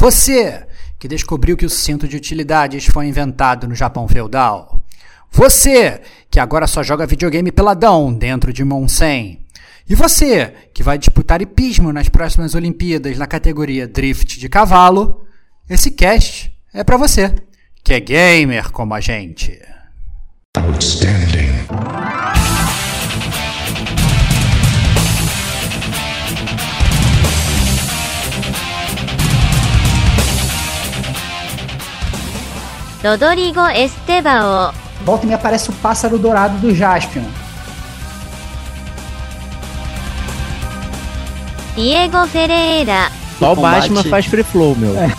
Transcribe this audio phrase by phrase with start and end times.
[0.00, 0.66] Você
[0.98, 4.82] que descobriu que o cinto de utilidades foi inventado no Japão feudal.
[5.30, 9.44] Você que agora só joga videogame peladão dentro de Monsen.
[9.86, 15.26] E você que vai disputar hipismo nas próximas Olimpíadas na categoria Drift de cavalo,
[15.68, 17.34] esse cast é para você,
[17.84, 19.60] que é gamer como a gente.
[20.56, 22.09] Outstanding.
[33.02, 34.72] Rodrigo Estevão.
[35.04, 37.24] Volta e me aparece o pássaro dourado do Jaspion.
[41.74, 43.10] Diego Ferreira.
[43.38, 44.94] Só o Batman faz free flow, meu.
[44.98, 45.10] É.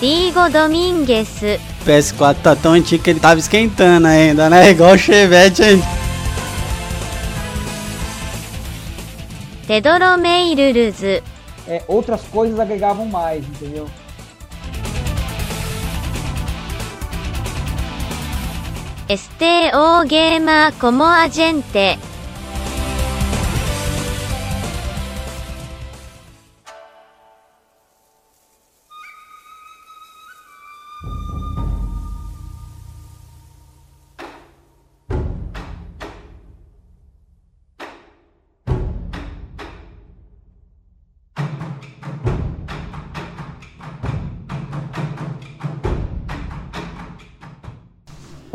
[0.00, 1.60] Diego Domingues.
[1.86, 4.70] PS4 tá tão antigo que ele tava esquentando ainda, né?
[4.70, 5.86] Igual o Chevette ainda.
[9.68, 11.02] Tedoro Meiruruz.
[11.66, 13.88] É, outras coisas agregavam mais, entendeu?
[19.14, 21.96] Este o gamer como a gente.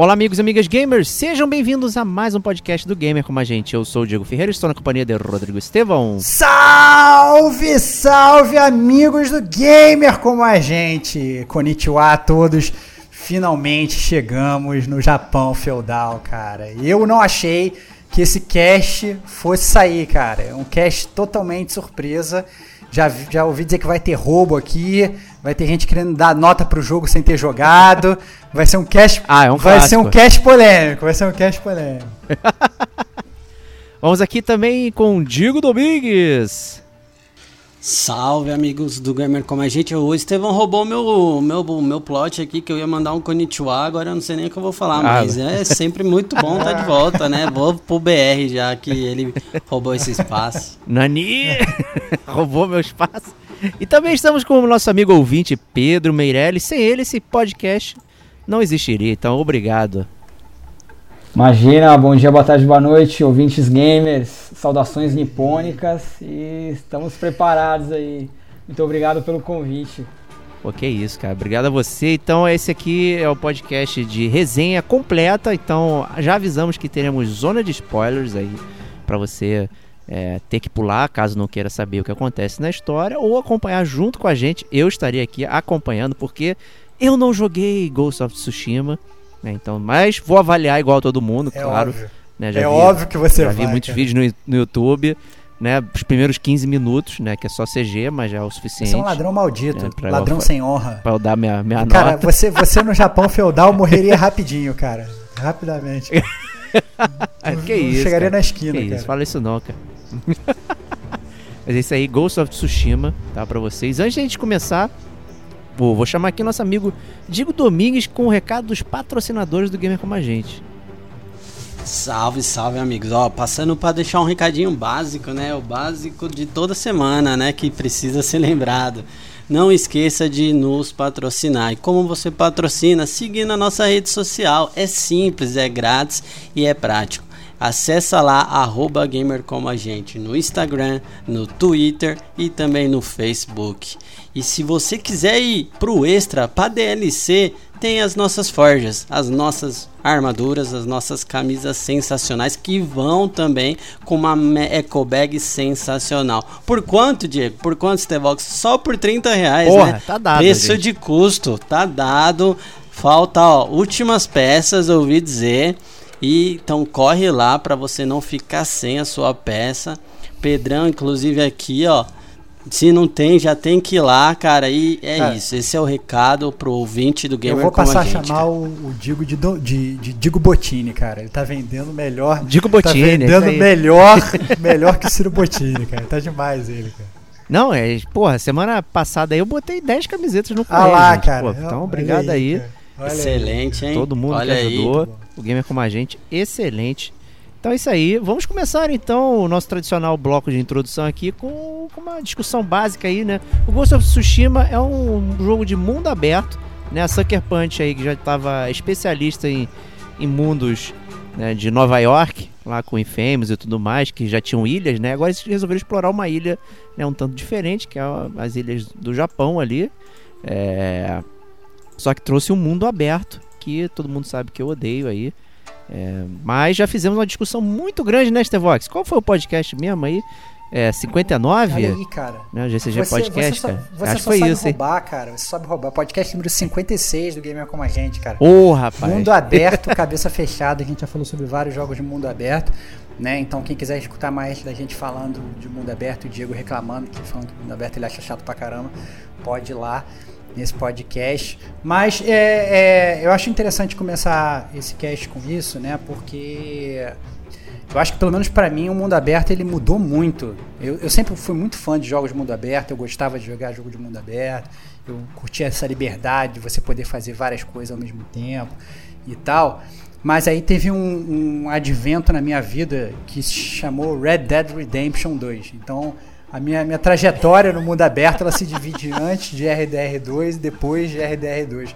[0.01, 3.43] Olá, amigos e amigas gamers, sejam bem-vindos a mais um podcast do Gamer com a
[3.43, 3.73] gente.
[3.73, 6.19] Eu sou o Diego Ferreira e estou na companhia de Rodrigo Estevão.
[6.21, 11.43] Salve, salve, amigos do Gamer como a gente.
[11.49, 12.71] Konnichiwa a todos.
[13.11, 16.71] Finalmente chegamos no Japão feudal, cara.
[16.81, 17.73] Eu não achei
[18.09, 20.43] que esse cast fosse sair, cara.
[20.43, 22.45] É um cast totalmente surpresa.
[22.89, 26.65] Já, já ouvi dizer que vai ter roubo aqui, vai ter gente querendo dar nota
[26.65, 28.17] pro jogo sem ter jogado.
[28.53, 29.21] Vai ser um cast.
[29.27, 29.89] Ah, é um Vai clássico.
[29.89, 31.05] ser um cast polêmico.
[31.05, 32.07] Vai ser um cast polêmico.
[34.01, 36.81] Vamos aqui também com Diego Domingues.
[37.81, 39.95] Salve amigos do Gamer Como a Gente.
[39.95, 44.09] O Estevão roubou meu, meu, meu plot aqui que eu ia mandar um Konnichiwa, agora
[44.09, 46.57] eu não sei nem o que eu vou falar, ah, mas é sempre muito bom
[46.57, 47.47] estar tá de volta, né?
[47.53, 49.33] Vou pro BR já que ele
[49.67, 50.77] roubou esse espaço.
[50.85, 51.45] Nani!
[52.27, 53.33] roubou meu espaço.
[53.79, 56.63] E também estamos com o nosso amigo ouvinte Pedro Meirelles.
[56.63, 57.95] Sem ele, esse podcast
[58.47, 59.11] não existiria.
[59.11, 60.07] Então, obrigado.
[61.35, 68.27] Imagina, bom dia, boa tarde, boa noite, ouvintes gamers, saudações nipônicas e estamos preparados aí.
[68.67, 70.03] Muito obrigado pelo convite.
[70.61, 71.33] Pô, que isso, cara.
[71.33, 72.15] Obrigado a você.
[72.15, 75.53] Então, esse aqui é o podcast de resenha completa.
[75.53, 78.51] Então, já avisamos que teremos zona de spoilers aí
[79.05, 79.69] para você
[80.11, 83.85] é, ter que pular caso não queira saber o que acontece na história ou acompanhar
[83.85, 84.65] junto com a gente.
[84.71, 86.57] Eu estaria aqui acompanhando porque
[86.99, 88.97] eu não joguei Ghost of Tsushima,
[89.43, 91.91] né, então, mas vou avaliar igual todo mundo, é claro.
[91.91, 92.09] Óbvio.
[92.39, 93.65] Né, já é vi, óbvio que você já vai.
[93.65, 93.95] vi muitos cara.
[93.95, 95.15] vídeos no, no YouTube,
[95.59, 95.83] né?
[95.93, 97.35] Os primeiros 15 minutos, né?
[97.35, 98.89] Que é só CG, mas já é o suficiente.
[98.89, 101.01] Você é um ladrão maldito, né, ladrão eu, sem honra.
[101.03, 102.31] Pra eu dar minha, minha cara, nota.
[102.31, 105.07] você, você no Japão feudal morreria rapidinho, cara.
[105.35, 106.09] Rapidamente.
[107.65, 108.03] que isso?
[108.03, 108.31] Chegaria cara.
[108.31, 108.95] na esquina, que cara.
[108.95, 109.05] Isso?
[109.05, 109.88] Fala isso não, cara.
[111.65, 113.45] mas esse aí, Ghost of Tsushima, tá?
[113.45, 113.99] Pra vocês.
[113.99, 114.89] Antes de a gente começar,
[115.79, 116.91] Vou, vou chamar aqui nosso amigo
[117.25, 120.61] Diego Domingues com o recado dos patrocinadores do Gamer Como a Gente.
[121.85, 123.13] Salve, salve amigos.
[123.13, 125.55] Ó, passando para deixar um recadinho básico, né?
[125.55, 127.53] O básico de toda semana, né?
[127.53, 129.05] Que precisa ser lembrado.
[129.49, 131.71] Não esqueça de nos patrocinar.
[131.71, 133.07] E como você patrocina?
[133.07, 134.73] Seguindo a nossa rede social.
[134.75, 136.21] É simples, é grátis
[136.53, 137.25] e é prático.
[137.59, 143.97] Acessa lá arroba gamer como a gente no Instagram, no Twitter e também no Facebook.
[144.33, 149.89] E se você quiser ir pro extra, para DLC, tem as nossas forjas, as nossas
[150.03, 156.47] armaduras, as nossas camisas sensacionais que vão também com uma eco bag sensacional.
[156.65, 157.57] Por quanto, Diego?
[157.57, 158.43] Por quanto, Stevox?
[158.43, 160.01] Só por 30 reais, Porra, né?
[160.05, 160.81] Tá dado, Preço gente.
[160.81, 162.57] de custo, tá dado.
[162.91, 165.77] Falta, ó, últimas peças, ouvi dizer.
[166.21, 169.97] E então corre lá para você não ficar sem a sua peça.
[170.41, 172.05] Pedrão, inclusive aqui, ó.
[172.69, 174.69] Se não tem, já tem que ir lá, cara.
[174.69, 175.35] E é, é.
[175.35, 175.55] isso.
[175.55, 178.63] Esse é o recado pro ouvinte do Gamer Eu vou passar a, gente, chamar o,
[178.65, 181.21] o, Digo de, de, de, Digo Botini, cara.
[181.21, 182.43] Ele tá vendendo melhor.
[182.43, 183.25] Digo Botini.
[183.25, 184.19] Tá vendendo melhor,
[184.59, 186.03] melhor que Ciro Botini, cara.
[186.03, 187.09] Tá demais ele, cara.
[187.49, 191.25] Não, é, porra, semana passada eu botei 10 camisetas no Ah lá, gente.
[191.25, 191.41] cara.
[191.41, 192.55] Pô, então, obrigado aí.
[192.55, 193.93] aí Excelente, hein?
[193.93, 195.01] Todo mundo Olha que ajudou.
[195.03, 195.09] Aí.
[195.37, 197.13] O Gamer como a gente, excelente.
[197.59, 198.17] Então é isso aí.
[198.17, 203.07] Vamos começar então o nosso tradicional bloco de introdução aqui com, com uma discussão básica
[203.07, 203.41] aí, né?
[203.67, 206.57] O Ghost of Tsushima é um jogo de mundo aberto,
[206.91, 207.01] né?
[207.01, 209.67] A Sucker Punch aí que já estava especialista em,
[210.19, 210.93] em mundos
[211.37, 215.13] né, de Nova York, lá com Infamous e tudo mais, que já tinham ilhas, né?
[215.13, 216.57] Agora eles resolveram explorar uma ilha
[216.97, 218.03] né, um tanto diferente, que é
[218.37, 219.91] as ilhas do Japão ali.
[220.43, 221.21] É...
[221.99, 225.33] Só que trouxe um mundo aberto, que todo mundo sabe que eu odeio aí.
[225.89, 226.23] É...
[226.43, 228.87] Mas já fizemos uma discussão muito grande, né, Stevox?
[228.87, 230.21] Qual foi o podcast mesmo aí?
[230.71, 231.73] É, 59?
[231.73, 232.41] Olha aí, cara.
[232.53, 233.89] Né, o GCG Você- Podcast, você só, cara.
[233.91, 234.71] Você Acho só foi sabe isso, hein?
[234.73, 235.31] roubar, cara.
[235.31, 235.91] Você sabe roubar.
[235.91, 238.37] Podcast número 56 do Gamer Como a Gente, cara.
[238.39, 239.11] Ô, rapaz.
[239.11, 240.83] Mundo aberto, cabeça fechada.
[240.83, 242.71] A gente já falou sobre vários jogos de mundo aberto.
[243.19, 243.39] Né?
[243.39, 247.19] Então, quem quiser escutar mais da gente falando de mundo aberto, o Diego reclamando que
[247.23, 248.89] falando que mundo aberto ele acha chato pra caramba,
[249.43, 250.05] pode ir lá
[250.59, 251.57] nesse podcast.
[251.83, 255.99] Mas é, é, eu acho interessante começar esse cast com isso, né?
[256.05, 257.11] Porque
[257.93, 260.55] eu acho que pelo menos pra mim o mundo aberto ele mudou muito.
[260.79, 263.71] Eu, eu sempre fui muito fã de jogos de mundo aberto, eu gostava de jogar
[263.71, 264.69] jogo de mundo aberto,
[265.07, 268.73] eu curtia essa liberdade de você poder fazer várias coisas ao mesmo tempo
[269.27, 269.83] e tal.
[270.21, 275.37] Mas aí teve um, um advento na minha vida que se chamou Red Dead Redemption
[275.37, 275.71] 2.
[275.75, 276.13] Então
[276.51, 281.09] a minha, minha trajetória no mundo aberto ela se divide antes de RDR2 e depois
[281.11, 281.93] de RDR2.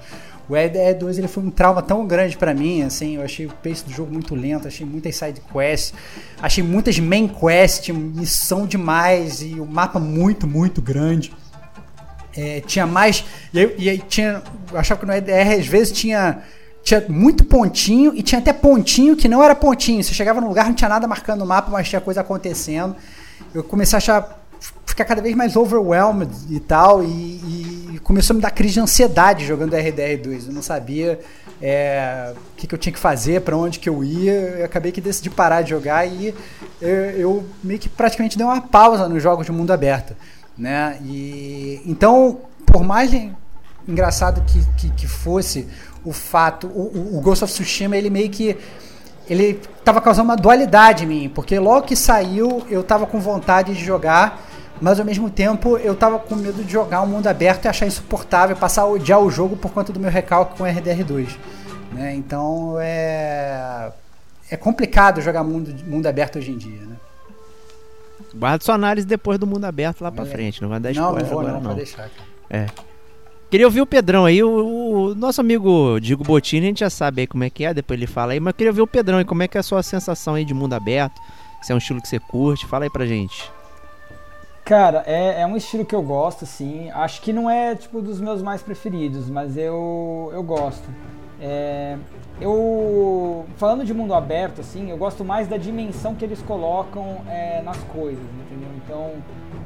[0.47, 3.83] O RDR2 ele foi um trauma tão grande pra mim, assim, eu achei o pace
[3.85, 5.93] do jogo muito lento, achei muitas side quests,
[6.41, 11.33] achei muitas main quests, missão demais e o mapa muito, muito grande.
[12.35, 13.23] É, tinha mais.
[13.53, 14.41] E aí, e aí tinha.
[14.71, 16.41] Eu achava que no EDR às vezes tinha.
[16.83, 20.03] Tinha muito pontinho e tinha até pontinho que não era pontinho.
[20.03, 22.95] Você chegava no lugar, não tinha nada marcando o mapa, mas tinha coisa acontecendo.
[23.53, 24.42] Eu comecei a achar.
[24.93, 27.03] Ficar cada vez mais overwhelmed e tal.
[27.03, 27.07] E,
[27.93, 30.47] e começou a me dar crise de ansiedade jogando RDR2.
[30.47, 31.19] Eu não sabia
[31.61, 34.31] é, o que, que eu tinha que fazer, para onde que eu ia.
[34.59, 36.33] Eu acabei que decidi parar de jogar e
[36.81, 40.15] eu, eu meio que praticamente dei uma pausa nos jogos de mundo aberto
[40.55, 40.99] né?
[41.03, 43.09] E então, por mais
[43.87, 45.67] engraçado que, que, que fosse
[46.05, 48.55] o fato, o, o- Ghost of Tsushima ele meio que
[49.27, 53.73] ele tava causando uma dualidade em mim, porque logo que saiu eu tava com vontade
[53.73, 54.41] de jogar,
[54.83, 57.87] mas ao mesmo tempo eu tava com medo de jogar um mundo aberto e achar
[57.87, 61.29] insuportável, passar a odiar o jogo por conta do meu recalque com RDR2,
[61.93, 62.13] né?
[62.15, 63.91] Então é
[64.51, 66.95] é complicado jogar mundo, mundo aberto hoje em dia, né?
[68.35, 70.27] Guarda sua análise depois do mundo aberto lá pra É.
[70.27, 70.61] frente.
[70.61, 71.75] Não vai dar Não, não spoiler vou agora, não, não.
[71.75, 72.09] deixar.
[72.49, 72.67] Cara.
[73.49, 74.49] Queria ouvir o Pedrão aí, o,
[75.11, 77.97] o nosso amigo Diego Bottini, a gente já sabe aí como é que é, depois
[77.99, 79.81] ele fala aí, mas queria ouvir o Pedrão aí, como é que é a sua
[79.83, 81.13] sensação aí de mundo aberto,
[81.61, 83.49] se é um estilo que você curte, fala aí pra gente.
[84.65, 86.89] Cara, é, é um estilo que eu gosto, assim.
[86.91, 90.87] Acho que não é tipo dos meus mais preferidos, mas eu, eu gosto.
[91.41, 91.97] É,
[92.39, 97.61] eu falando de mundo aberto, assim, eu gosto mais da dimensão que eles colocam é,
[97.61, 98.69] nas coisas, entendeu?
[98.77, 99.11] Então,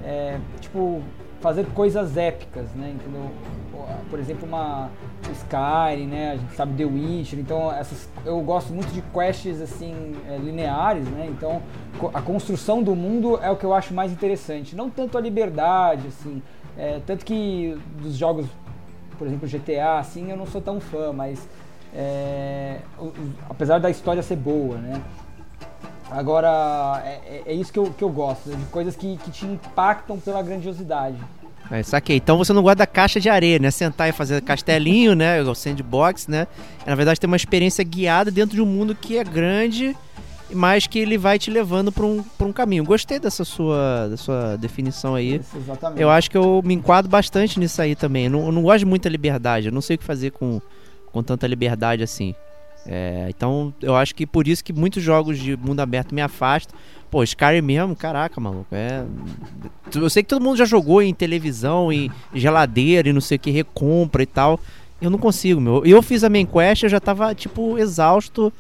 [0.04, 1.04] é, tipo,
[1.40, 2.96] fazer coisas épicas, né?
[2.96, 3.30] Entendeu?
[4.10, 4.90] Por exemplo, uma
[5.32, 6.32] Skyrim, né?
[6.32, 11.08] A gente sabe The Witcher, então essas, eu gosto muito de quests assim é, lineares,
[11.10, 11.28] né?
[11.30, 11.62] Então
[12.14, 16.08] a construção do mundo é o que eu acho mais interessante, não tanto a liberdade,
[16.08, 16.42] assim,
[16.78, 18.46] é, tanto que dos jogos,
[19.18, 21.48] por exemplo GTA, assim, eu não sou tão fã, mas
[21.94, 22.80] é,
[23.50, 25.02] apesar da história ser boa, né?
[26.10, 29.46] Agora, é, é- é isso que eu, que eu gosto, de coisas que, que te
[29.46, 31.18] impactam pela grandiosidade.
[31.70, 32.18] É, saquei.
[32.18, 33.72] Então você não gosta da caixa de areia, né?
[33.72, 35.42] Sentar e fazer castelinho, né?
[35.42, 36.48] O sandbox, né?
[36.86, 39.96] É, na verdade, tem uma experiência guiada dentro de um mundo que é grande,
[40.54, 42.84] mas que ele vai te levando pra um, pra um caminho.
[42.84, 45.36] Gostei dessa sua, da sua definição aí.
[45.36, 46.02] Isso, exatamente.
[46.02, 48.26] Eu acho que eu me enquadro bastante nisso aí também.
[48.26, 49.68] Eu não, eu não gosto de muita liberdade.
[49.68, 50.62] Eu não sei o que fazer com,
[51.12, 52.34] com tanta liberdade assim.
[52.88, 56.78] É, então, eu acho que por isso que muitos jogos de mundo aberto me afastam.
[57.12, 58.68] Pô, Skyrim mesmo, caraca, maluco.
[58.72, 59.04] É...
[59.94, 63.40] Eu sei que todo mundo já jogou em televisão, em geladeira e não sei o
[63.40, 64.60] que, recompra e tal.
[65.02, 65.86] Eu não consigo, meu.
[65.86, 68.52] Eu fiz a main quest, eu já tava, tipo, exausto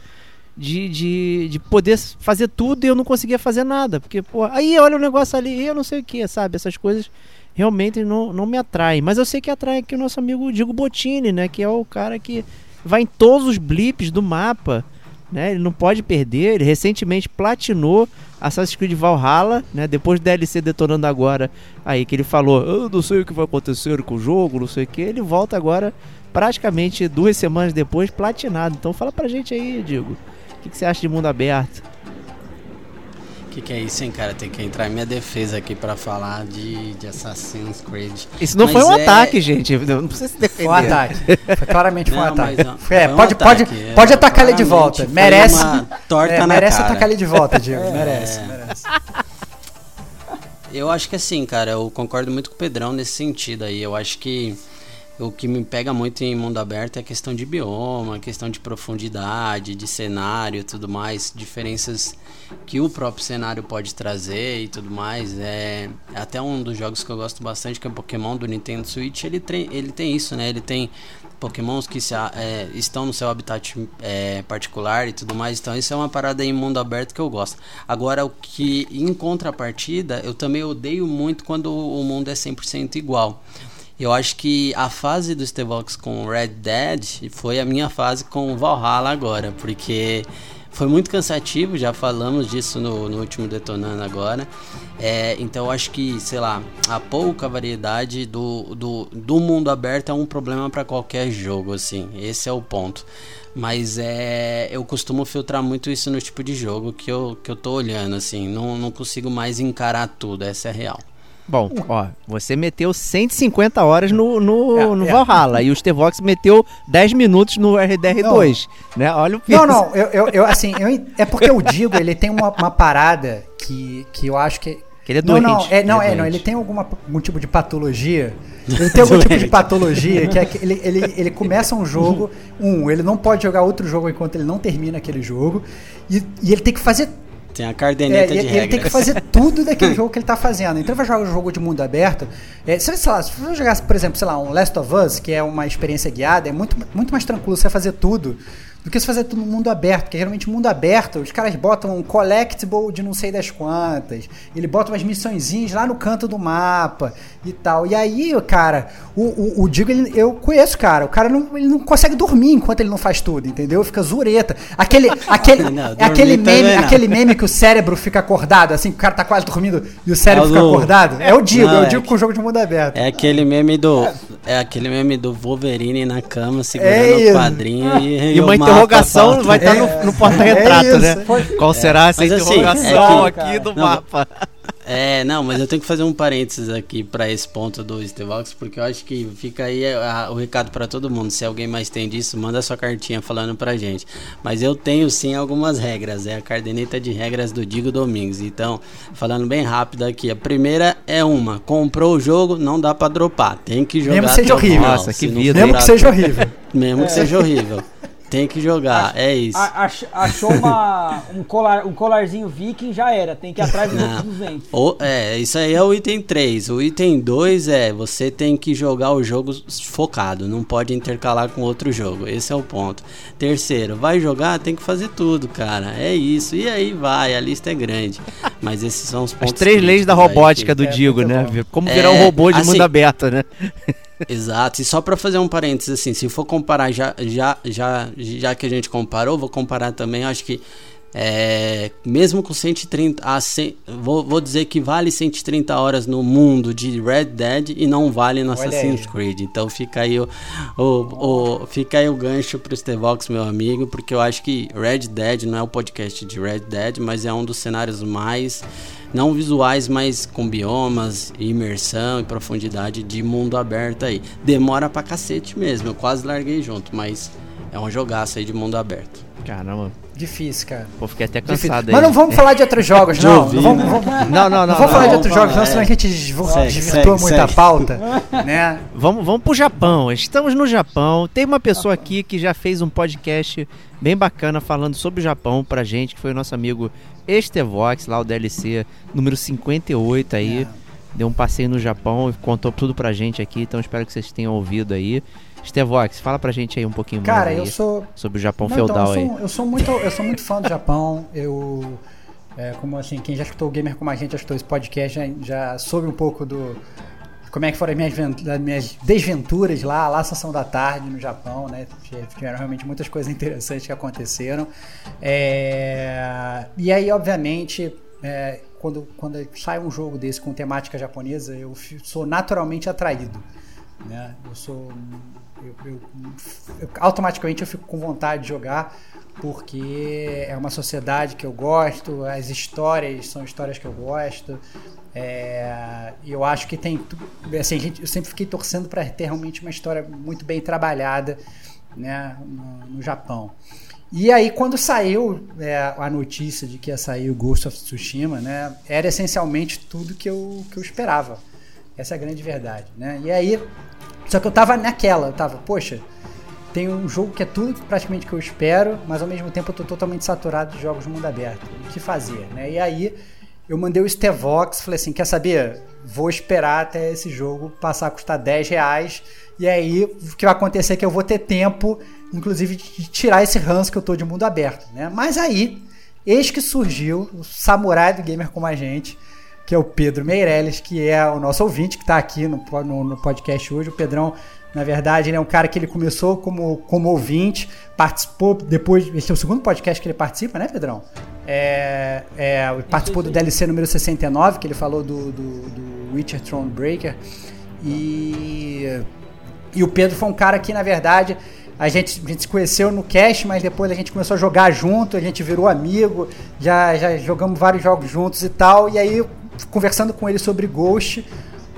[0.55, 3.99] de, de, de poder fazer tudo e eu não conseguia fazer nada.
[3.99, 6.55] Porque, pô, aí olha o negócio ali, eu não sei o que, sabe?
[6.55, 7.09] Essas coisas
[7.53, 9.01] realmente não, não me atraem.
[9.01, 11.47] Mas eu sei que atrai aqui o nosso amigo Diego Bottini, né?
[11.47, 12.45] Que é o cara que
[12.87, 14.83] vai em todos os blips do mapa.
[15.29, 16.55] Né, ele não pode perder.
[16.55, 18.07] Ele recentemente platinou
[18.39, 19.85] Assassin's Creed Valhalla, né?
[19.85, 21.51] Depois do DLC detonando agora,
[21.83, 24.67] aí que ele falou, eu não sei o que vai acontecer com o jogo, não
[24.67, 25.01] sei o que.
[25.01, 25.93] Ele volta agora,
[26.31, 28.77] praticamente duas semanas depois, platinado.
[28.79, 31.83] Então fala pra gente aí, Diego, o que, que você acha de mundo aberto?
[33.57, 34.35] O Que que é isso, hein, cara?
[34.35, 38.13] Tem que entrar em minha defesa aqui pra falar de, de Assassin's Creed.
[38.39, 39.75] Isso não Mas foi um é- ataque, gente.
[39.79, 40.65] Não não precisa se defender.
[40.65, 41.15] Foi um ataque.
[41.57, 42.53] Foi claramente foi um Não, ataque.
[42.57, 45.05] mas não, Foi- é, um pode, pode, ataque, é, pode atacar ele de volta.
[45.05, 45.55] foi Merece.
[45.63, 46.89] uma torta é, na merece cara.
[46.89, 47.91] atacar ele de volta, Diego.
[47.91, 48.43] Merece, É.
[48.45, 48.83] merece.
[50.71, 53.81] Eu acho que assim, cara, eu concordo muito com o Pedrão nesse sentido aí.
[53.81, 54.55] Eu acho que
[55.19, 58.49] o que me pega muito em mundo aberto é a questão de bioma, a questão
[58.49, 62.15] de profundidade, de cenário e tudo mais, diferenças
[62.65, 65.37] que o próprio cenário pode trazer e tudo mais.
[65.39, 68.87] É até um dos jogos que eu gosto bastante, que é o Pokémon do Nintendo
[68.87, 70.49] Switch, ele, tem ele tem isso, né?
[70.49, 70.89] Ele tem
[71.39, 75.59] Pokémons que se, é, estão no seu habitat é, particular e tudo mais.
[75.59, 77.57] Então, isso é uma parada em mundo aberto que eu gosto.
[77.87, 83.43] Agora, o que em contrapartida, eu também odeio muito quando o mundo é 100% igual.
[83.99, 88.55] Eu acho que a fase do Stevox com Red Dead foi a minha fase com
[88.55, 90.23] Valhalla agora, porque
[90.69, 94.47] foi muito cansativo, já falamos disso no, no último Detonando agora.
[94.99, 100.13] É, então acho que, sei lá, a pouca variedade do, do, do mundo aberto é
[100.13, 102.07] um problema para qualquer jogo, assim.
[102.13, 103.03] Esse é o ponto.
[103.55, 107.55] Mas é, eu costumo filtrar muito isso no tipo de jogo que eu, que eu
[107.55, 108.47] tô olhando, assim.
[108.47, 110.99] Não, não consigo mais encarar tudo, essa é real.
[111.47, 115.11] Bom, ó, você meteu 150 horas no, no, É, no é.
[115.11, 119.13] Valhalla e o Stevox meteu 10 minutos no RDR2, né?
[119.13, 119.65] Olha o peso.
[119.65, 122.69] Não, não, eu, eu, eu, assim, eu é porque eu digo, ele tem uma, uma
[122.69, 124.77] parada que, que eu acho que.
[125.05, 126.35] Que ele é não, não, doente, é, não, ele é é, não, doente.
[126.35, 128.35] ele tem alguma, algum tipo de patologia.
[128.67, 129.49] Ele tem algum tipo de Doente.
[129.49, 133.61] patologia que é que ele, ele, ele começa um jogo, um, ele não pode jogar
[133.61, 135.63] outro jogo enquanto ele não termina aquele jogo,
[136.09, 137.07] e, e ele tem que fazer
[137.57, 138.69] Tem a é, cardeneta ele, de ele regras.
[138.69, 140.79] tem que fazer tudo daquele jogo que ele tá fazendo.
[140.79, 142.27] Então ele vai jogar um jogo de mundo aberto.
[142.67, 145.19] É, se, sei lá, se você jogar, por exemplo, sei lá, um Last of Us,
[145.19, 148.37] que é uma experiência guiada, é muito, muito mais tranquilo você fazer tudo
[148.87, 150.03] do que você fazer tudo no mundo aberto.
[150.03, 154.29] Porque geralmente mundo aberto, os caras botam um collectible de não sei das quantas.
[154.55, 157.13] Ele bota umas missõezinhas lá no canto do mapa
[157.45, 157.85] e tal.
[157.85, 161.03] E aí, cara, o, o, o Digo, ele- eu conheço, cara.
[161.03, 163.83] O cara não, ele não consegue dormir enquanto ele não faz tudo, entendeu?
[163.83, 164.55] Fica zureta.
[164.77, 166.79] Aquele, aquele, Não, aquele meme, não.
[166.83, 170.11] aquele meme que o cérebro fica acordado, assim, que o cara tá quase dormindo e
[170.13, 171.21] o cérebro É o fica do- acordado.
[171.21, 172.95] É o Digo, Não, é o é Digo que- com o jogo de mundo aberto.
[172.95, 174.07] É aquele meme do.
[174.47, 179.43] É aquele meme do Wolverine na cama segurando É o quadrinho e, E uma interrogação
[179.43, 179.79] vai estar É.
[179.99, 181.25] no, no porta-retrato, É né?
[181.57, 184.25] Qual será essa Mas assim, interrogação é que- aqui do Não, mapa?
[184.89, 188.53] É, não, mas eu tenho que fazer um parênteses aqui pra esse ponto do Stevox,
[188.53, 191.29] porque eu acho que fica aí a- o recado pra todo mundo.
[191.29, 194.05] Se alguém mais tem disso, manda sua cartinha falando pra gente.
[194.41, 198.39] Mas eu tenho sim algumas regras, é a cardeneta de regras do Digo Domingos.
[198.39, 198.79] Então,
[199.13, 203.57] falando bem rápido aqui, a primeira é uma: comprou o jogo, não dá pra dropar,
[203.57, 204.13] tem que jogar.
[204.15, 204.87] Mesmo que seja horrível.
[204.87, 206.47] Nossa, Se que não vida, Mesmo que seja horrível.
[206.73, 207.83] Mesmo que seja horrível.
[208.29, 209.57] Tem que jogar, é isso.
[209.57, 213.35] Ach- achou uma, um, colar, um colarzinho viking, já era.
[213.35, 214.67] Tem que ir atrás dos outros 200.
[214.71, 216.69] Ou- é, isso aí é o item 3.
[216.69, 221.61] O item 2 é você tem que jogar o jogo focado, não pode intercalar com
[221.61, 222.27] outro jogo.
[222.27, 223.01] Esse é o ponto.
[223.39, 225.93] Terceiro, vai jogar, tem que fazer tudo, cara.
[225.97, 226.55] É isso.
[226.55, 228.19] E aí vai, a lista é grande.
[228.61, 229.53] Mas esses são os As pontos.
[229.53, 231.45] três leis da robótica que- do É, Digo, né?
[231.49, 231.63] bom.
[231.71, 233.43] Como É, virar um robô de assim- mundo aberto, né?
[234.27, 234.81] Exato.
[234.81, 238.65] E só pra fazer um parênteses assim, se for comparar já já já já que
[238.65, 240.61] a gente comparou, vou comparar também, acho que
[241.19, 246.75] é, mesmo com 130 a 100, vou, vou dizer que vale 130 horas no mundo
[246.75, 249.07] de Red Dead e não vale no Olha Assassin's aí.
[249.07, 249.39] Creed.
[249.41, 250.29] Então fica aí o,
[250.77, 250.83] o,
[251.63, 255.43] o- fica aí o gancho pro Stevox, meu amigo, porque eu acho que Red Dead
[255.45, 258.63] não é o podcast de Red Dead, mas é um dos cenários mais
[259.11, 264.21] não visuais, mas com biomas, imersão e profundidade de mundo aberto aí.
[264.43, 267.31] Demora pra cacete mesmo, eu quase larguei junto, mas
[267.71, 269.25] é um jogaço aí de mundo aberto.
[269.45, 270.87] Caramba, Difícil, cara.
[270.99, 271.69] pô, fiquei até Difícil.
[271.69, 272.01] cansado Mas aí.
[272.01, 273.43] não vamos falar de outros jogos, não.
[273.43, 273.89] ouvir, Não vamos, né?
[273.89, 274.67] vamos- Não, não, não.
[274.67, 275.83] não vamos falar de não, outros vamos jogos, não, falar, senão é.
[275.83, 277.53] a gente desvo- Segue, desvirtua muito a segue.
[277.53, 277.99] pauta.
[278.45, 278.79] né?
[278.95, 280.11] Vamos, vamos pro Japão.
[280.11, 281.29] Estamos no Japão.
[281.33, 283.67] Tem uma pessoa aqui que já fez um podcast
[284.01, 286.91] bem bacana falando sobre o Japão pra gente, que foi o nosso amigo
[287.27, 290.63] Estevox, lá o DLC número 58 aí.
[290.63, 290.67] É.
[291.15, 294.31] Deu um passeio no Japão e contou tudo pra gente aqui, então espero que vocês
[294.31, 295.23] tenham ouvido aí.
[295.67, 298.05] Estevox, fala pra gente aí um pouquinho Cara, mais eu aí sou.
[298.15, 299.27] sobre o Japão Não, feudal então, eu, aí.
[299.27, 301.25] sou, eu sou muito, eu sou muito fã do Japão.
[301.33, 301.97] Eu,
[302.57, 305.15] é, como assim, quem já escutou o Gamer como a gente, já escutou esse podcast,
[305.19, 306.75] já, já soube um pouco do
[307.51, 311.17] como é que foram as minhas, das minhas desventuras lá, lá sessão da tarde no
[311.19, 311.87] Japão, né?
[312.35, 314.67] Tiveram realmente muitas coisas interessantes que aconteceram.
[315.21, 321.73] É, e aí, obviamente, é, quando, quando sai um jogo desse com temática japonesa, eu
[322.03, 323.39] sou naturalmente atraído.
[324.05, 324.35] né?
[324.47, 324.91] Eu sou
[325.63, 326.01] eu, eu-
[326.81, 328.97] eu- automaticamente eu fico com vontade de jogar
[329.41, 334.59] porque é uma sociedade que eu gosto, as histórias são histórias que eu gosto.
[335.13, 336.99] É, eu acho que tem.
[337.59, 341.37] Assim, gente- eu sempre fiquei torcendo para ter realmente uma história muito bem trabalhada
[341.95, 343.51] né, no, no Japão.
[344.11, 348.39] E aí, quando saiu é, a notícia de que ia sair o Ghost of Tsushima,
[348.39, 351.39] né, era essencialmente tudo que eu, que eu esperava.
[351.97, 352.85] Essa é a grande verdade.
[352.95, 353.19] Né?
[353.23, 353.59] E aí,
[354.27, 355.99] só que eu tava naquela, eu tava, poxa,
[356.73, 359.75] tem um jogo que é tudo praticamente que eu espero, mas ao mesmo tempo eu
[359.75, 361.65] tô totalmente saturado de jogos de mundo aberto.
[361.65, 362.69] O que fazer, né?
[362.71, 363.15] E aí
[363.67, 365.81] eu mandei o Stevox, falei assim, quer saber?
[366.05, 369.23] Vou esperar até esse jogo passar a custar 10 reais,
[369.59, 371.99] e aí o que vai acontecer é que eu vou ter tempo,
[372.33, 375.09] inclusive, de tirar esse ranço que eu tô de mundo aberto, né?
[375.13, 375.81] Mas aí,
[376.25, 379.17] eis que surgiu o samurai do gamer como a gente,
[379.67, 383.03] que é o Pedro Meirelles, que é o nosso ouvinte, que está aqui no, no,
[383.03, 383.89] no podcast hoje.
[383.89, 384.33] O Pedrão,
[384.73, 389.13] na verdade, ele é um cara que ele começou como, como ouvinte, participou depois.
[389.13, 391.01] Esse é o segundo podcast que ele participa, né, Pedrão?
[391.45, 397.17] É, é, participou do DLC número 69, que ele falou do, do, do Witcher Thronebreaker.
[397.83, 399.01] E.
[399.75, 401.37] E o Pedro foi um cara que, na verdade,
[401.77, 404.71] a gente, a gente se conheceu no cast, mas depois a gente começou a jogar
[404.71, 406.27] junto, a gente virou amigo,
[406.59, 408.89] já, já jogamos vários jogos juntos e tal.
[408.89, 409.23] E aí,
[409.65, 411.25] conversando com ele sobre Ghost,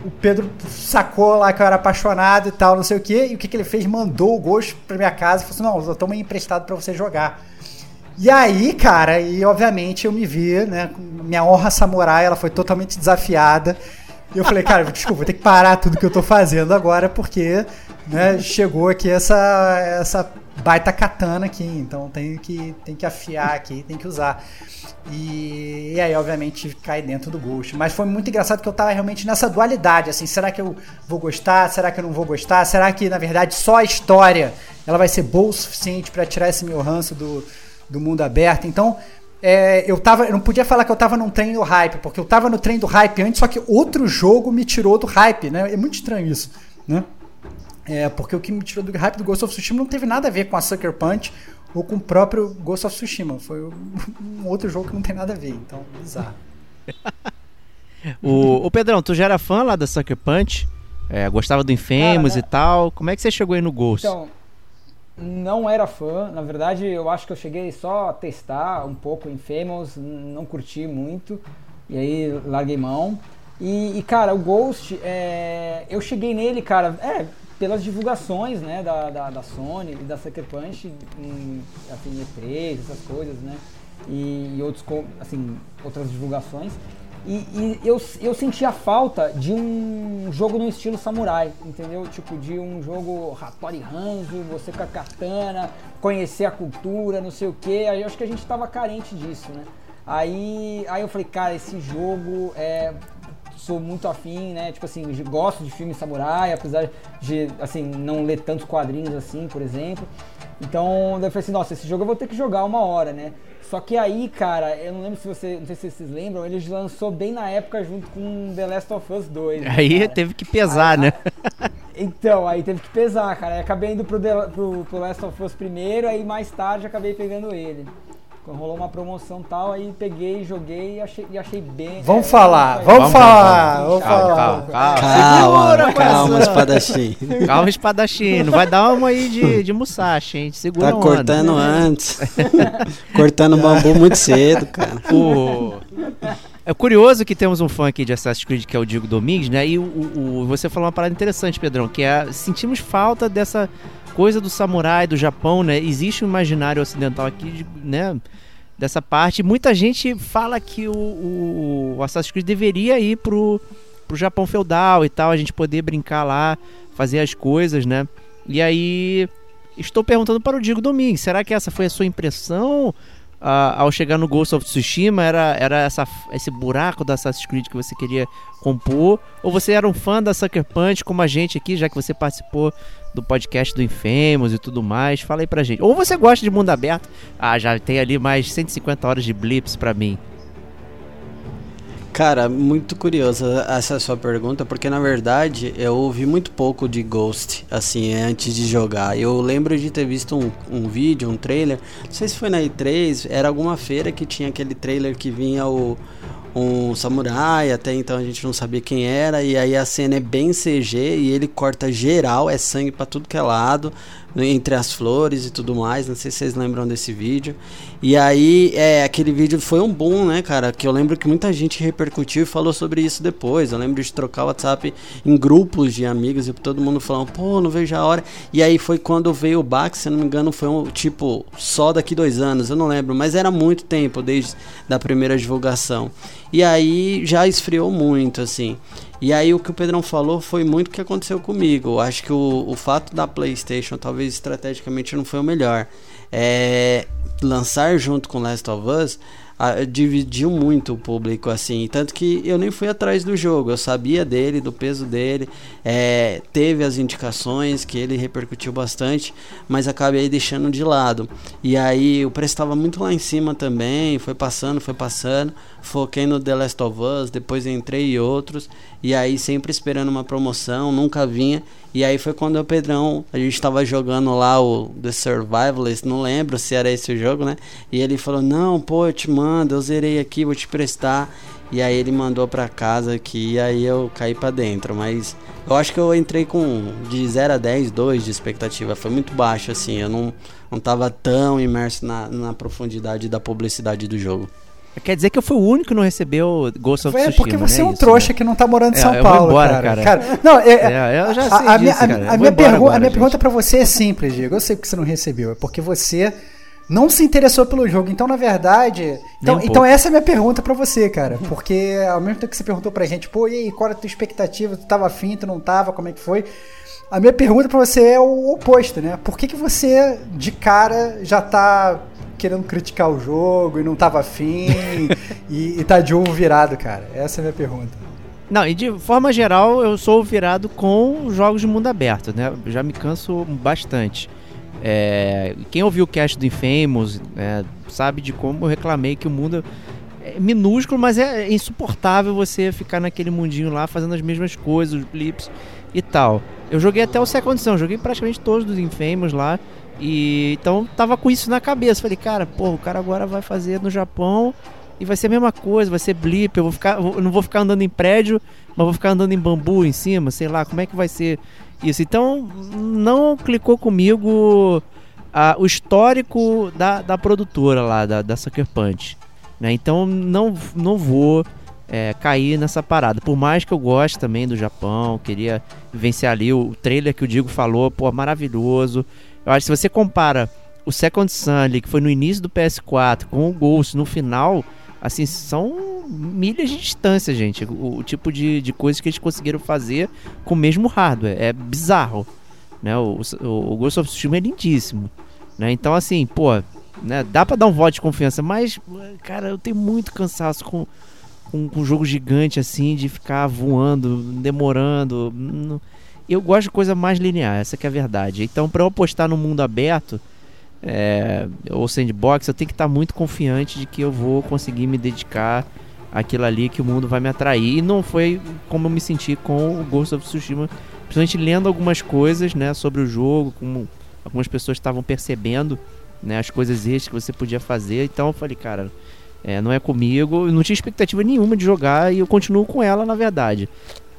[0.03, 3.27] o Pedro sacou lá que eu era apaixonado e tal, não sei o que.
[3.27, 3.86] E o que, que ele fez?
[3.86, 6.93] Mandou o Ghost pra minha casa e falou assim: Não, eu tomo emprestado pra você
[6.93, 7.41] jogar.
[8.17, 10.89] E aí, cara, e obviamente eu me vi, né?
[10.98, 13.77] Minha honra samurai, ela foi totalmente desafiada.
[14.36, 17.09] E eu falei, cara, desculpa, vou ter que parar tudo que eu tô fazendo agora,
[17.09, 17.65] porque
[18.07, 20.31] né, chegou aqui essa, essa
[20.62, 24.44] baita katana aqui, então tem que, tem que afiar aqui, tem que usar.
[25.12, 27.75] E, e aí, obviamente, cai dentro do Ghost.
[27.75, 30.75] Mas foi muito engraçado que eu tava realmente nessa dualidade, assim, será que eu
[31.08, 31.70] vou gostar?
[31.70, 32.66] Será que eu não vou gostar?
[32.66, 34.54] Será que, na verdade, só a história
[34.86, 37.46] ela vai ser boa o suficiente para tirar esse meu ranço do,
[37.89, 38.68] do mundo aberto?
[38.68, 38.98] Então,
[39.42, 42.20] é, eu, tava, eu não podia falar que eu tava num trem do hype, porque
[42.20, 45.50] eu tava no trem do hype antes, só que outro jogo me tirou do hype,
[45.50, 45.74] né?
[45.74, 46.51] É muito estranho isso,
[46.88, 47.04] né?
[47.89, 50.27] É, porque o que me tirou do hype do Ghost of Tsushima não teve nada
[50.27, 51.34] a ver com a Sucker Punch
[51.74, 53.39] ou com o próprio Ghost of Tsushima.
[53.39, 56.34] Foi um outro jogo que não tem nada a ver, então, bizarro.
[58.24, 60.65] O, o Pedrão, tu já era fã lá da Sucker Punch?
[61.10, 62.91] É, gostava do Infamous Cara, e tal.
[62.91, 64.08] Como é que você chegou aí no Ghost?
[64.08, 64.29] Então,
[65.18, 66.31] não era fã.
[66.31, 70.46] Na verdade, eu acho que eu cheguei só a testar um pouco o Infamous, não
[70.46, 71.42] curti muito.
[71.90, 73.20] E aí larguei mão.
[73.59, 77.25] E, e, cara, o Ghost, é, eu cheguei nele, cara, é,
[77.59, 80.87] pelas divulgações, né, da, da, da Sony e da Sucker Punch
[81.19, 83.57] em assim, E3, essas coisas, né?
[84.07, 84.83] E, e outros,
[85.19, 86.72] assim, outras divulgações.
[87.25, 92.07] E, e eu, eu senti a falta de um jogo no estilo samurai, entendeu?
[92.07, 95.69] Tipo, de um jogo Hattori Hanzo, você com a katana,
[96.01, 97.85] conhecer a cultura, não sei o que.
[97.87, 99.65] Aí eu acho que a gente tava carente disso, né?
[100.07, 102.93] Aí, aí eu falei, cara, esse jogo é.
[103.59, 104.72] Sou muito afim, né?
[104.72, 106.89] Tipo assim, gosto de filme samurai, apesar
[107.22, 110.07] de, assim, não ler tantos quadrinhos assim, por exemplo.
[110.61, 113.33] Então, eu falei assim, nossa, esse jogo eu vou ter que jogar uma hora, né?
[113.61, 116.67] Só que aí, cara, eu não lembro se você, não sei se vocês lembram, ele
[116.69, 119.61] lançou bem na época junto com The Last of Us 2.
[119.61, 120.11] né, Aí cara?
[120.11, 121.13] teve que pesar, né?
[122.01, 123.55] Então, aí teve que pesar, cara.
[123.55, 127.13] Aí acabei indo pro, The- pro, pro Last of Us primeiro, aí mais tarde acabei
[127.13, 127.85] pegando ele.
[128.51, 132.01] Rolou uma promoção e tal, aí peguei, joguei e achei, e achei bem.
[132.03, 134.03] Vamos é, falar, vamos Vamos, falar, vamos.
[134.03, 134.35] Calma, falar.
[134.35, 135.00] calma, calma.
[135.00, 136.40] Calma, calma, coração.
[136.40, 137.18] espadachim.
[137.46, 138.44] Calma, espadachim.
[138.44, 140.51] Não vai dar uma aí de, de Musashi, hein?
[140.51, 141.05] Segura Tá onda.
[141.05, 142.20] cortando antes.
[143.16, 145.01] cortando bambu muito cedo, cara.
[145.14, 145.74] O...
[146.66, 149.50] É curioso que temos um fã aqui de Assassin's Creed que é o Diego Domingues,
[149.50, 149.66] né?
[149.68, 153.68] E o, o- o- você falou uma parada interessante, Pedrão, que é sentimos falta dessa
[154.20, 155.79] coisa do samurai do Japão, né?
[155.79, 158.20] Existe um imaginário ocidental aqui, né?
[158.77, 159.42] Dessa parte.
[159.42, 163.62] Muita gente fala que o, o, o Assassin's Creed deveria ir pro,
[164.05, 166.58] pro Japão feudal e tal, a gente poder brincar lá,
[166.96, 168.05] fazer as coisas, né?
[168.46, 169.29] E aí
[169.77, 172.94] estou perguntando para o Diego Domingues, será que essa foi a sua impressão?
[173.42, 177.68] Ah, ao chegar no Ghost of Tsushima era, era essa, esse buraco da Assassin's Creed
[177.68, 178.28] que você queria
[178.62, 179.20] compor?
[179.42, 182.14] Ou você era um fã da Sucker Punch como a gente aqui, já que você
[182.14, 182.74] participou
[183.14, 185.22] do podcast do Infamous e tudo mais?
[185.22, 185.82] Fala aí pra gente.
[185.82, 187.10] Ou você gosta de mundo aberto?
[187.40, 190.18] Ah, já tem ali mais 150 horas de blips pra mim.
[192.20, 197.66] Cara, muito curiosa essa sua pergunta, porque na verdade eu ouvi muito pouco de Ghost,
[197.72, 199.18] assim, antes de jogar.
[199.18, 202.60] Eu lembro de ter visto um, um vídeo, um trailer, não sei se foi na
[202.60, 205.98] E3, era alguma feira que tinha aquele trailer que vinha o,
[206.53, 210.20] um samurai, até então a gente não sabia quem era, e aí a cena é
[210.20, 213.94] bem CG e ele corta geral, é sangue pra tudo que é lado,
[214.35, 217.55] entre as flores e tudo mais, não sei se vocês lembram desse vídeo.
[218.01, 221.51] E aí, é, aquele vídeo foi um boom, né, cara, que eu lembro que muita
[221.51, 223.72] gente repercutiu e falou sobre isso depois.
[223.72, 224.94] Eu lembro de trocar o WhatsApp
[225.25, 228.24] em grupos de amigos e todo mundo falando, pô, não vejo a hora.
[228.53, 231.46] E aí foi quando veio o back, se eu não me engano, foi um tipo
[231.57, 234.55] só daqui dois anos, eu não lembro, mas era muito tempo desde
[234.87, 236.11] da primeira divulgação.
[236.51, 238.77] E aí já esfriou muito, assim.
[239.22, 241.90] E aí o que o Pedrão falou foi muito o que aconteceu comigo.
[241.90, 245.88] Eu acho que o, o fato da PlayStation talvez estrategicamente não foi o melhor.
[246.32, 247.05] É,
[247.42, 249.20] lançar junto com Last of Us
[249.58, 253.77] ah, dividiu muito o público assim, tanto que eu nem fui atrás do jogo, eu
[253.77, 255.50] sabia dele, do peso dele,
[255.83, 259.33] é, teve as indicações que ele repercutiu bastante,
[259.68, 261.29] mas acabei deixando de lado.
[261.63, 266.25] E aí o preço estava muito lá em cima também, foi passando, foi passando, foquei
[266.25, 268.70] no The Last of Us, depois entrei em outros,
[269.01, 271.63] e aí sempre esperando uma promoção, nunca vinha.
[271.92, 276.22] E aí foi quando o Pedrão, a gente tava jogando lá o The Survivalist, não
[276.22, 277.57] lembro se era esse o jogo, né?
[277.92, 281.33] E ele falou: "Não, pô, eu te mando, eu zerei aqui, vou te prestar".
[281.72, 285.36] E aí ele mandou pra casa aqui, e aí eu caí pra dentro, mas
[285.70, 289.34] eu acho que eu entrei com de 0 a 10, 2 de expectativa, foi muito
[289.34, 290.34] baixo assim, eu não
[290.72, 294.48] não tava tão imerso na, na profundidade da publicidade do jogo.
[295.03, 297.55] Quer dizer que eu fui o único que não recebeu Ghost of É Tsushima, porque
[297.58, 297.82] você né?
[297.82, 298.34] é um Isso, trouxa né?
[298.34, 300.03] que não tá morando em É, São Paulo, embora, cara.
[300.03, 300.40] cara.
[300.44, 302.32] não, é, É, eu já sei a, disso, minha, a- cara.
[302.32, 304.55] a Eu minha, pergu- agora, a minha pergunta pra você é simples, Diego.
[304.55, 305.51] Eu sei que você não recebeu.
[305.51, 306.34] É porque você
[306.90, 308.10] não se interessou pelo jogo.
[308.10, 309.20] Então, na verdade.
[309.42, 311.38] Então, um então essa é a minha pergunta pra você, cara.
[311.48, 314.02] Porque ao mesmo tempo que você perguntou pra gente, pô, e aí, qual era a
[314.02, 314.75] tua expectativa?
[314.75, 316.44] Tu tava afim, tu não tava, como é que foi?
[317.12, 319.20] A minha pergunta pra você é o oposto, né?
[319.24, 322.00] Por que, que você, de cara, já tá
[322.38, 324.68] querendo criticar o jogo e não tava afim
[325.50, 327.08] e, e tá de ovo virado, cara?
[327.14, 328.10] Essa é a minha pergunta.
[328.50, 332.52] Não, e de forma geral, eu sou virado com jogos de mundo aberto, né?
[332.66, 334.28] Já me canso bastante.
[334.81, 339.29] É, quem ouviu o cast do Infamous é, sabe de como eu reclamei que o
[339.29, 339.63] mundo
[340.24, 345.03] é minúsculo, mas é insuportável você ficar naquele mundinho lá fazendo as mesmas coisas, os
[345.05, 345.50] blips
[345.94, 346.42] e tal.
[346.72, 349.59] Eu joguei até o Second Son, joguei praticamente todos dos Infamous lá.
[350.00, 352.01] E então tava com isso na cabeça.
[352.01, 354.53] Falei, cara, pô, o cara agora vai fazer no Japão
[355.00, 356.57] e vai ser a mesma coisa, vai ser blip.
[356.57, 359.39] Eu vou ficar, eu não vou ficar andando em prédio, mas vou ficar andando em
[359.39, 361.39] bambu em cima, sei lá, como é que vai ser
[361.83, 362.01] isso.
[362.01, 364.81] Então não clicou comigo
[365.33, 369.18] ah, o histórico da, da produtora lá, da, da Sucker Punch.
[369.59, 369.72] Né?
[369.72, 371.46] Então não, não vou
[371.87, 373.20] é, cair nessa parada.
[373.20, 375.61] Por mais que eu goste também do Japão, queria
[375.92, 379.05] vencer ali o trailer que o Digo falou, pô, maravilhoso.
[379.46, 380.50] Eu acho que se você compara
[380.85, 384.63] o Second Sun ali, que foi no início do PS4, com o Ghost no final,
[385.01, 387.66] assim, são milhas de distância, gente.
[387.66, 390.09] O, o tipo de, de coisas que eles conseguiram fazer
[390.44, 391.38] com o mesmo hardware.
[391.40, 392.25] É bizarro.
[392.81, 392.98] Né?
[392.98, 395.09] O, o, o Ghost of Tsushima é lindíssimo.
[395.57, 395.72] Né?
[395.72, 396.62] Então, assim, pô,
[397.01, 397.24] né?
[397.24, 398.79] dá pra dar um voto de confiança, mas,
[399.24, 400.88] cara, eu tenho muito cansaço com,
[401.46, 405.81] com, com um jogo gigante assim, de ficar voando, demorando.
[406.27, 408.44] Eu gosto de coisa mais linear, essa é a verdade.
[408.44, 410.20] Então, pra eu apostar no mundo aberto,
[410.81, 414.98] é, ou sandbox, eu tenho que estar muito confiante de que eu vou conseguir me
[414.98, 415.65] dedicar
[416.11, 417.77] àquilo ali que o mundo vai me atrair.
[417.77, 420.70] E não foi como eu me senti com o Ghost of Tsushima,
[421.03, 423.87] principalmente lendo algumas coisas, né, sobre o jogo, como
[424.24, 425.77] algumas pessoas estavam percebendo,
[426.22, 428.05] né, as coisas extras que você podia fazer.
[428.05, 428.92] Então eu falei, cara,
[429.44, 432.81] é, não é comigo, eu não tinha expectativa nenhuma de jogar e eu continuo com
[432.81, 433.68] ela, na verdade.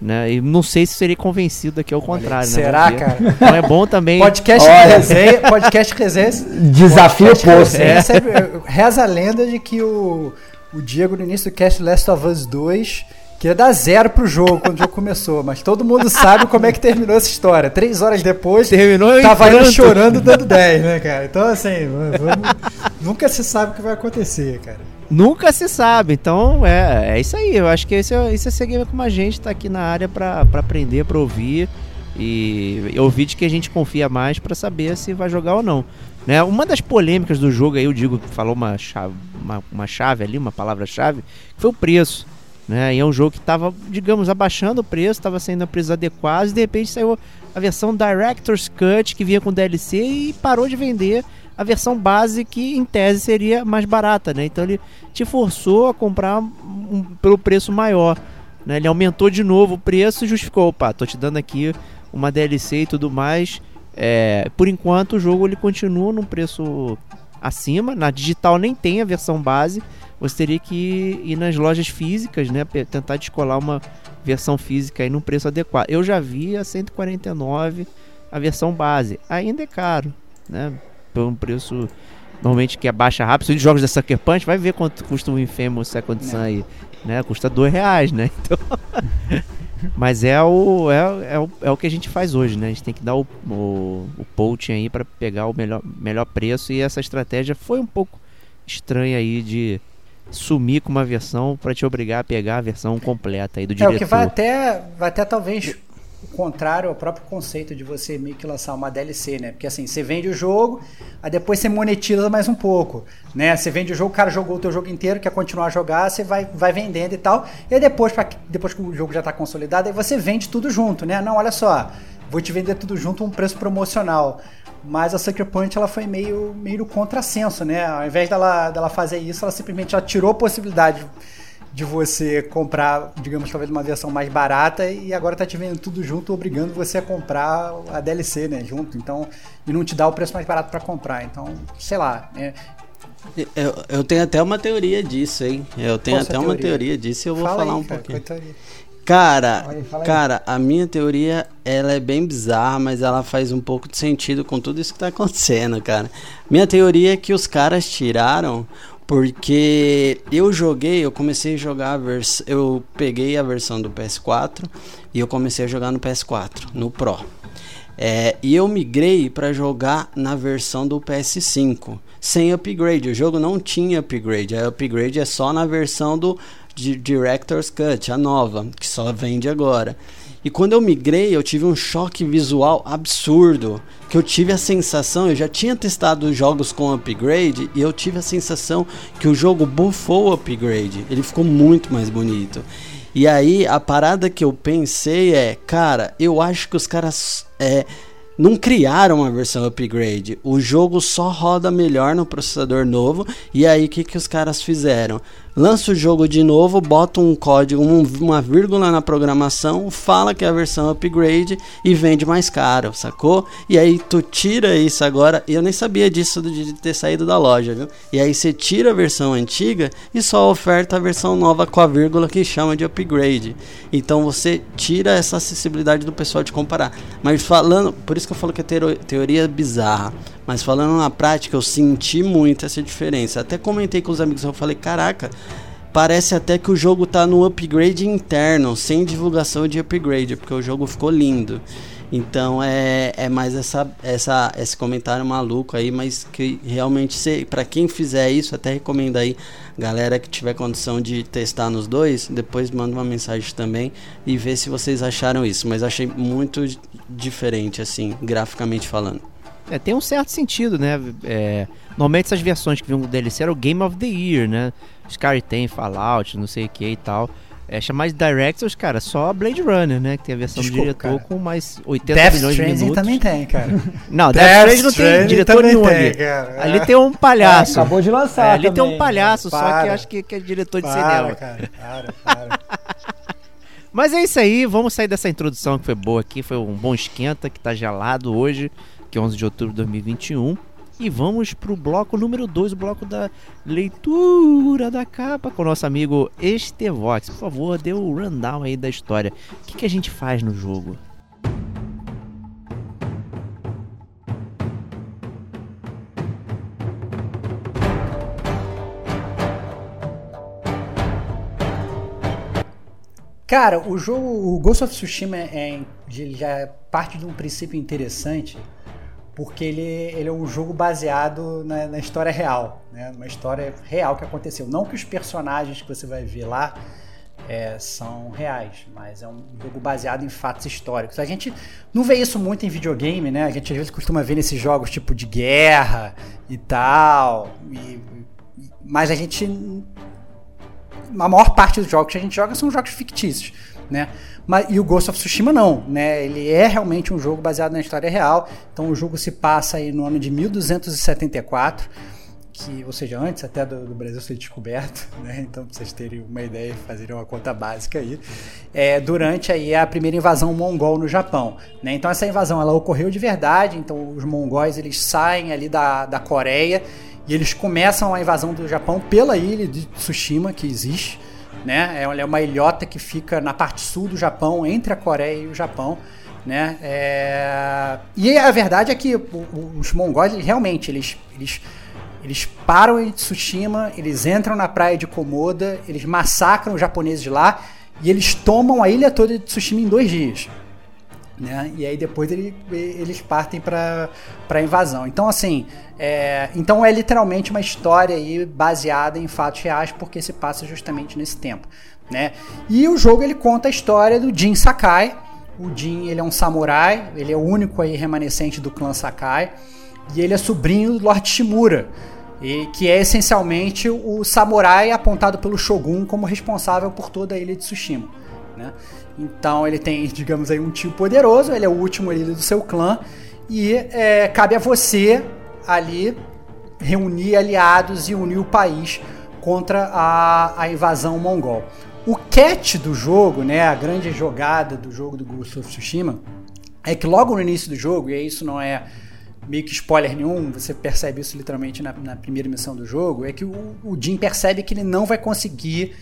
[0.01, 0.33] Né?
[0.33, 2.49] E não sei se serei convencido daqui ao contrário.
[2.49, 2.55] né?
[2.55, 3.19] Será, cara?
[3.21, 4.19] Então é bom também.
[4.19, 4.97] Podcast Olha.
[4.97, 6.31] resenha, podcast resenha.
[6.73, 7.77] Desafio podcast posto.
[7.77, 8.33] resenha sempre-
[8.65, 10.33] reza a lenda de que o,
[10.73, 13.05] o Diego no início do cast Last of Us 2
[13.39, 16.73] queria dar zero pro jogo quando o jogo começou, mas todo mundo sabe como é
[16.73, 17.69] que terminou essa história.
[17.69, 19.73] Três horas depois, Terminou tava ele pranto.
[19.73, 21.25] chorando dando 10, né, cara?
[21.27, 22.55] Então, assim, vamos-
[23.03, 24.79] nunca se sabe o que vai acontecer, cara.
[25.11, 27.57] Nunca se sabe, então é, é isso aí.
[27.57, 30.09] Eu acho que esse é, esse é seguir como a gente tá aqui na área
[30.09, 31.69] pra aprender, pra ouvir
[32.17, 35.85] e ouvir de que a gente confia mais pra saber se vai jogar ou não.
[36.27, 36.41] Né?
[36.43, 40.39] Uma das polêmicas do jogo aí, o Digo falou uma chave, uma, uma chave ali,
[40.39, 41.25] uma palavra-chave,
[41.57, 42.27] foi o preço.
[42.69, 42.95] Né?
[42.95, 46.53] E é um jogo que estava, digamos, abaixando o preço, estava saindo a preços adequados,
[46.53, 47.19] e de repente saiu
[47.53, 51.25] a versão Director's Cut, que vinha com DLC, e parou de vender
[51.61, 54.33] a versão base, que em tese seria mais barata.
[54.33, 54.47] Né?
[54.47, 54.81] Então ele
[55.13, 58.19] te forçou a comprar um- pelo preço maior.
[58.65, 58.79] Né?
[58.79, 61.75] Ele aumentou de novo o preço e justificou, opa, tô te dando aqui
[62.11, 63.61] uma DLC e tudo mais.
[63.95, 66.97] É, por enquanto o jogo ele continua num preço
[67.43, 67.95] acima.
[67.95, 69.83] Na digital nem tem a versão base.
[70.19, 72.65] Você teria que ir nas lojas físicas, né?
[72.91, 73.83] Tentar descolar uma
[74.25, 75.91] versão física aí num preço adequado.
[75.91, 77.87] Eu já vi a 149
[78.33, 79.21] a versão base.
[79.29, 80.11] Ainda é caro,
[80.49, 80.73] né?
[81.13, 81.89] Por um preço
[82.43, 83.47] normalmente que é baixa rápido.
[83.49, 86.65] Se de jogos da Sucker Punch, vai ver quanto custa o Infamous Second Sun aí,
[87.05, 87.23] né?
[87.23, 88.31] Custa dois reais, né?
[88.45, 88.59] Então...
[89.97, 92.67] Mas é o, é, é, o, é o que a gente faz hoje, né?
[92.67, 96.27] A gente tem que dar o, o, o poaching aí para pegar o melhor, melhor
[96.27, 98.21] preço e essa estratégia foi um pouco
[98.67, 99.81] estranha aí de
[100.31, 103.77] sumir com uma versão para te obrigar a pegar a versão completa aí do É,
[103.77, 103.95] diretor.
[103.97, 105.75] o que vai até, vai até talvez
[106.29, 109.51] contrário ao próprio conceito de você meio que lançar uma DLC, né?
[109.53, 110.81] Porque assim, você vende o jogo,
[111.23, 113.05] aí depois você monetiza mais um pouco,
[113.35, 113.57] né?
[113.57, 116.11] Você vende o jogo, o cara jogou o teu jogo inteiro, quer continuar a jogar,
[116.11, 117.47] você vai, vai vendendo e tal.
[117.71, 120.71] E aí depois, pra, depois que o jogo já está consolidado, aí você vende tudo
[120.71, 121.21] junto, né?
[121.21, 121.91] Não, olha só,
[122.31, 124.41] vou te vender tudo junto a um preço promocional.
[124.83, 127.85] Mas a Sucker Punch ela foi meio, meio contrassenso, né?
[127.85, 131.05] Ao invés dela, dela fazer isso, ela simplesmente já tirou a possibilidade
[131.73, 136.03] de você comprar, digamos, talvez uma versão mais barata e agora tá te vendendo tudo
[136.03, 138.99] junto, obrigando você a comprar a DLC, né, junto.
[138.99, 139.29] Então,
[139.67, 141.25] e não te dá o preço mais barato para comprar.
[141.25, 142.55] Então, sei lá, né?
[143.55, 145.67] Eu, eu tenho até uma teoria disso, hein?
[145.77, 146.69] Eu tenho Qual até sua uma teoria?
[146.71, 148.21] teoria disso e eu vou Fala falar aí, um cara, pouquinho.
[148.21, 148.55] teoria?
[149.05, 149.85] Cara, aí.
[150.05, 154.45] cara, a minha teoria ela é bem bizarra, mas ela faz um pouco de sentido
[154.45, 156.11] com tudo isso que tá acontecendo, cara.
[156.49, 158.67] Minha teoria é que os caras tiraram
[159.11, 164.71] porque eu joguei, eu comecei a jogar a versão, eu peguei a versão do PS4
[165.13, 167.19] e eu comecei a jogar no PS4, no Pro.
[167.99, 173.09] É, e eu migrei para jogar na versão do PS5, sem upgrade.
[173.09, 174.55] O jogo não tinha upgrade.
[174.55, 176.39] A upgrade é só na versão do
[176.73, 179.97] Di- Director's Cut, a nova, que só vende agora.
[180.43, 183.81] E quando eu migrei, eu tive um choque visual absurdo.
[184.09, 187.93] Que eu tive a sensação, eu já tinha testado os jogos com upgrade e eu
[187.93, 188.87] tive a sensação
[189.19, 191.05] que o jogo buffou o upgrade.
[191.11, 192.63] Ele ficou muito mais bonito.
[193.15, 197.85] E aí, a parada que eu pensei é, cara, eu acho que os caras é,
[198.39, 200.39] não criaram uma versão upgrade.
[200.43, 203.27] O jogo só roda melhor no processador novo.
[203.53, 205.21] E aí, o que, que os caras fizeram?
[205.61, 210.43] Lança o jogo de novo, bota um código, um- uma vírgula na programação, fala que
[210.43, 213.45] é a versão upgrade e vende mais caro, sacou?
[213.69, 217.75] E aí tu tira isso agora, eu nem sabia disso de ter saído da loja,
[217.75, 217.89] viu?
[218.11, 221.87] E aí você tira a versão antiga e só oferta a versão nova com a
[221.87, 223.55] vírgula que chama de upgrade.
[223.93, 226.97] Então você tira essa acessibilidade do pessoal de comparar.
[227.23, 230.11] Mas falando, por isso que eu falo que é teoria bizarra.
[230.47, 233.41] Mas falando na prática, eu senti muito essa diferença.
[233.41, 235.31] Até comentei com os amigos, eu falei, caraca,
[235.93, 240.63] parece até que o jogo tá no upgrade interno, sem divulgação de upgrade, porque o
[240.63, 241.61] jogo ficou lindo.
[242.13, 247.87] Então é, é mais essa, essa, esse comentário maluco aí, mas que realmente, para quem
[247.87, 249.37] fizer isso, até recomendo aí,
[249.79, 253.93] galera que tiver condição de testar nos dois, depois manda uma mensagem também
[254.27, 255.69] e vê se vocês acharam isso.
[255.69, 256.65] Mas achei muito
[257.09, 259.30] diferente, assim, graficamente falando.
[259.71, 261.01] É, tem um certo sentido, né?
[261.25, 264.73] É, normalmente essas versões que vinham do DLC era o Game of the Year, né?
[265.09, 267.31] Sky tem Fallout, não sei o que e tal.
[267.73, 270.17] É, chamar de Directors, cara, só Blade Runner, né?
[270.17, 271.29] Que tem a versão Desculpa, do diretor cara.
[271.29, 272.95] com mais 80 Death milhões de Stranding minutos.
[273.03, 273.69] também tem, cara.
[274.11, 276.15] Não, Death Death Stranding não tem Stranding diretor nenhum tem, ali.
[276.17, 276.63] cara.
[276.65, 277.79] Ali tem um palhaço.
[277.79, 278.95] É, acabou de lançar É, ali tem também.
[278.95, 281.35] um palhaço, só que acho que, que é diretor de Para, cinema.
[281.37, 282.13] cara, para,
[282.49, 282.59] para.
[283.93, 286.93] Mas é isso aí, vamos sair dessa introdução que foi boa aqui, foi um bom
[286.95, 288.71] esquenta que tá gelado hoje,
[289.11, 290.57] que é 11 de outubro de 2021.
[290.99, 293.31] E vamos pro bloco número 2, o bloco da
[293.65, 297.31] leitura da capa com o nosso amigo Estevox.
[297.31, 299.33] Por favor, dê o rundown aí da história.
[299.63, 300.99] O que, que a gente faz no jogo?
[313.51, 318.57] Cara, o jogo, o Ghost of Tsushima é, ele já parte de um princípio interessante,
[319.35, 323.13] porque ele, ele é um jogo baseado na, na história real, né?
[323.15, 324.67] Uma história real que aconteceu.
[324.67, 326.75] Não que os personagens que você vai ver lá
[327.49, 331.19] é, são reais, mas é um jogo baseado em fatos históricos.
[331.19, 331.53] A gente
[331.93, 333.45] não vê isso muito em videogame, né?
[333.45, 336.15] A gente às vezes costuma ver nesses jogos tipo de guerra
[336.49, 338.01] e tal, e-
[338.85, 339.47] mas a gente
[341.19, 343.53] a maior parte dos jogos que a gente joga são jogos fictícios,
[343.91, 344.09] né?
[344.47, 346.25] Mas, e o Ghost of Tsushima não, né?
[346.25, 348.49] Ele é realmente um jogo baseado na história real.
[348.73, 351.89] Então o jogo se passa aí no ano de 1274,
[352.53, 355.41] que, ou seja, antes até do, do Brasil ser descoberto, né?
[355.41, 358.21] Então pra vocês terem uma ideia, fazerem uma conta básica aí,
[358.73, 361.95] é, durante aí a primeira invasão mongol no Japão, né?
[361.95, 363.77] Então essa invasão ela ocorreu de verdade.
[363.77, 366.83] Então os mongóis eles saem ali da, da Coreia
[367.27, 371.19] E eles começam a invasão do Japão pela ilha de Tsushima, que existe.
[371.65, 372.03] Né?
[372.03, 375.55] É uma ilhota que fica na parte sul do Japão, entre a Coreia e o
[375.55, 375.99] Japão.
[376.45, 376.79] Né?
[376.83, 377.99] É...
[378.17, 381.61] E a verdade é que os mongóis realmente eles, eles,
[382.25, 387.63] eles param em Tsushima, eles entram na praia de Komoda, eles massacram os japoneses lá
[388.03, 390.49] e eles tomam a ilha toda de Tsushima em dois dias.
[391.41, 391.73] Né?
[391.75, 394.11] E aí depois ele, eles partem para
[394.51, 395.07] a invasão.
[395.07, 395.67] Então assim,
[395.99, 401.17] é, então é literalmente uma história aí baseada em fatos reais porque se passa justamente
[401.17, 401.67] nesse tempo,
[402.11, 402.33] né?
[402.69, 405.17] E o jogo ele conta a história do Jin Sakai,
[405.59, 409.53] o Jin, ele é um samurai, ele é o único aí remanescente do clã Sakai,
[410.15, 411.89] e ele é sobrinho do Lord Shimura,
[412.41, 417.55] e, que é essencialmente o samurai apontado pelo Shogun como responsável por toda a ilha
[417.55, 418.09] de Tsushima,
[418.57, 418.73] né?
[419.21, 422.63] Então ele tem, digamos aí, um tio poderoso, ele é o último líder do seu
[422.63, 422.99] clã,
[423.51, 425.23] e é, cabe a você
[425.67, 426.17] ali
[426.79, 428.99] reunir aliados e unir o país
[429.43, 431.63] contra a, a invasão mongol.
[432.07, 436.19] O catch do jogo, né, a grande jogada do jogo do Ghost of Tsushima,
[436.83, 438.85] é que logo no início do jogo, e isso não é
[439.47, 443.33] meio que spoiler nenhum, você percebe isso literalmente na, na primeira missão do jogo, é
[443.33, 445.95] que o, o Jin percebe que ele não vai conseguir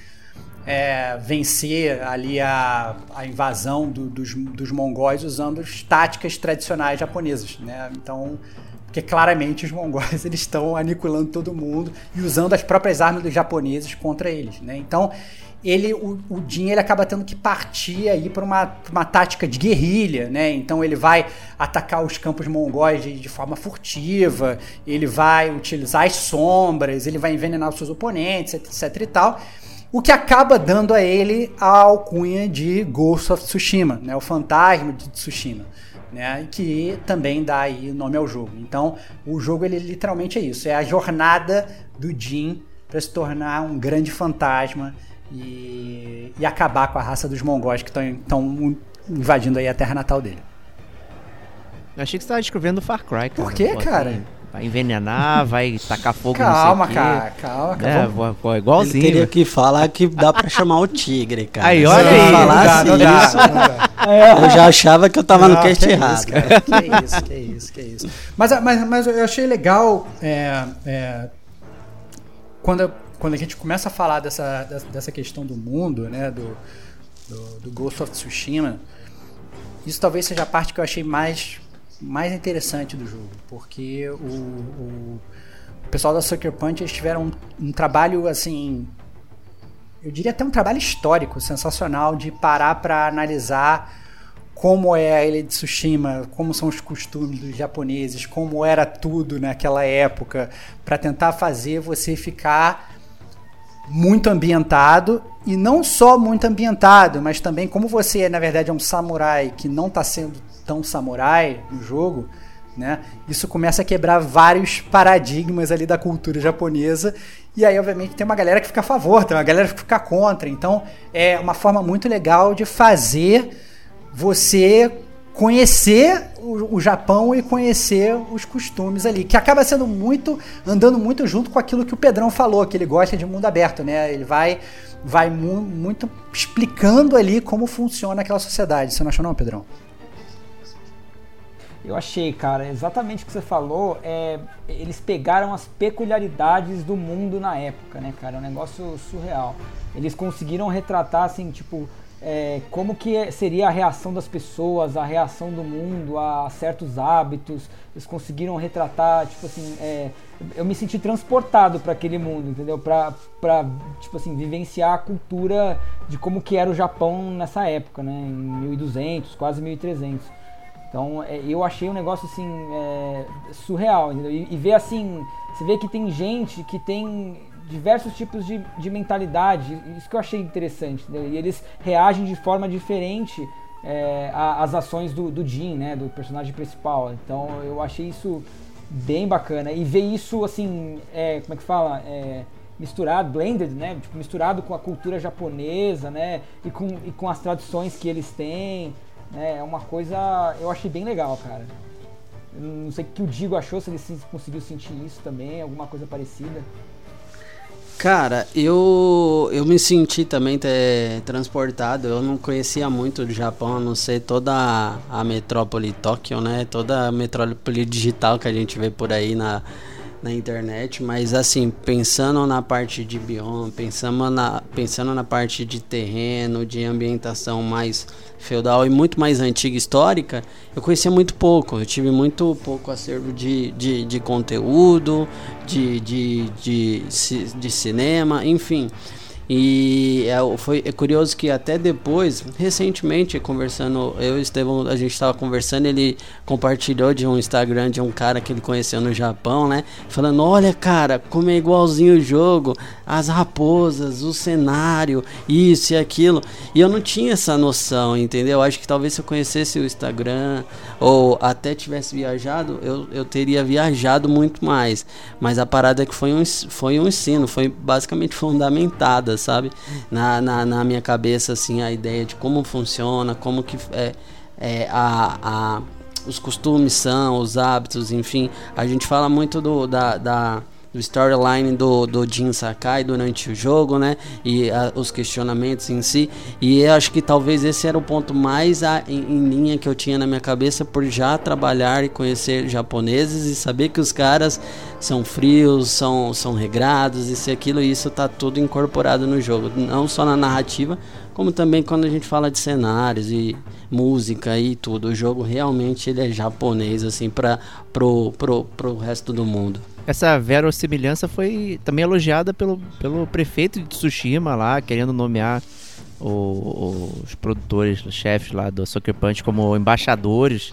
[0.68, 7.58] é, vencer ali a, a invasão do, dos, dos mongóis usando as táticas tradicionais japonesas,
[7.58, 7.90] né?
[7.96, 8.38] Então,
[8.84, 13.32] porque claramente os mongóis eles estão aniquilando todo mundo e usando as próprias armas dos
[13.32, 14.76] japoneses contra eles, né?
[14.76, 15.10] Então,
[15.64, 19.58] ele, o, o Jin ele acaba tendo que partir aí para uma, uma tática de
[19.58, 20.50] guerrilha, né?
[20.50, 21.26] Então ele vai
[21.58, 27.32] atacar os campos mongóis de, de, forma furtiva, ele vai utilizar as sombras, ele vai
[27.32, 29.40] envenenar os seus oponentes, etc e tal.
[29.90, 34.14] O que acaba dando a ele a alcunha de Ghost of Tsushima, né?
[34.14, 35.64] O fantasma de Tsushima.
[36.10, 38.52] Né, que também dá aí nome ao jogo.
[38.56, 38.96] Então,
[39.26, 43.78] o jogo ele literalmente é isso, é a jornada do Jin para se tornar um
[43.78, 44.94] grande fantasma
[45.30, 48.74] e, e acabar com a raça dos mongóis que estão
[49.06, 50.42] invadindo aí a terra natal dele.
[51.94, 53.28] Eu achei que você estava descrevendo Far Cry.
[53.28, 53.34] Cara.
[53.34, 54.22] Por que, cara?
[54.58, 58.30] Vai envenenar, vai tacar fogo calma, no cara, calma, calma.
[58.30, 59.04] É, pô, igualzinho.
[59.04, 61.68] Ele teria que falar que dá pra chamar o tigre, cara.
[61.68, 62.32] Aí, olha aí.
[62.32, 64.44] Falar não dá, assim, não dá, não dá.
[64.44, 66.16] Eu já achava que eu tava não, no cast que errado.
[66.16, 66.60] Isso, cara.
[66.60, 68.10] Que isso, que isso, que isso.
[68.36, 71.28] Mas, mas, mas eu achei legal é, é,
[72.62, 76.56] quando quando a gente começa a falar dessa, dessa questão do mundo, né, do,
[77.28, 78.78] do, do, Ghost of Tsushima,
[79.84, 81.60] isso talvez seja a parte que eu achei mais,
[82.00, 85.20] mais interessante do jogo, porque o, o,
[85.90, 88.86] pessoal da Sucker Punch eles tiveram um, um trabalho assim,
[90.02, 93.92] eu diria até um trabalho histórico, sensacional de parar para analisar
[94.54, 99.40] como é a ilha de Tsushima, como são os costumes dos japoneses, como era tudo
[99.40, 100.50] naquela época,
[100.84, 102.96] para tentar fazer você ficar
[103.88, 108.78] muito ambientado e não só muito ambientado, mas também como você na verdade é um
[108.78, 110.34] samurai que não está sendo
[110.68, 112.28] tão samurai no jogo,
[112.76, 113.00] né?
[113.26, 117.14] Isso começa a quebrar vários paradigmas ali da cultura japonesa
[117.56, 119.98] e aí obviamente tem uma galera que fica a favor, tem uma galera que fica
[119.98, 120.46] contra.
[120.46, 123.50] Então é uma forma muito legal de fazer
[124.12, 124.92] você
[125.32, 131.26] conhecer o, o, Japão e conhecer os costumes ali, que acaba sendo muito andando muito
[131.26, 134.12] junto com aquilo que o Pedrão falou, que ele gosta de mundo aberto, né?
[134.12, 134.58] Ele vai
[135.04, 138.92] vai mu muito explicando ali como funciona aquela sociedade.
[138.92, 139.64] Você não achou não, Pedrão?
[141.88, 143.98] Eu achei, cara, exatamente o que você falou.
[144.02, 148.36] É, eles pegaram as peculiaridades do mundo na época, né, cara?
[148.36, 149.56] É um negócio surreal.
[149.94, 151.88] Eles conseguiram retratar, assim, tipo,
[152.20, 156.98] é, como que é, seria a reação das pessoas, a reação do mundo a certos
[156.98, 157.70] hábitos.
[157.94, 160.10] Eles conseguiram retratar, tipo assim, é,
[160.56, 162.78] eu me senti transportado para aquele mundo, entendeu?
[162.78, 163.14] Para
[164.02, 168.12] tipo assim, vivenciar a cultura de como que era o Japão nessa época, né?
[168.12, 170.36] Em 1200, quase 1300.
[170.88, 174.30] Então, é, eu achei um negócio assim é, surreal, entendeu?
[174.30, 175.22] E, e ver assim,
[175.54, 177.36] você vê que tem gente que tem
[177.68, 179.78] diversos tipos de, de mentalidade.
[179.96, 181.04] Isso que eu achei interessante.
[181.10, 181.28] Né?
[181.32, 183.46] E eles reagem de forma diferente
[183.84, 185.42] é, às ações do, do
[185.76, 185.94] né?
[185.94, 187.12] Do personagem principal.
[187.12, 188.42] Então eu achei isso
[188.88, 189.70] bem bacana.
[189.70, 192.02] E ver isso assim, é, como é que fala?
[192.06, 192.44] É,
[192.78, 193.96] misturado, blended, né?
[194.00, 196.42] Tipo, misturado com a cultura japonesa, né?
[196.64, 198.94] E com, e com as tradições que eles têm.
[199.30, 199.58] Né?
[199.58, 200.56] É uma coisa.
[200.60, 201.66] Eu achei bem legal, cara.
[202.52, 206.06] Não sei o que o Digo achou, se ele conseguiu sentir isso também, alguma coisa
[206.06, 206.62] parecida.
[207.98, 212.06] Cara, eu, eu me senti também ter, transportado.
[212.06, 216.64] Eu não conhecia muito do Japão, a não ser toda a, a metrópole Tóquio, né?
[216.70, 219.62] Toda a metrópole digital que a gente vê por aí na,
[220.22, 225.80] na internet, mas assim, pensando na parte de bioma, pensando na, pensando na parte de
[225.80, 228.06] terreno, de ambientação mais
[228.38, 230.42] feudal e muito mais antiga histórica,
[230.74, 231.78] eu conhecia muito pouco.
[231.78, 235.28] Eu tive muito pouco acervo de, de, de conteúdo,
[235.66, 237.02] de, de, de,
[237.56, 238.90] de cinema, enfim.
[239.48, 244.94] E é, foi é curioso que até depois, recentemente, conversando, eu e o Estevão, a
[244.94, 249.12] gente estava conversando, ele compartilhou de um Instagram de um cara que ele conheceu no
[249.14, 249.84] Japão, né?
[250.08, 252.74] Falando, olha cara, como é igualzinho o jogo,
[253.08, 256.42] as raposas, o cenário, isso e aquilo.
[256.74, 258.60] E eu não tinha essa noção, entendeu?
[258.60, 260.62] Acho que talvez se eu conhecesse o Instagram
[261.00, 265.06] ou até tivesse viajado, eu, eu teria viajado muito mais.
[265.40, 269.70] Mas a parada é que foi um, foi um ensino, foi basicamente fundamentada sabe?
[270.10, 274.12] Na, na, na, minha cabeça, assim, a ideia de como funciona, como que é,
[274.58, 275.82] é a, a,
[276.26, 278.50] os costumes são, os hábitos, enfim.
[278.76, 283.54] A gente fala muito do, da, da do storyline do, do Jin Sakai durante o
[283.54, 284.16] jogo, né?
[284.44, 286.30] E a, os questionamentos em si.
[286.60, 289.88] E eu acho que talvez esse era o ponto mais a, em, em, linha que
[289.88, 294.12] eu tinha na minha cabeça por já trabalhar e conhecer japoneses e saber que os
[294.12, 294.60] caras
[294.98, 299.70] são frios, são, são regrados, e aquilo, e isso tá tudo incorporado no jogo.
[299.76, 300.98] Não só na narrativa,
[301.34, 303.54] como também quando a gente fala de cenários e
[303.90, 305.08] música e tudo.
[305.08, 307.58] O jogo realmente ele é japonês, assim, para
[307.92, 313.88] pro, pro, pro resto do mundo essa verossimilhança foi também elogiada pelo, pelo prefeito de
[313.88, 315.62] Tsushima lá, querendo nomear
[316.18, 320.72] o, os produtores, os chefes lá do Sucker Punch como embaixadores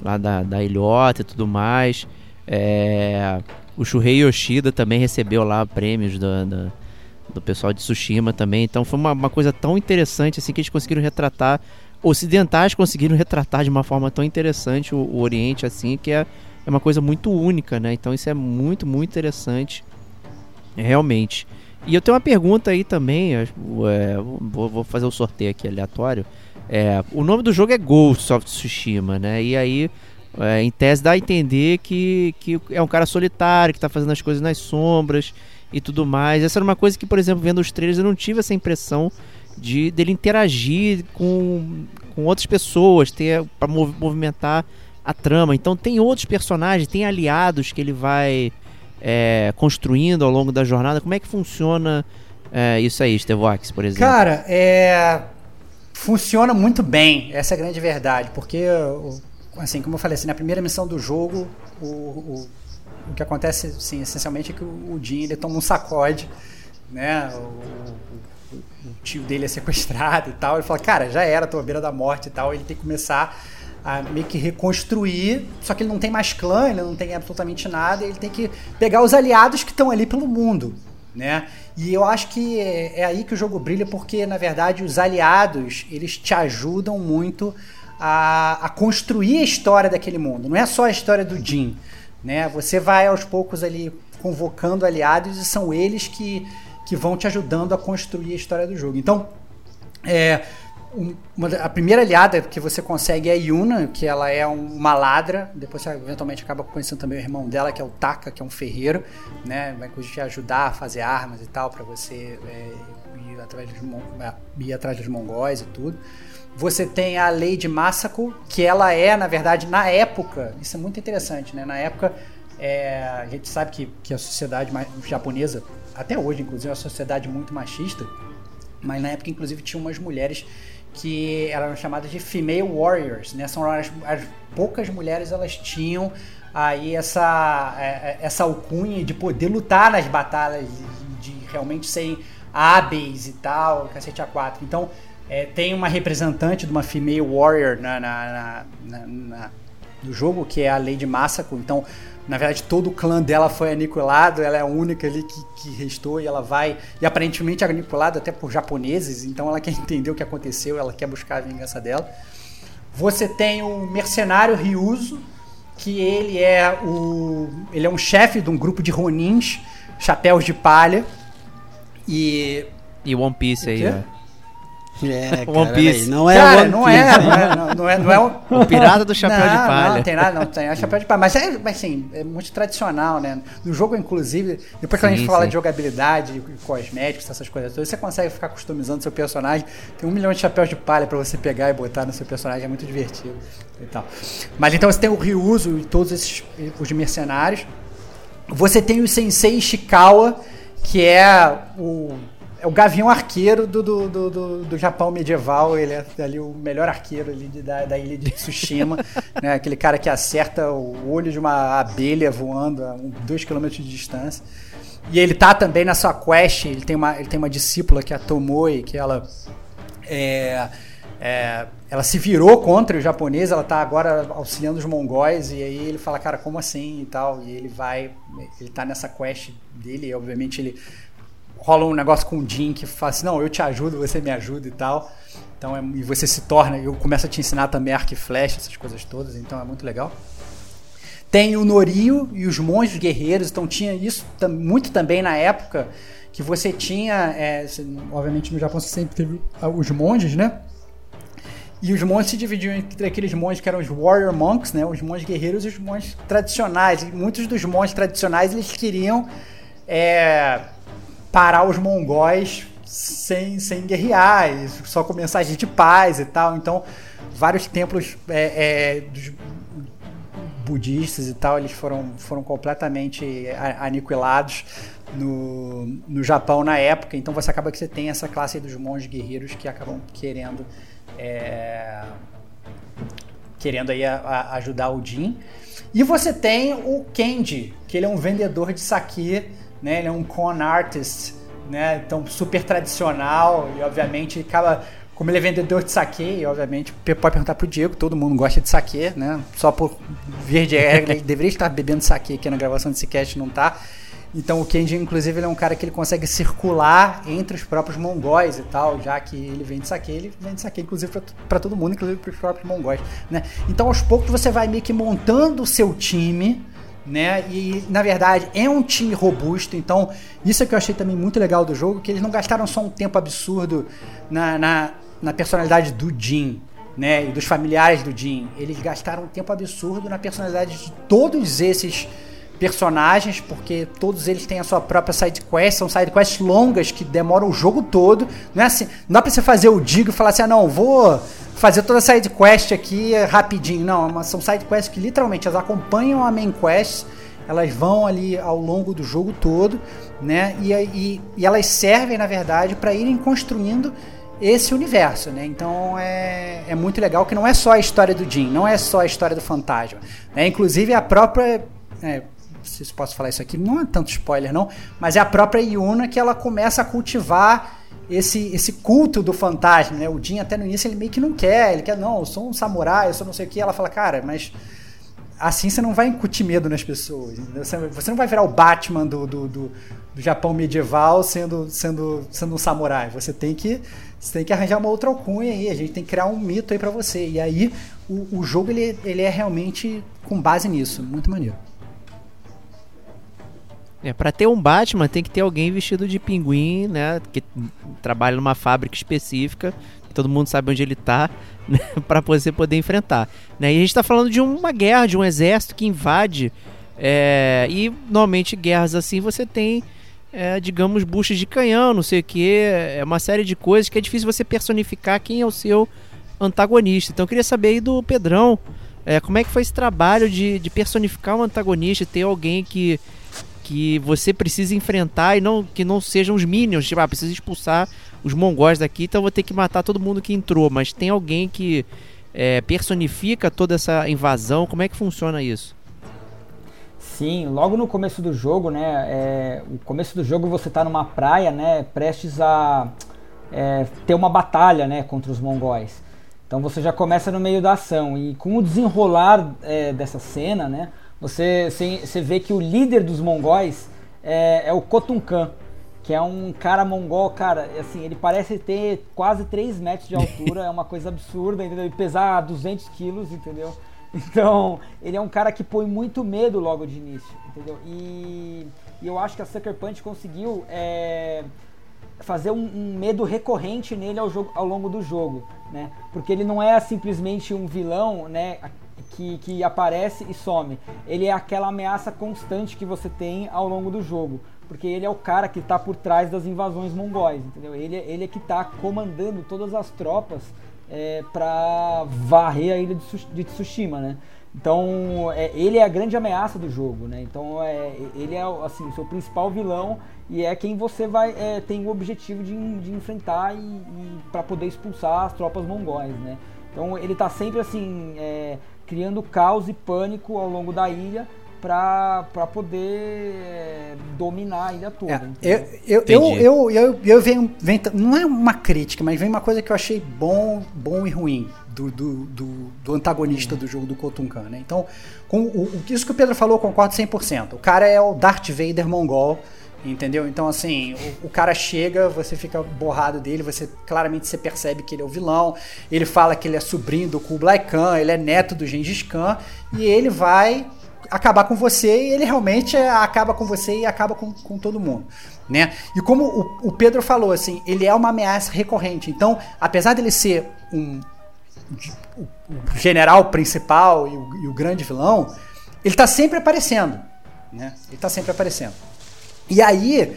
[0.00, 2.06] lá da, da ilhota e tudo mais.
[2.46, 3.40] É,
[3.76, 6.72] o Shuhei Yoshida também recebeu lá prêmios do, do,
[7.34, 8.62] do pessoal de Tsushima também.
[8.62, 11.60] Então foi uma, uma coisa tão interessante assim que eles conseguiram retratar
[12.00, 16.24] ocidentais conseguiram retratar de uma forma tão interessante o, o Oriente assim que é
[16.66, 17.92] é uma coisa muito única, né?
[17.92, 19.84] Então isso é muito, muito interessante,
[20.76, 21.46] realmente.
[21.86, 23.46] E eu tenho uma pergunta aí também, é,
[24.40, 26.26] vou, fazer o um sorteio aqui aleatório.
[26.68, 29.40] É, o nome do jogo é Ghost of Tsushima, né?
[29.40, 29.88] E aí,
[30.40, 34.10] é, em tese, dá a entender que, que é um cara solitário, que está fazendo
[34.10, 35.32] as coisas nas sombras
[35.72, 36.42] e tudo mais.
[36.42, 39.12] Essa era uma coisa que, por exemplo, vendo os trailers, eu não tive essa impressão
[39.56, 41.86] de dele interagir com,
[42.16, 44.64] com outras pessoas, ter para movimentar
[45.06, 45.54] a trama.
[45.54, 48.52] Então tem outros personagens, tem aliados que ele vai
[49.00, 51.00] é, construindo ao longo da jornada.
[51.00, 52.04] Como é que funciona
[52.50, 54.04] é, isso aí, Stevox, por exemplo?
[54.04, 55.22] Cara, é,
[55.94, 57.30] funciona muito bem.
[57.32, 58.64] Essa é a grande verdade, porque
[59.58, 61.46] assim, como eu falei, assim, na primeira missão do jogo,
[61.80, 62.48] o, o,
[63.08, 66.28] o que acontece, assim, essencialmente é que o, Jim ele toma um sacode,
[66.90, 67.30] né?
[67.34, 70.56] O, o, tio dele é sequestrado e tal.
[70.56, 72.52] Ele fala, cara, já era, tô à beira da morte e tal.
[72.52, 73.40] Ele tem que começar
[73.86, 77.68] a meio que reconstruir, só que ele não tem mais clã, ele não tem absolutamente
[77.68, 80.74] nada, ele tem que pegar os aliados que estão ali pelo mundo,
[81.14, 81.46] né?
[81.76, 84.98] E eu acho que é, é aí que o jogo brilha, porque na verdade os
[84.98, 87.54] aliados eles te ajudam muito
[88.00, 90.48] a, a construir a história daquele mundo.
[90.48, 91.76] Não é só a história do Jin,
[92.24, 92.48] né?
[92.48, 96.44] Você vai aos poucos ali convocando aliados e são eles que,
[96.88, 98.98] que vão te ajudando a construir a história do jogo.
[98.98, 99.28] Então,
[100.02, 100.42] é,
[100.92, 105.50] uma, a primeira aliada que você consegue é a Yuna, que ela é uma ladra.
[105.54, 108.44] Depois você eventualmente acaba conhecendo também o irmão dela, que é o Taka, que é
[108.44, 109.04] um ferreiro,
[109.44, 109.74] né?
[109.78, 112.72] Vai te ajudar a fazer armas e tal, para você é,
[113.30, 113.78] ir, atrás dos,
[114.20, 115.98] é, ir atrás dos mongóis e tudo.
[116.56, 120.98] Você tem a Lady Masako, que ela é, na verdade, na época, isso é muito
[120.98, 121.66] interessante, né?
[121.66, 122.14] Na época,
[122.58, 124.72] é, a gente sabe que, que a sociedade
[125.06, 125.62] japonesa,
[125.94, 128.06] até hoje, inclusive, é uma sociedade muito machista,
[128.80, 130.46] mas na época, inclusive, tinha umas mulheres
[130.96, 133.46] que eram chamadas de female warriors, né?
[133.46, 134.22] São as, as
[134.54, 136.10] poucas mulheres elas tinham
[136.52, 140.66] aí essa é, é, essa alcunha de poder lutar nas batalhas,
[141.20, 142.18] de, realmente serem
[142.52, 144.64] hábeis e tal, cacete a quatro.
[144.64, 144.88] Então
[145.28, 149.50] é, tem uma representante de uma female warrior na, na, na, na,
[150.02, 151.56] no jogo que é a Lady Masako.
[151.56, 151.84] Então
[152.28, 155.70] na verdade, todo o clã dela foi aniquilado, ela é a única ali que, que
[155.76, 156.76] restou e ela vai.
[157.00, 160.92] E aparentemente é aniquilada até por japoneses, então ela quer entender o que aconteceu, ela
[160.92, 162.08] quer buscar a vingança dela.
[162.94, 165.20] Você tem o mercenário Ryuzo,
[165.76, 167.48] que ele é o.
[167.72, 169.60] ele é um chefe de um grupo de ronins,
[169.98, 171.04] chapéus de palha.
[172.08, 172.66] E.
[173.04, 174.15] E One Piece aí, ó.
[175.02, 176.08] É, cara, One Piece.
[176.08, 176.98] não é cara, One não Piece.
[176.98, 178.60] É, não é, não é, não é, o...
[178.62, 179.94] o pirata do chapéu não, de palha.
[179.94, 180.66] Não, tem nada, não tem.
[180.66, 181.18] É chapéu de palha.
[181.18, 183.40] Mas é, assim, é muito tradicional, né?
[183.64, 185.48] No jogo, inclusive, depois que sim, a gente fala sim.
[185.48, 189.66] de jogabilidade, cosméticos, essas coisas todas, você consegue ficar customizando seu personagem.
[189.98, 192.64] Tem um milhão de chapéus de palha pra você pegar e botar no seu personagem,
[192.64, 193.36] é muito divertido
[193.80, 194.04] e tal.
[194.58, 196.42] Mas então você tem o Ryuzo e todos esses
[196.78, 197.66] os mercenários.
[198.48, 200.40] Você tem o Sensei Ishikawa,
[200.82, 202.14] que é o,
[202.60, 205.78] é o gavião arqueiro do, do, do, do, do Japão medieval.
[205.78, 208.96] Ele é ali o melhor arqueiro ali de, da, da ilha de Tsushima.
[209.42, 209.54] né?
[209.54, 212.96] Aquele cara que acerta o olho de uma abelha voando a
[213.26, 214.42] 2 km de distância.
[215.10, 218.12] E ele tá também na sua quest, ele tem uma, ele tem uma discípula que
[218.12, 219.28] é a Tomoe, que ela
[220.08, 220.68] é,
[221.20, 225.88] é, ela se virou contra o japonês, ela tá agora auxiliando os mongóis, e aí
[225.88, 228.10] ele fala, cara, como assim e tal, e ele vai,
[228.60, 230.76] ele tá nessa quest dele, e obviamente ele
[231.58, 234.30] rola um negócio com o Jin que fala assim, não, eu te ajudo, você me
[234.30, 235.10] ajuda e tal,
[235.58, 238.56] então é, e você se torna, eu começo a te ensinar também arco e flecha,
[238.56, 240.12] essas coisas todas, então é muito legal.
[241.30, 245.88] Tem o Norio e os monges guerreiros, então tinha isso muito também na época
[246.32, 247.66] que você tinha, é,
[248.12, 249.40] obviamente no Japão você sempre teve
[249.74, 250.60] os monges, né?
[251.82, 254.84] E os monges se dividiam entre aqueles monges que eram os warrior monks, né?
[254.86, 257.02] Os monges guerreiros e os monges tradicionais.
[257.02, 259.28] E muitos dos monges tradicionais eles queriam
[259.86, 260.60] é,
[261.36, 264.48] parar os mongóis sem, sem guerrear,
[264.86, 266.56] só com mensagem de paz e tal.
[266.56, 266.82] Então,
[267.30, 269.32] vários templos é, é, dos
[270.64, 274.64] budistas e tal, eles foram, foram completamente aniquilados
[275.14, 277.18] no, no Japão na época.
[277.18, 280.64] Então você acaba que você tem essa classe dos monges guerreiros que acabam querendo
[281.18, 282.02] é,
[283.58, 285.36] querendo aí a, a ajudar o Jin.
[285.92, 289.44] E você tem o Kenji, que ele é um vendedor de saque,
[289.82, 289.98] né?
[289.98, 291.34] Ele é um con artist,
[291.70, 292.02] né?
[292.04, 297.54] Então super tradicional e obviamente acaba como ele é vendedor de saque, obviamente pode perguntar
[297.54, 299.40] pro Diego, todo mundo gosta de saque, né?
[299.56, 299.96] Só por
[300.44, 303.80] vir de regra, ele deveria estar bebendo saque aqui na gravação desse cast, não tá.
[304.34, 307.96] Então o Kenji, inclusive, ele é um cara que ele consegue circular entre os próprios
[307.96, 311.10] mongóis e tal, já que ele vende saque, ele vende saque, inclusive,
[311.48, 313.00] para todo mundo, inclusive para os próprios mongóis,
[313.30, 313.42] né?
[313.70, 316.62] Então, aos poucos, você vai meio que montando o seu time,
[317.06, 317.44] né?
[317.50, 320.10] E na verdade é um time robusto, então
[320.44, 322.80] isso é que eu achei também muito legal do jogo, que eles não gastaram só
[322.80, 323.86] um tempo absurdo
[324.30, 324.90] na, na,
[325.22, 326.60] na personalidade do Jin,
[326.96, 327.26] né?
[327.26, 328.48] E dos familiares do Jin.
[328.56, 332.08] Eles gastaram um tempo absurdo na personalidade de todos esses
[332.58, 337.04] personagens, porque todos eles têm a sua própria side quest, são side quests longas que
[337.04, 338.26] demoram o jogo todo.
[338.54, 340.68] Não é assim, não dá pra você fazer o digo e falar assim: "Ah, não,
[340.68, 341.20] vou
[341.54, 343.84] fazer toda a side quest aqui rapidinho".
[343.84, 347.06] Não, são side quests que literalmente elas acompanham a main quest,
[347.48, 349.80] elas vão ali ao longo do jogo todo,
[350.20, 350.56] né?
[350.60, 353.92] E, e, e elas servem, na verdade, para irem construindo
[354.40, 355.44] esse universo, né?
[355.46, 358.76] Então é, é muito legal que não é só a história do Jin, não é
[358.76, 359.98] só a história do fantasma,
[360.34, 360.46] né?
[360.46, 361.64] Inclusive a própria
[362.02, 362.22] é,
[362.68, 364.68] se posso falar isso aqui, não é tanto spoiler não,
[365.00, 369.96] mas é a própria Yuna que ela começa a cultivar esse, esse culto do fantasma,
[369.96, 370.08] né?
[370.08, 372.48] O Jin até no início ele meio que não quer, ele quer, não, eu sou
[372.48, 374.52] um samurai, eu sou não sei o que, ela fala, cara, mas
[375.38, 379.06] assim você não vai incutir medo nas pessoas, você, você não vai virar o Batman
[379.06, 379.72] do, do, do,
[380.14, 383.80] do, Japão medieval sendo, sendo, sendo um samurai, você tem que
[384.18, 386.72] você tem que arranjar uma outra alcunha aí, a gente tem que criar um mito
[386.72, 387.72] aí para você, e aí
[388.08, 391.54] o, o jogo ele, ele é realmente com base nisso, muito maneiro.
[394.06, 397.20] É, para ter um Batman tem que ter alguém vestido de pinguim, né?
[397.32, 397.42] Que
[398.00, 399.74] trabalha numa fábrica específica,
[400.14, 401.28] todo mundo sabe onde ele tá,
[401.66, 403.28] né, para você poder enfrentar.
[403.58, 403.72] Né?
[403.72, 406.52] E a gente está falando de uma guerra, de um exército que invade.
[406.96, 409.82] É, e normalmente guerras assim você tem,
[410.32, 413.98] é, digamos, buchas de canhão, não sei o que, é uma série de coisas que
[413.98, 415.88] é difícil você personificar quem é o seu
[416.40, 417.10] antagonista.
[417.10, 418.56] Então eu queria saber aí do Pedrão,
[419.04, 423.00] é, como é que foi esse trabalho de, de personificar um antagonista, ter alguém que
[423.66, 427.88] que você precisa enfrentar e não que não sejam os minions, tipo, ah, precisa expulsar
[428.22, 431.48] os mongóis daqui, então vou ter que matar todo mundo que entrou, mas tem alguém
[431.48, 431.84] que
[432.32, 435.74] é, personifica toda essa invasão, como é que funciona isso?
[436.96, 441.04] Sim, logo no começo do jogo, né, é, o começo do jogo você está numa
[441.04, 442.86] praia, né, prestes a
[443.50, 446.00] é, ter uma batalha, né, contra os mongóis.
[446.46, 450.68] Então você já começa no meio da ação e com o desenrolar é, dessa cena,
[450.68, 450.90] né,
[451.28, 453.88] você, você vê que o líder dos mongóis
[454.22, 455.50] é, é o Kotunkan,
[456.02, 460.64] que é um cara mongol, cara, assim, ele parece ter quase 3 metros de altura,
[460.64, 461.84] é uma coisa absurda, entendeu?
[461.84, 463.74] E pesar 200 quilos, entendeu?
[464.14, 467.76] Então, ele é um cara que põe muito medo logo de início, entendeu?
[467.84, 468.66] E,
[469.02, 471.44] e eu acho que a Sucker Punch conseguiu é,
[472.20, 475.90] fazer um, um, medo recorrente nele ao, jogo, ao longo do jogo, né?
[476.14, 478.58] Porque ele não é simplesmente um vilão, né?
[479.10, 480.78] Que, que aparece e some.
[481.06, 484.40] Ele é aquela ameaça constante que você tem ao longo do jogo.
[484.68, 487.74] Porque ele é o cara que está por trás das invasões mongóis, entendeu?
[487.74, 490.42] Ele, ele é que está comandando todas as tropas
[490.90, 494.16] é, para varrer a ilha de, Tsu- de Tsushima, né?
[494.52, 497.20] Então, é, ele é a grande ameaça do jogo, né?
[497.22, 501.60] Então, é, ele é assim, o seu principal vilão e é quem você vai é,
[501.60, 506.38] tem o objetivo de, de enfrentar e, e para poder expulsar as tropas mongóis, né?
[506.72, 511.26] Então, ele tá sempre assim é, criando caos e pânico ao longo da ilha
[511.60, 515.12] para poder é, dominar a ilha toda.
[515.42, 519.28] É, eu, eu, eu, eu, eu, eu venho, venho- Não é uma crítica, mas vem
[519.28, 522.46] uma coisa que eu achei bom, bom e ruim do, do, do,
[522.84, 524.58] do antagonista do jogo do Kotunkan, né?
[524.64, 524.86] Então,
[525.26, 527.54] com o, o- isso que o Pedro falou, eu concordo 100%.
[527.54, 529.40] O cara é o Darth Vader mongol,
[529.90, 530.26] entendeu?
[530.26, 534.94] Então, assim, o, o cara chega, você fica borrado dele, você claramente você percebe que
[534.94, 535.54] ele é o vilão.
[535.90, 539.38] Ele fala que ele é sobrinho do Kublai Khan, ele é neto do Gengis Khan,
[539.72, 540.66] e ele vai
[541.10, 544.80] acabar com você e ele realmente é, acaba com você e acaba com, com todo
[544.80, 545.06] mundo,
[545.48, 545.72] né?
[545.94, 549.10] E como o, o Pedro falou, assim, ele é uma ameaça recorrente.
[549.10, 551.00] Então, apesar dele ser um
[552.18, 555.34] o, o general principal e o, e o grande vilão,
[555.84, 556.98] ele tá sempre aparecendo,
[557.52, 557.74] né?
[557.88, 558.74] Ele tá sempre aparecendo.
[559.48, 560.16] E aí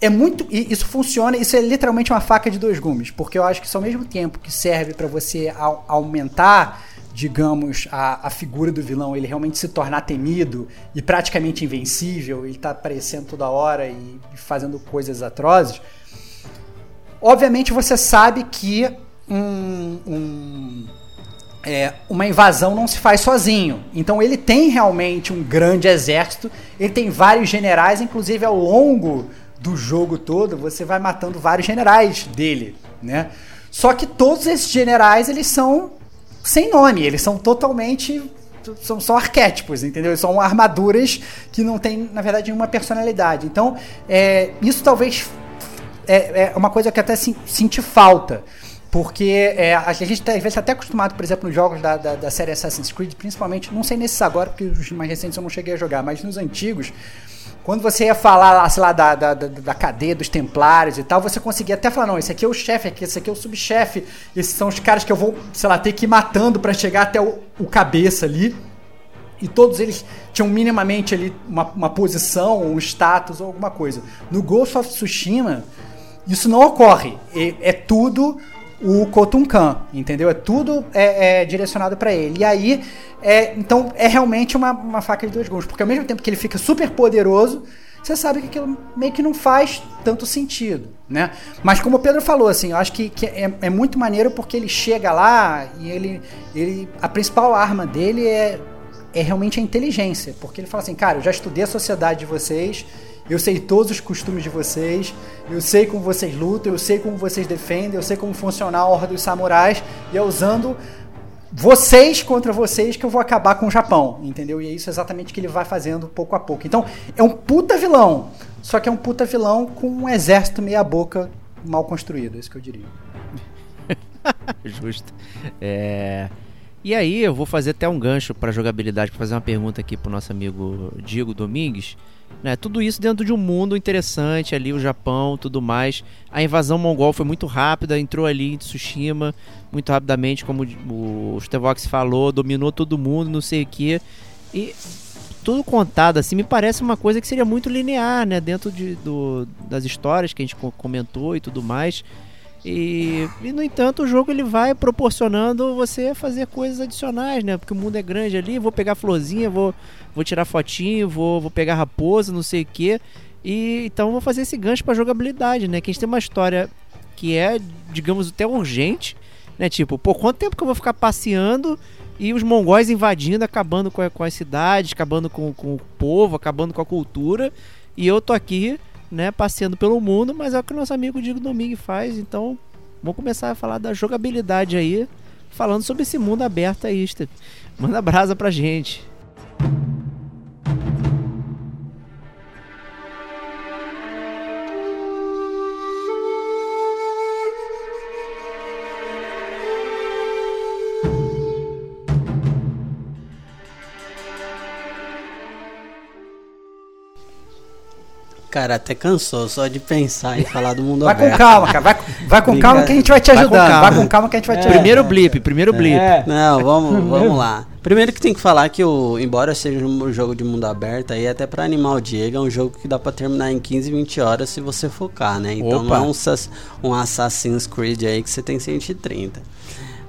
[0.00, 3.60] é muito isso funciona, isso é literalmente uma faca de dois gumes, porque eu acho
[3.60, 6.84] que isso ao mesmo tempo que serve para você au- aumentar
[7.16, 12.58] digamos, a, a figura do vilão ele realmente se tornar temido e praticamente invencível, ele
[12.58, 15.80] tá aparecendo toda hora e, e fazendo coisas atrozes.
[17.18, 18.86] Obviamente você sabe que
[19.26, 20.86] um, um,
[21.66, 23.84] é, uma invasão não se faz sozinho.
[23.92, 29.26] Então ele tem realmente um grande exército, ele tem vários generais, inclusive ao longo
[29.58, 33.30] do jogo todo você vai matando vários generais dele, né?
[33.70, 35.90] Só que todos esses generais eles são
[36.44, 38.22] sem nome, eles são totalmente
[38.82, 40.16] são só arquétipos, entendeu?
[40.16, 41.20] São armaduras
[41.52, 43.46] que não têm, na verdade, nenhuma personalidade.
[43.46, 43.76] Então,
[44.08, 45.30] é, isso talvez
[46.06, 48.42] é, é uma coisa que até senti falta.
[48.96, 52.14] Porque é, a gente tá, às vezes até acostumado, por exemplo, nos jogos da, da,
[52.14, 55.50] da série Assassin's Creed, principalmente, não sei nesses agora, porque os mais recentes eu não
[55.50, 56.94] cheguei a jogar, mas nos antigos,
[57.62, 61.20] quando você ia falar lá, sei lá, da, da, da, cadeia dos templários e tal,
[61.20, 64.02] você conseguia até falar, não, esse aqui é o chefe, esse aqui é o subchefe,
[64.34, 67.02] esses são os caras que eu vou, sei lá, ter que ir matando pra chegar
[67.02, 68.56] até o, o cabeça ali.
[69.42, 74.00] E todos eles tinham minimamente ali uma, uma posição, um status ou alguma coisa.
[74.30, 75.64] No Ghost of Tsushima,
[76.26, 77.18] isso não ocorre.
[77.34, 78.40] É, é tudo
[78.80, 80.28] o Kotunkan, entendeu?
[80.28, 82.40] É tudo é, é direcionado para ele.
[82.40, 82.84] E aí,
[83.22, 85.66] é, então, é realmente uma, uma faca de dois gumes.
[85.66, 87.62] Porque ao mesmo tempo que ele fica super poderoso,
[88.02, 91.32] você sabe que aquilo meio que não faz tanto sentido, né?
[91.62, 94.56] Mas como o Pedro falou, assim, eu acho que, que é, é muito maneiro porque
[94.56, 96.22] ele chega lá e ele,
[96.54, 98.60] ele a principal arma dele é,
[99.12, 100.36] é realmente a inteligência.
[100.40, 102.86] Porque ele fala assim, cara, eu já estudei a sociedade de vocês,
[103.28, 105.14] eu sei todos os costumes de vocês,
[105.50, 108.86] eu sei como vocês lutam, eu sei como vocês defendem, eu sei como funciona a
[108.86, 110.76] Ordem dos Samurais, e é usando
[111.52, 114.60] vocês contra vocês que eu vou acabar com o Japão, entendeu?
[114.60, 116.66] E é isso exatamente que ele vai fazendo pouco a pouco.
[116.66, 116.84] Então,
[117.16, 118.30] é um puta vilão,
[118.62, 121.30] só que é um puta vilão com um exército meia boca
[121.64, 122.86] mal construído, é isso que eu diria.
[124.64, 125.12] Justo.
[125.60, 126.28] É...
[126.86, 129.96] E aí, eu vou fazer até um gancho para jogabilidade, para fazer uma pergunta aqui
[129.96, 131.96] pro nosso amigo Diego Domingues.
[132.44, 136.04] Né, tudo isso dentro de um mundo interessante ali, o Japão, tudo mais.
[136.30, 139.34] A invasão mongol foi muito rápida, entrou ali em Tsushima
[139.72, 144.00] muito rapidamente, como o Stevox falou, dominou todo mundo, não sei o que.
[144.54, 144.72] E
[145.42, 149.44] tudo contado assim, me parece uma coisa que seria muito linear, né, dentro de, do,
[149.68, 152.04] das histórias que a gente co- comentou e tudo mais.
[152.68, 157.56] E, e, no entanto o jogo ele vai proporcionando você fazer coisas adicionais, né?
[157.56, 159.72] Porque o mundo é grande ali, vou pegar florzinha, vou,
[160.12, 163.00] vou tirar fotinho, vou, vou pegar raposa, não sei o que.
[163.44, 165.80] E então vou fazer esse gancho pra jogabilidade, né?
[165.80, 166.68] Que a gente tem uma história
[167.14, 167.60] que é,
[167.92, 169.16] digamos, até urgente,
[169.56, 169.68] né?
[169.68, 171.78] Tipo, por quanto tempo que eu vou ficar passeando
[172.18, 176.34] e os mongóis invadindo, acabando com, a- com as cidades, acabando com, com o povo,
[176.34, 177.52] acabando com a cultura,
[177.96, 178.76] e eu tô aqui
[179.10, 182.58] né, passeando pelo mundo, mas é o que nosso amigo Diego Domingue faz, então
[183.02, 185.08] vamos começar a falar da jogabilidade aí,
[185.50, 187.30] falando sobre esse mundo aberto aí, Steph.
[187.78, 189.04] Manda brasa pra gente.
[208.56, 211.36] Cara, até cansou só de pensar em falar do mundo Vai com aberto.
[211.36, 211.96] calma, cara, vai,
[212.26, 213.90] vai com calma que a gente vai te Vai com ajudando, calma.
[213.90, 214.62] vai com calma que a gente vai te É.
[214.62, 214.78] ajudando.
[214.80, 215.94] Primeiro blip, primeiro blip.
[215.94, 217.66] É, Não, vamos, vamos lá.
[217.82, 221.28] Primeiro que tem que falar que o, embora seja um jogo de mundo aberto, aí
[221.28, 224.22] até pra animar o Diego, é um jogo que dá pra terminar em 15, 20
[224.22, 225.52] horas se você focar, né?
[225.52, 225.98] Então Opa.
[225.98, 229.38] não é um, um Assassin's Creed aí que você tem 130.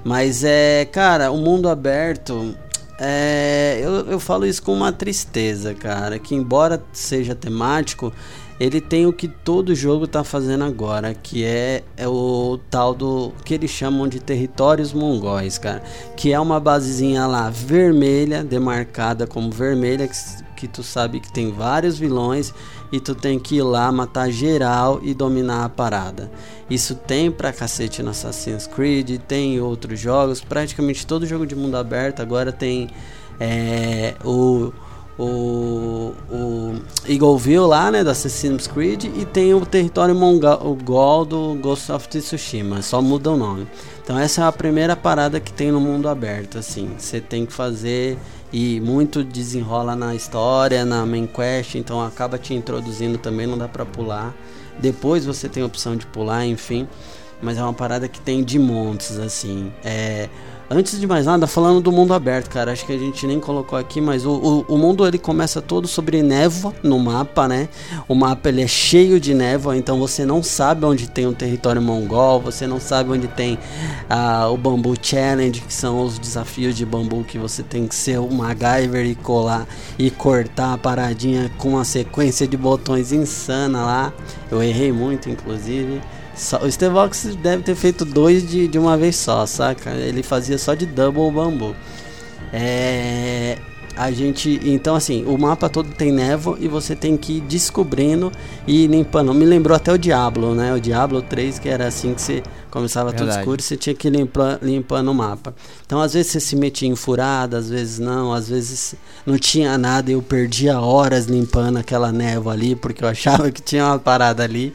[0.02, 2.56] Mas é, cara, o mundo aberto.
[3.00, 6.18] É, eu, eu falo isso com uma tristeza, cara.
[6.18, 8.12] Que embora seja temático,
[8.60, 13.32] ele tem o que todo jogo tá fazendo agora, que é, é o tal do
[13.44, 15.82] que eles chamam de territórios mongóis, cara.
[16.16, 20.16] Que é uma basezinha lá vermelha, demarcada como vermelha, que,
[20.56, 22.52] que tu sabe que tem vários vilões
[22.90, 26.28] e tu tem que ir lá matar geral e dominar a parada.
[26.68, 31.54] Isso tem pra cacete no Assassin's Creed, tem em outros jogos, praticamente todo jogo de
[31.54, 32.90] mundo aberto agora tem
[33.38, 34.72] é, o
[35.18, 36.74] o, o
[37.06, 42.80] Eagleville lá, né, do Assassin's Creed, e tem o território mongol do Ghost of Tsushima,
[42.82, 43.66] só muda o nome.
[44.02, 47.52] Então essa é a primeira parada que tem no mundo aberto, assim, você tem que
[47.52, 48.16] fazer
[48.52, 53.68] e muito desenrola na história, na main quest, então acaba te introduzindo também, não dá
[53.68, 54.34] pra pular.
[54.78, 56.88] Depois você tem a opção de pular, enfim,
[57.42, 59.72] mas é uma parada que tem de montes, assim.
[59.84, 60.28] É,
[60.70, 63.78] Antes de mais nada, falando do mundo aberto, cara, acho que a gente nem colocou
[63.78, 67.70] aqui, mas o, o, o, mundo ele começa todo sobre névoa no mapa, né?
[68.06, 71.80] O mapa ele é cheio de névoa, então você não sabe onde tem o território
[71.80, 76.84] mongol, você não sabe onde tem uh, o Bambu Challenge, que são os desafios de
[76.84, 79.66] bambu que você tem que ser o MacGyver e colar
[79.98, 84.12] e cortar a paradinha com uma sequência de botões insana lá.
[84.50, 86.02] Eu errei muito, inclusive.
[86.38, 89.90] Só, o Stevox deve ter feito dois de, de uma vez só, saca?
[89.90, 91.74] Ele fazia só de double bambu.
[92.52, 93.58] É,
[93.96, 98.30] a gente, então assim, o mapa todo tem névoa e você tem que ir descobrindo
[98.64, 99.34] e limpando.
[99.34, 100.72] Me lembrou até o Diablo, né?
[100.72, 103.30] O Diablo 3 que era assim que você começava Verdade.
[103.32, 105.52] tudo escuro e você tinha que ir limpa, limpando o mapa.
[105.84, 108.94] Então às vezes você se metia em furada, às vezes não, às vezes
[109.26, 113.60] não tinha nada e eu perdia horas limpando aquela névoa ali porque eu achava que
[113.60, 114.72] tinha uma parada ali.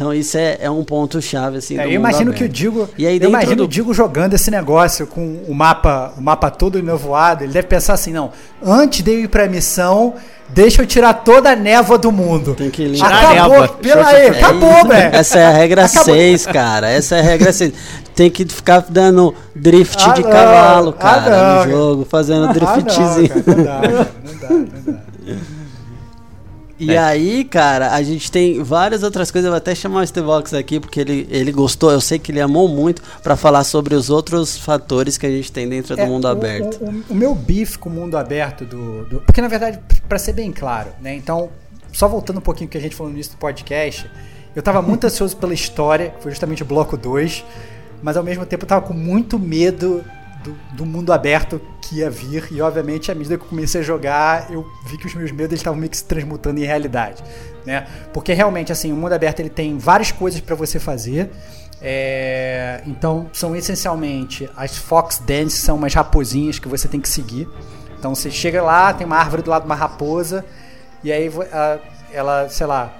[0.00, 1.78] Então isso é, é um ponto chave assim.
[1.78, 3.64] É, eu imagino que o Digo, e aí eu imagino do...
[3.64, 7.44] o Digo jogando esse negócio com o mapa, o mapa todo enovoado.
[7.44, 8.32] Ele deve pensar assim, não.
[8.64, 10.14] Antes de eu ir para a missão,
[10.48, 12.54] deixa eu tirar toda a névoa do mundo.
[12.54, 13.12] Tem que limpar.
[13.12, 13.68] Acabou, a névoa.
[13.76, 15.10] pela aí, acabou, velho.
[15.14, 16.88] Essa é a regra 6, cara.
[16.88, 17.74] Essa é a regra 6.
[18.14, 20.30] Tem que ficar dando drift ah, de não.
[20.30, 23.44] cavalo, ah, cara, ah, no jogo, fazendo ah, driftzinho.
[23.46, 25.09] Não, não dá, não dá, não dá.
[26.80, 26.98] E é.
[26.98, 29.44] aí, cara, a gente tem várias outras coisas.
[29.44, 31.90] Eu vou até chamar o Stevox aqui, porque ele, ele gostou.
[31.90, 35.52] Eu sei que ele amou muito para falar sobre os outros fatores que a gente
[35.52, 36.82] tem dentro é, do mundo o, aberto.
[36.82, 39.04] O, o, o, meu bife com o mundo aberto do.
[39.04, 39.78] do porque, na verdade,
[40.08, 41.14] para ser bem claro, né?
[41.14, 41.50] Então,
[41.92, 44.10] só voltando um pouquinho que a gente falou no início do podcast,
[44.56, 47.44] eu tava muito ansioso pela história, foi justamente o bloco 2,
[48.02, 50.02] mas ao mesmo tempo eu tava com muito medo
[50.42, 52.48] do, do, mundo aberto que ia vir.
[52.50, 55.58] E obviamente, à medida que eu comecei a jogar, eu vi que os meus medos
[55.58, 57.22] estavam meio que se transmutando em realidade.
[57.64, 57.86] Né?
[58.12, 61.30] Porque realmente, assim, o mundo aberto ele tem várias coisas para você fazer.
[61.82, 67.48] É, então, são essencialmente as Fox Dance, são umas raposinhas que você tem que seguir.
[67.98, 70.44] Então, você chega lá, tem uma árvore do lado de uma raposa,
[71.04, 71.30] e aí
[72.12, 72.99] ela, sei lá,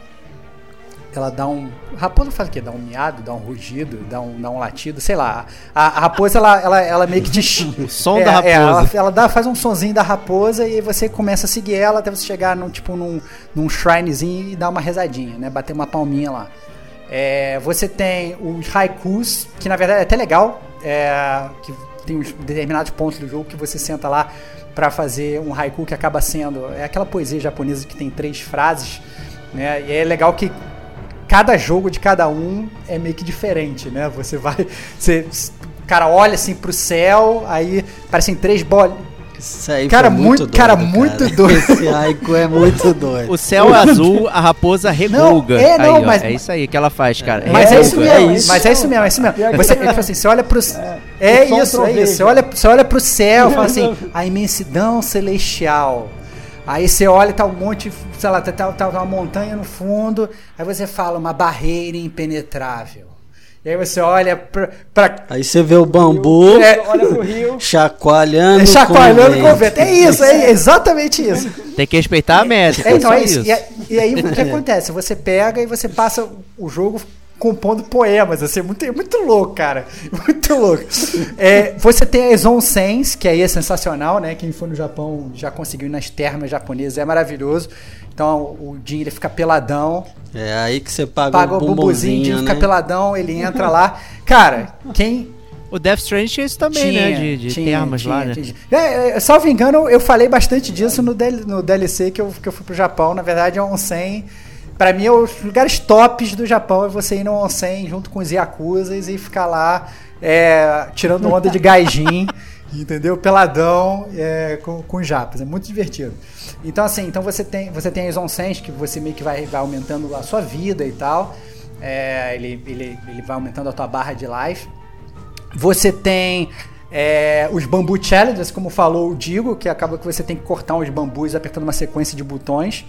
[1.19, 1.69] ela dá um.
[1.97, 2.61] Raposa faz o quê?
[2.61, 5.47] Dá um miado, dá um rugido, dá um, dá um latido, sei lá.
[5.75, 7.65] A, a raposa, ela, ela, ela meio que te.
[7.83, 8.49] o som é, da raposa.
[8.49, 11.99] É, ela, ela dá, faz um sonzinho da raposa e você começa a seguir ela
[11.99, 13.21] até você chegar num, tipo, num,
[13.55, 15.51] num shrinezinho e dar uma rezadinha, né?
[15.51, 16.49] Bater uma palminha lá.
[17.11, 21.75] É, você tem os haikus, que na verdade é até legal, é, que
[22.07, 24.31] tem uns determinados pontos do jogo que você senta lá
[24.75, 26.73] para fazer um haiku que acaba sendo.
[26.73, 29.01] É aquela poesia japonesa que tem três frases.
[29.53, 29.83] Né?
[29.83, 30.51] E é legal que
[31.31, 34.11] cada jogo de cada um é meio que diferente, né?
[34.17, 34.67] Você vai.
[34.99, 35.25] Você,
[35.81, 38.95] o cara olha assim pro céu, aí parecem três bolas.
[39.39, 41.57] Isso aí cara, muito, muito doido, cara, muito doido.
[41.57, 43.31] Esse haiku é muito doido.
[43.31, 45.57] O céu é azul, a raposa regulga.
[45.57, 47.45] Não, é, não, aí, mas, é isso aí que ela faz, cara.
[47.51, 48.49] Mas é, é isso mesmo, é isso.
[48.49, 49.57] mas é isso mesmo, é isso mesmo.
[49.57, 52.17] Você, assim, você olha pro é, é isso, é isso.
[52.17, 56.09] Você olha, você olha pro céu, fala assim, a imensidão celestial.
[56.71, 60.31] Aí você olha, tá um monte, sei lá, tá, tá, tá uma montanha no fundo,
[60.57, 63.09] aí você fala uma barreira impenetrável.
[63.65, 64.71] E aí você olha pra.
[64.95, 66.61] pra aí você vê o bambu.
[66.63, 67.57] É, olha pro rio.
[67.59, 68.63] Chacoalhando.
[68.63, 69.79] É, chacoalhando com o vento.
[69.79, 71.51] É isso, é exatamente isso.
[71.75, 72.89] Tem que respeitar a métrica.
[72.89, 73.41] É, então é isso.
[73.41, 73.51] isso.
[73.91, 74.93] E, e, aí o que acontece?
[74.93, 77.03] Você pega e você passa o jogo
[77.41, 79.87] compondo poemas, assim, muito, muito louco, cara.
[80.13, 80.85] Muito louco.
[81.39, 84.35] É, você tem a Exon Sense, que aí é sensacional, né?
[84.35, 87.71] Quem for no Japão já conseguiu ir nas termas japonesas, é maravilhoso.
[88.13, 90.05] Então o Jin ele fica peladão.
[90.35, 92.39] É aí que você paga, paga o bumbuzinho, o Jin né?
[92.41, 93.99] fica peladão, ele entra lá.
[94.27, 95.33] Cara, quem
[95.71, 97.17] o Death Stranding tinha isso também, né, tinha, né?
[97.17, 98.35] De, de tinha, termas tinha, lá, né?
[98.71, 101.17] É, é, salvo engano, eu falei bastante disso no,
[101.47, 103.15] no DLC que eu, que eu fui pro Japão.
[103.15, 104.25] Na verdade, é um 100
[104.81, 108.19] pra mim, é os lugares tops do Japão é você ir no onsen junto com
[108.19, 109.89] os yakuzas e ficar lá
[110.23, 112.27] é, tirando onda de gaijin,
[112.73, 113.15] entendeu?
[113.19, 115.43] Peladão é, com, com os japas.
[115.43, 116.15] É muito divertido.
[116.65, 119.61] Então, assim, então você tem, você tem as onsens que você meio que vai, vai
[119.61, 121.37] aumentando a sua vida e tal.
[121.79, 124.67] É, ele, ele, ele vai aumentando a tua barra de life.
[125.55, 126.49] Você tem
[126.91, 130.77] é, os bambu challenges, como falou o Digo, que acaba que você tem que cortar
[130.77, 132.87] os bambus apertando uma sequência de botões.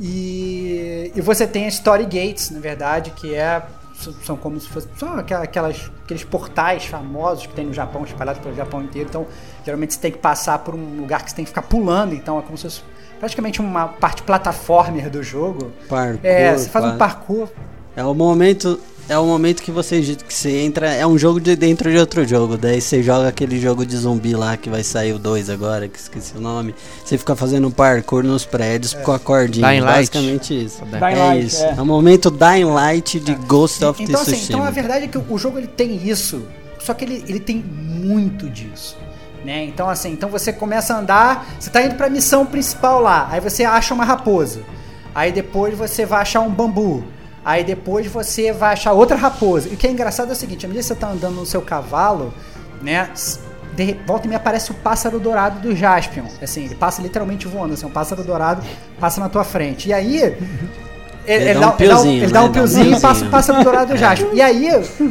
[0.00, 3.62] E, e você tem as story gates, na verdade, que é
[4.24, 8.54] são como se fossem só aquelas, aqueles portais famosos que tem no Japão, espalhados pelo
[8.54, 9.08] Japão inteiro.
[9.08, 9.26] Então,
[9.64, 12.14] geralmente você tem que passar por um lugar que você tem que ficar pulando.
[12.14, 12.82] Então, é como se fosse
[13.20, 15.70] praticamente uma parte plataformer do jogo.
[15.88, 17.48] Parkour, É, você faz um parkour.
[17.94, 18.80] É o momento.
[19.12, 20.88] É o momento que você, que você entra.
[20.90, 22.56] É um jogo de dentro de outro jogo.
[22.56, 25.98] Daí você joga aquele jogo de zumbi lá que vai sair o 2 agora, que
[25.98, 26.74] esqueci o nome.
[27.04, 29.68] Você fica fazendo parkour nos prédios com a cordinha.
[29.68, 29.96] Dying Light.
[29.98, 30.82] Basicamente isso.
[30.86, 31.62] Dying é Light, isso.
[31.62, 31.74] é.
[31.76, 31.82] É.
[31.82, 34.58] o momento Dying Light de Ghost of então, assim, Tsushima.
[34.58, 36.42] então a verdade é que o jogo ele tem isso,
[36.78, 38.96] só que ele, ele tem muito disso.
[39.44, 39.64] Né?
[39.66, 43.40] Então assim, então você começa a andar, você tá indo pra missão principal lá, aí
[43.40, 44.62] você acha uma raposa.
[45.14, 47.04] Aí depois você vai achar um bambu.
[47.44, 49.68] Aí depois você vai achar outra raposa.
[49.68, 51.46] E o que é engraçado é o seguinte, à medida que você tá andando no
[51.46, 52.32] seu cavalo,
[52.80, 53.10] né?
[53.74, 56.24] De, volta e me aparece o pássaro dourado do Jaspion.
[56.42, 58.62] Assim, ele passa literalmente voando, assim, um pássaro dourado
[59.00, 59.88] passa na tua frente.
[59.88, 60.18] E aí,
[61.24, 62.46] ele, ele dá, um ele dá um- piozinho, ele dá né?
[62.46, 63.30] um Dá um piozinho e passa o piozinho.
[63.30, 64.28] pássaro dourado do Jasper.
[64.34, 64.68] E aí,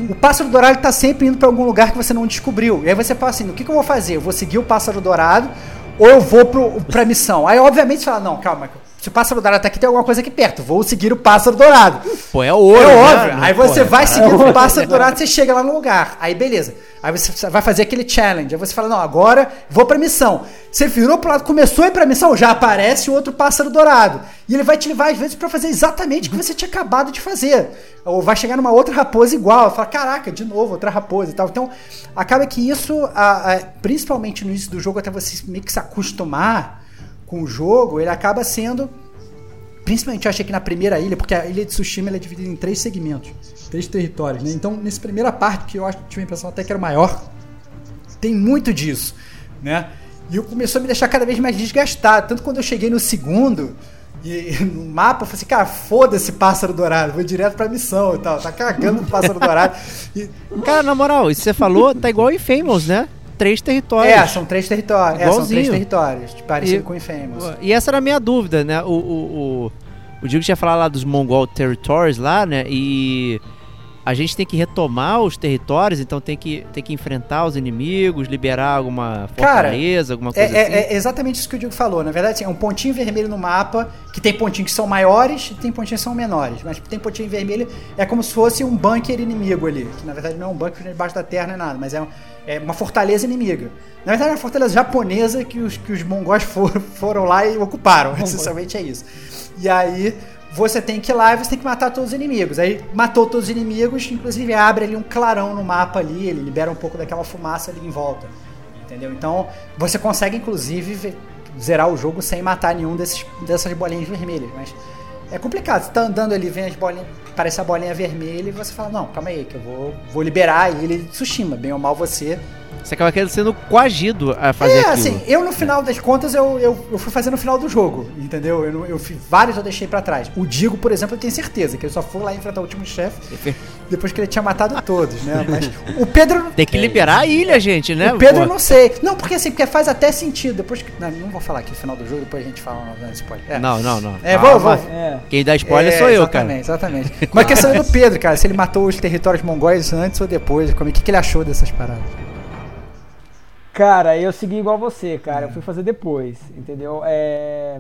[0.09, 2.82] o pássaro dourado tá sempre indo pra algum lugar que você não descobriu.
[2.86, 4.17] E aí você fala assim: o que, que eu vou fazer?
[4.17, 5.49] Eu vou seguir o pássaro dourado
[5.97, 7.47] ou eu vou pro, pra missão?
[7.47, 8.69] Aí, obviamente, você fala: não, calma,
[9.02, 10.62] se o pássaro dourado tá aqui, tem alguma coisa aqui perto.
[10.62, 12.08] Vou seguir o pássaro dourado.
[12.32, 12.95] Pô, é ouro, É né?
[12.95, 13.36] óbvio.
[13.38, 16.18] Não, Aí você é vai seguindo o pássaro dourado, você chega lá no lugar.
[16.22, 16.76] Aí beleza.
[17.02, 18.54] Aí você vai fazer aquele challenge.
[18.54, 20.43] Aí você fala, não, agora vou pra missão.
[20.72, 24.22] Você virou pro lado, começou a ir pra missão, já aparece o outro pássaro dourado.
[24.47, 27.12] E ele vai te levar, às vezes, pra fazer exatamente o que você tinha acabado
[27.12, 27.70] de fazer.
[28.06, 29.74] Ou vai chegar numa outra raposa igual.
[29.74, 31.47] Fala, caraca, de novo, outra raposa e tal.
[31.47, 31.72] Então,
[32.16, 35.80] acaba que isso, a- a- principalmente no início do jogo, até você meio que se
[35.80, 36.80] acostumar
[37.32, 38.88] com o jogo, ele acaba sendo
[39.84, 42.55] Principalmente eu achei que na primeira ilha, porque a ilha de Tsushima é dividida em
[42.55, 43.32] três segmentos,
[43.69, 44.51] três territórios, né?
[44.51, 47.19] Então, nessa primeira parte, que eu acho que tive a impressão até que era maior,
[48.19, 49.15] tem muito disso,
[49.61, 49.89] né?
[50.29, 52.27] E eu começou a me deixar cada vez mais desgastado.
[52.27, 53.75] Tanto quando eu cheguei no segundo,
[54.23, 58.19] e no mapa, eu falei assim, cara, foda-se pássaro dourado, vou direto pra missão e
[58.19, 58.39] tal.
[58.39, 59.75] Tá cagando pro pássaro dourado.
[60.15, 60.29] E,
[60.63, 63.09] Cara, na moral, isso que você falou tá igual em Famous, né?
[63.42, 64.14] Três territórios.
[64.14, 65.20] é, são três territórios.
[65.20, 67.54] É, são três territórios, parecido E- com o Infamous.
[67.60, 68.84] E essa era a minha dúvida, né?
[68.84, 69.72] O, o, o,
[70.22, 72.64] o Diego tinha falado lá dos Mongol Territories lá, né?
[72.68, 73.42] E
[74.04, 78.28] a gente tem que retomar os territórios, então tem que, tem que enfrentar os inimigos,
[78.28, 80.74] liberar alguma Cara, fortaleza, alguma É, coisa é- assim.
[80.74, 82.04] é exatamente isso que o Diego falou.
[82.04, 85.52] Na verdade, assim, é um pontinho vermelho no mapa, que tem pontinhos que são maiores
[85.52, 86.62] e tem pontinhos que são menores.
[86.64, 89.88] Mas tem pontinho vermelho, é como se fosse um bunker inimigo ali.
[89.99, 92.02] Que na verdade não é um bunker debaixo da terra, não é nada, mas é,
[92.02, 92.08] um-
[92.47, 93.70] é uma fortaleza inimiga.
[94.06, 97.56] Na verdade é uma fortaleza japonesa que os, que os mongóis foram, foram lá e
[97.58, 98.14] ocuparam.
[98.18, 99.06] Essencialmente é isso.
[99.60, 100.16] E aí
[100.54, 102.60] você tem que ir lá e você tem que matar todos os inimigos.
[102.60, 106.70] Aí matou todos os inimigos, inclusive abre ali um clarão no mapa ali, ele libera
[106.70, 108.28] um pouco daquela fumaça ali em volta.
[108.84, 109.12] Entendeu?
[109.14, 109.47] Então,
[109.78, 111.14] você consegue, inclusive, ve-
[111.60, 114.49] zerar o jogo sem matar nenhum desses, dessas bolinhas vermelhas.
[114.56, 114.76] Mas
[115.32, 115.84] é complicado.
[115.84, 119.06] Você tá andando ali, vem as bolinhas, parece a bolinha vermelha e você fala, não,
[119.08, 121.56] calma aí, que eu vou, vou liberar ele de Tsushima.
[121.56, 122.38] Bem ou mal você.
[122.84, 124.93] Você acaba querendo sendo coagido a fazer é, aquilo.
[124.93, 128.09] assim, eu no final das contas, eu, eu, eu fui fazer no final do jogo,
[128.17, 128.65] entendeu?
[128.65, 130.32] Eu, não- eu fiz vários eu deixei pra trás.
[130.36, 132.86] O Digo, por exemplo, eu tenho certeza que ele só foi lá enfrentar o último
[132.86, 133.19] chefe
[133.89, 135.45] depois que ele tinha matado todos, né?
[135.47, 136.45] Mas o Pedro...
[136.55, 138.13] Tem que liberar a ilha, gente, né?
[138.13, 138.93] O Pedro Pô, não sei.
[139.01, 140.55] Não, porque assim, porque faz até sentido.
[140.55, 140.91] Depois que.
[140.99, 143.45] Não, não vou falar aqui no final do jogo, depois a gente fala no spoiler.
[143.49, 143.59] É.
[143.59, 144.17] Não, não, não.
[144.23, 144.73] É, vou, vou.
[144.73, 145.19] É.
[145.29, 146.45] Quem dá spoiler É, sou eu, cara.
[146.57, 147.29] Exatamente, exatamente.
[147.34, 148.36] Mas a questão é do Pedro, cara.
[148.38, 150.73] Se ele matou os territórios mongóis antes ou depois.
[150.73, 152.03] Como, o que, que ele achou dessas paradas?
[153.74, 155.45] Cara, eu segui igual você, cara.
[155.45, 157.01] Eu fui fazer depois, entendeu?
[157.05, 157.80] É,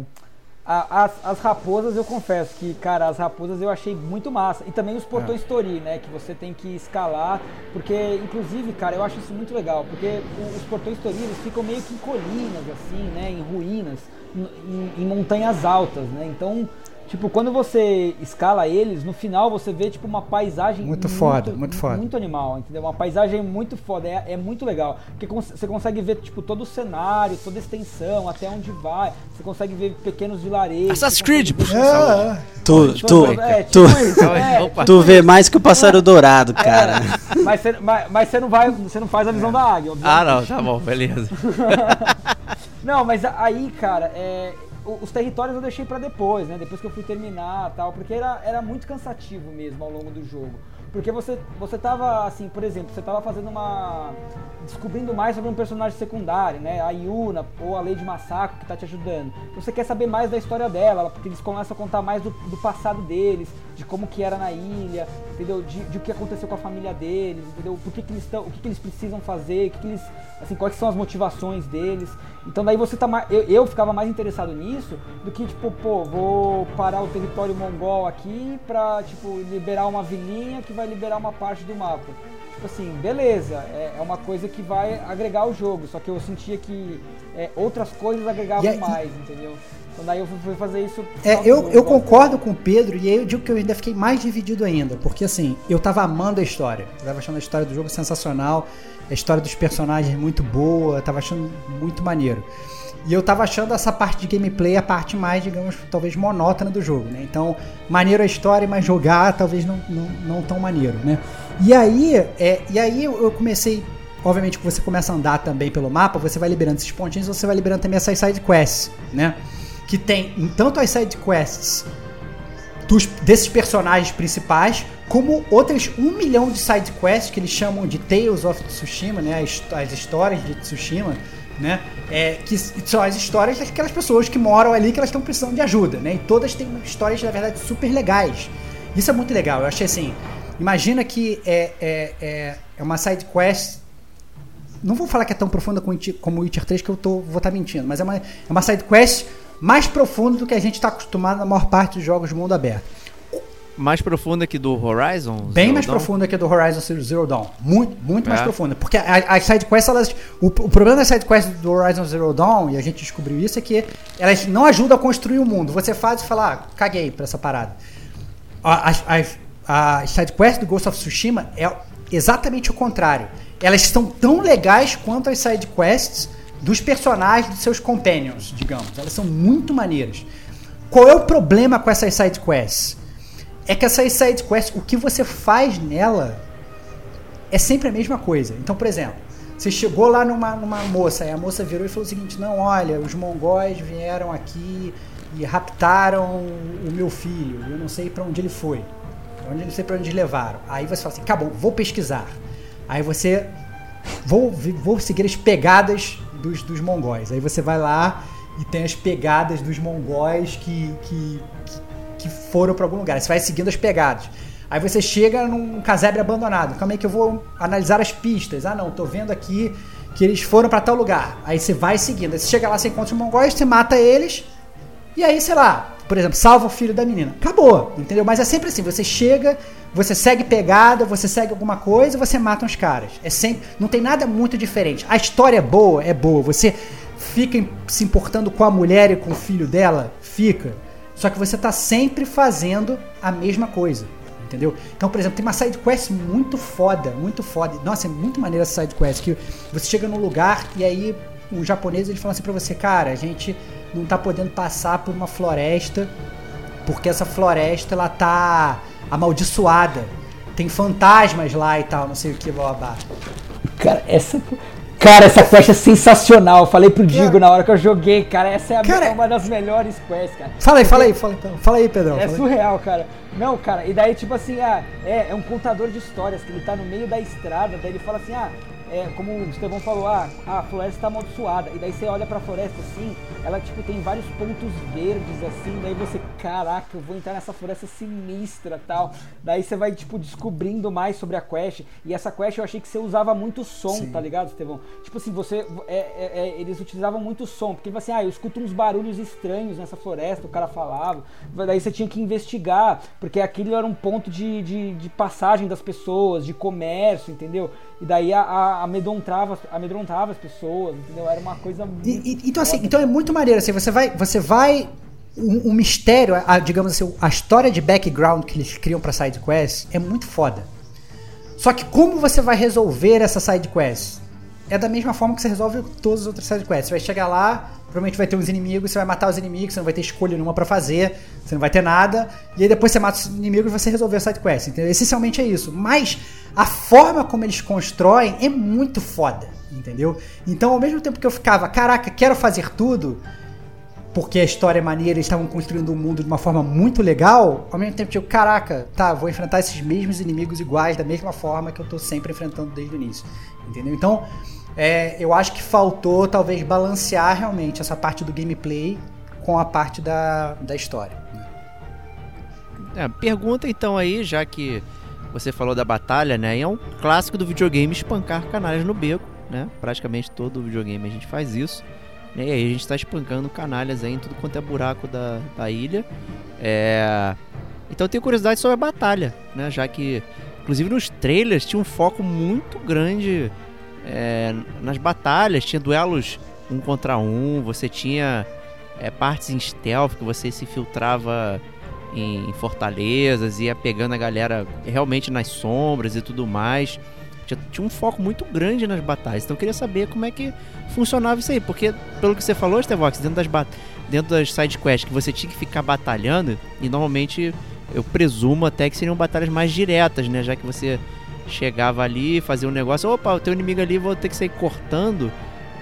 [0.65, 4.63] a- as, as raposas, eu confesso que, cara, as raposas eu achei muito massa.
[4.65, 5.97] E também os portões Tori, né?
[5.99, 7.41] Que você tem que escalar.
[7.73, 9.85] Porque, inclusive, cara, eu acho isso muito legal.
[9.89, 13.29] Porque o- os portões Tori, eles ficam meio que em colinas, assim, né?
[13.29, 13.99] Em ruínas,
[14.33, 16.25] em, em montanhas altas, né?
[16.25, 16.69] Então,
[17.11, 21.75] tipo, quando você escala eles, no final você vê, tipo, uma paisagem Muito foda, muito
[21.75, 21.97] foda.
[21.97, 22.81] muito animal, entendeu?
[22.81, 24.97] Uma paisagem muito foda, é, é muito legal.
[25.11, 29.11] Porque cons- você consegue ver, tipo, todo o cenário, toda a extensão, até onde vai.
[29.35, 30.91] Você consegue ver pequenos vilarejos.
[30.91, 34.61] Assassin's Creed, ver- Ah, Tu, tu, É, tu, tipo isso, é.
[34.61, 34.85] Opa.
[34.85, 36.97] tu vê mais que o pássaro dourado, cara.
[37.35, 39.91] É, mas você, mas, mas você não vai, você não faz a visão da águia,
[40.03, 40.49] Ah, obviamente.
[40.49, 41.29] não, tá bom, beleza.
[42.83, 44.53] Não, mas aí, cara, é,
[44.85, 46.57] os territórios eu deixei pra depois, né?
[46.57, 50.23] Depois que eu fui terminar tal, porque era, era muito cansativo mesmo ao longo do
[50.23, 50.53] jogo.
[50.91, 54.11] Porque você, você tava, assim, por exemplo, você tava fazendo uma.
[54.63, 56.81] descobrindo mais sobre um personagem secundário, né?
[56.81, 59.31] A Yuna ou a Lady Masako que tá te ajudando.
[59.55, 62.57] Você quer saber mais da história dela, porque eles começam a contar mais do, do
[62.57, 65.61] passado deles, de como que era na ilha, entendeu?
[65.61, 67.79] De, de o que aconteceu com a família deles, entendeu?
[67.81, 68.41] Por que, que eles estão.
[68.43, 70.01] O que, que eles precisam fazer, o que, que eles.
[70.41, 72.09] Assim, quais são as motivações deles.
[72.45, 73.29] Então daí você tá mais.
[73.29, 78.07] Eu, eu ficava mais interessado nisso do que, tipo, pô, vou parar o território mongol
[78.07, 82.11] aqui pra, tipo, liberar uma vilinha que vai liberar uma parte do mapa.
[82.55, 86.19] Tipo assim, beleza, é, é uma coisa que vai agregar o jogo, só que eu
[86.19, 86.99] sentia que
[87.35, 89.55] é, outras coisas agregavam mais, entendeu?
[89.93, 91.03] Então daí eu fui, fazer isso.
[91.23, 93.93] É, eu, eu concordo com o Pedro e aí eu digo que eu ainda fiquei
[93.93, 96.87] mais dividido ainda, porque assim, eu tava amando a história.
[96.99, 98.67] Eu tava achando a história do jogo sensacional,
[99.11, 102.43] a história dos personagens muito boa, tava achando muito maneiro.
[103.05, 106.81] E eu tava achando essa parte de gameplay a parte mais, digamos, talvez monótona do
[106.81, 107.21] jogo, né?
[107.23, 107.55] Então,
[107.89, 111.19] maneiro a história, mas jogar talvez não, não, não tão maneiro, né?
[111.59, 113.83] E aí, é, e aí eu comecei
[114.23, 117.45] obviamente que você começa a andar também pelo mapa, você vai liberando esses pontinhos, você
[117.45, 119.35] vai liberando também essas side quests, né?
[119.87, 121.85] Que tem em tanto as side quests
[122.91, 127.97] dos- desses personagens principais, como outras um milhão de side quests que eles chamam de
[127.97, 129.41] Tales of Tsushima, né?
[129.41, 131.15] As, as histórias de Tsushima,
[131.57, 131.79] né?
[132.11, 135.61] É, que são as histórias daquelas pessoas que moram ali que elas estão precisando de
[135.61, 136.15] ajuda, né?
[136.15, 138.49] E todas têm histórias, na verdade, super legais.
[138.93, 139.61] Isso é muito legal.
[139.61, 140.13] Eu achei assim.
[140.59, 143.79] Imagina que é, é, é, é uma side quest
[144.83, 145.79] não vou falar que é tão profunda
[146.19, 148.63] como o Witcher 3, que eu tô, vou estar mentindo, mas é uma, é uma
[148.63, 149.27] side quest
[149.61, 152.53] mais profunda do que a gente está acostumado na maior parte dos jogos de mundo
[152.53, 152.83] aberto.
[153.77, 155.37] Mais profunda que do Horizon?
[155.45, 155.95] Bem Zero mais Dawn?
[155.95, 157.47] profunda que do Horizon Zero- Dawn.
[157.61, 158.43] Muito, muito mais É.
[158.43, 158.75] profunda.
[158.75, 160.15] Porque a- as side quests, elas.
[160.41, 163.57] O, o problema das side quests do Horizon Zero Dawn, e a gente descobriu isso,
[163.57, 163.85] é que
[164.19, 165.71] elas não ajudam a construir o mundo.
[165.71, 167.75] Você faz e fala, ah, caguei pra essa parada.
[168.63, 169.37] A- As, as,
[169.67, 171.71] a side quest do Ghost of Tsushima é
[172.11, 173.27] exatamente o contrário.
[173.61, 176.29] Elas são tão legais quanto as side quests
[176.61, 178.97] dos personagens dos seus companions, digamos.
[178.97, 180.25] Elas são muito maneiras.
[180.89, 182.97] Qual é o problema com essas side quests?
[183.67, 186.39] É que essas side quests, o que você faz nela
[187.51, 188.53] é sempre a mesma coisa.
[188.59, 189.15] Então, por exemplo,
[189.57, 192.59] você chegou lá numa, numa moça, e a moça virou e falou o seguinte: Não,
[192.59, 194.93] olha, os mongóis vieram aqui
[195.37, 198.83] e raptaram o meu filho, eu não sei pra onde ele foi,
[199.47, 200.59] eu não sei pra onde levaram.
[200.67, 202.27] Aí você fala assim: Acabou, vou pesquisar.
[202.87, 203.47] Aí você.
[204.25, 207.31] Vou, vou seguir as pegadas dos, dos mongóis.
[207.31, 208.23] Aí você vai lá
[208.59, 211.41] e tem as pegadas dos mongóis que, que,
[212.17, 213.19] que foram pra algum lugar.
[213.19, 214.29] Você vai seguindo as pegadas.
[214.69, 216.77] Aí você chega num casebre abandonado.
[216.77, 218.65] Calma aí que eu vou analisar as pistas.
[218.65, 219.75] Ah, não, tô vendo aqui
[220.15, 221.41] que eles foram pra tal lugar.
[221.45, 222.33] Aí você vai seguindo.
[222.33, 224.45] Aí você chega lá, você encontra os mongóis, você mata eles.
[225.15, 227.35] E aí, sei lá, por exemplo, salva o filho da menina.
[227.39, 228.23] Acabou, entendeu?
[228.23, 229.57] Mas é sempre assim, você chega,
[229.93, 233.11] você segue pegada, você segue alguma coisa, você mata uns caras.
[233.23, 235.05] É sempre, não tem nada muito diferente.
[235.09, 236.41] A história é boa, é boa.
[236.43, 236.73] Você
[237.17, 240.73] fica se importando com a mulher e com o filho dela, fica.
[241.13, 244.05] Só que você tá sempre fazendo a mesma coisa.
[244.45, 244.75] Entendeu?
[244.95, 247.79] Então, por exemplo, tem uma side quest muito foda, muito foda.
[247.85, 249.37] Nossa, é muito maneira essa side quest que
[249.71, 251.15] você chega num lugar e aí
[251.51, 253.55] o japonês ele fala assim pra você, cara, a gente
[253.93, 256.09] não tá podendo passar por uma floresta
[256.85, 258.81] porque essa floresta ela tá
[259.11, 260.05] amaldiçoada.
[260.55, 262.95] Tem fantasmas lá e tal, não sei o que, blá.
[263.77, 264.41] Cara, essa.
[264.99, 266.59] Cara, essa quest é sensacional.
[266.59, 268.49] Eu falei pro Digo na hora que eu joguei, cara.
[268.49, 270.51] Essa é a- Cara, uma das melhores quests, cara.
[270.59, 271.57] Fala aí, fala aí, fala, então.
[271.57, 272.17] fala aí, Pedrão.
[272.17, 272.37] É fala aí.
[272.37, 273.07] surreal, cara.
[273.35, 276.61] Não, cara, e daí, tipo assim, ah, é, é um contador de histórias, que ele
[276.63, 278.49] tá no meio da estrada, daí ele fala assim, ah,
[278.91, 281.71] é, como o Estevão falou, ah, a floresta tá amaldiçoada.
[281.73, 285.95] E daí você olha pra floresta assim, ela, tipo, tem vários pontos verdes, assim, daí
[285.95, 289.13] você, caraca, eu vou entrar nessa floresta sinistra tal.
[289.43, 291.81] Daí você vai, tipo, descobrindo mais sobre a quest.
[292.03, 294.79] E essa quest eu achei que você usava muito som, tá ligado, Estevão?
[295.03, 295.65] Tipo assim, você.
[295.87, 299.77] é, é, é, eles utilizavam muito som, porque assim, ah, eu escuto uns barulhos estranhos
[299.77, 301.23] nessa floresta, o cara falava.
[301.53, 305.81] Daí você tinha que investigar, porque aquilo era um ponto de, de, de passagem das
[305.81, 307.69] pessoas, de comércio, entendeu?
[308.01, 311.29] E daí a, a, amedrontava, amedrontava as pessoas, entendeu?
[311.29, 312.07] Era uma coisa muito.
[312.07, 313.59] E- e- então, assim, então é muito maneiro.
[313.59, 314.09] Assim, você vai.
[314.17, 314.89] Você vai
[315.37, 319.39] o, o mistério, a- digamos assim, a história de background que eles criam pra side
[319.39, 320.63] quest é muito foda.
[321.57, 324.19] Só que como você vai resolver essa side quest?
[324.69, 326.85] É da mesma forma que você resolve todas as outras side quests.
[326.87, 329.79] Você vai chegar lá, provavelmente vai ter uns inimigos, você vai matar os inimigos, você
[329.79, 332.91] não vai ter escolha nenhuma pra fazer, você não vai ter nada, e aí depois
[332.91, 334.67] você mata os inimigos e você resolveu a side quest.
[334.69, 334.89] Entendeu?
[334.89, 335.71] Essencialmente é isso.
[335.71, 336.17] Mas
[336.55, 340.17] a forma como eles constroem é muito foda, entendeu?
[340.47, 343.21] Então, ao mesmo tempo que eu ficava, caraca, quero fazer tudo,
[344.13, 347.01] porque a história é maneira, eles estavam construindo o um mundo de uma forma muito
[347.01, 351.31] legal, ao mesmo tempo, tipo, caraca, tá, vou enfrentar esses mesmos inimigos iguais, da mesma
[351.31, 353.25] forma que eu tô sempre enfrentando desde o início.
[353.67, 353.93] Entendeu?
[353.93, 354.23] Então,
[354.75, 358.97] é, eu acho que faltou, talvez, balancear realmente essa parte do gameplay
[359.45, 361.17] com a parte da, da história.
[362.95, 364.83] É, pergunta então aí, já que
[365.31, 366.57] você falou da batalha, né?
[366.57, 369.69] E é um clássico do videogame espancar canalhas no beco, né?
[369.79, 371.83] Praticamente todo videogame a gente faz isso.
[372.35, 375.69] E aí a gente está espancando canalhas aí em tudo quanto é buraco da, da
[375.69, 376.05] ilha.
[376.59, 377.35] É...
[377.89, 379.69] Então eu tenho curiosidade sobre a batalha, né?
[379.69, 380.23] Já que,
[380.61, 383.51] inclusive nos trailers, tinha um foco muito grande
[384.05, 385.65] é, nas batalhas.
[385.65, 388.45] Tinha duelos um contra um, você tinha
[388.97, 391.59] é, partes em stealth que você se filtrava
[392.13, 396.99] em fortalezas, ia pegando a galera realmente nas sombras e tudo mais
[397.71, 399.43] tinha um foco muito grande nas batalhas.
[399.43, 400.53] Então eu queria saber como é que
[400.95, 401.59] funcionava isso aí.
[401.59, 403.67] Porque, pelo que você falou, Stevox, dentro das,
[404.09, 407.53] dentro das sidequests que você tinha que ficar batalhando, e normalmente
[407.93, 410.43] eu presumo até que seriam batalhas mais diretas, né?
[410.43, 410.99] Já que você
[411.47, 415.31] chegava ali, fazia um negócio, opa, o teu inimigo ali vou ter que sair cortando,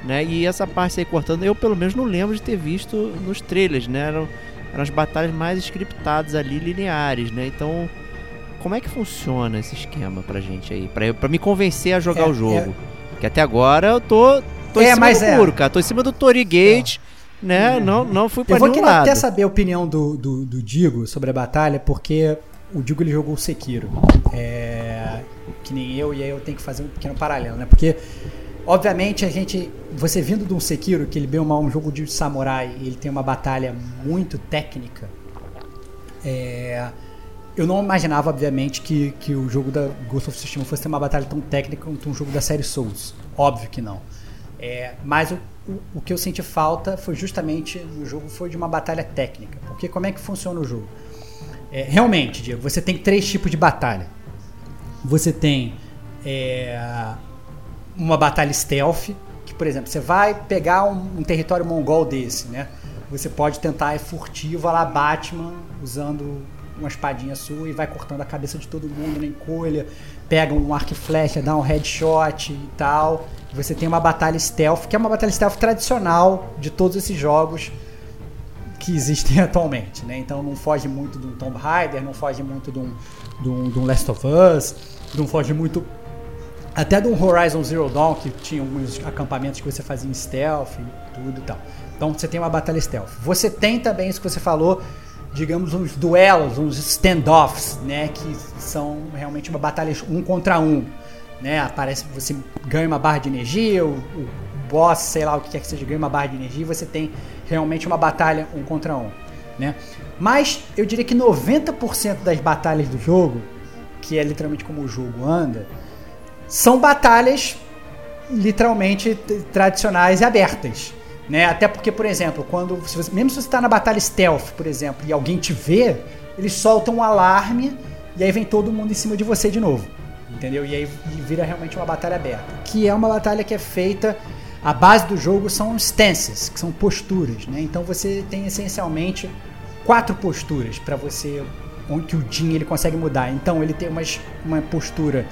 [0.03, 0.23] né?
[0.23, 2.95] E essa parte sair cortando, eu pelo menos não lembro de ter visto
[3.25, 4.07] nos trailers, né?
[4.07, 4.27] Eram,
[4.73, 7.47] eram as batalhas mais scriptadas ali, lineares, né?
[7.47, 7.89] Então
[8.61, 10.87] como é que funciona esse esquema pra gente aí?
[10.87, 12.75] Pra, pra me convencer a jogar É, o jogo.
[13.19, 14.41] Que até agora eu tô,
[14.73, 15.35] tô em É, cima mas do é.
[15.37, 15.69] muro, cara.
[15.69, 16.97] Tô em cima do Tori Gate,
[17.43, 17.79] né?
[17.79, 19.01] Não, não fui pra Eu vou nenhum lado.
[19.03, 22.37] até saber a opinião do, do, do Digo sobre a batalha, porque
[22.73, 23.89] o Digo ele jogou o Sekiro.
[24.33, 25.21] É,
[25.63, 27.65] que nem eu, e aí eu tenho que fazer um pequeno paralelo, né?
[27.65, 27.95] Porque,
[28.65, 29.69] obviamente, a gente.
[29.93, 32.95] Você vindo de um Sekiro, que ele bem é um jogo de samurai, e ele
[32.95, 35.09] tem uma batalha muito técnica.
[36.23, 36.87] É,
[37.59, 40.99] eu não imaginava, obviamente, que, que o jogo da Ghost of Tsushima fosse ter uma
[40.99, 43.13] batalha tão técnica quanto um jogo da série Souls.
[43.37, 43.99] Óbvio que não.
[44.57, 48.55] É, mas o, o, o que eu senti falta foi justamente no jogo foi de
[48.55, 49.59] uma batalha técnica.
[49.67, 50.87] Porque como é que funciona o jogo?
[51.69, 54.07] É, realmente, Diego, você tem três tipos de batalha.
[55.03, 55.75] Você tem
[56.25, 56.81] é,
[57.93, 59.09] uma batalha stealth,
[59.45, 62.69] que por exemplo, você vai pegar um, um território mongol desse, né?
[63.11, 66.41] Você pode tentar ir furtivo lá Batman, usando
[66.79, 69.87] uma espadinha sua e vai cortando a cabeça de todo mundo na encolha,
[70.27, 73.27] pega um arco e flecha, dá um headshot e tal.
[73.53, 77.71] Você tem uma batalha stealth, que é uma batalha stealth tradicional de todos esses jogos
[78.79, 80.17] que existem atualmente, né?
[80.17, 82.93] Então não foge muito de um Tomb Raider, não foge muito de um,
[83.41, 84.75] de um, de um Last of Us,
[85.15, 85.83] não foge muito
[86.75, 91.13] até um Horizon Zero Dawn, que tinha alguns acampamentos que você fazia em stealth e
[91.13, 91.57] tudo e tal.
[91.95, 93.09] Então você tem uma batalha stealth.
[93.21, 94.81] Você tem também isso que você falou,
[95.33, 98.09] digamos, uns duelos, uns standoffs, né?
[98.09, 100.85] Que são realmente uma batalha um contra um.
[101.41, 101.59] Né?
[101.59, 104.29] Aparece, você ganha uma barra de energia, o, o
[104.69, 106.85] boss, sei lá o que quer que seja, ganha uma barra de energia e você
[106.85, 107.11] tem
[107.47, 109.09] realmente uma batalha um contra um.
[109.57, 109.75] Né?
[110.19, 113.41] Mas eu diria que 90% das batalhas do jogo,
[114.01, 115.65] que é literalmente como o jogo anda,
[116.47, 117.57] são batalhas
[118.29, 119.17] literalmente
[119.51, 120.93] tradicionais e abertas.
[121.29, 121.45] Né?
[121.45, 124.65] Até porque, por exemplo, quando se você- mesmo se você está na batalha stealth, por
[124.65, 125.95] exemplo, e alguém te vê,
[126.37, 127.77] eles soltam um alarme
[128.17, 129.87] e aí vem todo mundo em cima de você de novo.
[130.31, 130.65] Entendeu?
[130.65, 130.85] E aí
[131.27, 132.45] vira realmente uma batalha aberta.
[132.65, 134.17] Que é uma batalha que é feita.
[134.63, 137.45] A base do jogo são stances, que são posturas.
[137.47, 137.61] Né?
[137.61, 139.29] Então você tem essencialmente
[139.85, 141.43] quatro posturas para você.
[141.91, 143.31] onde o Jin ele consegue mudar.
[143.31, 144.01] Então ele tem uma,
[144.45, 145.25] uma postura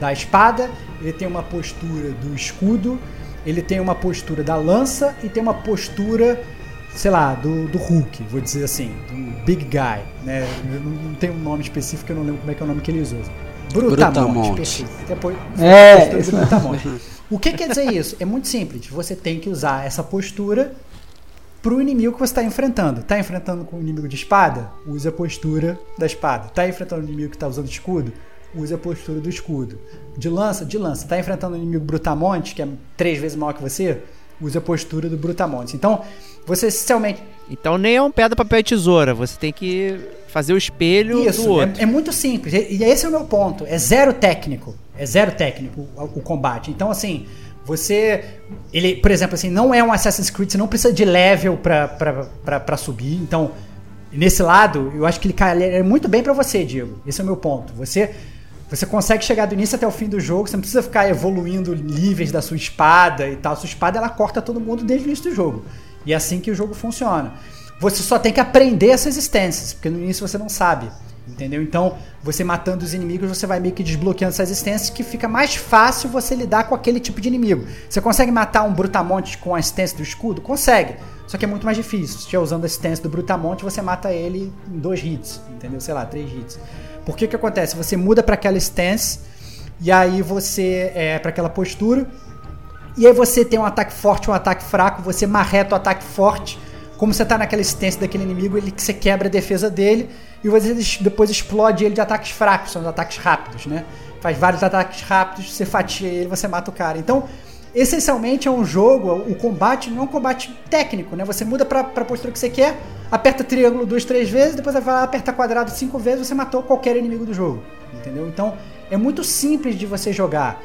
[0.00, 0.70] da espada,
[1.00, 2.98] ele tem uma postura do escudo,
[3.44, 6.42] ele tem uma postura da lança e tem uma postura,
[6.94, 10.46] sei lá, do, do Hulk, vou dizer assim, do Big Guy, né?
[10.72, 12.80] Eu não, tem um nome específico, eu não lembro como é que é o nome
[12.80, 13.32] que eles usam.
[13.72, 14.50] Brutamonte.
[14.52, 14.86] Brutamonte.
[15.06, 16.88] Depois, É, postura Brutamonte.
[17.30, 18.16] O que quer dizer isso?
[18.18, 18.88] É muito simples.
[18.88, 20.74] Você tem que usar essa postura
[21.62, 23.02] pro inimigo que você está enfrentando.
[23.02, 24.72] Tá enfrentando com um inimigo de espada?
[24.86, 26.48] Use a postura da espada.
[26.48, 28.12] Tá enfrentando um inimigo que está usando escudo?
[28.54, 29.78] Use a postura do escudo.
[30.16, 30.64] De lança?
[30.64, 31.06] De lança.
[31.06, 33.98] Tá enfrentando um inimigo brutamonte, que é três vezes maior que você?
[34.40, 35.76] Use a postura do brutamonte.
[35.76, 36.02] Então,
[36.46, 39.14] você essencialmente Então nem é um pedra, papel e tesoura.
[39.14, 41.78] Você tem que fazer o espelho do Isso, outro.
[41.78, 42.52] é, é muito simples.
[42.54, 43.64] E esse é o meu ponto.
[43.66, 44.74] É zero técnico.
[44.96, 46.70] É zero técnico o, o combate.
[46.70, 47.26] Então, assim,
[47.64, 48.24] você.
[48.72, 51.86] Ele, por exemplo, assim, não é um Assassin's Creed, você não precisa de level pra,
[51.86, 52.12] pra,
[52.44, 53.14] pra, pra subir.
[53.16, 53.52] Então,
[54.10, 57.00] nesse lado, eu acho que ele cai muito bem pra você, Diego.
[57.06, 57.72] Esse é o meu ponto.
[57.74, 58.10] Você.
[58.70, 61.74] Você consegue chegar do início até o fim do jogo, você não precisa ficar evoluindo
[61.74, 63.56] níveis da sua espada e tal.
[63.56, 65.64] Sua espada ela corta todo mundo desde o início do jogo.
[66.06, 67.34] E é assim que o jogo funciona.
[67.80, 70.88] Você só tem que aprender essas existências, porque no início você não sabe.
[71.26, 71.62] Entendeu?
[71.62, 75.54] Então, você matando os inimigos, você vai meio que desbloqueando essas existências que fica mais
[75.54, 77.66] fácil você lidar com aquele tipo de inimigo.
[77.88, 80.40] Você consegue matar um brutamonte com a assistência do escudo?
[80.40, 80.96] Consegue.
[81.26, 82.16] só que é muito mais difícil.
[82.16, 85.80] Se estiver usando a stance do Brutamonte, você mata ele em dois hits, entendeu?
[85.80, 86.58] Sei lá, três hits.
[87.10, 87.74] Por que que acontece?
[87.74, 89.18] Você muda para aquela stance
[89.80, 92.06] e aí você é para aquela postura
[92.96, 96.56] e aí você tem um ataque forte, um ataque fraco, você marreta o ataque forte.
[96.96, 100.08] Como você tá naquela stance daquele inimigo, ele que você quebra a defesa dele
[100.44, 103.84] e você depois explode ele de ataques fracos, são os ataques rápidos, né?
[104.20, 106.96] Faz vários ataques rápidos, você fatia ele, você mata o cara.
[106.96, 107.28] Então,
[107.74, 111.24] essencialmente é um jogo, o combate não é um combate técnico, né?
[111.24, 112.76] Você muda pra, pra postura que você quer,
[113.10, 116.96] aperta triângulo duas, três vezes, depois vai lá, aperta quadrado cinco vezes, você matou qualquer
[116.96, 117.62] inimigo do jogo,
[117.94, 118.26] entendeu?
[118.28, 118.54] Então
[118.90, 120.60] é muito simples de você jogar.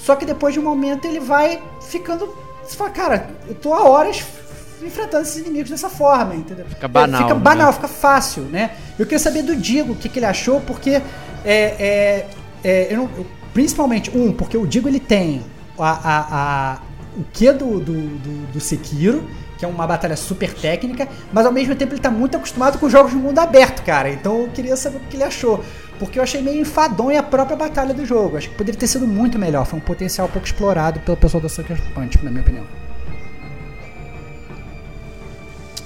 [0.00, 2.32] Só que depois de um momento ele vai ficando.
[2.62, 4.22] Você fala, cara, eu tô há horas
[4.82, 6.66] enfrentando esses inimigos dessa forma, entendeu?
[6.66, 7.40] Fica banal, Fica né?
[7.40, 8.72] banal, fica fácil, né?
[8.98, 11.02] Eu queria saber do Digo o que, que ele achou, porque é,
[11.44, 12.26] é,
[12.62, 15.42] é, eu não- eu- principalmente um, porque o Digo ele tem
[15.78, 16.78] a, a, a-
[17.16, 19.22] o que do, do, do, do Sekiro,
[19.56, 22.90] que é uma batalha super técnica, mas ao mesmo tempo ele tá muito acostumado com
[22.90, 24.10] jogos de mundo aberto, cara.
[24.10, 25.64] Então eu queria saber o que ele achou.
[25.98, 28.36] Porque eu achei meio enfadonha a própria batalha do jogo.
[28.36, 29.64] Acho que poderia ter sido muito melhor.
[29.64, 32.66] Foi um potencial pouco explorado pelo pessoal da Sucker Punch, na minha opinião.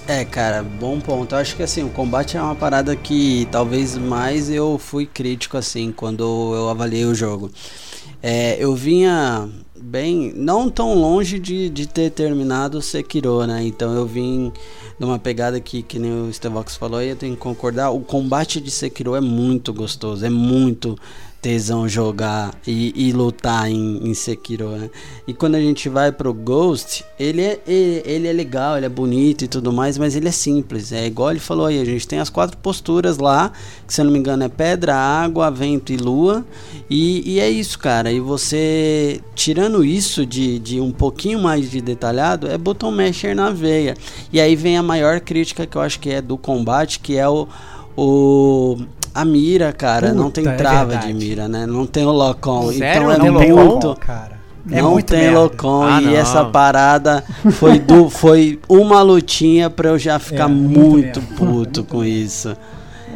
[0.06, 1.34] É, cara, bom ponto.
[1.34, 5.56] Eu acho que assim, o combate é uma parada que talvez mais eu fui crítico
[5.58, 7.50] assim quando eu avaliei o jogo.
[8.22, 9.48] É, eu vinha
[9.88, 13.64] bem, não tão longe de, de ter terminado Sekiro, né?
[13.64, 14.52] Então eu vim
[14.98, 17.90] numa pegada que, que nem o Stevox falou, e eu tenho que concordar.
[17.90, 20.96] O combate de Sekiro é muito gostoso, é muito
[21.40, 24.90] tesão jogar e, e lutar em, em Sekiro, né?
[25.26, 28.88] E quando a gente vai pro Ghost, ele é, ele, ele é legal, ele é
[28.88, 30.92] bonito e tudo mais, mas ele é simples.
[30.92, 33.52] É igual ele falou aí, a gente tem as quatro posturas lá,
[33.86, 36.44] que se eu não me engano é pedra, água, vento e lua.
[36.90, 38.10] E, e é isso, cara.
[38.10, 43.50] E você, tirando isso de, de um pouquinho mais de detalhado, é botão masher na
[43.50, 43.96] veia.
[44.32, 47.28] E aí vem a maior crítica que eu acho que é do combate, que é
[47.28, 47.46] o.
[47.96, 48.78] o
[49.20, 51.14] a mira, cara, não tem Puta, é trava de verdade.
[51.14, 51.66] mira, né?
[51.66, 52.12] Não tem o.
[52.72, 53.02] Sério?
[53.02, 53.86] Então é Não não tem muito.
[53.88, 54.38] Locom, cara.
[54.70, 55.30] É não tem.
[55.34, 56.14] Locom Ah, e não.
[56.14, 61.84] essa parada foi, do, foi uma lutinha pra eu já ficar É, muito muito, puto
[61.84, 62.54] com isso.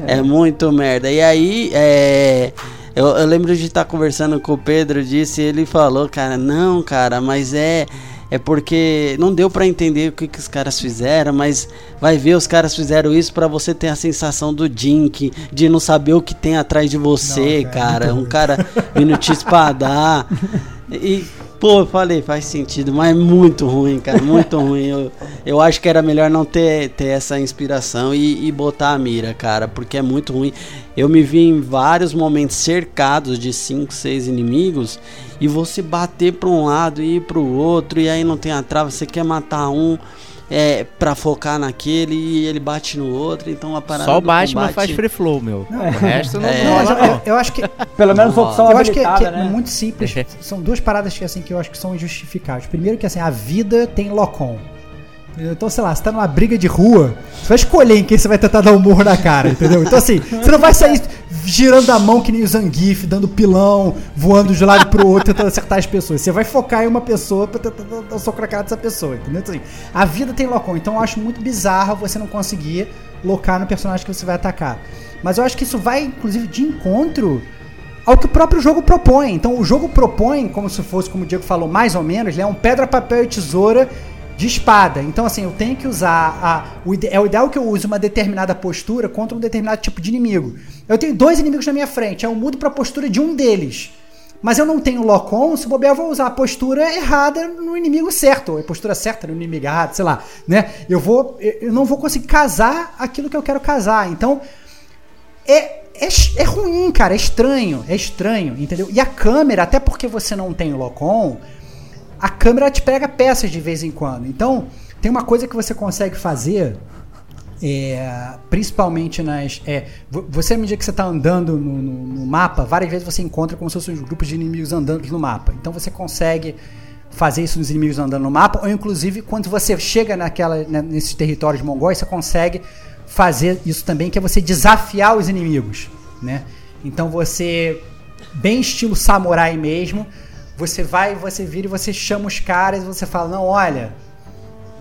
[0.07, 0.23] É.
[0.23, 1.11] muito merda.
[1.11, 2.53] E aí, é,
[2.97, 6.83] eu, eu lembro de estar conversando com o Pedro disso e ele falou, cara, não,
[6.83, 7.87] cara, mas é.
[8.33, 11.69] É porque não deu pra entender o que, que os caras fizeram, mas
[12.01, 15.79] vai ver, os caras fizeram isso pra você ter a sensação do Jink, de não
[15.79, 20.27] saber o que tem atrás de você, Não, cara, muito Um cara vindo te espadar.
[20.91, 21.25] E,
[21.63, 24.85] pô, eu falei, faz sentido, mas é muito ruim, cara, muito ruim.
[24.85, 25.13] Eu,
[25.47, 29.33] eu acho que era melhor não ter, ter essa inspiração e, e botar a mira,
[29.33, 30.53] cara, porque é muito ruim.
[30.97, 34.99] Eu me vi em vários momentos cercados de 5, 6 inimigos
[35.41, 38.61] e você bater pra um lado e ir pro outro, e aí não tem a
[38.61, 39.97] trava, você quer matar um.
[40.55, 44.61] É, pra focar naquele e ele bate no outro, então a parada Só o Batman
[44.63, 45.67] combate- faz free flow, meu.
[45.71, 46.65] O resto não, É.
[46.65, 47.07] Não, rola, eu, não.
[47.15, 47.63] eu- eu acho que
[47.97, 49.51] Pelo menos Não opção eu acho que, que habilitada, é né?
[49.51, 50.15] muito simples.
[50.43, 52.67] São duas paradas que assim que eu acho que são injustificáveis.
[52.67, 54.59] Primeiro que assim, a vida tem locom.
[55.39, 58.29] Então, sei lá, você tá numa briga de rua, você vai escolher em quem você
[58.29, 59.83] vai tentar dar um murro na cara, entendeu?
[59.83, 61.01] Então, assim, você não vai sair
[61.45, 65.33] girando a mão que nem o Zangief, dando pilão, voando de um lado pro outro,
[65.33, 66.21] tentando acertar as pessoas.
[66.21, 69.17] Você vai focar em uma pessoa pra tentar dar um soco na cara dessa pessoa,
[69.17, 69.41] entendeu?
[69.41, 70.77] Então, assim, a vida tem locom.
[70.77, 72.89] Então, eu acho muito bizarro você não conseguir
[73.25, 74.79] locar no personagem que você vai atacar.
[75.23, 77.41] Mas eu acho que isso vai, inclusive, de encontro
[78.05, 79.33] ao que o próprio jogo propõe.
[79.35, 82.45] Então o jogo propõe, como se fosse, como o Diego falou, mais ou menos, é
[82.45, 83.89] um pedra, papel e tesoura
[84.43, 85.01] de espada.
[85.01, 86.39] Então, assim, eu tenho que usar.
[86.43, 90.01] A, o, é o ideal que eu use uma determinada postura contra um determinado tipo
[90.01, 90.57] de inimigo.
[90.89, 93.93] Eu tenho dois inimigos na minha frente, eu mudo pra postura de um deles.
[94.43, 98.11] Mas eu não tenho lock-on, se bobear, eu vou usar a postura errada no inimigo
[98.11, 100.73] certo, ou a postura certa no inimigo errado, sei lá, né?
[100.91, 101.39] Eu vou.
[101.39, 104.11] Eu não vou conseguir casar aquilo que eu quero casar.
[104.11, 104.41] Então,
[105.47, 106.09] é, é,
[106.39, 108.89] é ruim, cara, é estranho, é estranho, entendeu?
[108.91, 111.39] E a câmera, até porque você não tem o Locom,
[112.23, 114.27] a câmera te pega peças de vez em quando.
[114.27, 114.69] Então,
[115.01, 116.77] tem uma coisa que você consegue fazer,
[117.63, 119.61] é, principalmente nas.
[119.67, 123.05] É, vo- você, à medida que você está andando no, no- no mapa, várias vezes
[123.05, 125.53] você encontra como se fossem os grupos de inimigos andando no mapa.
[125.61, 126.55] Então você consegue
[127.11, 131.13] fazer isso nos inimigos andando no mapa, ou inclusive quando você chega naquela, né, nesses
[131.15, 132.63] territórios mongóis, você consegue
[133.07, 135.91] fazer isso também, que é você desafiar os inimigos,
[136.23, 136.43] né?
[136.83, 137.83] Então você,
[138.35, 140.07] bem estilo samurai mesmo,
[140.69, 143.93] você vai, você vira e você chama os caras e você fala, não, olha,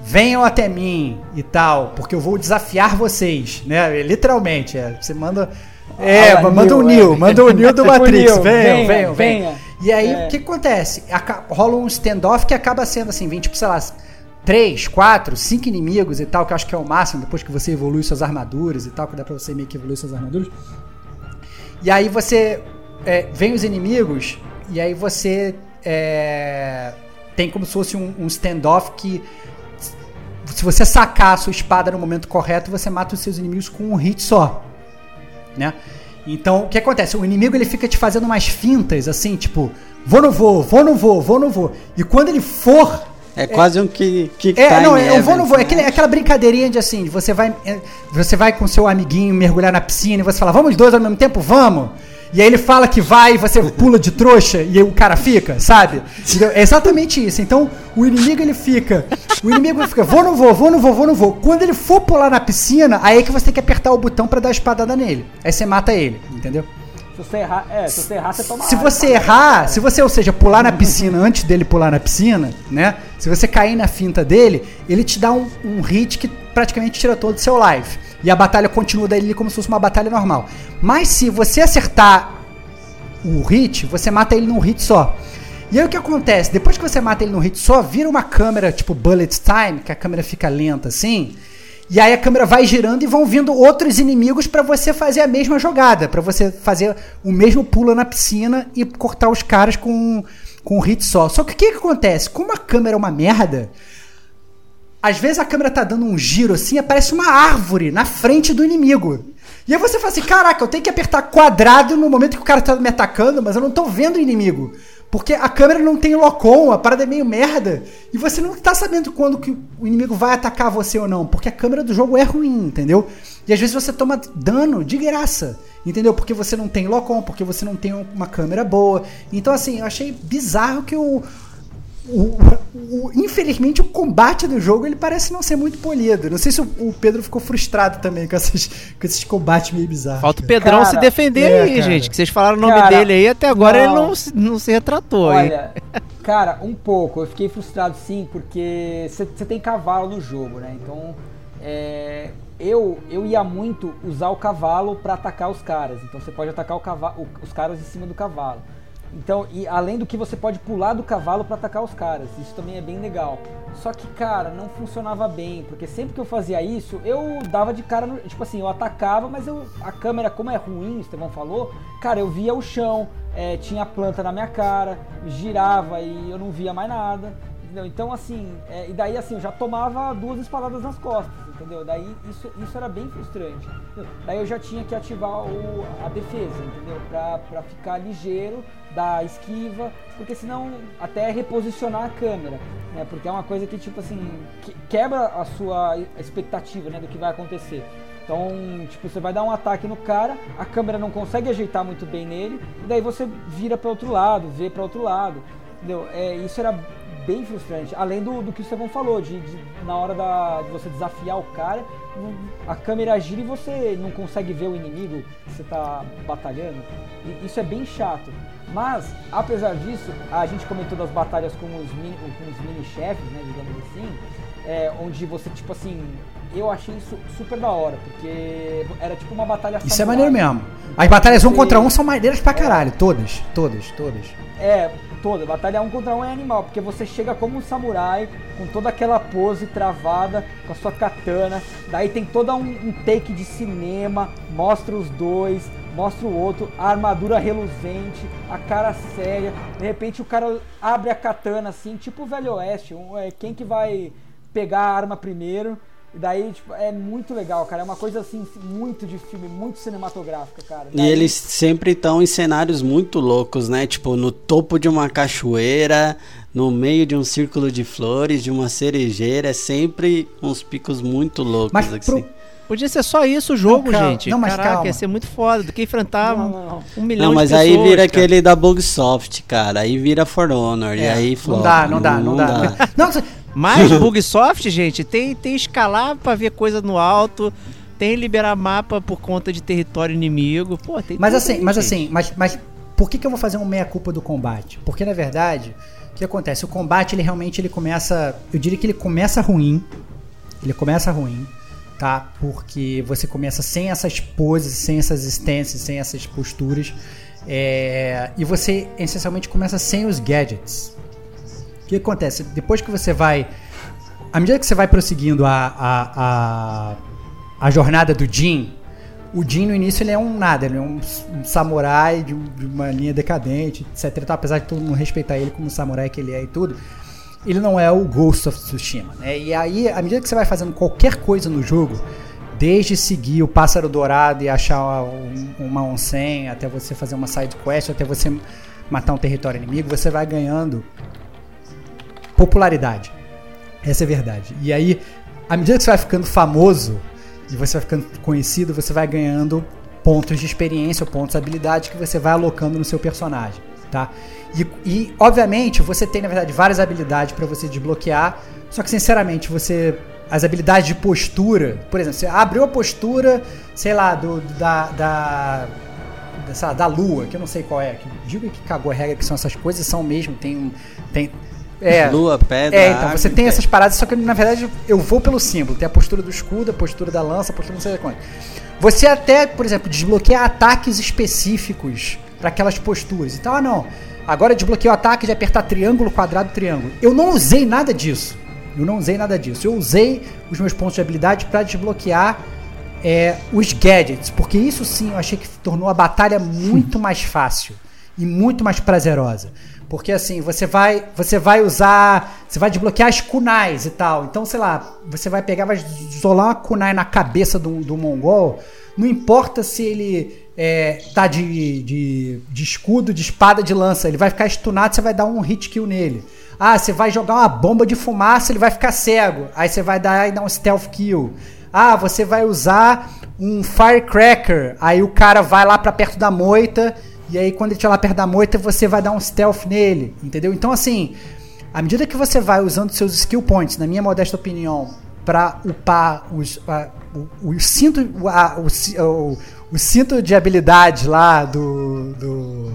[0.04, 4.02] venham até mim e tal, porque eu vou desafiar vocês, né?
[4.04, 5.50] Literalmente, é, você manda...
[6.00, 7.18] É, Fala, manda o é.
[7.18, 9.16] manda o Neo do Tipo Matrix, venham, venha, venham, venham.
[9.16, 9.56] venha.
[9.84, 10.26] E aí, É.
[10.28, 11.04] o que acontece?
[11.50, 13.80] Rola um standoff que acaba sendo assim, vem tipo, sei lá,
[14.46, 17.52] 3, 4, 5 inimigos e tal, que eu acho que é o máximo depois que
[17.52, 20.48] você evolui suas armaduras e tal, que dá pra você meio que evoluir suas armaduras.
[21.84, 22.62] E aí você
[23.06, 24.40] é, vem os inimigos
[24.70, 26.94] e aí você é,
[27.36, 29.22] tem como se fosse um, um standoff que
[30.46, 33.84] se você sacar a sua espada no momento correto, você mata os seus inimigos com
[33.86, 34.64] um hit só,
[35.58, 35.74] né?
[36.28, 37.18] Então, o que acontece?
[37.18, 39.72] O inimigo ele fica te fazendo umas fintas, assim, tipo,
[40.06, 41.72] vou no vou, vou no vou, vou no vou.
[41.98, 43.04] E quando ele for.
[43.36, 45.58] É, quase um que, que É, não, é, eu vou no vou.
[45.58, 47.80] É, aquele- é aquela brincadeirinha de assim, você vai, é,
[48.12, 51.00] você vai com seu amiguinho mergulhar na piscina e você fala, vamos os dois ao
[51.00, 51.40] mesmo tempo?
[51.40, 51.90] Vamos!
[52.34, 56.02] E aí ele fala que vai você pula de trouxa e o cara fica, sabe?
[56.54, 57.42] É exatamente isso.
[57.42, 59.06] Então, o inimigo ele fica.
[59.44, 61.34] O inimigo fica, vou, não vou, vou, não vou, vou, não vou.
[61.34, 64.28] Quando ele for pular na piscina, aí é que você tem que apertar o botão
[64.28, 65.26] pra dar a espadada nele.
[65.44, 66.64] Aí você mata ele, entendeu?
[67.22, 69.14] Se você errar, é, se você errar, você toma Se você tá?
[69.14, 72.96] errar, se você, ou seja, pular na piscina antes dele pular na piscina, né?
[73.20, 77.16] Se você cair na finta dele, ele te dá um, um hit que praticamente tira
[77.16, 78.00] todo o seu life.
[78.24, 80.48] E a batalha continua dali como se fosse uma batalha normal.
[80.82, 82.34] Mas se você acertar
[83.24, 85.16] o hit, você mata ele num hit só.
[85.72, 86.52] E aí o que acontece?
[86.52, 89.92] Depois que você mata ele num hit só, vira uma câmera tipo bullet time, que
[89.92, 91.36] a câmera fica lenta assim.
[91.94, 95.28] E aí a câmera vai girando e vão vindo outros inimigos pra você fazer a
[95.28, 100.24] mesma jogada, Pra você fazer o mesmo pulo na piscina e cortar os caras com,
[100.64, 101.28] com um hit só.
[101.28, 102.30] Só que o que, que acontece?
[102.30, 103.70] Como a câmera é uma merda,
[105.04, 108.64] às vezes a câmera tá dando um giro assim, aparece uma árvore na frente do
[108.64, 109.26] inimigo.
[109.68, 112.46] E aí você fala assim: caraca, eu tenho que apertar quadrado no momento que o
[112.46, 114.72] cara tá me atacando, mas eu não tô vendo o inimigo.
[115.12, 117.84] Porque a câmera não tem locom, a parada é meio merda.
[118.14, 121.28] E você não tá sabendo quando que o inimigo vai atacar você ou não.
[121.28, 123.06] Porque a câmera do jogo é ruim, entendeu?
[123.46, 125.60] E às vezes você toma dano de graça.
[125.86, 126.14] Entendeu?
[126.14, 129.04] Porque você não tem locom, porque você não tem uma câmera boa.
[129.34, 131.22] Então, assim, eu achei bizarro que o,
[132.08, 132.38] o-
[132.74, 136.30] o- infelizmente o combate do jogo ele parece não ser muito polido.
[136.30, 138.68] Não sei se o, o Pedro ficou frustrado também com, essas,
[139.00, 140.22] com esses combates meio bizarros.
[140.22, 140.46] Falta o.
[140.48, 141.82] Pedrão Cara, se defender é, aí, cara.
[141.84, 142.10] gente.
[142.10, 144.08] Que vocês falaram o nome Cara, dele aí, até agora ele não.
[144.08, 145.32] não, se- não retratou.
[145.32, 145.40] hein?
[145.52, 145.74] Olha,
[146.24, 147.22] cara, um pouco.
[147.22, 150.76] Eu fiquei frustrado sim, porque você tem cavalo no jogo, né?
[150.82, 151.16] Então,
[151.62, 156.00] é, eu, eu ia muito usar o cavalo pra atacar os caras.
[156.04, 158.62] Então você pode atacar o cava- o- os caras em cima do cavalo.
[159.14, 162.30] Então, e além do que você pode pular do cavalo pra atacar os caras.
[162.40, 163.38] Isso também é bem legal.
[163.76, 167.84] Só que, cara, não funcionava bem, porque sempre que eu fazia isso, eu dava de
[167.84, 171.30] cara no, tipo assim, eu atacava, mas eu a câmera como é ruim, o Estevão
[171.30, 174.98] falou, cara, eu via o chão, é, tinha planta na minha cara,
[175.28, 177.34] girava e eu não via mais nada.
[177.64, 177.86] Entendeu?
[177.86, 181.86] Então, assim, é, e daí assim, eu já tomava duas espadadas nas costas, entendeu?
[181.86, 183.66] Daí isso, isso era bem frustrante.
[183.92, 184.12] entendeu?
[184.26, 187.00] Daí eu já tinha que ativar o- a defesa, entendeu?
[187.10, 188.62] Pra, pra ficar ligeiro,
[188.96, 192.60] dar esquiva, porque senão até reposicionar a câmera,
[192.94, 193.06] né?
[193.10, 194.20] Porque é uma coisa que, tipo assim,
[194.62, 197.84] que- quebra a sua expectativa, né, do que vai acontecer.
[198.24, 198.50] Então,
[198.90, 202.26] tipo, você vai dar um ataque no cara, a câmera não consegue ajeitar muito bem
[202.26, 205.42] nele, e daí você vira para outro lado, vê para outro lado.
[205.78, 206.08] Entendeu?
[206.14, 206.72] É, isso era
[207.26, 207.96] bem frustrante.
[207.96, 211.40] Além do, do que o Estevão falou, de, de- na hora da, de você desafiar
[211.40, 211.84] o cara,
[212.68, 216.78] a câmera gira e você não consegue ver o inimigo que você tá batalhando.
[217.26, 218.32] E isso é bem chato.
[218.74, 223.42] Mas, apesar disso, a gente comentou das batalhas com os mini, com os mini né,
[223.46, 224.10] digamos assim,
[224.66, 226.02] é, onde você, tipo assim,
[226.56, 230.30] eu achei isso super da hora, porque era tipo uma batalha Isso é samurai.
[230.30, 230.62] maneiro mesmo.
[230.98, 232.92] As batalhas um contra um são maneiras pra caralho.
[232.92, 234.26] Todas, todas, todas.
[234.60, 234.92] É,
[235.22, 235.46] toda.
[235.46, 238.28] Batalha um contra um é animal, porque você chega como um samurai,
[238.58, 241.62] com toda aquela pose travada, com a sua katana.
[241.90, 246.90] Daí tem todo um, um take de cinema, mostra os dois, mostra o outro, a
[246.90, 249.54] armadura reluzente, a cara séria.
[249.78, 252.94] De repente o cara abre a katana assim, tipo o Velho Oeste.
[252.94, 254.12] Um, é, quem que vai
[254.54, 255.78] pegar a arma primeiro?
[256.14, 257.82] E daí, tipo, é muito legal, cara.
[257.84, 260.88] É uma coisa assim, muito de filme, muito cinematográfica, cara.
[260.92, 263.88] E Daí- eles sempre estão em cenários muito loucos, né?
[263.88, 266.18] Tipo, no topo de uma cachoeira,
[266.54, 269.50] no meio de um círculo de flores, de uma cerejeira.
[269.50, 272.22] É sempre uns picos muito loucos, Mas assim.
[272.22, 274.30] pro- Podia ser só isso o jogo, Não, gente.
[274.30, 274.88] Não, mas Caraca, calma.
[274.88, 276.84] ia ser muito foda do que enfrentar Não, não, não.
[276.98, 277.78] um milhão Não, mas de pessoas.
[277.78, 278.04] aí vira cara.
[278.06, 279.82] aquele da Bugsoft, cara.
[279.82, 280.96] Aí vira For Honor.
[280.96, 281.64] e É, aí não flop.
[281.64, 282.74] dá, não dá, não, dá.
[282.96, 287.54] Não, você- Mas Bugsoft, gente, tem, tem escalar pra ver coisa no alto,
[287.98, 290.78] tem liberar mapa por conta de território inimigo.
[290.78, 291.86] Pô, tem Mas assim, aí, mas gente.
[291.86, 292.60] assim, mas, mas
[292.96, 294.80] por que, que eu vou fazer um meia-culpa do combate?
[294.86, 295.76] Porque na verdade,
[296.12, 296.66] o que acontece?
[296.66, 298.36] O combate ele realmente ele começa.
[298.54, 299.84] Eu diria que ele começa ruim.
[300.64, 301.48] Ele começa ruim,
[301.98, 302.32] tá?
[302.40, 306.94] Porque você começa sem essas poses, sem essas instâncias, sem essas posturas.
[307.48, 310.96] é, e você essencialmente começa sem os gadgets.
[311.92, 312.44] O que acontece?
[312.44, 313.46] Depois que você vai
[314.32, 316.96] à medida que você vai prosseguindo a, a, a,
[317.60, 318.74] a jornada do Jin,
[319.34, 321.02] o Jin no início ele é um nada, ele é um,
[321.44, 324.06] samurai de, um- uma linha decadente, etc.
[324.18, 326.78] e tal, Apesar de todo mundo respeitar ele como samurai que ele é e tudo,
[327.46, 329.14] ele não é o Ghost of Tsushima.
[329.20, 329.38] Né?
[329.38, 332.00] E aí, à medida que você vai fazendo qualquer coisa no jogo,
[332.58, 337.58] desde seguir o pássaro dourado e achar um- uma onsen, até você fazer uma side
[337.66, 338.32] quest, até você
[338.90, 340.84] matar um território inimigo, você vai ganhando
[342.36, 343.12] popularidade.
[343.84, 344.56] Essa é a verdade.
[344.62, 345.02] E aí,
[345.50, 347.00] à medida que você vai ficando famoso
[347.52, 349.66] e você vai ficando conhecido, você vai ganhando
[350.04, 354.10] pontos de experiência, ou pontos de habilidade que você vai alocando no seu personagem, tá?
[354.56, 358.40] E, e, obviamente você tem na verdade várias habilidades para você desbloquear,
[358.70, 359.98] só que sinceramente você
[360.30, 363.44] as habilidades de postura, por exemplo, você abriu a postura,
[363.76, 365.68] sei lá, do da, da
[366.76, 369.36] da, lua, que eu não sei qual é, digo que cagou a regra que são
[369.36, 370.72] essas coisas, são mesmo, tem
[371.14, 371.32] tem
[371.82, 375.00] é, Lua, pedra, é, então, água você tem essas paradas, só que na verdade eu
[375.00, 375.78] vou pelo símbolo.
[375.78, 378.18] Tem a postura do escudo, a postura da lança, a postura não sei quanto.
[378.80, 383.36] Você até, por exemplo, desbloqueia ataques específicos para aquelas posturas.
[383.36, 383.88] Então, ah não,
[384.28, 386.92] agora desbloqueio o ataque de apertar triângulo, quadrado, triângulo.
[387.02, 388.38] Eu não usei nada disso.
[388.78, 389.68] Eu não usei nada disso.
[389.68, 392.40] Eu usei os meus pontos de habilidade para desbloquear
[393.04, 397.76] é, os gadgets, porque isso sim eu achei que tornou a batalha muito mais fácil
[398.18, 399.52] e muito mais prazerosa.
[399.92, 404.24] Porque assim, você vai, você vai usar, você vai desbloquear as kunais e tal.
[404.24, 408.60] Então, sei lá, você vai pegar, vai isolar uma kunai na cabeça do, do mongol,
[408.98, 414.16] não importa se ele é, tá de, de, de escudo, de espada, de lança, ele
[414.16, 416.24] vai ficar stunado, você vai dar um hit kill nele.
[416.58, 419.50] Ah, você vai jogar uma bomba de fumaça, ele vai ficar cego.
[419.54, 421.34] Aí você vai dar e dar um stealth kill.
[421.74, 424.78] Ah, você vai usar um firecracker.
[424.80, 426.96] Aí o cara vai lá pra perto da moita.
[427.32, 430.14] E aí, quando ele estiver lá perto da moita, você vai dar um stealth nele.
[430.22, 430.54] Entendeu?
[430.54, 431.16] Então, assim,
[431.74, 434.90] à medida que você vai usando seus skill points, na minha modesta opinião,
[435.24, 436.90] pra upar os, a-
[437.44, 438.02] o, o cinto.
[438.28, 439.38] a- o, o,
[439.72, 442.14] o cinto de habilidade lá do.
[442.14, 442.72] do.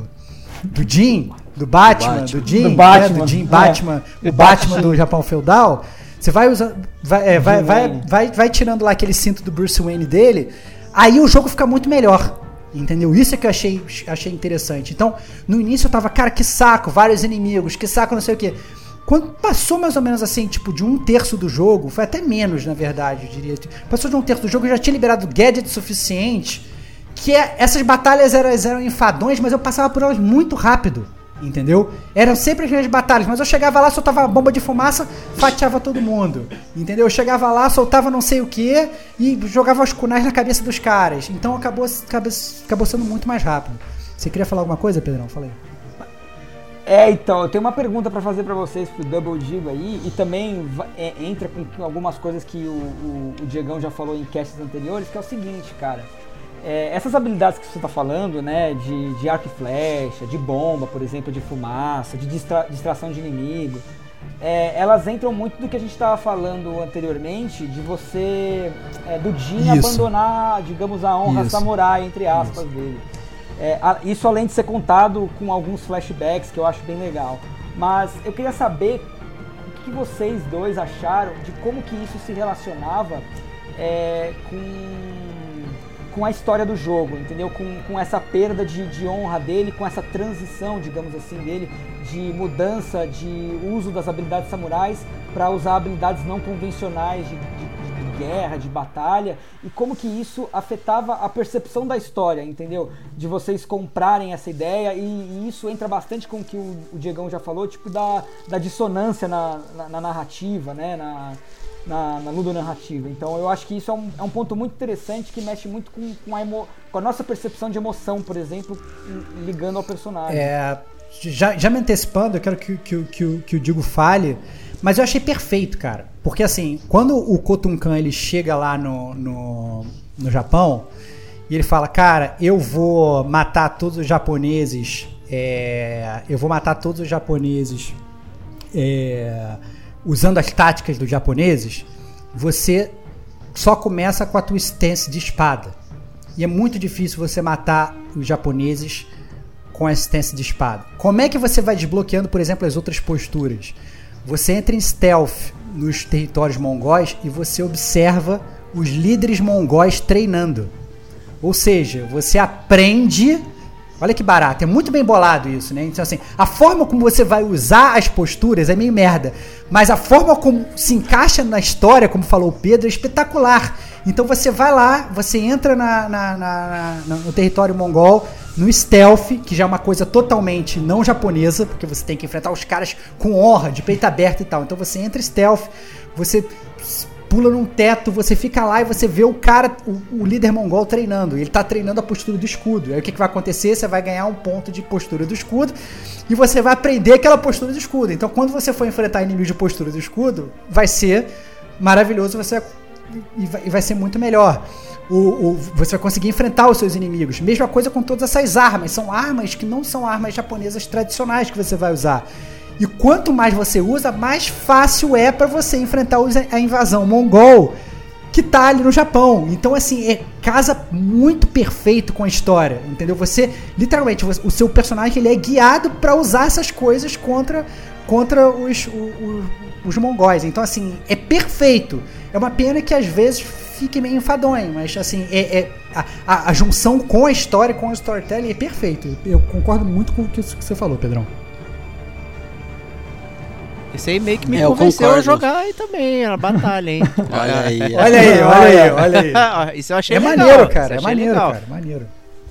[0.64, 2.62] do Jin, do Batman, do, Batman.
[2.62, 3.44] Do né, Batman, do Jin é.
[3.44, 4.80] Batman, o Do Batman Batman.
[4.82, 5.84] do Japão feudal.
[6.18, 6.76] Você vai usando.
[7.02, 10.48] Vai, é, vai, Jim vai, vai, vai tirando lá aquele cinto do Bruce Wayne dele,
[10.94, 12.40] aí o jogo fica muito melhor.
[12.78, 13.14] Entendeu?
[13.14, 14.92] Isso é que eu achei, achei interessante.
[14.92, 15.14] Então,
[15.48, 18.54] no início eu tava, cara, que saco, vários inimigos, que saco, não sei o quê.
[19.06, 22.66] Quando passou mais ou menos assim, tipo, de um terço do jogo, foi até menos,
[22.66, 23.54] na verdade, eu diria.
[23.88, 26.66] Passou de um terço do jogo, eu já tinha liberado gadget suficiente,
[27.14, 31.06] que é- essas batalhas eram, eram enfadões, mas eu passava por elas muito rápido.
[31.40, 31.90] Entendeu?
[32.14, 35.06] Eram sempre as mesmas batalhas, mas eu chegava lá, soltava bomba de fumaça,
[35.36, 36.48] fatiava todo mundo.
[36.74, 37.06] Entendeu?
[37.06, 38.88] Eu chegava lá, soltava não sei o que
[39.18, 41.28] e jogava os kunais na cabeça dos caras.
[41.28, 42.32] Então acabou, acabou,
[42.64, 43.78] acabou sendo muito mais rápido.
[44.16, 45.28] Você queria falar alguma coisa, Pedrão?
[45.28, 45.50] Falei.
[46.86, 50.10] É, então, eu tenho uma pergunta pra fazer pra vocês pro Double Digo aí, e
[50.12, 54.58] também é, entra com algumas coisas que o, o, o Diegão já falou em casts
[54.60, 56.04] anteriores, que é o seguinte, cara.
[56.64, 60.86] É, essas habilidades que você tá falando, né, de, de arco e flecha, de bomba,
[60.86, 63.78] por exemplo, de fumaça, de distra- distração de inimigo,
[64.40, 68.72] é, elas entram muito do que a gente estava falando anteriormente, de você,
[69.06, 69.86] é, do Jin Isso.
[69.86, 71.50] abandonar, digamos, a honra Isso.
[71.50, 73.00] samurai, entre aspas, dele.
[73.60, 77.38] É, a- isso além de ser contado com alguns flashbacks que eu acho bem legal.
[77.76, 79.00] Mas eu queria saber
[79.68, 83.20] o que vocês dois acharam de como que isso se relacionava
[83.78, 84.56] é, com,
[86.16, 87.51] com a história do jogo, entendeu?
[87.51, 91.70] Com, com essa perda de, de honra dele, com essa transição, digamos assim, dele,
[92.10, 93.28] de mudança de
[93.70, 97.76] uso das habilidades samurais para usar habilidades não convencionais de, de-
[98.16, 102.90] de guerra, de batalha, e como que isso afetava a percepção da história, entendeu?
[103.14, 106.98] De vocês comprarem essa ideia, e, e isso entra bastante com o que o, o
[106.98, 110.97] Diegão já falou, tipo da, da dissonância na, na- na narrativa, né?
[110.97, 111.34] Na,
[111.86, 113.08] na, na ludonarrativa.
[113.08, 115.90] Então eu acho que isso é um, é um ponto muito interessante que mexe muito
[115.90, 119.84] com, com, a emo- com a nossa percepção de emoção, por exemplo, em- ligando ao
[119.84, 120.38] personagem.
[120.38, 120.78] É,
[121.20, 124.36] já, já me antecipando, eu quero que, que, que, que o Digo fale,
[124.82, 126.08] mas eu achei perfeito, cara.
[126.22, 129.86] Porque assim, quando o Kotunkan ele chega lá no, no,
[130.18, 130.84] no Japão
[131.48, 137.00] e ele fala, cara, eu vou matar todos os japoneses, é, eu vou matar todos
[137.00, 137.94] os japoneses
[138.74, 139.56] é,
[140.06, 141.84] usando as táticas dos japoneses,
[142.32, 142.90] você
[143.52, 145.74] só começa com a tua stance de espada.
[146.38, 149.06] E é muito difícil você matar os japoneses
[149.72, 150.84] com a stance de espada.
[150.96, 153.74] Como é que você vai desbloqueando, por exemplo, as outras posturas?
[154.24, 158.40] Você entra em stealth nos territórios mongóis e você observa
[158.72, 160.68] os líderes mongóis treinando.
[161.42, 163.38] Ou seja, você aprende
[164.01, 165.82] Olha que barato, é muito bem bolado isso, né?
[165.85, 169.32] Então, assim, a forma como você vai usar as posturas é meio merda.
[169.70, 173.74] Mas a forma como se encaixa na história, como falou o Pedro, é espetacular.
[174.06, 179.55] Então você vai lá, você entra na, na- na- no território mongol, no stealth, que
[179.55, 183.35] já é uma coisa totalmente não japonesa, porque você tem que enfrentar os caras com
[183.35, 184.62] honra, de peito aberto e tal.
[184.62, 185.62] Então você entra stealth,
[186.14, 186.44] você
[187.28, 190.86] pula num teto, você fica lá e você vê o cara, o, o líder mongol
[190.86, 191.36] treinando.
[191.36, 192.92] Ele tá treinando a postura do escudo.
[192.92, 193.74] Aí o que, que vai acontecer?
[193.74, 195.72] Você vai ganhar um ponto de postura do escudo
[196.30, 198.12] e você vai aprender aquela postura do escudo.
[198.12, 201.26] Então quando você for enfrentar inimigos de postura do escudo, vai ser
[201.80, 202.62] maravilhoso, você
[203.36, 204.64] e vai, e vai ser muito melhor.
[205.08, 207.40] O, o- você vai conseguir enfrentar os seus inimigos.
[207.40, 208.90] Mesma coisa com todas essas armas.
[208.90, 212.26] São armas que não são armas japonesas tradicionais que você vai usar.
[212.78, 217.74] E quanto mais você usa, mais fácil é para você enfrentar os- a invasão mongol
[218.32, 219.48] que tá ali no Japão.
[219.50, 223.16] Então, assim, é, casa muito perfeito com a história, entendeu?
[223.16, 227.64] Você, literalmente, o seu personagem ele é guiado para usar essas coisas contra,
[228.06, 229.44] contra os, o- o-
[229.86, 230.44] os mongóis.
[230.44, 232.02] Então, assim, é perfeito.
[232.30, 236.50] É uma pena que às vezes fique meio enfadonho, mas, assim, é, é- a, a-
[236.50, 239.16] a junção com a história, com o storytelling é perfeito.
[239.24, 241.26] Eu concordo muito com o que você falou, Pedrão.
[243.97, 247.02] Esse aí meio que me É, eu convenceu a jogar aí também, na batalha, hein?
[247.32, 247.81] Olha aí.
[247.82, 249.20] Olha aí, olha aí, olha
[249.73, 249.78] aí.
[249.81, 250.94] Isso eu achei É legal, maneiro, cara.
[250.97, 251.52] É maneiro, legal.
[251.52, 251.64] cara.
[251.68, 252.06] Maneiro.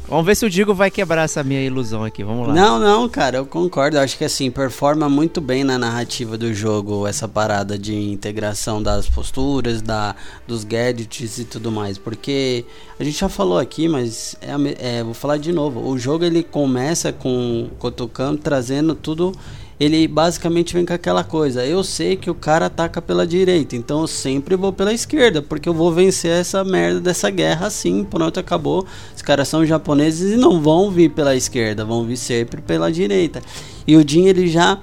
[0.08, 2.24] Vamos ver se o Digo vai quebrar essa minha ilusão aqui.
[2.24, 2.54] Vamos lá.
[2.54, 3.98] Não, não, cara, eu concordo.
[3.98, 8.82] Eu acho que assim, performa muito bem na narrativa do jogo essa parada de integração
[8.82, 10.16] das posturas, da,
[10.48, 11.98] dos gadgets e tudo mais.
[11.98, 12.66] Porque
[13.00, 15.88] a gente já falou aqui, mas é, a é, vou falar de novo.
[15.88, 19.32] O jogo ele começa com o Kotokan trazendo tudo.
[19.80, 21.65] Ele basicamente vem com aquela coisa.
[21.65, 25.68] Eu sei que o cara ataca pela direita, então eu sempre vou pela esquerda, porque
[25.68, 28.03] eu vou vencer essa merda dessa guerra assim.
[28.03, 28.85] Pronto, acabou.
[29.15, 33.41] Os caras são japoneses e não vão vir pela esquerda, vão vir sempre pela direita.
[33.85, 34.80] E o Jin ele já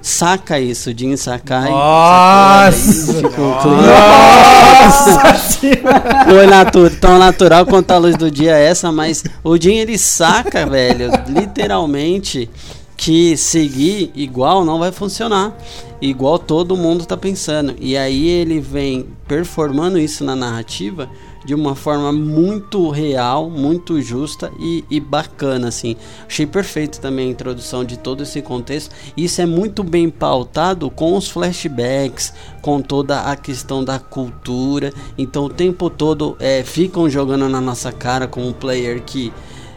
[0.00, 1.70] saca isso, o Jin Sakai.
[1.70, 3.14] Nossa!
[3.14, 5.34] tipo, Nossa
[6.30, 9.98] foi natu tão natural quanto a luz do dia é essa, mas o Jin ele
[9.98, 12.48] saca, velho, literalmente
[12.98, 15.56] que seguir igual não vai funcionar.
[16.02, 17.74] Igual todo mundo tá pensando.
[17.80, 21.08] E aí ele vem performando isso na narrativa
[21.44, 25.96] de uma forma muito real, muito justa e, e bacana, assim.
[26.26, 28.94] Achei perfeito também a introdução de todo esse contexto.
[29.16, 34.92] Isso é muito bem pautado com os flashbacks, com toda a questão da cultura.
[35.16, 39.32] Então o tempo todo é, ficam jogando na nossa cara como player que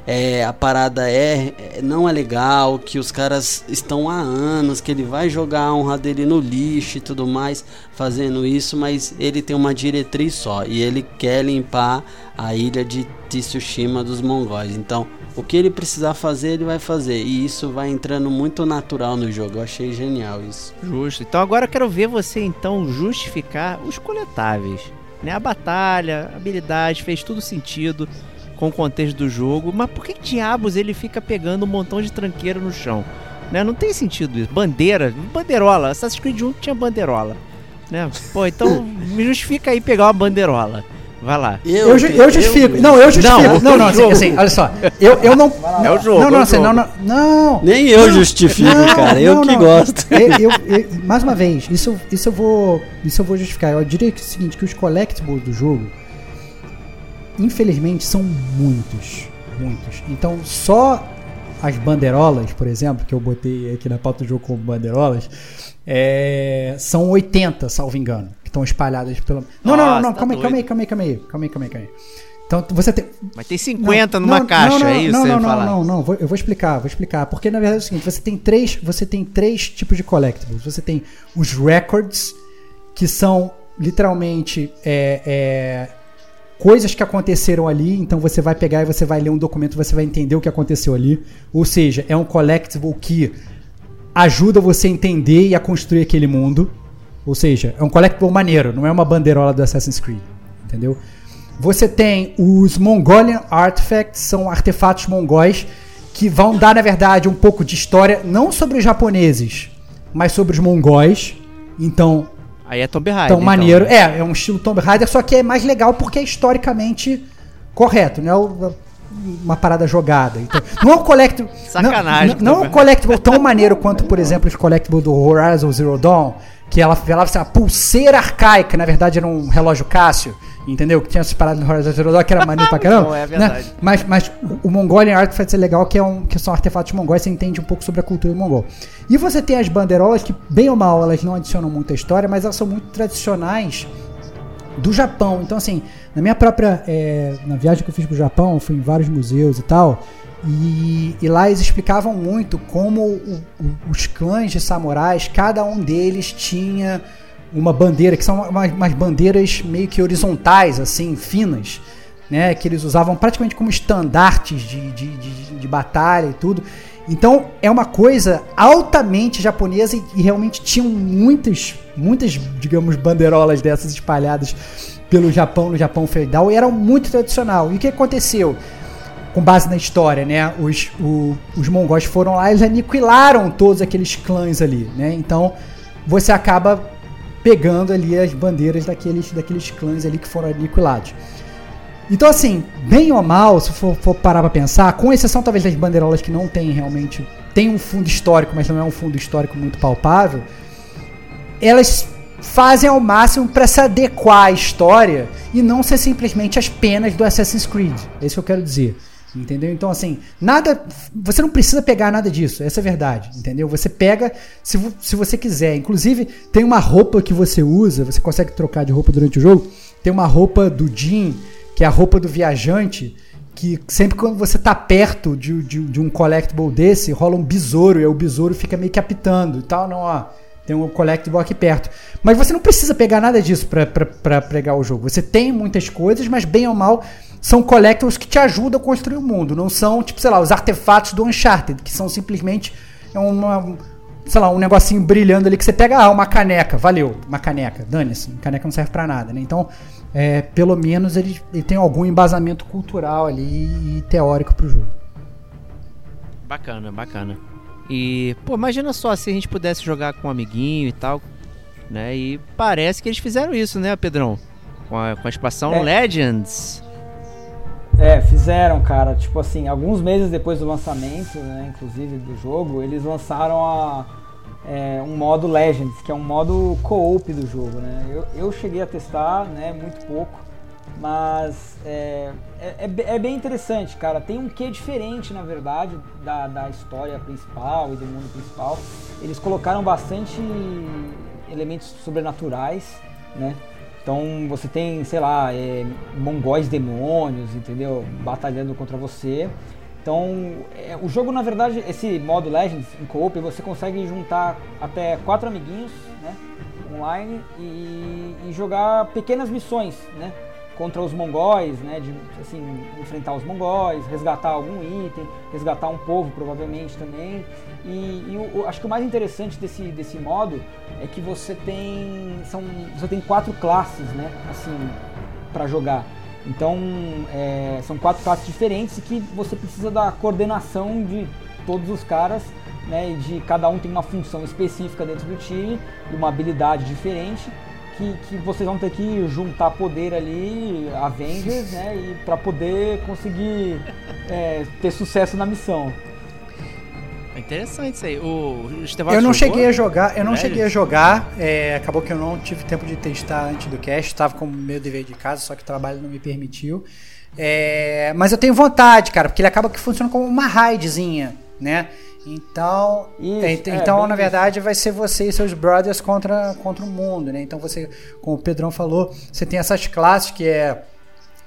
[0.06, 4.92] é, a parada é, é- não é legal, que os caras estão há anos, que
[4.92, 7.64] ele vai jogar a honra dele no lixo e tudo mais,
[7.94, 12.04] fazendo isso, mas ele tem uma diretriz só e ele quer limpar
[12.38, 14.76] a ilha de Tsushima dos mongóis.
[14.76, 19.16] Então, o que ele precisar fazer, ele vai fazer e isso vai entrando muito natural
[19.16, 19.58] no jogo.
[19.58, 20.74] Eu achei genial isso.
[20.84, 21.24] Justo.
[21.24, 24.82] Então agora eu quero ver você então justificar os coletáveis.
[25.24, 25.32] Né?
[25.32, 28.10] A batalha, habilidade, fez tudo sentido
[28.62, 29.74] com o contexto do jogo.
[29.76, 33.04] Mas por que diabos ele fica pegando um montão de tranqueira no chão?
[33.52, 33.64] Né?
[33.64, 34.50] Não tem sentido isso.
[34.54, 35.90] Bandeira, bandeirola.
[35.90, 37.36] Assassin's Creed 1 tinha bandeirola.
[37.90, 38.10] Né?
[38.32, 40.84] Pô, então me justifica aí pegar uma bandeirola.
[41.24, 41.60] Vai lá.
[41.66, 42.78] Eu, ju- eu justifico.
[42.82, 43.42] Não, eu justifico.
[43.42, 44.72] Não, Não, não, o assim, assim, olha só.
[45.00, 45.52] Eu, eu não.
[45.84, 46.68] É o jogo, Não, é não, o assim, jogo.
[46.68, 46.88] não, não.
[47.04, 47.62] Não.
[47.64, 49.22] Nem eu Não, justifico, não, cara.
[49.22, 49.60] Eu não, que não.
[49.60, 50.06] gosto.
[50.12, 52.82] Eu, eu- eu- mais uma vez, isso, eu- isso eu vou.
[53.06, 53.72] Isso eu vou justificar.
[53.74, 55.86] Eu diria que é o seguinte, que os collectibles do jogo,
[57.44, 59.28] infelizmente, são muitos.
[59.60, 60.02] Muitos.
[60.10, 61.08] Então só
[61.62, 65.30] as bandeirolas, por exemplo, que eu botei aqui na pauta do jogo como bandeirolas,
[65.86, 69.42] é, são 80, salvo engano, que estão espalhadas pela.
[69.64, 71.46] Não, não, não, Nossa, não, tá calma aí, calma aí, calma aí, calma aí, calma
[71.46, 71.94] aí, calma aí, calma aí.
[72.48, 73.06] Então você tem.
[73.36, 75.12] Mas tem 50 Não, numa não, caixa, não, é isso?
[75.14, 77.26] Não, não, não, não, não, vou- eu vou explicar, vou explicar.
[77.28, 80.62] Porque na verdade é o seguinte, você tem três, você tem três tipos de collectibles.
[80.64, 81.02] Você tem
[81.36, 82.34] os records,
[82.94, 85.90] que são literalmente é, é,
[86.62, 88.00] coisas que aconteceram ali.
[88.00, 90.48] Então você vai pegar e você vai ler um documento, você vai entender o que
[90.48, 91.20] aconteceu ali.
[91.52, 93.34] Ou seja, é um collectible que
[94.14, 96.70] ajuda você a entender e a construir aquele mundo.
[97.26, 100.20] Ou seja, é um collectible maneiro, não é uma bandeirola do Assassin's Creed,
[100.66, 100.96] entendeu?
[101.60, 105.66] Você tem os Mongolian Artifacts, são artefatos mongóis
[106.14, 109.72] que vão dar, na verdade, um pouco de história, não sobre os japoneses,
[110.14, 111.36] mas sobre os mongóis.
[111.80, 112.28] Então,
[112.72, 113.28] Aí é Tomb Raider.
[113.28, 113.84] tão então, maneiro.
[113.84, 113.94] né?
[113.94, 117.22] É, é um estilo Tomb Raider, só que é mais legal porque é historicamente
[117.76, 118.76] correto, não é o-
[119.44, 120.40] uma parada jogada.
[120.40, 121.52] Então, não é um collectible.
[121.68, 125.70] Sacanagem, Não, não, é um collectible tão maneiro quanto, por exemplo, os collectibles do Horizon
[125.70, 126.34] Zero Dawn,
[126.70, 130.34] que ela falava assim, a pulseira arcaica, na verdade era um relógio Cássio,
[130.68, 131.02] entendeu?
[131.02, 133.10] Que tinha essas paradas no Horizon Zero Dawn que era maneiro pra caramba.
[133.10, 133.28] Não, é né?
[133.28, 133.74] verdade.
[133.82, 134.32] Mas, mas
[134.64, 137.64] o- Mongolian Artifacts é legal, que, é um, que são artefatos mongóis, você entende um
[137.64, 138.66] pouco sobre a cultura mongol.
[139.10, 142.44] E você tem as bandeirolas que, bem ou mal, elas não adicionam muita história, mas
[142.44, 143.88] elas são muito tradicionais
[144.78, 145.40] do Japão.
[145.42, 145.82] Então, assim,
[146.16, 146.84] na minha própria.
[146.88, 150.02] é, na viagem que eu fiz pro Japão, fui em vários museus e tal.
[150.48, 155.80] E, e lá eles explicavam muito como o- o- os clãs de samurais, cada um
[155.80, 157.00] deles tinha
[157.54, 161.82] uma bandeira, que são umas, umas bandeiras meio que horizontais, assim, finas,
[162.30, 162.54] né?
[162.56, 166.64] Que eles usavam praticamente como estandartes de, de, de, de batalha e tudo.
[167.10, 173.92] Então é uma coisa altamente japonesa e, e realmente tinham muitas, muitas, digamos, bandeirolas dessas
[173.92, 174.56] espalhadas
[175.10, 177.72] pelo Japão, no Japão feudal, e eram muito tradicional.
[177.72, 178.56] E o que aconteceu?
[179.34, 180.54] com base na história, né?
[180.60, 185.14] Os, o- os mongóis foram lá e eles aniquilaram todos aqueles clãs ali, né?
[185.14, 185.54] Então
[186.06, 186.84] você acaba
[187.44, 191.14] pegando ali as bandeiras daqueles, daqueles clãs ali que foram aniquilados.
[192.10, 195.74] Então, assim, bem ou mal, se for, for parar pra pensar, com exceção talvez das
[195.76, 197.26] bandeirolas que não tem realmente.
[197.54, 200.42] Tem um fundo histórico, mas não é um fundo histórico muito palpável.
[201.62, 202.08] Elas
[202.42, 207.24] fazem ao máximo para se adequar à história e não ser simplesmente as penas do
[207.24, 207.98] Assassin's Creed.
[208.22, 208.98] É isso que eu quero dizer.
[209.36, 209.72] Entendeu?
[209.72, 210.84] Então, assim, nada.
[211.16, 213.30] Você não precisa pegar nada disso, essa é a verdade.
[213.38, 213.68] Entendeu?
[213.68, 214.32] Você pega
[214.62, 215.76] se, se você quiser.
[215.76, 219.68] Inclusive, tem uma roupa que você usa, você consegue trocar de roupa durante o jogo.
[220.04, 221.34] Tem uma roupa do Jin,
[221.76, 223.16] que é a roupa do viajante,
[223.56, 228.02] que sempre quando você tá perto de, de, de um collectible desse, rola um besouro,
[228.02, 229.88] e o besouro fica meio que apitando e tal.
[229.88, 230.26] Não, ó.
[230.66, 231.90] Tem um collectible aqui perto.
[232.22, 235.10] Mas você não precisa pegar nada disso pra pregar o jogo.
[235.10, 237.04] Você tem muitas coisas, mas bem ou mal
[237.42, 239.56] são collectibles que te ajudam a construir o mundo.
[239.56, 242.72] Não são, tipo, sei lá, os artefatos do Uncharted, que são simplesmente
[243.14, 243.76] é uma,
[244.26, 247.86] sei lá, um negocinho brilhando ali que você pega, ah, uma caneca, valeu, uma caneca,
[247.90, 249.42] dane-se, caneca não serve pra nada, né?
[249.42, 249.68] Então,
[250.14, 254.88] é, pelo menos ele, ele tem algum embasamento cultural ali e teórico pro jogo.
[256.48, 257.38] Bacana, bacana.
[257.90, 261.22] E, pô, imagina só se a gente pudesse jogar com um amiguinho e tal,
[261.90, 262.16] né?
[262.16, 264.38] E parece que eles fizeram isso, né, Pedrão?
[264.88, 265.82] Com a, com a expansão É.
[265.82, 266.84] Legends.
[268.00, 269.16] É, fizeram, cara.
[269.16, 274.06] Tipo assim, alguns meses depois do lançamento, né, inclusive do jogo, eles lançaram a,
[274.68, 278.06] é, um modo Legends, que é um modo co-op do jogo, né?
[278.10, 280.40] Eu, eu cheguei a testar, né, muito pouco,
[281.00, 284.20] mas é, é, é é bem interessante, cara.
[284.20, 288.78] Tem um quê diferente, na verdade, da, da história principal e do mundo principal.
[289.22, 290.40] Eles colocaram bastante
[291.52, 293.00] elementos sobrenaturais,
[293.36, 293.56] né?
[294.02, 295.86] Então você tem, sei lá, é,
[296.18, 298.04] mongóis demônios, entendeu?
[298.24, 299.50] Batalhando contra você.
[300.02, 305.18] Então, é, o jogo, na verdade, esse modo Legends em co-op, você consegue juntar até
[305.18, 305.92] quatro amiguinhos,
[306.24, 306.36] né?
[306.92, 310.34] Online e, e jogar pequenas missões, né?
[310.82, 312.00] Contra os mongóis, né?
[312.00, 312.60] De, assim,
[313.00, 317.46] enfrentar os mongóis, resgatar algum item, resgatar um povo, provavelmente, também.
[317.86, 320.60] E, e o- acho que o mais interessante desse, desse modo
[321.00, 322.64] é que você tem são
[322.98, 324.76] você tem quatro classes né assim
[325.54, 326.04] para jogar
[326.48, 326.78] então
[327.32, 331.28] é, são quatro classes diferentes e que você precisa da coordenação de
[331.66, 332.44] todos os caras
[332.88, 335.80] né de cada um tem uma função específica dentro do time
[336.14, 337.50] uma habilidade diferente
[338.02, 343.80] que, que vocês vão ter que juntar poder ali Avengers né e para poder conseguir
[344.30, 345.94] é, ter sucesso na missão
[347.36, 348.20] É interessante isso aí.
[348.20, 349.56] O, Estevão Eu não jogou?
[349.56, 350.42] cheguei a jogar, eu não Legends?
[350.50, 354.08] cheguei a jogar, é, acabou que eu não tive tempo de testar antes do cast,
[354.12, 356.84] estava com o meu dever de casa, só que o trabalho não me permitiu.
[357.38, 361.88] É, mas eu tenho vontade, cara, porque ele acaba que funciona como uma raidzinha, né?
[362.26, 366.54] Então, Isso, é, é, então bem na verdade vai ser você e seus brothers contra,
[366.62, 367.42] contra o mundo, né?
[367.42, 367.90] Então você,
[368.22, 370.84] como o Pedrão falou, você tem essas classes que é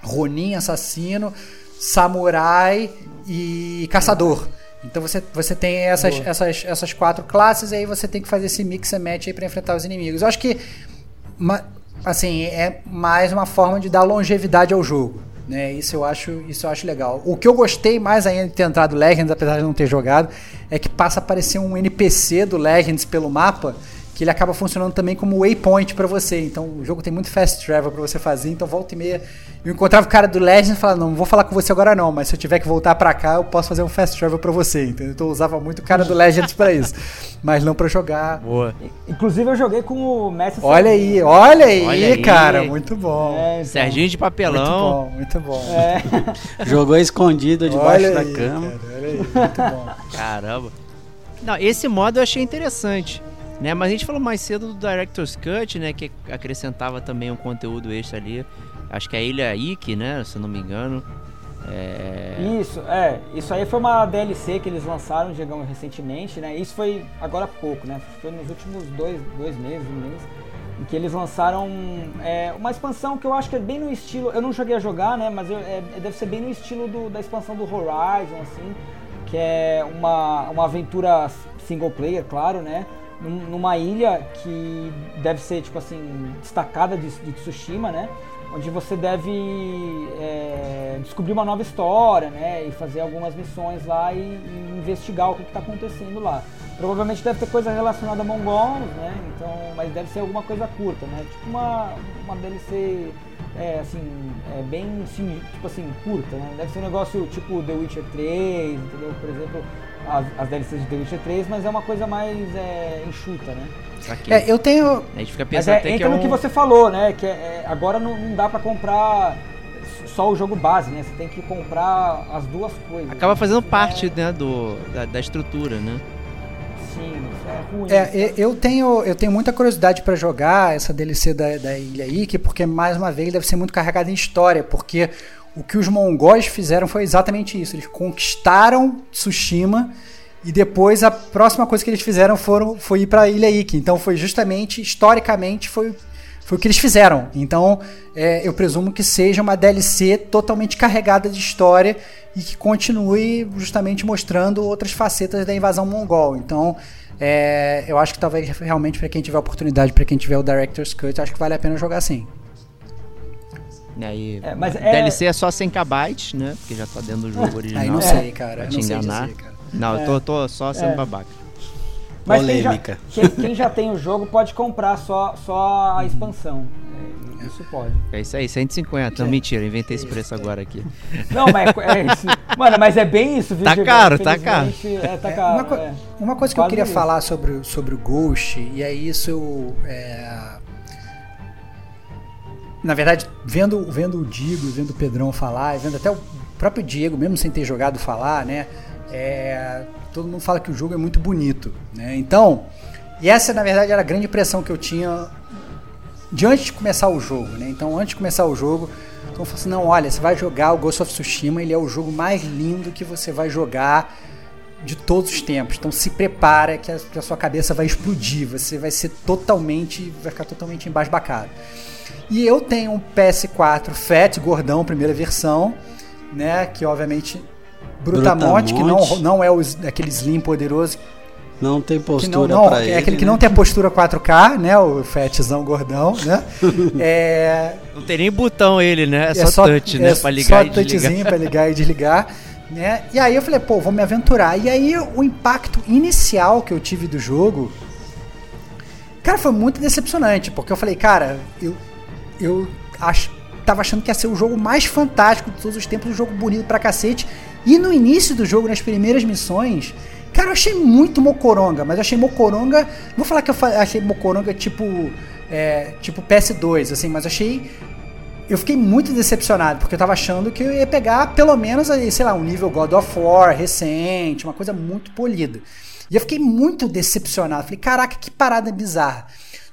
[0.02, 1.32] Ronin, assassino,
[1.78, 2.90] samurai
[3.26, 4.48] e caçador.
[4.82, 6.28] Então você, você tem essas, Boa.
[6.28, 9.32] essas, essas quatro classes e aí você tem que fazer esse mix and match aí
[9.32, 10.22] pra enfrentar os inimigos.
[10.22, 10.59] Eu acho que
[12.05, 15.20] assim, é mais uma forma de dar longevidade ao jogo.
[15.48, 15.72] Né?
[15.72, 17.22] Isso eu acho, isso eu acho legal.
[17.24, 20.28] O que eu gostei mais ainda de ter entrado Legends, apesar de não ter jogado,
[20.70, 23.76] é que passa a aparecer um NPC do Legends pelo mapa,
[24.14, 26.40] que ele acaba funcionando também como waypoint pra você.
[26.40, 29.20] Então o jogo tem muito fast travel pra você fazer, então volta e meia
[29.64, 31.94] eu encontrava o cara do Legends e falava, não, não vou falar com você agora
[31.94, 34.38] não, mas se eu tiver que voltar pra cá, eu posso fazer um fast travel
[34.38, 35.12] pra você, entendeu?
[35.14, 36.94] Então eu usava muito o cara do Legends pra isso,
[37.42, 38.38] mas não pra jogar.
[38.40, 38.74] Boa.
[39.08, 42.22] inclusive eu joguei com o Messi Olha aí, olha aí, Olha aí.
[42.22, 43.34] cara, muito bom.
[43.38, 45.10] É, então, Serginho de papelão.
[45.14, 45.74] Muito bom, muito bom.
[45.74, 46.02] É,
[46.66, 48.66] Jogou escondido debaixo Olha da aí, cama.
[48.70, 49.86] cara, olha aí, muito bom.
[50.12, 50.72] Caramba.
[51.42, 53.22] Não, esse modo eu achei interessante.
[53.60, 53.72] Né?
[53.72, 55.93] Mas a gente falou mais cedo do Director's Cut, né?
[55.93, 58.44] Que acrescentava também um conteúdo extra ali.
[58.90, 60.22] Acho que é a Ilha Ike, né?
[60.24, 61.02] Se não me engano.
[61.68, 62.36] É...
[62.60, 63.20] Isso, é.
[63.35, 66.55] Isso aí foi uma DLC que eles lançaram, digamos, recentemente, né?
[66.55, 68.01] Isso foi agora há pouco, né?
[68.20, 70.22] Foi nos últimos dois, dois meses, um mês.
[70.81, 71.68] Em que eles lançaram
[72.22, 74.31] é, uma expansão que eu acho que é bem no estilo.
[74.32, 75.31] Eu não cheguei a jogar, né?
[75.31, 78.74] Mas eu, é, deve ser bem no estilo do, da expansão do Horizon, assim.
[79.26, 81.31] Que é uma, uma aventura
[81.66, 82.85] single player, claro, né?
[83.24, 84.92] Num- Numa ilha que
[85.22, 88.09] deve ser, tipo assim, destacada de, de Tsushima, né?
[88.55, 89.32] onde você deve
[90.20, 95.34] é, descobrir uma nova história, né, e fazer algumas missões lá e, e investigar o
[95.34, 96.40] que está acontecendo lá.
[96.76, 101.05] Provavelmente deve ter coisa relacionada a mongols, né, então, mas deve ser alguma coisa curta,
[101.06, 101.94] né, tipo uma,
[102.24, 103.10] uma DLC,
[103.59, 104.01] é, assim,
[104.56, 105.02] é, bem,
[105.52, 109.64] tipo assim, curta, né, deve ser um negócio tipo The Witcher 3, entendeu, por exemplo,
[110.09, 113.66] as, as DLCs de The Witcher 3, mas é uma coisa mais é, enxuta, né.
[114.28, 115.02] É, eu tenho.
[115.16, 116.20] A gente fica Mas pensando é, até que entra é no um...
[116.20, 117.14] que você falou, né?
[117.16, 119.36] Que é- é, agora não, não dá pra comprar
[120.06, 121.02] só o jogo base, né?
[121.02, 123.10] Você tem que comprar as duas coisas.
[123.10, 125.98] Acaba fazendo parte, é- né, do, da, da estrutura, né?
[126.93, 127.90] Sim, isso é ruim.
[127.90, 132.39] É, eu tenho, eu tenho muita curiosidade pra jogar essa DLC da, da Ilha Ike,
[132.39, 135.10] porque mais uma vez deve ser muito carregada em história, porque
[135.56, 137.76] o que os mongóis fizeram foi exatamente isso.
[137.76, 139.93] Eles conquistaram Tsushima
[140.44, 143.76] e depois a próxima coisa que eles fizeram foram, foi ir pra Ilha Ike.
[143.76, 145.94] Então foi justamente, historicamente, foi,
[146.44, 147.28] foi o que eles fizeram.
[147.35, 147.81] Então
[148.16, 151.97] é, eu presumo que seja uma DLC totalmente carregada de história
[152.36, 156.36] e que continue justamente mostrando outras facetas da invasão mongol.
[156.36, 156.76] Então
[157.20, 160.93] é, eu acho que talvez realmente para quem tiver oportunidade, para quem tiver o Director's
[160.93, 162.26] Cut, acho que vale a pena jogar sim.
[163.96, 166.54] E aí, É, mas é- DLC é só 100 KB, né?
[166.60, 167.82] Porque já tá dentro do jogo original.
[167.82, 168.54] Aí não É, sei, cara.
[168.56, 169.22] Pra eu te não sei enganar.
[169.22, 169.54] dizer, cara.
[169.72, 170.96] Não, eu tô, tô só sendo É.
[170.96, 171.26] babaca.
[172.26, 172.98] Mas quem já, Polêmica.
[173.10, 176.66] quem, quem já tem o jogo pode comprar só, só a expansão.
[177.42, 177.92] É, isso pode.
[178.12, 179.22] É isso aí, 150.
[179.22, 180.82] Não, mentira, inventei esse preço agora aqui.
[181.30, 182.26] Não, mas é, é isso.
[182.56, 183.64] Mano, mas é bem isso, viu?
[183.64, 184.72] Tá caro, tá caro.
[185.02, 185.54] É, tá É, caro.
[185.54, 185.92] uma, co- é.
[186.18, 186.94] uma coisa que eu Quase queria isso.
[186.94, 189.76] falar sobre, o- sobre o Ghost, e aí isso eu.
[192.85, 196.19] Na verdade, vendo, vendo o Digo, vendo o Pedrão falar, vendo até o
[196.59, 198.66] próprio Diego, mesmo sem ter jogado, falar, né?
[199.15, 202.16] é, todo mundo fala que o jogo é muito bonito, né?
[202.16, 202.66] Então,
[203.20, 205.28] e essa na verdade era a grande impressão que eu tinha
[206.32, 207.69] de antes de começar o jogo, né?
[207.69, 208.90] Então, antes de começar o jogo,
[209.32, 211.86] então falei assim, não, olha, você vai jogar o Ghost of Tsushima, ele é o
[211.86, 214.19] jogo mais lindo que você vai jogar
[214.85, 215.77] de todos os tempos.
[215.78, 220.12] Então se prepara que a, que a sua cabeça vai explodir, você vai ser totalmente,
[220.23, 221.51] vai ficar totalmente embasbacado.
[222.30, 225.74] E eu tenho um PS4 Fat, gordão, primeira versão,
[226.32, 227.42] né, que obviamente
[228.05, 229.22] Brutamonte, que não, Brutamonte.
[229.22, 230.98] não é os, aquele Slim poderoso
[231.60, 232.94] Não tem que não, postura não, pra é ele.
[232.94, 233.30] aquele que né?
[233.30, 234.76] não tem a postura 4K, né?
[234.78, 236.42] O fatzão gordão, né?
[236.98, 239.28] é, Não tem nem botão ele, né?
[239.28, 240.10] É, é só, touch, né?
[240.10, 241.02] é pra ligar só e desligar.
[241.02, 242.26] touchzinho pra ligar e desligar,
[242.70, 243.05] né?
[243.12, 244.59] E aí eu falei, pô, vou me aventurar.
[244.59, 247.72] E aí o impacto inicial que eu tive do jogo,
[249.22, 251.74] cara, foi muito decepcionante, porque eu falei, cara, eu
[252.44, 252.68] eu
[253.00, 253.30] ach,
[253.64, 256.32] tava achando que ia ser o jogo mais fantástico de todos os tempos, um jogo
[256.32, 257.26] bonito pra cacete.
[257.66, 259.94] E no início do jogo, nas primeiras missões,
[260.32, 262.82] cara, eu achei muito mocoronga, mas eu achei mocoronga.
[262.82, 264.84] Não vou falar que eu achei mocoronga tipo.
[265.50, 267.70] é, tipo PS2, assim, mas achei.
[268.48, 272.26] Eu fiquei muito decepcionado, porque eu tava achando que eu ia pegar pelo menos, sei
[272.26, 275.60] lá, um nível God of War recente, uma coisa muito polida.
[276.10, 277.64] E eu fiquei muito decepcionado.
[277.64, 279.26] Falei, caraca, que parada bizarra.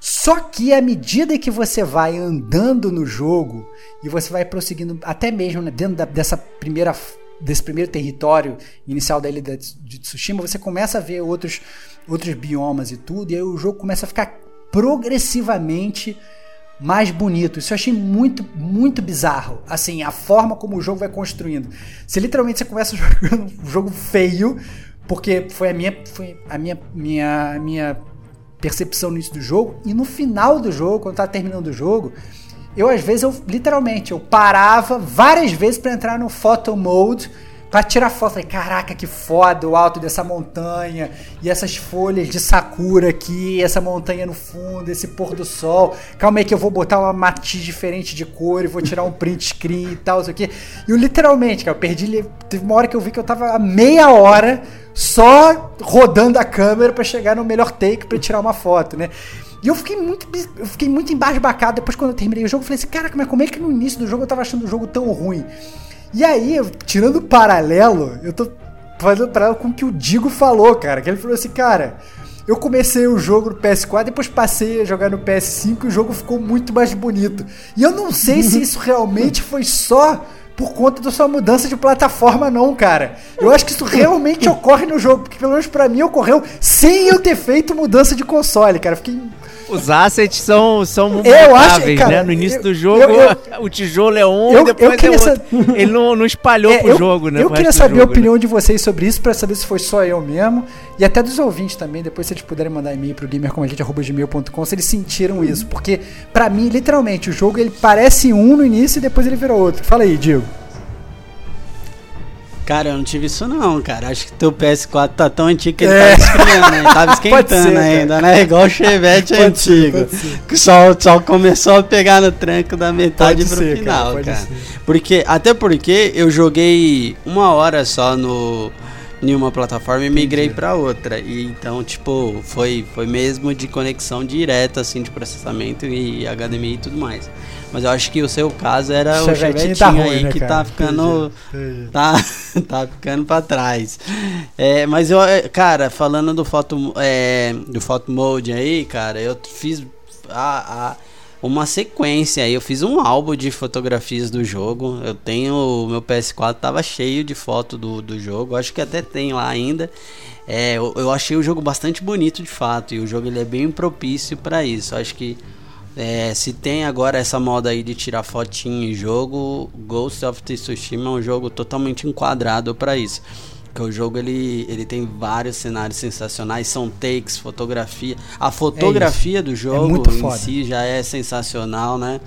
[0.03, 3.69] Só que à medida que você vai andando no jogo
[4.03, 6.91] e você vai prosseguindo até mesmo né, dentro da- dessa primeira
[7.39, 8.55] desse primeiro território
[8.87, 11.59] inicial da ilha de Tsushima, você começa a ver outros
[12.07, 14.37] outros biomas e tudo, e aí o jogo começa a ficar
[14.71, 16.17] progressivamente
[16.79, 17.59] mais bonito.
[17.59, 19.61] Isso eu achei muito, muito bizarro.
[19.67, 21.69] Assim, a forma como o jogo vai construindo.
[22.07, 24.59] Você literalmente você começa jogando um jogo feio,
[25.07, 27.97] porque foi a minha, foi a minha, minha, minha
[28.61, 32.13] percepção no início do jogo, e no final do jogo, quando tava terminando o jogo,
[32.77, 37.29] eu às vezes eu literalmente eu parava várias vezes para entrar no photo mode
[37.71, 38.33] para tirar foto.
[38.33, 41.09] Falei, caraca, que foda o alto dessa montanha
[41.41, 45.95] e essas folhas de sakura aqui, essa montanha no fundo, esse pôr do sol.
[46.19, 49.11] Calma aí que eu vou botar uma matiz diferente de cor e vou tirar um
[49.11, 50.51] print screen e tal, isso aqui.
[50.87, 53.57] E eu literalmente, cara, eu perdi, teve uma hora que eu vi que eu tava
[53.57, 54.61] meia hora
[54.93, 59.09] só rodando a câmera para chegar no melhor take para tirar uma foto, né?
[59.63, 60.27] E eu fiquei muito,
[60.57, 62.63] eu fiquei muito embasbacado depois quando eu terminei o jogo.
[62.63, 64.67] Falei assim, caraca, mas como é que no início do jogo eu tava achando o
[64.67, 65.45] jogo tão ruim?
[66.13, 68.49] E aí, tirando o paralelo, eu tô
[68.99, 71.01] fazendo paralelo com o que o Digo falou, cara.
[71.01, 71.97] Que ele falou assim, cara,
[72.47, 76.11] eu comecei o jogo no PS4, depois passei a jogar no PS5 e o jogo
[76.13, 77.45] ficou muito mais bonito.
[77.77, 80.25] E eu não sei se isso realmente foi só
[80.55, 83.17] por conta da sua mudança de plataforma, não, cara.
[83.39, 87.07] Eu acho que isso realmente ocorre no jogo, porque pelo menos pra mim ocorreu sem
[87.07, 88.95] eu ter feito mudança de console, cara.
[88.95, 89.19] Fiquei
[89.71, 92.23] Os assets são, são Eu acho, cara, né?
[92.23, 95.09] No início eu- do jogo, eu- eu- o tijolo é um eu- e depois é
[95.09, 95.41] outro.
[95.75, 97.41] Ele não, não espalhou É, pro jogo, né?
[97.43, 98.11] Eu queria saber a jogo, né?
[98.11, 100.65] opinião de vocês sobre isso, pra saber se foi só eu mesmo.
[100.99, 104.85] E até dos ouvintes também, depois se eles puderem mandar e-mail pro gamercomagente.gmail.com se eles
[104.85, 105.65] sentiram isso.
[105.67, 105.99] Porque,
[106.33, 109.83] pra mim, literalmente, o jogo ele parece um no início e depois ele virou outro.
[109.83, 110.43] Fala aí, Diego.
[112.71, 114.07] Cara, eu não tive isso não, cara.
[114.07, 116.15] Acho que teu PS4 tá tão antigo que ele É.
[116.15, 116.83] tava esfriando, né?
[116.93, 117.85] Tava esquentando ser, cara.
[117.85, 118.41] ainda, né?
[118.43, 119.97] Igual o Chevette Pode ser, antigo.
[120.05, 120.39] pode ser.
[120.47, 124.23] que só, só começou a pegar no tranco da metade Pode pro ser, final, cara,
[124.23, 124.37] cara.
[124.37, 124.47] ser.
[124.85, 128.71] Porque, até porque eu joguei uma hora só no
[129.21, 131.19] em uma plataforma e migrei pra outra.
[131.19, 136.77] E então, tipo, foi, foi mesmo de conexão direta, assim, de processamento e HDMI e
[136.77, 137.29] tudo mais.
[137.71, 140.31] Mas eu acho que o seu caso era o Chevetinho Chevetinho tá ruim, aí né,
[140.31, 140.55] que cara?
[140.55, 141.87] tá ficando Entendi.
[141.91, 142.13] tá,
[142.67, 143.97] tá ficando pra trás.
[144.57, 149.37] É, mas eu, é, cara, falando do foto, é, do photo mode aí, cara, eu
[149.47, 149.85] fiz
[150.29, 150.95] a, a-
[151.41, 152.47] uma sequência.
[152.47, 154.99] Eu fiz um álbum de fotografias do jogo.
[155.03, 158.55] Eu tenho meu PS4 tava cheio de foto do, do jogo.
[158.55, 159.89] Acho que até tem lá ainda.
[160.47, 163.45] É, eu, eu achei o jogo bastante bonito de fato e o jogo ele é
[163.45, 164.95] bem propício pra isso.
[164.95, 165.37] Acho que
[165.95, 171.05] é, se tem agora essa moda aí de tirar fotinho em jogo, Ghost of Tsushima
[171.05, 173.21] é um jogo totalmente enquadrado para isso.
[173.73, 178.17] Porque o jogo ele, ele tem vários cenários sensacionais, são takes, fotografia.
[178.37, 180.37] A fotografia do jogo muito em foda.
[180.37, 182.19] si já é sensacional, né?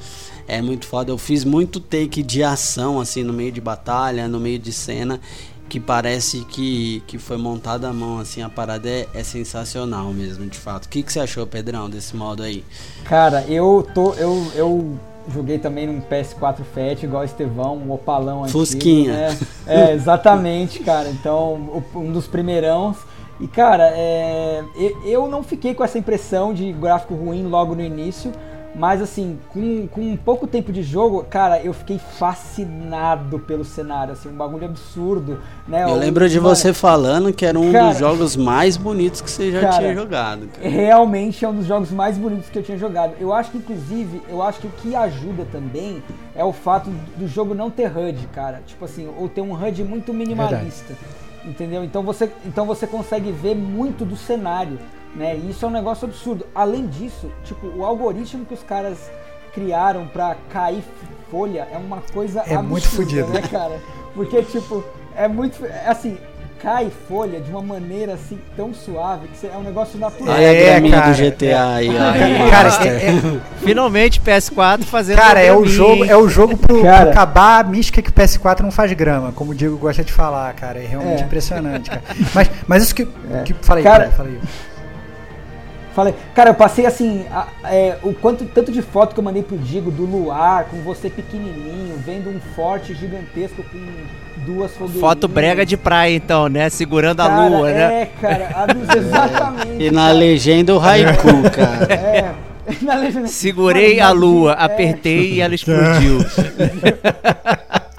[0.48, 1.12] É muito foda.
[1.12, 5.20] Eu fiz muito take de ação, assim, no meio de batalha, no meio de cena,
[5.68, 8.40] que parece que, que foi montada à mão, assim.
[8.40, 10.86] A parada é, é sensacional mesmo, de fato.
[10.86, 12.64] O que, que você achou, Pedrão, desse modo aí?
[13.04, 14.14] Cara, eu tô.
[14.14, 14.98] Eu, eu
[15.28, 18.58] joguei também num PS4 Fat, igual o Estevão, um opalão antigo.
[18.58, 19.12] Fusquinha.
[19.12, 19.38] Né?
[19.66, 21.08] É, exatamente, cara.
[21.08, 22.96] Então, um dos primeirãos.
[23.40, 24.62] E, cara, é,
[25.04, 28.32] eu não fiquei com essa impressão de gráfico ruim logo no início.
[28.76, 34.28] Mas, assim, com, com pouco tempo de jogo, cara, eu fiquei fascinado pelo cenário, assim,
[34.28, 35.38] um bagulho absurdo,
[35.68, 35.84] né?
[35.84, 39.20] Eu O- lembro de mano, você falando que era um Cara- dos jogos mais bonitos
[39.20, 40.48] que você já Cara, tinha jogado.
[40.48, 40.68] Cara.
[40.68, 43.14] realmente é um dos jogos mais bonitos que eu tinha jogado.
[43.20, 46.02] Eu acho que, inclusive, eu acho que o que ajuda também
[46.34, 48.60] é o fato do jogo não ter HUD, cara.
[48.66, 50.94] Tipo assim, ou ter um HUD muito minimalista.
[51.44, 51.84] Entendeu?
[51.84, 54.78] Então você, então você consegue ver muito do cenário,
[55.14, 55.36] né?
[55.36, 56.46] E isso é um negócio absurdo.
[56.54, 58.98] Além disso, tipo, o algoritmo que os caras
[59.52, 60.82] criaram pra cair
[61.30, 63.28] folha é uma coisa É absurda, muito fudido.
[63.28, 63.80] né, cara?
[64.14, 64.84] Porque, tipo,
[65.16, 65.64] é muito.
[65.64, 66.16] é Assim,
[66.60, 70.34] cai folha de uma maneira assim tão suave que é um negócio natural.
[70.34, 72.50] É, graminha cara, do GTA aí, ó.
[72.50, 72.86] Cara, Master.
[72.92, 75.18] é- é- Finalmente, PS4 fazendo.
[75.18, 77.10] Cara, é o jogo, é o jogo pro Cara.
[77.10, 80.52] acabar a mística que o PS4 não faz grama, como o Diego gosta de falar,
[80.54, 80.82] cara.
[80.82, 81.26] É realmente É.
[81.26, 82.02] impressionante, cara.
[82.34, 83.06] Mas, mas isso que.
[83.44, 84.38] que falei, Cara- cara, falei.
[85.94, 89.42] Falei, cara, eu passei assim, a- é, o quanto tanto de foto que eu mandei
[89.44, 93.78] pro Digo do luar, com você pequenininho, vendo um forte gigantesco com
[94.44, 95.00] duas fogueirinhas.
[95.00, 96.68] Foto brega de praia, então, né?
[96.68, 98.02] Segurando a Cara, lua, né?
[98.02, 99.82] É, cara, a luz, exatamente.
[99.84, 101.94] E na legenda o Haiku, cara.
[101.94, 102.34] É,
[102.82, 103.28] na legenda.
[103.28, 106.18] Segurei a lua, é, apertei e ela explodiu.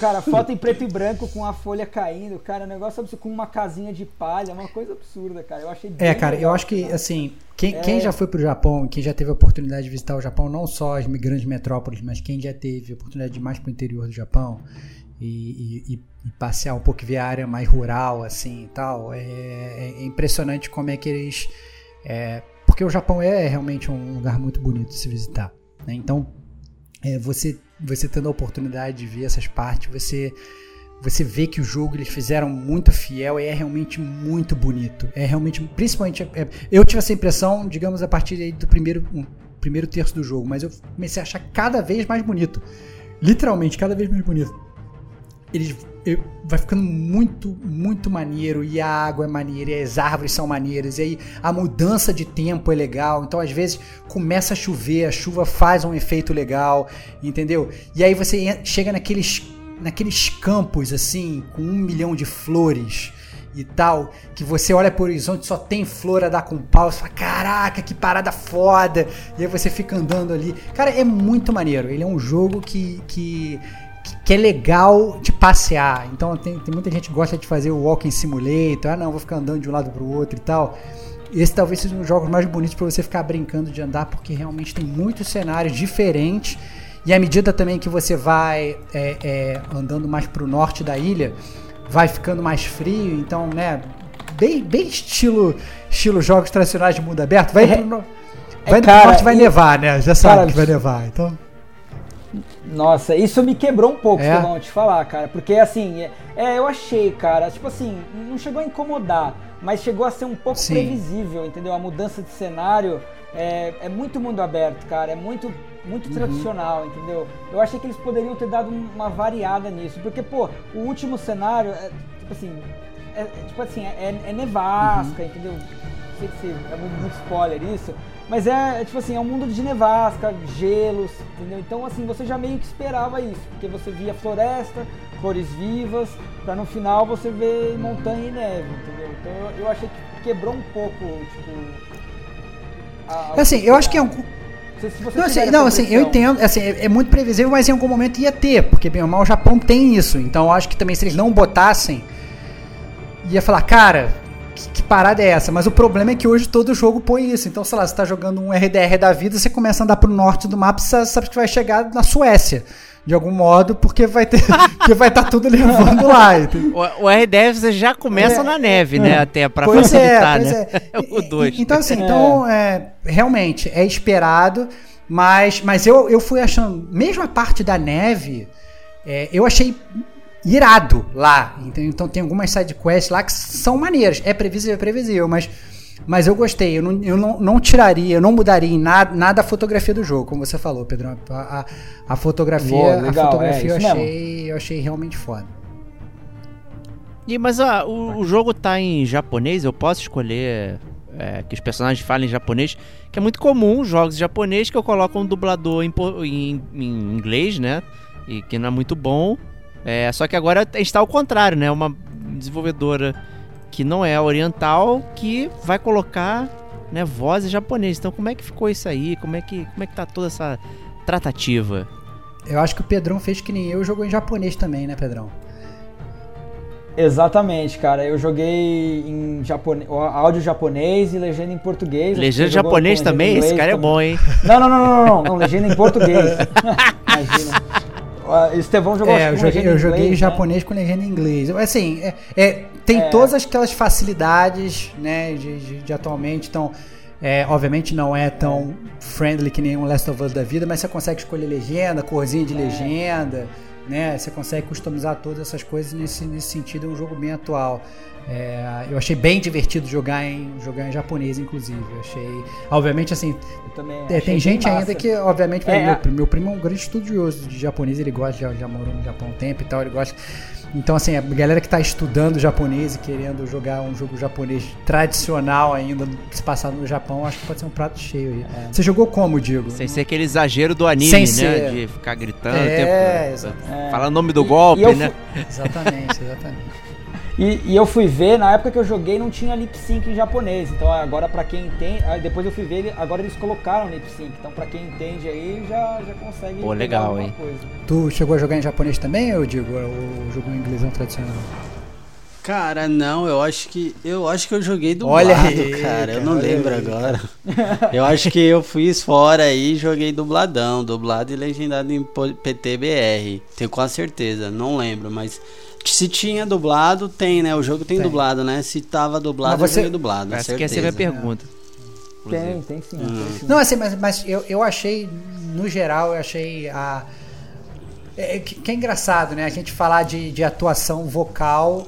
[0.00, 3.46] Cara, foto em preto e branco com a folha caindo, cara, negócio absurdo, com uma
[3.46, 5.62] casinha de palha, uma coisa absurda, cara.
[5.62, 6.94] Eu achei É, cara, eu legal, acho que, cara.
[6.94, 7.80] assim, quem, É.
[7.80, 10.66] quem já foi pro Japão, quem já teve a oportunidade de visitar o Japão, não
[10.66, 14.06] só as grandes metrópoles, mas quem já teve a oportunidade de ir mais pro interior
[14.06, 14.60] do Japão
[15.20, 18.68] e, e- e- e passear um pouco e ver a área mais rural, assim e
[18.68, 21.48] tal, é, é impressionante como é que eles.
[22.06, 25.52] é, porque o Japão é realmente um lugar muito bonito de se visitar.
[25.86, 25.92] né?
[25.94, 26.26] Então,
[27.02, 30.32] é, você, você tendo a oportunidade de ver essas partes, você
[31.02, 35.06] você vê que o jogo eles fizeram muito fiel e é realmente muito bonito.
[35.14, 39.22] É realmente, principalmente, é- eu tive essa impressão, digamos, a partir do primeiro, um,
[39.60, 42.62] primeiro terço do jogo, mas eu comecei a achar cada vez mais bonito.
[43.20, 44.63] Literalmente, cada vez mais bonito.
[45.54, 45.74] Ele
[46.44, 50.98] vai ficando muito, muito maneiro, e a água é maneira, e as árvores são maneiras,
[50.98, 53.24] e aí a mudança de tempo é legal.
[53.24, 56.88] Então, às vezes, começa a chover, a chuva faz um efeito legal,
[57.22, 57.70] entendeu?
[57.94, 59.42] E aí você chega naqueles,
[59.80, 63.12] naqueles campos, assim, com um milhão de flores
[63.56, 66.98] e tal, que você olha pro horizonte só tem flor a dar com pau, você
[66.98, 69.06] fala, caraca, que parada foda,
[69.38, 70.52] e aí você fica andando ali.
[70.74, 71.88] Cara, é muito maneiro.
[71.88, 73.60] Ele é um jogo que, que,
[74.24, 76.08] que é legal de passear.
[76.12, 79.20] Então tem, tem muita gente que gosta de fazer o Walking Simulator, ah não, vou
[79.20, 80.78] ficar andando de um lado pro outro e tal.
[81.32, 84.32] esse talvez seja um dos jogos mais bonitos para você ficar brincando de andar, porque
[84.34, 86.56] realmente tem muitos cenários diferentes.
[87.06, 91.34] E à medida também que você vai é, é, andando mais pro norte da ilha,
[91.90, 93.18] vai ficando mais frio.
[93.20, 93.82] Então, né,
[94.38, 95.54] bem, bem estilo,
[95.90, 97.52] estilo jogos tradicionais de mundo aberto.
[97.52, 98.04] Vai É, pro, no-
[98.66, 100.00] vai cara, pro norte, vai e- nevar, né?
[100.00, 101.06] Já sabe cara, que vai nevar.
[101.06, 101.38] Então,
[102.66, 104.28] Nossa, isso me quebrou um pouco, É?
[104.34, 105.28] Estevão, te falar, cara.
[105.28, 110.06] Porque assim, é, é, eu achei, cara, tipo assim, não chegou a incomodar, mas chegou
[110.06, 110.74] a ser um pouco Sim.
[110.74, 111.72] previsível, entendeu?
[111.74, 113.00] A mudança de cenário
[113.34, 115.12] é, é muito mundo aberto, cara.
[115.12, 115.52] É muito,
[115.84, 116.14] muito Uhum.
[116.14, 117.26] tradicional, entendeu?
[117.52, 120.00] Eu achei que eles poderiam ter dado um- uma variada nisso.
[120.02, 122.62] Porque, pô, o último cenário, é, tipo assim,
[123.14, 125.28] é, é, tipo assim, é, é nevasca, Uhum.
[125.28, 125.52] entendeu?
[125.52, 127.92] Não sei se é muito, muito spoiler isso,
[128.28, 131.58] mas é, é, tipo assim, é um mundo de nevasca, gelos, entendeu?
[131.58, 134.86] Então assim, você já meio que esperava isso, porque você via floresta,
[135.20, 136.08] cores vivas,
[136.44, 139.10] pra no final você ver montanha e neve, entendeu?
[139.20, 141.50] Então eu, eu achei que quebrou um pouco, tipo.
[143.08, 144.06] a- a- assim, eu acho que é um.
[144.06, 147.68] Não sei se Não, assim, não, assim, eu entendo, assim, é, é muito previsível, mas
[147.68, 150.18] em algum momento ia ter, porque bem ou mal o Japão tem isso.
[150.18, 152.04] Então eu acho que também se eles não botassem,
[153.30, 154.12] ia falar, cara,
[154.64, 155.50] que, que parada é essa?
[155.52, 157.48] Mas o problema é que hoje todo jogo põe isso.
[157.48, 160.10] Então, sei lá, você tá jogando um RDR da vida, você começa a andar pro
[160.10, 162.64] norte do mapa, você sabe que vai chegar na Suécia.
[163.06, 164.40] De algum modo, porque vai ter.
[164.78, 166.30] porque vai estar tudo levando lá.
[167.00, 169.18] O, o RDF você já começa É, na neve, né?
[169.18, 170.66] Até pra Pois é, facilitar, pois né?
[170.94, 170.98] é.
[171.14, 171.58] o 2.
[171.58, 174.68] E- Então, assim, então, é, realmente, é esperado,
[175.06, 178.48] mas, mas eu, eu fui achando, mesmo a parte da neve,
[179.06, 179.76] é, eu achei
[180.44, 181.58] irado lá.
[181.76, 184.22] Então, tem algumas sidequests lá que são maneiras.
[184.24, 185.48] É previsível, é previsível, mas,
[186.06, 186.78] mas eu gostei.
[186.78, 190.04] Eu não, eu não, não tiraria, eu não mudaria em nada, nada a fotografia do
[190.04, 191.16] jogo, como você falou, Pedrão.
[191.30, 191.64] A, a,
[192.08, 195.46] a fotografia, Boa, legal, a fotografia é, eu, achei, eu achei realmente foda.
[197.26, 200.78] E, mas ah, o, o jogo tá em japonês, eu posso escolher
[201.18, 202.76] é, que os personagens falem japonês,
[203.10, 205.92] que é muito comum jogos japonês que eu coloco um dublador em,
[206.22, 207.82] em- em inglês, né?
[208.28, 209.38] E que não é muito bom.
[209.84, 211.70] É, só que agora está ao contrário, né?
[211.70, 211.94] Uma
[212.38, 213.14] desenvolvedora
[213.70, 216.48] que não é oriental que vai colocar
[216.90, 217.98] né, vozes japonesas.
[217.98, 219.16] Então como é que ficou isso aí?
[219.16, 220.58] Como é que, como é que tá toda essa
[221.04, 221.86] tratativa?
[222.46, 225.28] Eu acho que o Pedrão fez que nem eu, jogou em japonês também, né, Pedrão?
[226.96, 228.04] Exatamente, cara.
[228.04, 232.16] Eu joguei em japonês, áudio japonês e legenda em português.
[232.16, 233.36] Legenda japonês legenda também?
[233.38, 233.90] Esse cara é também.
[233.90, 234.18] bom, hein?
[234.44, 236.24] Não, não, não, não, não, não, não, legenda em português.
[237.08, 237.83] Imagina.
[238.26, 240.16] O Estevão jogou É, eu joguei, eu joguei inglês, né?
[240.16, 241.50] japonês com legenda em inglês.
[241.50, 243.08] Assim, é, é, tem É.
[243.10, 246.70] todas aquelas facilidades, né, de, de- de atualmente, então,
[247.22, 250.80] é, obviamente não é tão friendly que nem um Last of Us da vida, mas
[250.80, 252.46] você consegue escolher legenda, corzinha É.
[252.46, 253.46] de legenda,
[253.88, 257.82] né, você consegue customizar todas essas coisas nesse, nesse sentido, é um jogo bem atual.
[258.26, 261.78] É, eu achei bem divertido jogar em, jogar em japonês, inclusive.
[261.92, 263.36] Eu achei, obviamente, assim,
[264.08, 264.78] é, tem gente massa.
[264.78, 268.40] ainda que, obviamente, É, meu, meu primo é um grande estudioso de japonês, ele gosta,
[268.40, 270.16] já, já morou no Japão um tempo e tal, ele gosta.
[270.74, 275.72] Então, assim, a galera que está estudando japonês e querendo jogar um jogo japonês tradicional
[275.72, 278.42] ainda, se passado no Japão, acho que pode ser um prato cheio aí.
[278.42, 278.72] É.
[278.72, 279.70] Você jogou como, Diego?
[279.70, 281.26] Sem ser aquele exagero do anime, Sem né?
[281.26, 281.70] ser.
[281.70, 283.56] De ficar gritando É, o tempo.
[283.92, 285.12] Falar o nome do E- golpe, e né?
[285.48, 286.84] Exatamente, exatamente.
[287.36, 290.14] E, e eu fui ver, na época que eu joguei não tinha lip sync em
[290.14, 290.70] japonês.
[290.70, 294.08] Então agora pra quem entende, aí depois eu fui ver, ele- agora eles colocaram lip
[294.16, 294.30] sync.
[294.38, 297.34] Então pra quem entende aí já, já consegue Pô, legal, hein?
[297.36, 297.58] coisa.
[297.88, 299.72] Tu chegou a jogar em japonês também, ou Diego?
[299.74, 301.34] Ou jogou em inglêsão tradicional?
[302.42, 306.12] Cara, não, eu acho que eu acho que eu joguei dublado, Olha aí, cara.
[306.12, 307.20] Eu cara, não lembro aí, agora.
[307.90, 313.42] eu acho que eu fiz fora aí e joguei dubladão, dublado e legendado em PTBR.
[313.56, 315.40] Tenho quase certeza, não lembro, mas
[315.90, 317.54] se tinha dublado, tem, né?
[317.54, 318.04] O jogo tem, Tem.
[318.06, 318.62] dublado, né?
[318.62, 321.44] Se tava dublado, Mas você- eu joguei dublado, Essa que é a minha pergunta.
[322.28, 322.62] Tem, inclusive.
[322.66, 323.26] tem sim, Hum.
[323.28, 323.46] tem sim.
[323.46, 325.08] Não, assim, mas, mas eu, eu achei,
[325.54, 327.04] no geral, eu achei a.
[328.16, 329.44] É, que, que é engraçado, né?
[329.44, 331.86] A gente falar de, de atuação vocal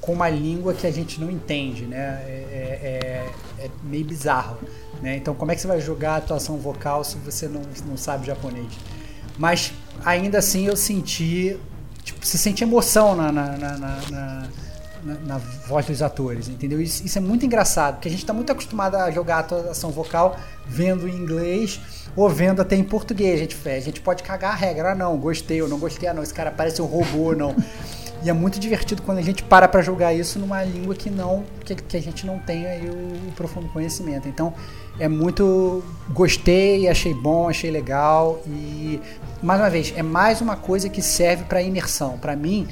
[0.00, 2.22] com uma língua que a gente não entende, né?
[2.26, 3.30] É, é-
[3.60, 4.58] é- é meio bizarro.
[5.02, 5.16] Né?
[5.16, 8.66] Então, como é que você vai jogar atuação vocal se você não, não sabe japonês?
[9.38, 9.72] Mas,
[10.04, 11.56] ainda assim, eu senti.
[12.08, 14.48] Tipo, você sente emoção na, na, na, na-
[15.66, 16.80] voz dos atores, entendeu?
[16.80, 20.36] Isso, isso é muito engraçado, porque a gente está muito acostumado a jogar atuação vocal
[20.66, 21.80] vendo em inglês
[22.16, 23.34] ou vendo até em português.
[23.34, 26.14] A gente, a gente pode cagar a regra, ah, não, gostei ou não gostei, ah,
[26.14, 27.54] não, esse cara parece um robô, não.
[28.22, 31.44] E é muito divertido quando a gente para para jogar isso numa língua que não
[31.64, 34.28] que, que a gente não tem aí o, o profundo conhecimento.
[34.28, 34.52] Então
[34.98, 39.00] é muito gostei, achei bom, achei legal e
[39.42, 42.18] mais uma vez é mais uma coisa que serve para imersão.
[42.18, 42.66] Para mim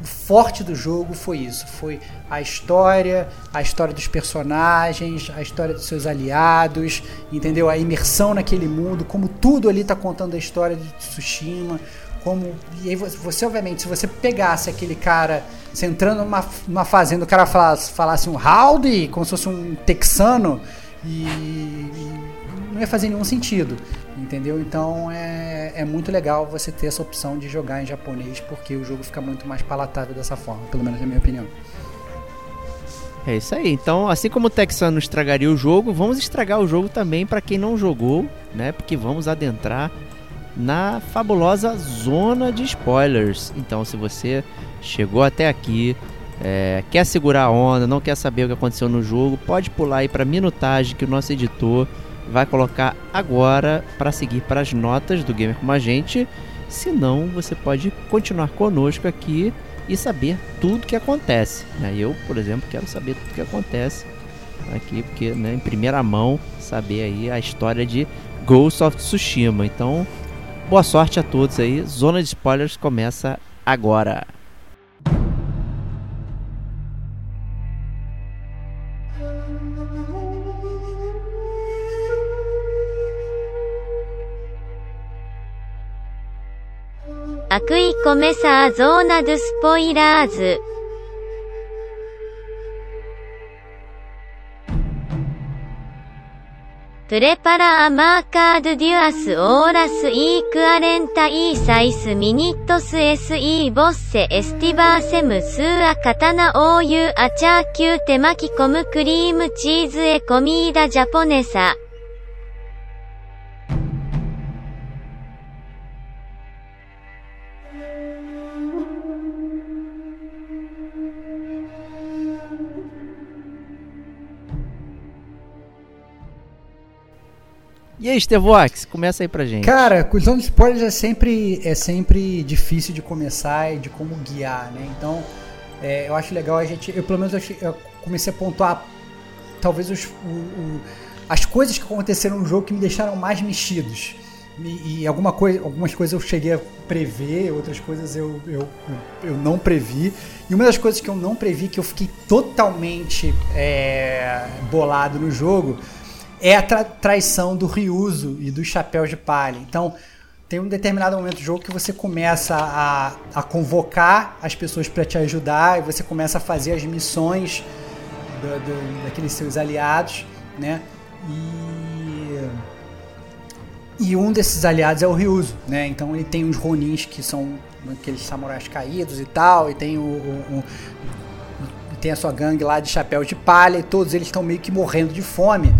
[0.00, 1.98] o forte do jogo foi isso, foi
[2.30, 7.02] a história, a história dos personagens, a história dos seus aliados,
[7.32, 7.68] entendeu?
[7.68, 11.80] A imersão naquele mundo, como tudo ali tá contando a história de Tsushima,
[12.22, 17.24] como e aí você, obviamente se você pegasse aquele cara você entrando numa, numa fazenda
[17.24, 20.60] o cara falasse, falasse um howdy como se fosse um texano
[21.04, 22.22] e, e
[22.72, 23.76] não ia fazer nenhum sentido
[24.16, 28.74] entendeu então é, é muito legal você ter essa opção de jogar em japonês porque
[28.74, 31.46] o jogo fica muito mais palatável dessa forma pelo menos na minha opinião
[33.26, 33.68] é isso aí.
[33.70, 37.58] Então, assim como o Texano estragaria o jogo, vamos estragar o jogo também para quem
[37.58, 38.24] não jogou,
[38.54, 38.72] né?
[38.72, 39.92] Porque vamos adentrar
[40.58, 43.52] na fabulosa zona de spoilers.
[43.56, 44.42] Então, se você
[44.82, 45.96] chegou até aqui,
[46.42, 49.98] é, quer segurar a onda, não quer saber o que aconteceu no jogo, pode pular
[49.98, 51.86] aí para minutagem que o nosso editor
[52.30, 56.28] vai colocar agora para seguir para as notas do Gamer como a gente.
[56.68, 59.52] Se não, você pode continuar conosco aqui
[59.88, 61.64] e saber tudo que acontece.
[61.80, 61.94] Né?
[61.96, 64.04] Eu, por exemplo, quero saber tudo que acontece
[64.74, 68.06] aqui, porque né, em primeira mão saber aí a história de
[68.44, 69.64] Ghost of Tsushima.
[69.64, 70.06] Então,
[70.68, 71.82] Boa sorte a todos aí.
[71.86, 74.26] Zona de spoilers começa agora.
[87.48, 90.67] Aqui começa a zona dos spoilers.
[97.08, 111.76] プレパラアマーカードデュアスオーラスイークアレンタイーサイスミニットスエスイーボッセエスティバーセムスーアカタナオーユーアチャーキューテマキコムクリームチーズエコミーダジャポネサ。
[128.00, 129.64] E aí, Stevox, começa aí pra gente.
[129.64, 134.70] Cara, questão de spoilers é sempre, é sempre difícil de começar e de como guiar,
[134.72, 134.88] né?
[134.96, 135.22] Então,
[135.82, 136.92] é, eu acho legal a gente.
[136.94, 138.86] Eu, pelo menos, eu, eu comecei a pontuar
[139.60, 140.80] talvez os, o, o,
[141.28, 144.14] as coisas que aconteceram no jogo que me deixaram mais mexidos.
[144.60, 148.68] E, e, alguma coisa, algumas coisas eu cheguei a prever, outras coisas eu, eu,
[149.24, 150.12] eu não previ.
[150.48, 155.32] E uma das coisas que eu não previ, que eu fiquei totalmente é, bolado no
[155.32, 155.78] jogo
[156.40, 159.58] é a tra traição do Ryuzo e dos chapéus de palha.
[159.58, 159.94] Então,
[160.48, 165.04] tem um determinado momento do jogo que você começa a, a convocar as pessoas para
[165.04, 167.62] te ajudar e você começa a fazer as missões
[168.40, 170.24] do, do, daqueles seus aliados,
[170.58, 170.80] né?
[171.28, 172.48] E,
[174.00, 175.86] e um desses aliados é o Ryuzo, né?
[175.86, 177.58] Então ele tem os Ronins que são
[177.92, 180.64] aqueles samurais caídos e tal, e tem o, o, o
[182.00, 184.70] tem a sua gangue lá de chapéu de palha e todos eles estão meio que
[184.70, 185.74] morrendo de fome.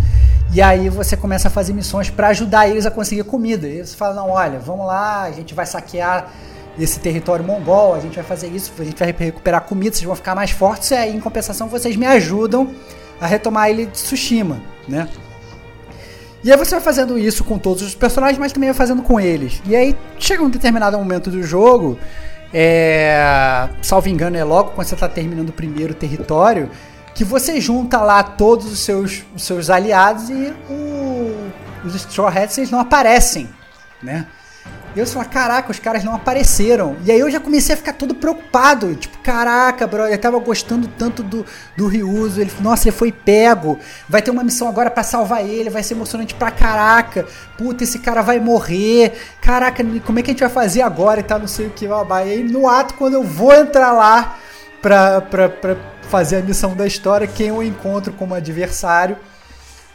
[0.51, 3.67] E aí você começa a fazer missões para ajudar eles a conseguir comida.
[3.67, 6.31] E você fala, não, olha, vamos lá, a gente vai saquear
[6.77, 10.15] esse território mongol, a gente vai fazer isso, a gente vai recuperar comida, vocês vão
[10.15, 12.73] ficar mais fortes, e aí em compensação vocês me ajudam
[13.19, 15.07] a retomar ilha de Tsushima, né?
[16.41, 19.19] E aí você vai fazendo isso com todos os personagens, mas também vai fazendo com
[19.19, 19.61] eles.
[19.65, 21.99] E aí chega um determinado momento do jogo,
[22.53, 26.69] é, salvo engano é logo quando você está terminando o primeiro território,
[27.19, 31.51] que você junta lá todos os seus, os seus aliados e o,
[31.83, 33.49] os Straw Hats eles não aparecem,
[34.01, 34.25] né?
[34.95, 36.95] E eu falo, caraca, os caras não apareceram.
[37.03, 38.95] E aí eu já comecei a ficar todo preocupado.
[38.95, 42.39] Tipo, caraca, bro, eu tava gostando tanto do, do Ryuzo.
[42.39, 43.77] Ele, nossa, ele foi pego.
[44.07, 45.69] Vai ter uma missão agora para salvar ele.
[45.69, 47.27] Vai ser emocionante pra caraca.
[47.57, 49.11] Puta, esse cara vai morrer.
[49.41, 51.85] Caraca, como é que a gente vai fazer agora e tal, não sei o que.
[51.85, 54.37] E aí no ato, quando eu vou entrar lá
[54.81, 55.75] pra, pra, pra
[56.09, 59.15] fazer a missão da história, quem eu encontro como adversário,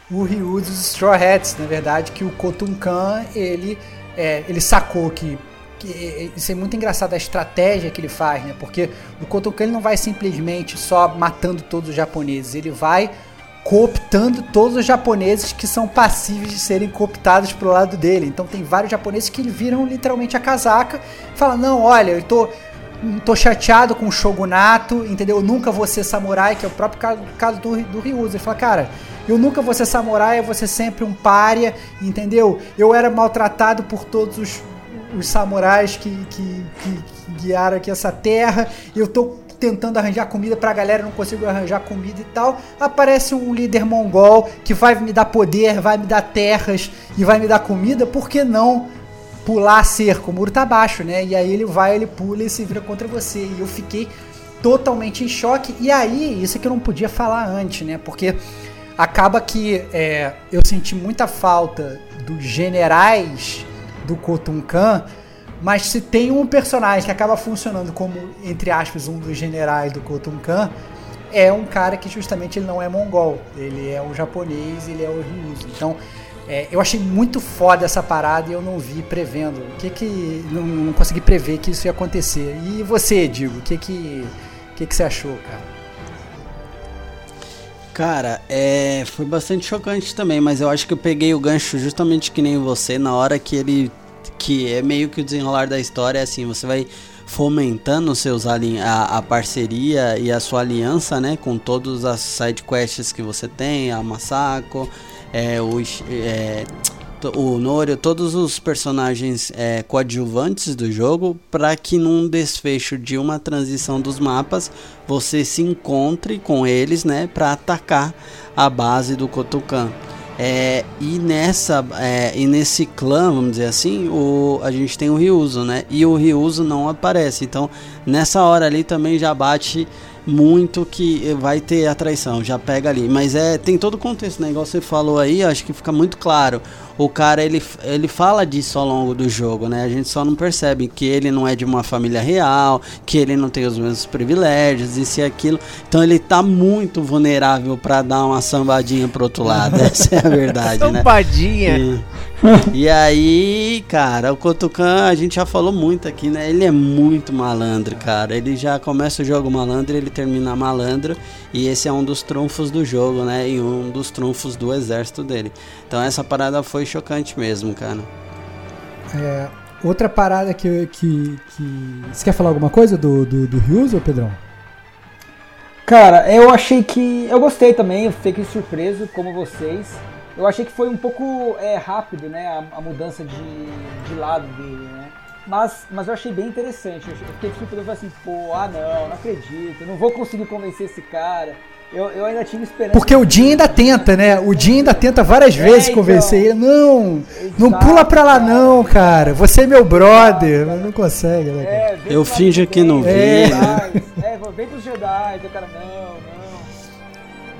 [0.09, 3.77] o Ryu dos Straw Hats, na verdade, que o Kotunkan, ele,
[4.15, 5.37] é, ele sacou que,
[5.77, 8.55] que, é, é, isso é muito engraçado a estratégia que ele faz, né?
[8.59, 8.89] Porque
[9.21, 13.11] o Kotunkan ele não vai simplesmente só matando todos os japoneses, ele vai
[13.63, 18.27] cooptando todos os japoneses que são passíveis de serem cooptados pro lado dele.
[18.27, 21.01] Então tem vários japoneses que viram literalmente a casaca
[21.33, 22.47] e falam: "Não, olha, eu tô
[23.23, 25.37] tô chateado com o shogunato, entendeu?
[25.37, 28.35] Eu nunca vou ser samurai, que é o próprio caso, do, do Ryuzo.
[28.35, 28.89] Ele fala, cara,
[29.27, 32.59] eu nunca vou ser samurai, eu vou ser sempre um pária, entendeu?
[32.77, 34.61] Eu era maltratado por todos os,
[35.17, 40.55] os samurais que, que, que, que guiaram aqui essa terra, eu tô tentando arranjar comida
[40.55, 42.59] pra galera, não consigo arranjar comida e tal.
[42.79, 47.39] Aparece um líder mongol que vai me dar poder, vai me dar terras e vai
[47.39, 48.87] me dar comida, por que não
[49.45, 51.23] pular cerca, o muro tá baixo, né?
[51.23, 53.39] E aí ele vai, ele pula e se vira contra você.
[53.39, 54.07] E eu fiquei
[54.61, 55.75] totalmente em choque.
[55.79, 57.99] E aí, isso é que eu não podia falar antes, né?
[58.03, 58.35] Porque
[58.97, 63.65] acaba que é, eu senti muita falta dos generais
[64.05, 65.05] do Kotunkan,
[65.61, 68.13] mas se tem um personagem que acaba funcionando como,
[68.43, 70.69] entre aspas, um dos generais do Kotunkan,
[71.31, 75.09] é um cara que justamente ele não é mongol, ele é o japonês, ele é
[75.09, 75.67] o Ryuzo.
[75.75, 75.97] Então,
[76.47, 79.59] é, eu achei muito foda essa parada e eu não vi prevendo.
[79.59, 80.45] O que que.
[80.51, 82.55] Não, não consegui prever que isso ia acontecer.
[82.63, 84.25] E você, Digo, o que que.
[84.71, 85.75] O que, que você achou, cara?
[87.93, 92.29] Cara, é, foi bastante chocante também, mas eu acho que eu peguei o gancho justamente
[92.29, 93.91] que nem você, na hora que ele.
[94.37, 96.85] que é meio que o desenrolar da história, é assim, você vai
[97.25, 98.55] fomentando seus a,
[99.17, 103.91] a parceria e a sua aliança, né, com todas as side quests que você tem,
[103.91, 104.87] a Masako,
[105.35, 106.63] é, o, é,
[107.35, 113.99] o todos os personagens é, coadjuvantes do jogo, para que num desfecho de uma transição
[113.99, 114.71] dos mapas
[115.05, 118.15] você se encontre com eles, né, para atacar
[118.55, 119.91] a base do Kotokan.
[120.39, 125.15] É, e nessa é, e nesse clã, vamos dizer assim, o, a gente tem o
[125.15, 125.83] Ryuzo, né?
[125.89, 127.45] E o Ryuzo não aparece.
[127.45, 127.69] Então,
[128.05, 129.87] nessa hora ali também já bate
[130.25, 133.07] muito que vai ter a traição, já pega ali.
[133.07, 134.49] Mas é tem todo o contexto, né?
[134.49, 136.61] Igual você falou aí, acho que fica muito claro.
[136.97, 139.83] O cara ele, ele fala disso ao longo do jogo, né?
[139.83, 143.35] A gente só não percebe que ele não é de uma família real, que ele
[143.35, 145.59] não tem os mesmos privilégios, isso e aquilo.
[145.87, 149.75] Então ele tá muito vulnerável para dar uma sambadinha pro outro lado.
[149.83, 150.99] Essa é a verdade, né?
[150.99, 151.77] Sambadinha.
[151.77, 151.99] E
[152.89, 156.49] aí, cara, o Kotukan, a gente já falou muito aqui, né?
[156.49, 158.35] Ele é muito malandro, cara.
[158.35, 161.15] Ele já começa o jogo malandro, ele termina malandro.
[161.53, 163.49] E esse é um dos trunfos do jogo, né?
[163.49, 165.51] E um dos trunfos do exército dele.
[165.87, 167.99] Então essa parada foi chocante mesmo, cara.
[169.13, 169.47] É,
[169.83, 172.01] outra parada que, que, que.
[172.11, 174.31] Você quer falar alguma coisa do, do, do Ryuzo, Pedrão?
[175.85, 177.27] Cara, eu achei que.
[177.29, 179.87] Eu gostei também, eu fiquei surpreso, como vocês.
[180.37, 182.47] Eu achei que foi um pouco é, rápido, né?
[182.47, 183.65] A, a, mudança de,
[184.07, 185.09] de lado dele, né?
[185.47, 187.09] Mas, mas eu achei bem interessante.
[187.09, 191.01] Eu fiquei surpreso falei assim, pô, ah não, não acredito, não vou conseguir convencer esse
[191.01, 191.55] cara.
[191.93, 192.97] Eu, eu ainda tinha esperança.
[192.97, 194.39] Porque o Jim ainda tenta, né?
[194.39, 196.53] O Jim ainda tenta várias é, vezes então, convencer ele.
[196.55, 199.33] Não, exato, não pula pra lá não, cara.
[199.33, 200.65] Você é meu brother.
[200.65, 201.63] Mas não consegue, né?
[201.63, 203.09] É, eu finjo que não vi.
[203.09, 203.91] É, né?
[204.23, 205.39] é, vem pros Jedi.
[205.45, 206.14] O cara, não.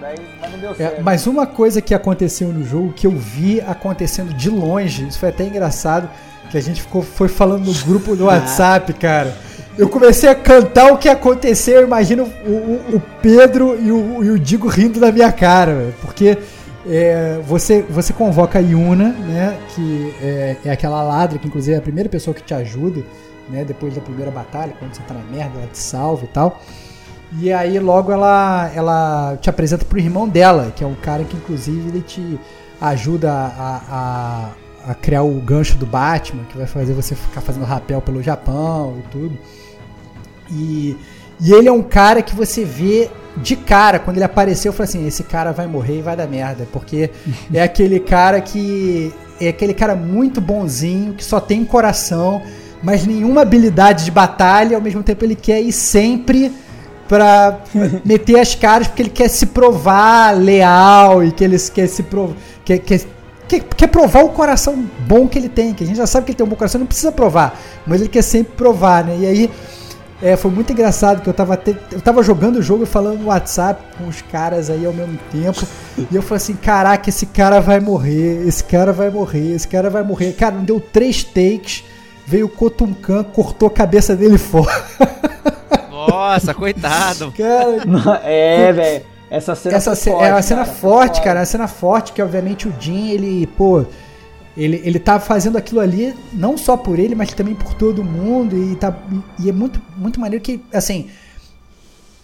[0.06, 1.00] Daí, mas não deu é, certo.
[1.00, 5.18] É, mas uma coisa que aconteceu no jogo, que eu vi acontecendo de longe, isso
[5.18, 6.08] foi até engraçado,
[6.52, 9.36] que a gente ficou, foi falando no grupo do WhatsApp, cara
[9.78, 14.24] eu comecei a cantar o que aconteceu, eu imagino o, o, o Pedro e o,
[14.24, 16.38] e o, Digo rindo da minha cara, porque
[16.88, 21.80] é, você, você convoca a Yuna, né, que é, é, aquela ladra, que inclusive é
[21.80, 23.04] a primeira pessoa que te ajuda,
[23.50, 26.62] né, depois da primeira batalha, quando você tá na merda, ela te salva e tal.
[27.40, 31.36] E aí logo ela, ela te apresenta pro irmão dela, que é um cara que
[31.36, 32.40] inclusive ele te
[32.80, 33.82] ajuda a,
[34.88, 38.24] a, a criar o gancho do Batman, que vai fazer você ficar fazendo rapel pelo
[38.24, 39.38] Japão e tudo.
[40.50, 40.98] E,
[41.42, 44.90] e ele é um cara que você vê de cara, quando ele apareceu, eu falei
[44.90, 47.10] assim: esse cara vai morrer e vai dar merda, porque
[47.54, 49.14] é aquele cara que.
[49.38, 52.42] É aquele cara muito bonzinho, que só tem coração,
[52.82, 56.54] mas nenhuma habilidade de batalha, ao mesmo tempo ele quer ir sempre
[57.08, 57.60] pra
[58.04, 62.36] meter as caras, porque ele quer se provar leal e que ele quer se provar.
[62.64, 63.02] Quer, quer,
[63.48, 66.32] quer, quer provar o coração bom que ele tem, que a gente já sabe que
[66.32, 69.18] ele tem um bom coração, não precisa provar, mas ele quer sempre provar, né?
[69.20, 69.52] E aí
[70.22, 73.20] é, foi muito engraçado que eu tava, te, eu tava jogando o jogo e falando
[73.20, 75.64] no WhatsApp com os caras aí ao mesmo tempo.
[75.98, 79.90] e eu falei assim: caraca, esse cara vai morrer, esse cara vai morrer, esse cara
[79.90, 80.34] vai morrer.
[80.34, 81.84] Cara, deu três takes,
[82.26, 84.74] veio o Kotunkan, cortou a cabeça dele fora.
[86.08, 87.34] Nossa, coitado.
[87.38, 89.06] Cara, é, velho.
[89.30, 91.40] Essa cena Essa forte, é uma cena cara, forte, cara.
[91.40, 93.84] É uma cena forte que, obviamente, o Jim, ele, pô
[94.58, 98.56] ele, ele tá fazendo aquilo ali não só por ele, mas também por todo mundo.
[98.58, 98.98] E, tá,
[99.40, 101.10] e é muito, muito maneiro que, assim,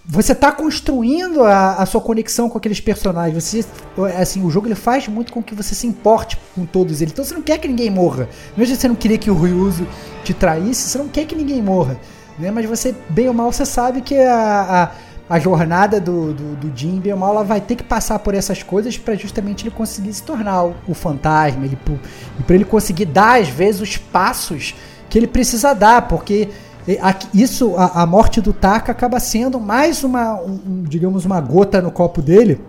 [0.05, 3.43] você tá construindo a, a, sua conexão com aqueles personagens.
[3.43, 3.65] Você,
[4.17, 7.11] assim, o jogo ele faz muito com que você se importe com todos eles.
[7.11, 8.29] Então você não quer que ninguém morra.
[8.55, 9.85] Mesmo você não queria que o Ryuzo
[10.23, 11.99] te traísse, você não quer que ninguém morra.
[12.41, 12.51] Né?
[12.51, 16.77] Mas você, bem ou mal, você sabe que a, a a jornada do, do, do
[16.77, 20.11] Jim bem mal, ela vai ter que passar por essas coisas para justamente ele conseguir
[20.11, 21.77] se tornar o, o fantasma, ele,
[22.37, 24.75] e para ele conseguir dar às vezes os passos
[25.09, 26.49] que ele precisa dar, porque
[27.33, 31.91] isso, a, a morte do Taka acaba sendo mais uma, um, digamos, uma gota no
[31.91, 32.59] copo dele,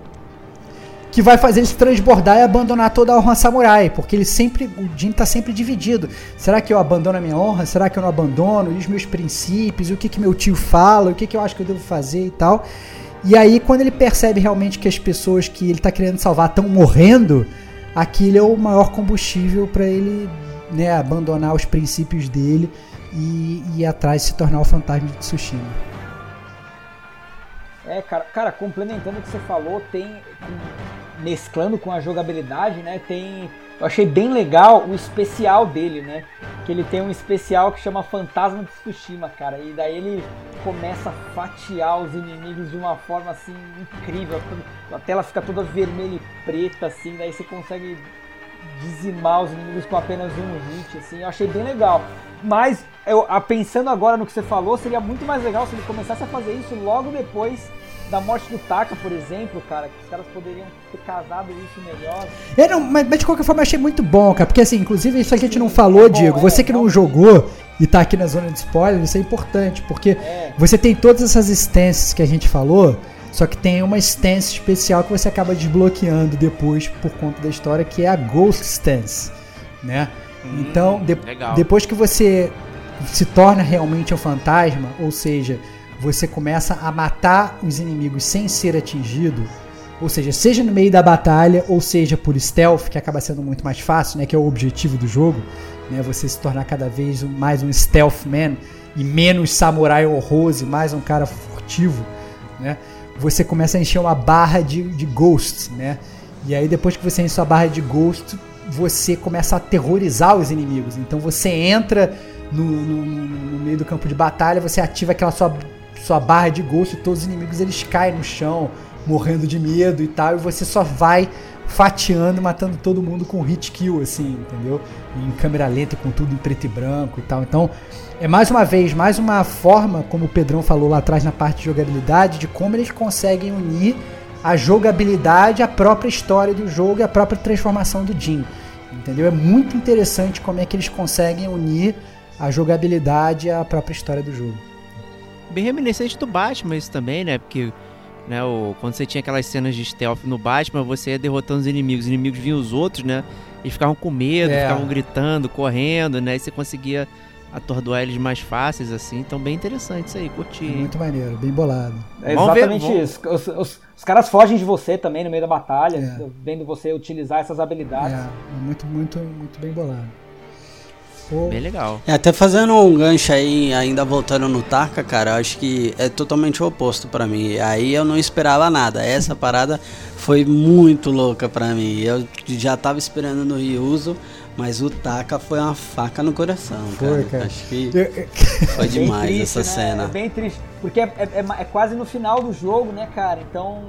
[1.12, 4.64] que vai fazer ele se transbordar e abandonar toda a honra samurai, porque ele sempre,
[4.64, 6.08] o Jin tá sempre dividido.
[6.38, 7.66] Será que eu abandono a minha honra?
[7.66, 8.72] Será que eu não abandono?
[8.72, 9.90] E os meus princípios?
[9.90, 11.10] O que que meu tio fala?
[11.10, 12.64] O que que eu acho que eu devo fazer e tal?
[13.22, 16.66] E aí quando ele percebe realmente que as pessoas que ele tá querendo salvar estão
[16.66, 17.46] morrendo,
[17.94, 20.30] aquilo é o maior combustível para ele,
[20.70, 22.72] né, abandonar os princípios dele
[23.12, 25.60] e, ir atrás se tornar o fantasma de Tsushima.
[27.86, 30.16] É, cara, cara, complementando o que você falou, tem
[31.22, 33.00] mesclando com a jogabilidade, né?
[33.06, 33.50] Tem.
[33.80, 36.24] Eu achei bem legal o especial dele, né?
[36.64, 39.58] Que ele tem um especial que chama Fantasma de Tsushima, cara.
[39.58, 40.24] E daí ele
[40.62, 44.40] começa a fatiar os inimigos de uma forma assim incrível.
[44.92, 47.16] A tela fica toda vermelha e preta, assim.
[47.16, 47.96] Daí você consegue
[48.80, 51.22] dizimar os inimigos com apenas um hit, assim.
[51.22, 52.02] Eu achei bem legal.
[52.42, 56.22] Mas, eu, pensando agora no que você falou, seria muito mais legal se ele começasse
[56.22, 57.70] a fazer isso logo depois
[58.12, 62.28] da morte do Taka, por exemplo, cara, que os caras poderiam ter casado isso melhor.
[62.58, 65.18] É, não, mas, mas de qualquer forma eu achei muito bom, cara, porque assim, inclusive
[65.18, 67.86] isso aqui a gente não falou, é bom, Diego, é, você que não jogou e
[67.86, 70.52] tá aqui na zona de spoiler, isso é importante, porque é.
[70.58, 72.98] você tem todas essas instâncias que a gente falou,
[73.32, 77.82] só que tem uma stance especial que você acaba desbloqueando depois por conta da história,
[77.82, 79.32] que é a Ghost Stance,
[79.82, 80.06] né?
[80.44, 81.16] Hum, então, de,
[81.56, 82.52] depois que você
[83.06, 85.58] se torna realmente um fantasma, ou seja,
[86.02, 89.48] você começa a matar os inimigos sem ser atingido,
[90.00, 93.62] ou seja, seja no meio da batalha, ou seja por stealth, que acaba sendo muito
[93.62, 95.40] mais fácil, né, que é o objetivo do jogo,
[95.88, 98.56] né, você se tornar cada vez mais um stealth man
[98.96, 102.04] e menos samurai rose, mais um cara furtivo,
[102.58, 102.76] né?
[103.18, 105.98] Você começa a encher uma barra de, de ghosts, né?
[106.46, 108.36] E aí depois que você enche sua barra de ghost,
[108.68, 110.96] você começa a aterrorizar os inimigos.
[110.96, 112.12] Então você entra
[112.50, 115.56] no, no, no meio do campo de batalha, você ativa aquela sua
[116.00, 118.70] sua barra de ghost e todos os inimigos eles caem no chão,
[119.06, 121.28] morrendo de medo e tal, e você só vai
[121.66, 124.80] fatiando, matando todo mundo com hit kill, assim, entendeu?
[125.16, 127.42] Em câmera lenta, com tudo em preto e branco e tal.
[127.42, 127.70] Então,
[128.20, 131.58] é mais uma vez, mais uma forma, como o Pedrão falou lá atrás na parte
[131.58, 133.96] de jogabilidade, de como eles conseguem unir
[134.44, 138.44] a jogabilidade à própria história do jogo e a própria transformação do Jin.
[138.92, 139.26] Entendeu?
[139.26, 141.94] É muito interessante como é que eles conseguem unir
[142.38, 144.71] a jogabilidade à própria história do jogo
[145.52, 147.38] bem reminiscente do Batman isso também, né?
[147.38, 147.72] Porque
[148.28, 151.66] né, o, quando você tinha aquelas cenas de stealth no Batman, você ia derrotando os
[151.66, 153.24] inimigos, os inimigos vinham os outros, né?
[153.62, 154.62] Eles ficavam com medo, é.
[154.62, 156.36] ficavam gritando, correndo, né?
[156.36, 157.06] E você conseguia
[157.52, 159.20] atordoar eles mais fáceis, assim.
[159.20, 160.64] Então, bem interessante isso aí, curti.
[160.64, 161.94] Muito maneiro, bem bolado.
[162.22, 163.20] É exatamente ver, isso.
[163.28, 166.26] Os, os, os, caras fogem de você também no meio da batalha, é.
[166.42, 168.18] vendo você utilizar essas habilidades.
[168.18, 170.21] É, muito, muito, muito bem bolado.
[171.30, 172.00] Bem legal.
[172.06, 176.08] É, até fazendo um gancho aí, ainda voltando no Tarka, cara, eu acho que é
[176.08, 177.58] totalmente o oposto para mim.
[177.58, 179.04] Aí eu não esperava nada.
[179.04, 179.80] Essa parada
[180.16, 182.00] foi muito louca para mim.
[182.00, 184.16] Eu já tava esperando no Ryuzo,
[184.56, 187.24] mas o Taka foi uma faca no coração, foi, cara.
[187.24, 187.44] cara.
[187.46, 187.90] Acho que
[188.76, 189.64] foi demais triste, essa né?
[189.64, 190.04] cena.
[190.04, 193.40] É bem triste, porque é, é, é, quase no final do jogo, né, cara?
[193.48, 193.82] Então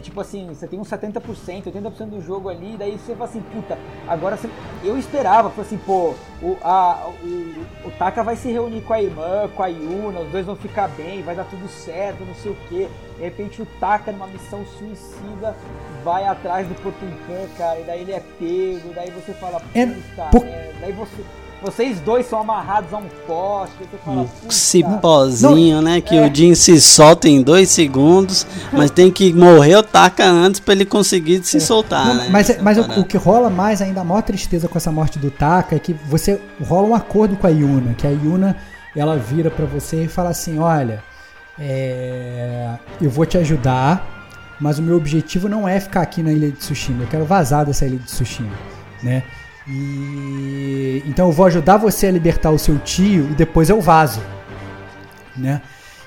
[0.00, 3.42] é tipo assim, você tem uns 70%, 80% do jogo ali, daí você fala assim,
[3.42, 3.78] puta,
[4.08, 4.48] agora você...
[4.82, 9.02] eu esperava, foi assim, pô, o, a, o, o Taka vai se reunir com a
[9.02, 12.50] irmã, com a Yuna, os dois vão ficar bem, vai dar tudo certo, não sei
[12.50, 12.88] o que.
[13.16, 15.54] De repente o Taka numa missão suicida
[16.02, 20.28] vai atrás do Potemkin, cara, e daí ele é pego, daí você fala, é, puta,
[20.32, 20.46] por...
[20.46, 21.22] é, daí você
[21.62, 23.76] vocês dois são amarrados a um poste.
[23.78, 26.00] Você fala, um cipózinho, né?
[26.00, 26.26] Que é.
[26.26, 30.74] o Jim se solta em dois segundos, mas tem que morrer o Taka antes para
[30.74, 31.60] ele conseguir se é.
[31.60, 32.06] soltar.
[32.06, 32.28] Não, né?
[32.30, 35.30] Mas, mas o, o, que rola mais, ainda a maior tristeza com essa morte do
[35.30, 38.56] Taka é que você rola um acordo com a Yuna, que a Yuna
[38.96, 41.02] ela vira para você e fala assim: olha,
[41.58, 44.26] é, eu vou te ajudar,
[44.58, 47.66] mas o meu objetivo não é ficar aqui na ilha de Tsushima, eu quero vazar
[47.66, 48.54] dessa ilha de Tsushima,
[49.02, 49.22] né?
[49.68, 54.20] E então eu vou ajudar você a libertar o seu tio e depois eu vazo,
[55.36, 55.60] né?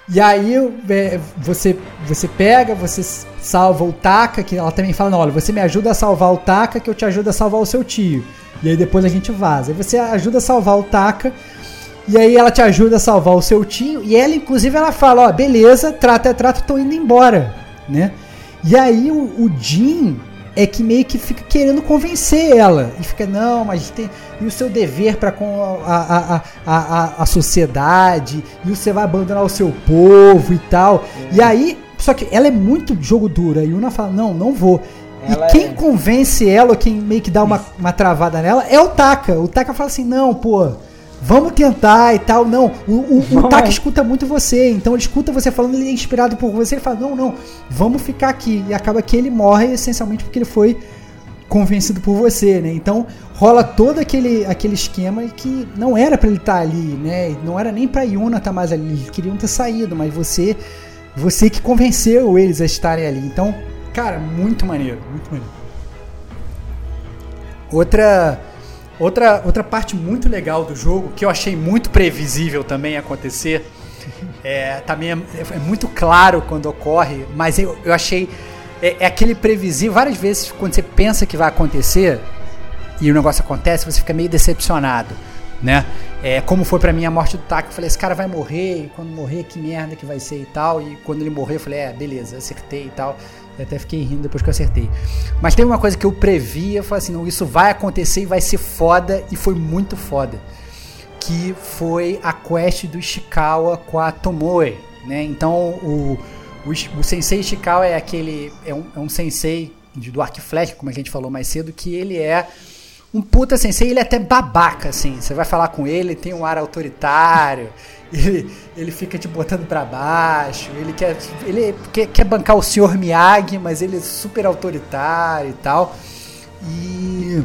[0.09, 0.55] E aí
[0.89, 3.01] é, você você pega, você
[3.39, 6.37] salva o Taka, que ela também fala, não, olha, você me ajuda a salvar o
[6.37, 8.25] Taka, que eu te ajudo a salvar o seu tio.
[8.61, 9.71] E aí depois a gente vaza.
[9.71, 11.31] Aí você ajuda a salvar o Taka,
[12.07, 15.27] e aí ela te ajuda a salvar o seu tio, e ela inclusive ela fala,
[15.27, 17.53] ó, beleza, trata é trato, tô indo embora,
[17.87, 18.11] né?
[18.63, 20.19] E aí o, o Jin,
[20.55, 22.91] é que meio que fica querendo convencer ela.
[22.99, 24.09] E fica, não, mas tem.
[24.39, 29.03] E o seu dever para com a, a, a, a, a sociedade, e você vai
[29.03, 31.05] abandonar o seu povo e tal.
[31.31, 33.63] E aí, só que ela é muito jogo dura.
[33.63, 34.81] E Una fala, não, não vou.
[35.27, 35.69] Ela e quem é...
[35.69, 39.39] convence ela, quem meio que dá uma, uma travada nela, é o Taka.
[39.39, 40.73] O Taka fala assim, não, pô,
[41.23, 42.45] vamos tentar e tal.
[42.45, 45.91] Não, o, o, o Taki escuta muito você, então ele escuta você falando, ele é
[45.91, 47.33] inspirado por você, ele fala, não, não,
[47.69, 48.63] vamos ficar aqui.
[48.67, 50.77] E acaba que ele morre essencialmente porque ele foi
[51.47, 52.73] convencido por você, né?
[52.73, 53.05] Então
[53.35, 57.35] rola todo aquele, aquele esquema que não era para ele estar tá ali, né?
[57.43, 60.55] Não era nem para Yuna estar tá mais ali, eles queriam ter saído, mas você
[61.15, 63.19] você que convenceu eles a estarem ali.
[63.19, 63.53] Então,
[63.93, 65.51] cara, muito maneiro, muito maneiro.
[67.71, 68.39] Outra
[68.99, 73.65] outra outra parte muito legal do jogo que eu achei muito previsível também acontecer.
[74.43, 75.17] É, também é,
[75.51, 78.27] é muito claro quando ocorre, mas eu, eu achei
[78.83, 79.93] é, é aquele previsível.
[79.93, 82.19] Várias vezes, quando você pensa que vai acontecer
[82.99, 85.15] e o negócio acontece, você fica meio decepcionado,
[85.61, 85.85] né?
[86.21, 88.85] É, como foi para mim a morte do Taki, eu falei, esse cara vai morrer,
[88.85, 90.81] e quando morrer, que merda que vai ser e tal.
[90.81, 93.17] E quando ele morrer, eu falei, é, beleza, acertei e tal.
[93.57, 94.89] Eu até fiquei rindo depois que eu acertei.
[95.41, 98.25] Mas tem uma coisa que eu previa, eu falei assim, não, isso vai acontecer e
[98.25, 100.39] vai ser foda, e foi muito foda.
[101.19, 105.23] Que foi a quest do Ishikawa com a Tomoe, né?
[105.23, 106.17] Então o
[106.65, 108.51] o, o Sensei Ishikawa é aquele.
[108.65, 111.71] É um, é um sensei do arco e flecha, como a gente falou mais cedo,
[111.71, 112.47] que ele é
[113.13, 115.21] um puta sensei, ele é até babaca, assim.
[115.21, 117.69] Você vai falar com ele, tem um ar autoritário,
[118.11, 122.97] ele, ele fica te botando para baixo, ele quer, ele quer, quer bancar o senhor
[122.97, 125.95] Miyagi, mas ele é super autoritário e tal.
[126.67, 127.43] E,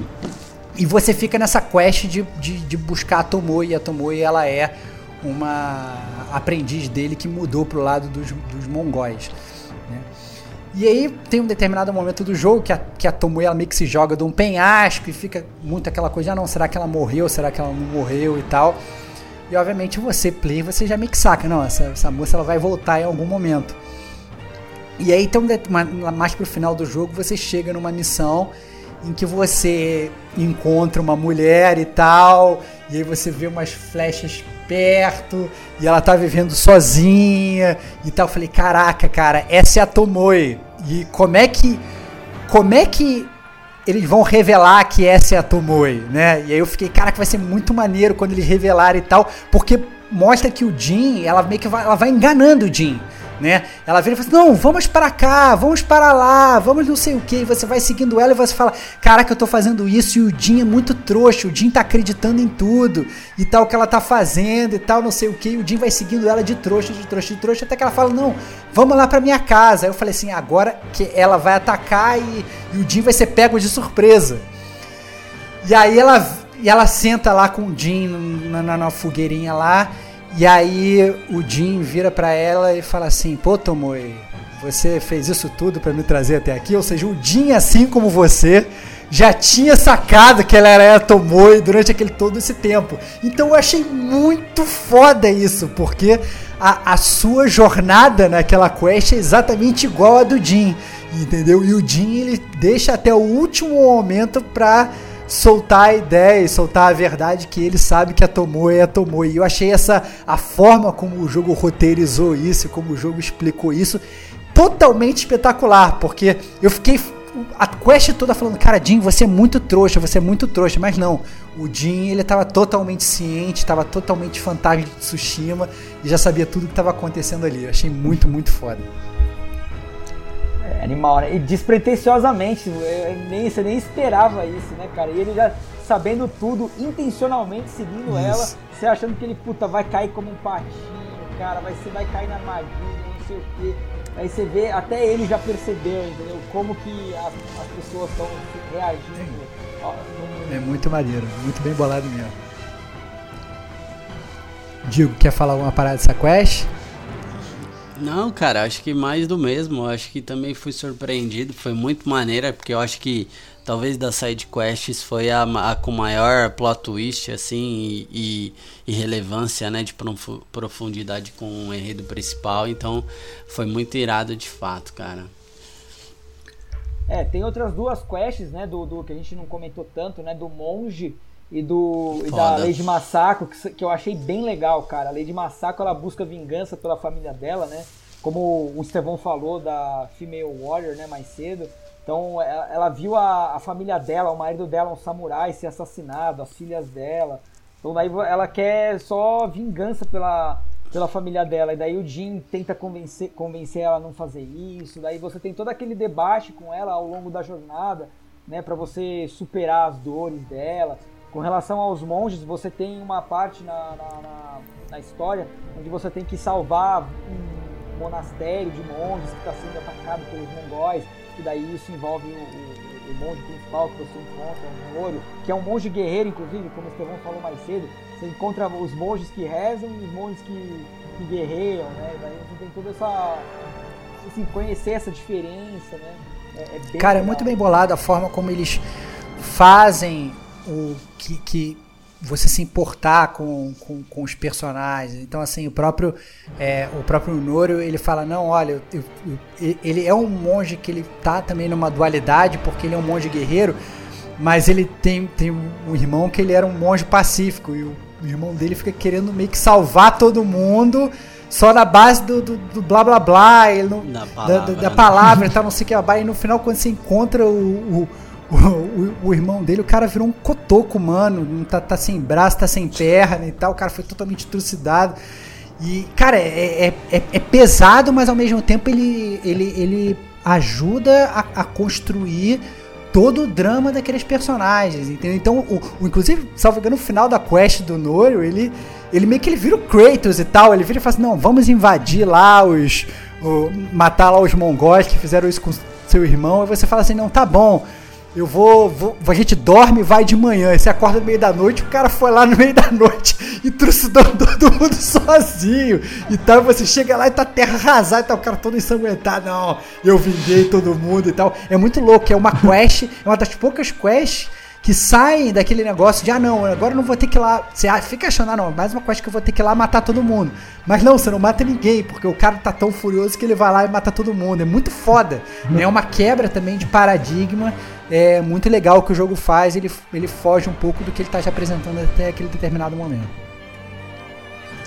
[0.77, 4.47] e você fica nessa quest de, de, de buscar a Tomoe, e a Tomoe ela
[4.47, 4.75] é
[5.23, 9.31] uma aprendiz dele que mudou pro lado dos, dos mongóis.
[9.91, 9.99] Né?
[10.75, 13.69] E aí tem um determinado momento do jogo que a, que a Tomoe ela meio
[13.69, 16.79] que se joga de um penhasco e fica muito aquela coisa, ah não, será que
[16.79, 18.77] ela morreu, será que ela não morreu e tal.
[19.51, 22.59] E obviamente você, player, você já meio que saca, não, essa, essa moça ela vai
[22.59, 23.75] voltar em algum momento.
[24.99, 25.43] E aí então,
[26.15, 28.51] mais pro final do jogo, você chega numa missão
[29.05, 35.51] em que você encontra uma mulher e tal, e aí você vê umas flechas perto
[35.81, 38.27] e ela tá vivendo sozinha e tal.
[38.27, 40.61] Eu falei, caraca, cara, essa é a Tomoe.
[40.87, 41.79] E como é que.
[42.51, 43.29] Como é que
[43.89, 46.45] eles vão revelar que essa é a Tomoe, né?
[46.47, 49.31] E aí eu fiquei, cara, que vai ser muito maneiro quando eles revelarem e tal,
[49.51, 49.81] porque
[50.13, 53.01] mostra que o Jin, ela meio que vai, ela vai enganando o Jin
[53.41, 53.65] né?
[53.87, 57.15] Ela vira e fala assim, não, vamos para cá, vamos para lá, vamos não sei
[57.15, 57.45] o que.
[57.45, 60.61] Você vai seguindo ela e você fala, caraca, eu tô fazendo isso e o Jim
[60.61, 63.07] é muito trouxa, o Jim tá acreditando em tudo
[63.37, 65.51] e tal que ela tá fazendo e tal, não sei o que.
[65.51, 67.93] E o Jim vai seguindo ela de trouxa, de trouxa, de trouxa, até que ela
[67.93, 68.35] fala, não,
[68.73, 69.87] vamos lá pra minha casa.
[69.87, 72.45] Aí eu falei assim, agora que ela vai atacar e,
[72.75, 74.41] e o Jim vai ser pego de surpresa.
[75.69, 76.27] E aí ela,
[76.61, 78.09] e ela senta lá com o Jim
[78.51, 79.91] na, na, na fogueirinha lá
[80.37, 84.15] e aí o Jim vira para ela e fala assim: Pô, Tomoe,
[84.63, 86.77] você fez isso tudo para me trazer até aqui?
[86.77, 88.67] Ou seja, o Jim, assim como você,
[89.11, 92.99] já tinha sacado que ela era a Tomoe durante aquele todo esse tempo.
[93.23, 96.21] Então eu achei muito foda isso, porque
[96.61, 100.77] a, a sua jornada naquela quest é exatamente igual a do Jim,
[101.15, 101.65] entendeu?
[101.65, 104.91] E o Jim ele deixa até o último momento pra
[105.29, 108.87] soltar a ideia e soltar a verdade que ele sabe que a Tomoe é a
[108.87, 109.29] Tomoe.
[109.29, 113.73] E eu achei essa a forma como o jogo roteirizou isso, como o jogo explicou
[113.73, 114.01] isso,
[114.55, 116.99] totalmente espetacular, porque eu fiquei
[117.59, 120.97] a quest toda falando, cara, Jin, você é muito trouxa, você é muito trouxa, mas
[120.97, 121.21] não.
[121.57, 125.69] O Jin, ele estava totalmente ciente, estava totalmente fantasma de Tsushima
[126.03, 127.65] e já sabia tudo que estava acontecendo ali.
[127.65, 128.79] Eu achei muito, muito foda.
[130.69, 131.35] É, animal, né?
[131.35, 132.69] E despretensiosamente,
[133.31, 135.11] nem, você nem esperava isso, né, cara?
[135.11, 135.53] E ele já
[135.87, 138.19] sabendo tudo, intencionalmente seguindo isso.
[138.19, 140.69] ela, você achando que ele, puta, vai cair como um patinho,
[141.39, 142.69] cara, vai, você vai cair na armadilha,
[143.19, 143.75] não sei o quê.
[144.17, 146.39] Aí você vê, até ele já percebeu, entendeu?
[146.53, 148.27] Como que as, as pessoas estão
[148.73, 149.33] reagindo.
[149.83, 150.57] Ó, no...
[150.57, 152.33] É muito maneiro, muito bem bolado mesmo.
[154.87, 156.67] Digo, quer falar alguma parada dessa quest?
[158.01, 159.85] Não, cara, acho que mais do mesmo.
[159.87, 161.53] Acho que também fui surpreendido.
[161.53, 163.29] Foi muito maneira, porque eu acho que
[163.65, 168.55] talvez das side quests foi a, a com maior plot twist, assim, e, e,
[168.87, 169.95] e relevância, né, de
[170.53, 172.69] profundidade com o enredo principal.
[172.69, 173.05] Então,
[173.47, 175.27] foi muito irado de fato, cara.
[177.09, 180.35] É, tem outras duas quests, né, do, do que a gente não comentou tanto, né,
[180.35, 181.15] do monge
[181.51, 185.09] e do e da Lady Masako, que, que eu achei bem legal, cara.
[185.09, 187.85] A Lady Masako ela busca vingança pela família dela, né?
[188.21, 191.69] Como o Estevão falou da Female Warrior, né, mais cedo.
[192.03, 196.43] Então ela, ela viu a, a, família dela, o marido dela, um samurai, ser assassinado,
[196.43, 197.41] as filhas dela.
[197.79, 200.61] Então daí ela quer só vingança pela,
[200.93, 201.73] pela família dela.
[201.73, 205.01] E daí o Jin tenta convencer, convencer ela a não fazer isso.
[205.01, 208.09] Daí você tem todo aquele debate com ela ao longo da jornada,
[208.47, 210.99] né, para você superar as dores dela.
[211.31, 214.59] Com relação aos monges, você tem uma parte na, na, na,
[214.91, 215.47] na história
[215.79, 221.05] onde você tem que salvar um monastério de monges que está sendo atacado pelos mongóis,
[221.39, 225.53] e daí isso envolve o, o, o monge principal que você encontra, o Moro, que
[225.53, 227.89] é um monge guerreiro, inclusive, como o Estevão falou mais cedo.
[228.19, 230.87] Você encontra os monges que rezam e os monges que,
[231.19, 232.13] que guerreiam, né?
[232.15, 233.39] E daí você tem toda essa.
[234.27, 236.15] Assim, conhecer essa diferença, né?
[236.57, 237.17] É, é Cara, legal.
[237.17, 238.81] é muito bem bolado a forma como eles
[239.39, 240.35] fazem
[240.69, 241.77] o que, que
[242.21, 245.23] você se importar com, com, com, os personagens.
[245.23, 246.15] Então, assim, o próprio
[246.59, 249.05] é, o próprio Norio, ele fala, não, olha, eu,
[249.61, 253.03] eu, ele é um monge que ele tá também numa dualidade, porque ele é um
[253.03, 253.77] monge guerreiro,
[254.39, 258.27] mas ele tem, tem um irmão que ele era um monge pacífico, e o, o
[258.27, 261.11] irmão dele fica querendo meio que salvar todo mundo,
[261.49, 264.81] só na base do, do, do blá blá blá, ele não, da palavra, da, da,
[264.83, 268.03] da palavra e tal, não sei o que, e no final, quando você encontra o,
[268.03, 268.09] o
[268.51, 271.65] o, o, o, irmão dele, o cara virou um cotoco, mano.
[271.67, 273.73] Tá, tá sem braço, tá sem perna e tal.
[273.73, 275.15] O cara foi totalmente trucidado.
[275.81, 281.27] E, cara, é, é, é, é pesado, mas ao mesmo tempo ele, ele, ele ajuda
[281.27, 282.61] a, a, construir
[283.13, 285.37] todo o drama daqueles personagens, entendeu?
[285.37, 288.73] Então, o, o, inclusive, salvo engano, no final da quest do Norio, ele,
[289.13, 290.73] ele meio que ele vira o Kratos e tal.
[290.73, 293.07] Ele vira e fala assim: não, vamos invadir lá os.
[293.43, 295.71] O, matar lá os mongóis que fizeram isso com
[296.09, 296.65] seu irmão.
[296.65, 297.85] E você fala assim: não, tá bom
[298.37, 300.75] eu vou, vou, A gente dorme e vai de manhã.
[300.75, 303.37] E você acorda no meio da noite, o cara foi lá no meio da noite
[303.65, 306.01] e trucidou todo mundo sozinho.
[306.31, 309.47] Então você chega lá e tá terra arrasada, tá o cara todo ensanguentado.
[309.47, 311.57] Não, eu vinguei todo mundo e tal.
[311.71, 314.51] É muito louco, é uma quest, é uma das poucas quests
[314.83, 317.69] que saem daquele negócio de, ah, não, agora eu não vou ter que ir lá.
[317.73, 319.75] Você fica achando, ah, não, mais uma coisa que eu vou ter que ir lá
[319.75, 320.53] matar todo mundo.
[320.87, 323.73] Mas não, você não mata ninguém, porque o cara tá tão furioso que ele vai
[323.73, 324.63] lá e mata todo mundo.
[324.63, 325.43] É muito foda.
[325.79, 327.75] É uma quebra também de paradigma.
[328.11, 329.77] É muito legal o que o jogo faz.
[329.77, 333.48] Ele, ele foge um pouco do que ele tá te apresentando até aquele determinado momento.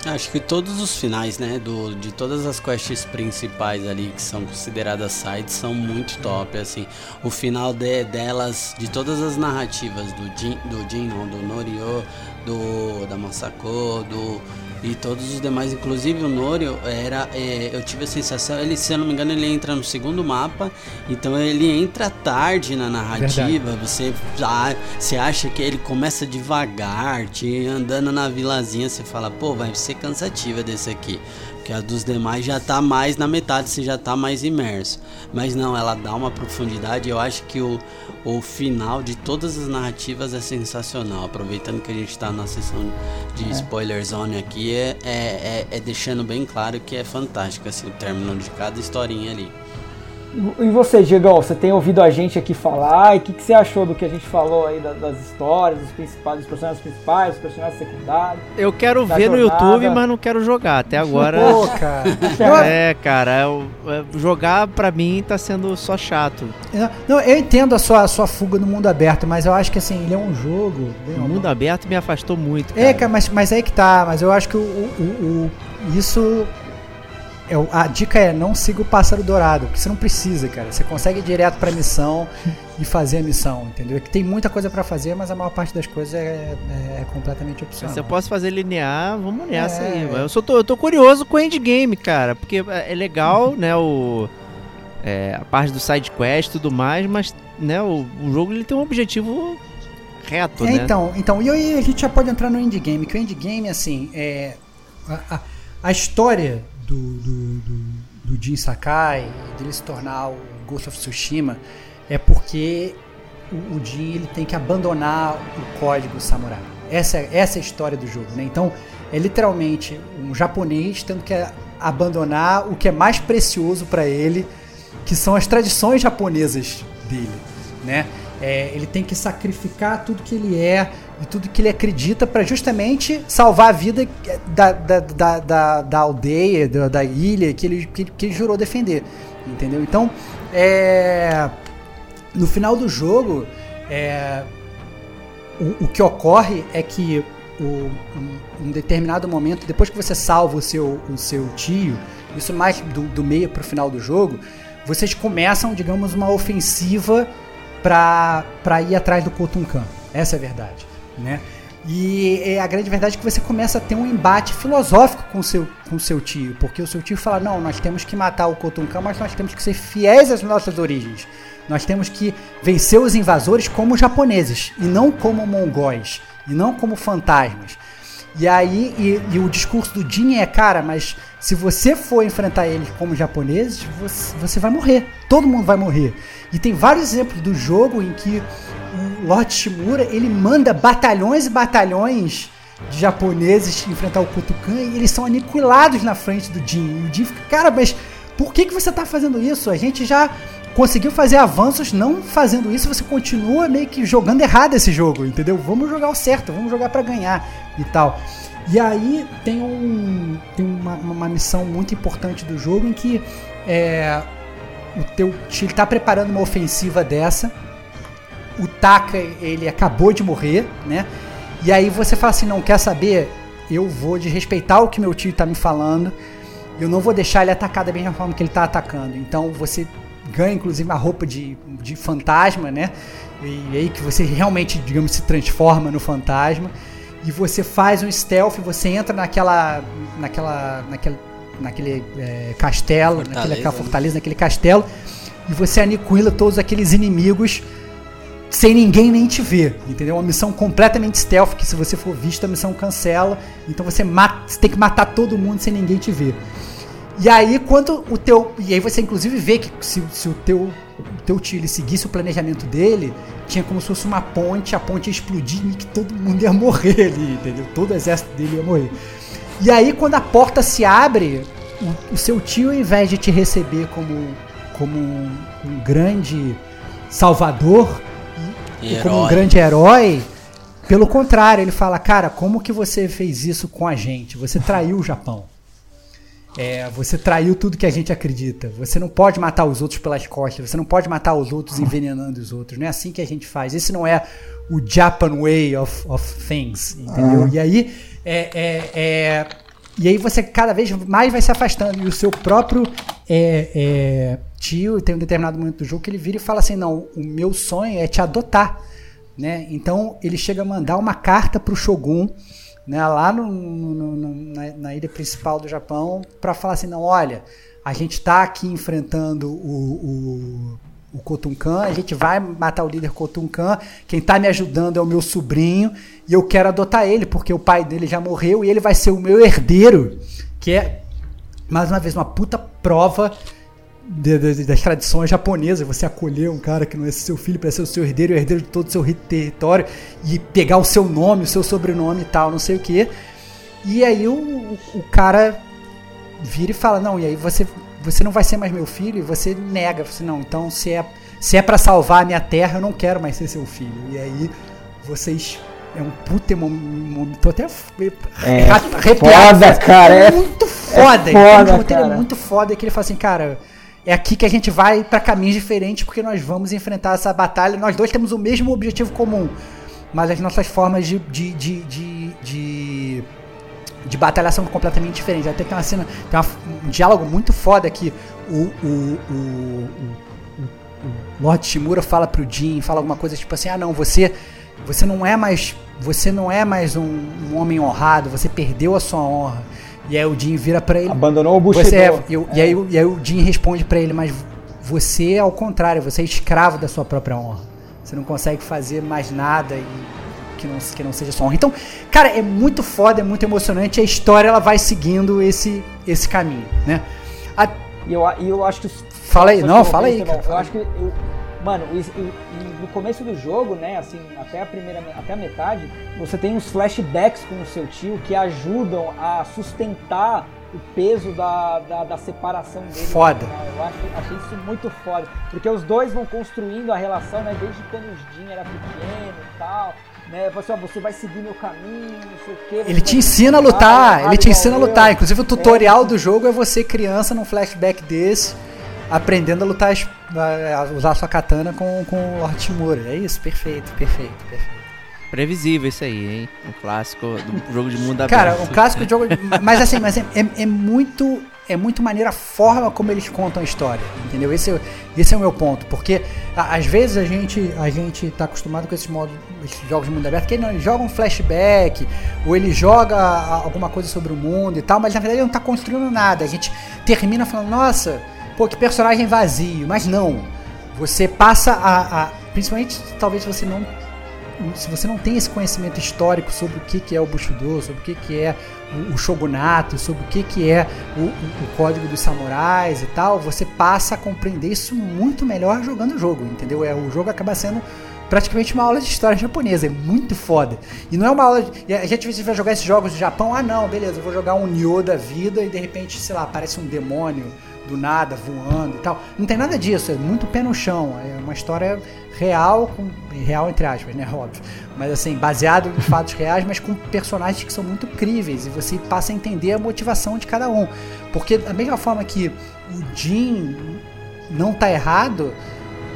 [0.04, 4.44] Acho que todos os finais, né, do, de todas as quests principais ali que são
[4.44, 6.88] consideradas sides são muito top, assim.
[7.22, 12.04] O final de, delas, de todas as narrativas do Jin, do Jin, não, do Norio,
[12.44, 14.40] do da Masako, do
[14.82, 18.92] e todos os demais, inclusive o Norio, era, é, eu tive a sensação, ele, se
[18.92, 20.72] eu não me engano, ele entra no segundo mapa,
[21.08, 24.12] então ele entra tarde na narrativa, você,
[24.42, 29.72] ah, você acha que ele começa devagar, te andando na vilazinha, você fala, pô, vai
[29.72, 31.20] ser cansativa desse aqui.
[31.62, 34.98] Porque a dos demais já tá mais na metade, você já tá mais imerso.
[35.32, 37.08] Mas não, ela dá uma profundidade.
[37.08, 37.78] Eu acho que o,
[38.24, 41.24] o final de todas as narrativas é sensacional.
[41.24, 42.92] Aproveitando que a gente tá na sessão
[43.36, 43.50] de é.
[43.52, 47.90] spoiler zone aqui, é, é, é, é deixando bem claro que é fantástico assim, o
[47.92, 49.48] término de cada historinha ali.
[50.58, 53.52] E você, Diego, você tem ouvido a gente aqui falar, e o que, que, você
[53.52, 57.34] achou do que a gente falou aí das, das histórias, dos, principais, dos personagens principais,
[57.34, 58.42] dos personagens secundários?
[58.56, 59.36] Eu quero ver jornada.
[59.36, 60.78] no YouTube, mas não quero jogar.
[60.78, 61.38] Até agora.
[61.38, 62.66] Pô, cara.
[62.66, 66.48] é, cara, eu, é, jogar pra mim tá sendo só chato.
[67.06, 69.78] Não, eu entendo a sua, a sua fuga no mundo aberto, mas eu acho que
[69.78, 70.94] assim, ele é um jogo.
[71.14, 72.72] O mundo aberto me afastou muito.
[72.72, 72.88] É, cara.
[72.88, 75.50] É, cara, mas, mas aí que tá, mas eu acho que o, o, o
[75.94, 76.46] isso
[77.52, 80.72] é, a dica é não siga o pássaro dourado, porque você não precisa, cara.
[80.72, 82.26] Você consegue ir direto pra missão
[82.80, 83.98] e fazer a missão, entendeu?
[83.98, 87.02] É que tem muita coisa para fazer, mas a maior parte das coisas é, é,
[87.02, 87.92] é completamente opcional.
[87.92, 90.14] Se eu posso fazer linear, vamos nessa é, aí.
[90.14, 94.28] Eu, só tô, eu tô curioso com o endgame, cara, porque é legal, né, o...
[95.04, 98.62] É, a parte do side quest e tudo mais, mas né, o, o jogo ele
[98.62, 99.58] tem um objetivo
[100.24, 100.74] reto, é, né?
[100.76, 104.10] Então, então, e aí a gente já pode entrar no endgame, que o endgame, assim,
[104.14, 104.54] é...
[105.08, 105.40] A, a,
[105.82, 106.62] a história
[106.92, 107.84] do, do, do,
[108.24, 109.26] do Jin Sakai,
[109.58, 110.36] dele se tornar o
[110.66, 111.56] Ghost of Tsushima,
[112.08, 112.94] é porque
[113.50, 116.60] o, o Jin ele tem que abandonar o código samurai.
[116.90, 118.44] Essa, essa é a história do jogo, né?
[118.44, 118.70] Então,
[119.10, 121.34] é literalmente um japonês tendo que
[121.80, 124.46] abandonar o que é mais precioso para ele,
[125.06, 127.32] que são as tradições japonesas dele,
[127.84, 128.06] né?
[128.42, 130.90] É, ele tem que sacrificar tudo que ele é,
[131.20, 134.08] de tudo que ele acredita para justamente salvar a vida
[134.48, 138.56] da, da, da, da, da aldeia, da, da, ilha que ele, que, que, ele jurou
[138.56, 139.04] defender.
[139.46, 139.80] Entendeu?
[139.80, 140.10] Então,
[140.52, 141.48] é,
[142.34, 143.46] no final do jogo,
[143.88, 144.42] é,
[145.60, 147.24] o, o, que ocorre é que
[147.60, 151.96] o, um, um, determinado momento, depois que você salva o seu, o seu tio,
[152.36, 154.40] isso mais do, do meio para o final do jogo,
[154.84, 157.28] vocês começam, digamos, uma ofensiva
[157.82, 159.84] para ir atrás do Kotunkan.
[160.14, 161.40] Essa é a verdade né?
[161.84, 165.42] E é a grande verdade é que você começa a ter um embate filosófico com
[165.42, 168.54] seu, com seu tio, porque o seu tio fala: não, nós temos que matar o
[168.54, 171.26] Kotunkan, mas nós temos que ser fiéis às nossas origens.
[171.68, 176.20] Nós temos que vencer os invasores como japoneses e não como mongóis.
[176.46, 177.78] e não como fantasmas.
[178.38, 182.66] E aí, e, e o discurso do Jin é, cara, mas se você for enfrentar
[182.66, 185.06] eles como japoneses, você, você vai morrer.
[185.28, 186.14] Todo mundo vai morrer.
[186.52, 188.42] E tem vários exemplos do jogo em que
[189.22, 192.50] o Lord Shimura, ele manda batalhões e batalhões
[192.90, 197.04] de japoneses enfrentar o Kutukan e eles são aniquilados na frente do Jin.
[197.04, 197.94] E o Jin fica, cara, mas
[198.36, 199.70] por que, que você está fazendo isso?
[199.70, 200.30] A gente já
[200.74, 205.56] conseguiu fazer avanços, não fazendo isso, você continua meio que jogando errado esse jogo, entendeu?
[205.56, 207.46] Vamos jogar o certo, vamos jogar para ganhar
[207.78, 208.18] e tal.
[208.70, 213.20] E aí tem, um, tem uma, uma missão muito importante do jogo em que
[213.66, 214.22] é,
[214.96, 217.52] o teu time está preparando uma ofensiva dessa.
[218.58, 221.06] O Taka, ele acabou de morrer, né?
[221.64, 223.30] E aí você fala assim, não quer saber?
[223.70, 226.12] Eu vou desrespeitar o que meu tio está me falando.
[226.80, 229.16] Eu não vou deixar ele atacar da mesma forma que ele está atacando.
[229.16, 229.86] Então você
[230.30, 232.90] ganha inclusive a roupa de, de fantasma, né?
[233.42, 236.70] E aí que você realmente, digamos, se transforma no fantasma.
[237.24, 239.82] E você faz um stealth, você entra naquela.
[240.18, 240.84] naquela.
[240.90, 241.16] naquele,
[241.62, 243.78] naquele é, castelo, fortaleza, naquela né?
[243.78, 244.84] fortaleza, naquele castelo,
[245.48, 247.62] e você aniquila todos aqueles inimigos
[248.50, 250.16] sem ninguém nem te ver, entendeu?
[250.16, 254.42] Uma missão completamente stealth, que se você for visto a missão cancela, então você, mata,
[254.46, 256.34] você tem que matar todo mundo sem ninguém te ver.
[257.18, 260.70] E aí quando o teu, e aí você inclusive vê que se, se o teu
[260.98, 263.12] o teu tio ele seguisse o planejamento dele,
[263.46, 266.52] tinha como se fosse uma ponte, a ponte ia explodir e que todo mundo ia
[266.52, 267.66] morrer ali, entendeu?
[267.74, 268.90] Todo o exército dele ia morrer.
[269.62, 271.42] E aí quando a porta se abre,
[271.80, 274.34] o, o seu tio ao invés de te receber como
[274.76, 275.30] como um,
[275.64, 276.56] um grande
[277.08, 278.00] salvador,
[278.82, 280.22] e como um grande herói.
[280.88, 284.36] Pelo contrário, ele fala, cara, como que você fez isso com a gente?
[284.36, 285.44] Você traiu o Japão.
[286.58, 288.68] É, você traiu tudo que a gente acredita.
[288.76, 290.68] Você não pode matar os outros pelas costas.
[290.68, 292.78] Você não pode matar os outros envenenando os outros.
[292.78, 293.72] Não é assim que a gente faz.
[293.72, 294.26] Esse não é
[294.68, 297.44] o Japan way of, of things, entendeu?
[297.44, 297.50] Ah.
[297.52, 299.48] E aí, é, é, é,
[299.98, 302.02] e aí você cada vez mais vai se afastando.
[302.02, 302.84] E o seu próprio
[303.28, 306.76] é, é tio, tem um determinado momento do jogo que ele vira e fala assim:
[306.76, 308.80] não, o meu sonho é te adotar.
[309.36, 309.66] Né?
[309.70, 312.28] Então ele chega a mandar uma carta para o Shogun,
[312.86, 317.02] né, lá no, no, no, na, na, ilha principal do Japão, para falar assim: não,
[317.02, 317.42] olha,
[317.84, 320.78] a gente está aqui enfrentando o, o,
[321.12, 325.06] o Kotunkan, a gente vai matar o líder Kotunkan, quem está me ajudando é o
[325.06, 325.92] meu sobrinho,
[326.26, 329.10] e eu quero adotar ele, porque o pai dele já morreu e ele vai ser
[329.10, 330.18] o meu herdeiro,
[330.58, 331.02] que é,
[331.68, 333.32] mais uma vez, uma puta prova
[334.08, 337.70] de, de, das tradições japonesas, você acolher um cara que não é seu filho para
[337.70, 339.86] ser o seu herdeiro, o herdeiro de todo o seu território,
[340.24, 343.08] e pegar o seu nome, o seu sobrenome e tal, não sei o que.
[343.84, 345.60] E aí o, o, o, cara
[346.42, 347.66] vira e fala, não, e aí você,
[348.02, 351.04] você não vai ser mais meu filho, e você nega, você não, então se é,
[351.40, 353.92] se é para salvar a minha terra, eu não quero mais ser seu filho.
[354.10, 354.50] E aí
[355.04, 355.58] vocês
[355.96, 357.38] é um puta momento.
[357.38, 359.58] Tô até é, arrepiado.
[359.58, 360.14] Foda, cara.
[360.14, 361.30] É muito foda.
[361.30, 362.06] É foda, então, cara.
[362.06, 363.58] é muito foda que ele fala assim, cara,
[364.04, 367.78] é aqui que a gente vai para caminhos diferentes porque nós vamos enfrentar essa batalha.
[367.78, 369.48] Nós dois temos o mesmo objetivo comum,
[370.12, 373.24] mas as nossas formas de, de, de, de, de,
[374.06, 375.46] de batalha são completamente diferentes.
[375.46, 376.46] Até tem uma cena, tem uma,
[376.84, 378.12] um diálogo muito foda que
[378.48, 381.08] o, o, o, o,
[381.40, 384.32] Lord Shimura fala pro Jin, fala alguma coisa tipo assim: ah, não, você,
[384.86, 385.76] você não é mais.
[386.00, 389.62] Você não é mais um, um homem honrado, você perdeu a sua honra.
[390.08, 391.10] E aí o Jim vira para ele.
[391.10, 391.94] Abandonou o Bushido.
[391.94, 392.56] É, eu, é.
[392.56, 394.32] E, aí, e aí o Jim responde para ele, mas
[394.82, 397.60] você é ao contrário, você é escravo da sua própria honra.
[398.02, 399.86] Você não consegue fazer mais nada e
[400.62, 401.56] que não, que não seja sua honra.
[401.56, 401.72] Então,
[402.10, 404.00] cara, é muito foda, é muito emocionante.
[404.00, 407.02] A história ela vai seguindo esse, esse caminho, né?
[407.56, 407.68] A...
[408.06, 408.88] E eu, eu acho que.
[408.88, 410.42] Fala aí, não, fala aí, cara.
[410.44, 410.78] Eu acho que.
[410.78, 411.12] Eu,
[411.64, 411.86] mano,
[412.80, 416.68] no começo do jogo, né, assim, até a primeira, até a metade, você tem uns
[416.70, 422.82] flashbacks com o seu tio que ajudam a sustentar o peso da, da, da separação
[422.82, 423.06] dele.
[423.06, 423.46] Foda.
[423.76, 425.28] Eu acho, achei isso muito foda.
[425.50, 427.54] Porque os dois vão construindo a relação, né?
[427.60, 429.94] Desde quando o Jim era pequeno e tal.
[430.32, 430.50] Né?
[430.50, 432.90] Você, ó, você vai seguir meu caminho, não sei o quê.
[432.90, 435.12] Ele te ensina a lutar, ele te ensina a lutar.
[435.12, 436.06] Inclusive o tutorial é.
[436.06, 438.56] do jogo é você criança num flashback desse
[439.12, 439.94] aprendendo a lutar,
[440.34, 443.02] a usar sua katana com, com o Lord Shimura.
[443.06, 444.82] É isso, perfeito, perfeito, perfeito.
[445.30, 446.48] Previsível isso aí, hein?
[446.68, 448.30] Um clássico do jogo de mundo aberto.
[448.30, 449.26] Cara, um clássico de jogo.
[449.62, 451.42] mas assim, mas é, é, é, muito.
[451.68, 454.52] É muito maneira a forma como eles contam a história, entendeu?
[454.52, 454.80] Esse, é,
[455.16, 456.22] esse é o meu ponto, porque
[456.56, 459.34] a, às vezes a gente a gente tá acostumado com esses modos,
[459.64, 462.06] esses jogos de mundo aberto, que ele joga um flashback,
[462.44, 465.52] ou ele joga alguma coisa sobre o mundo e tal, mas na verdade ele não
[465.52, 466.44] tá construindo nada.
[466.44, 466.72] A gente
[467.06, 468.20] termina falando, nossa,
[468.56, 469.86] pô, que personagem vazio.
[469.86, 470.40] Mas não.
[470.98, 472.22] Você passa a.
[472.22, 473.86] a principalmente, talvez você não
[474.74, 478.00] se você não tem esse conhecimento histórico sobre o que, que é o Bushido, sobre
[478.00, 478.56] o que, que é
[478.94, 483.38] o, o shogunato, sobre o que, que é o, o, código dos samurais e tal,
[483.38, 486.84] você passa a compreender isso muito melhor jogando o jogo, entendeu?
[486.84, 487.82] É, o jogo acaba sendo
[488.28, 490.78] praticamente uma aula de história japonesa, é muito foda.
[491.10, 491.62] E não é uma aula.
[491.62, 494.54] De, a gente vai jogar esses jogos do Japão, ah não, beleza, eu vou jogar
[494.54, 497.44] um Nioh da vida e de repente, sei lá, aparece um demônio
[497.88, 499.20] do nada voando e tal.
[499.38, 502.00] Não tem nada disso, é muito pé no chão, é uma história
[502.38, 503.08] real, com,
[503.44, 504.26] real entre aspas, né?
[504.32, 504.62] Óbvio.
[504.96, 508.98] Mas assim, baseado em fatos reais, mas com personagens que são muito críveis e você
[508.98, 510.86] passa a entender a motivação de cada um.
[511.32, 513.76] Porque da mesma forma que o Jin
[514.50, 515.52] não tá errado,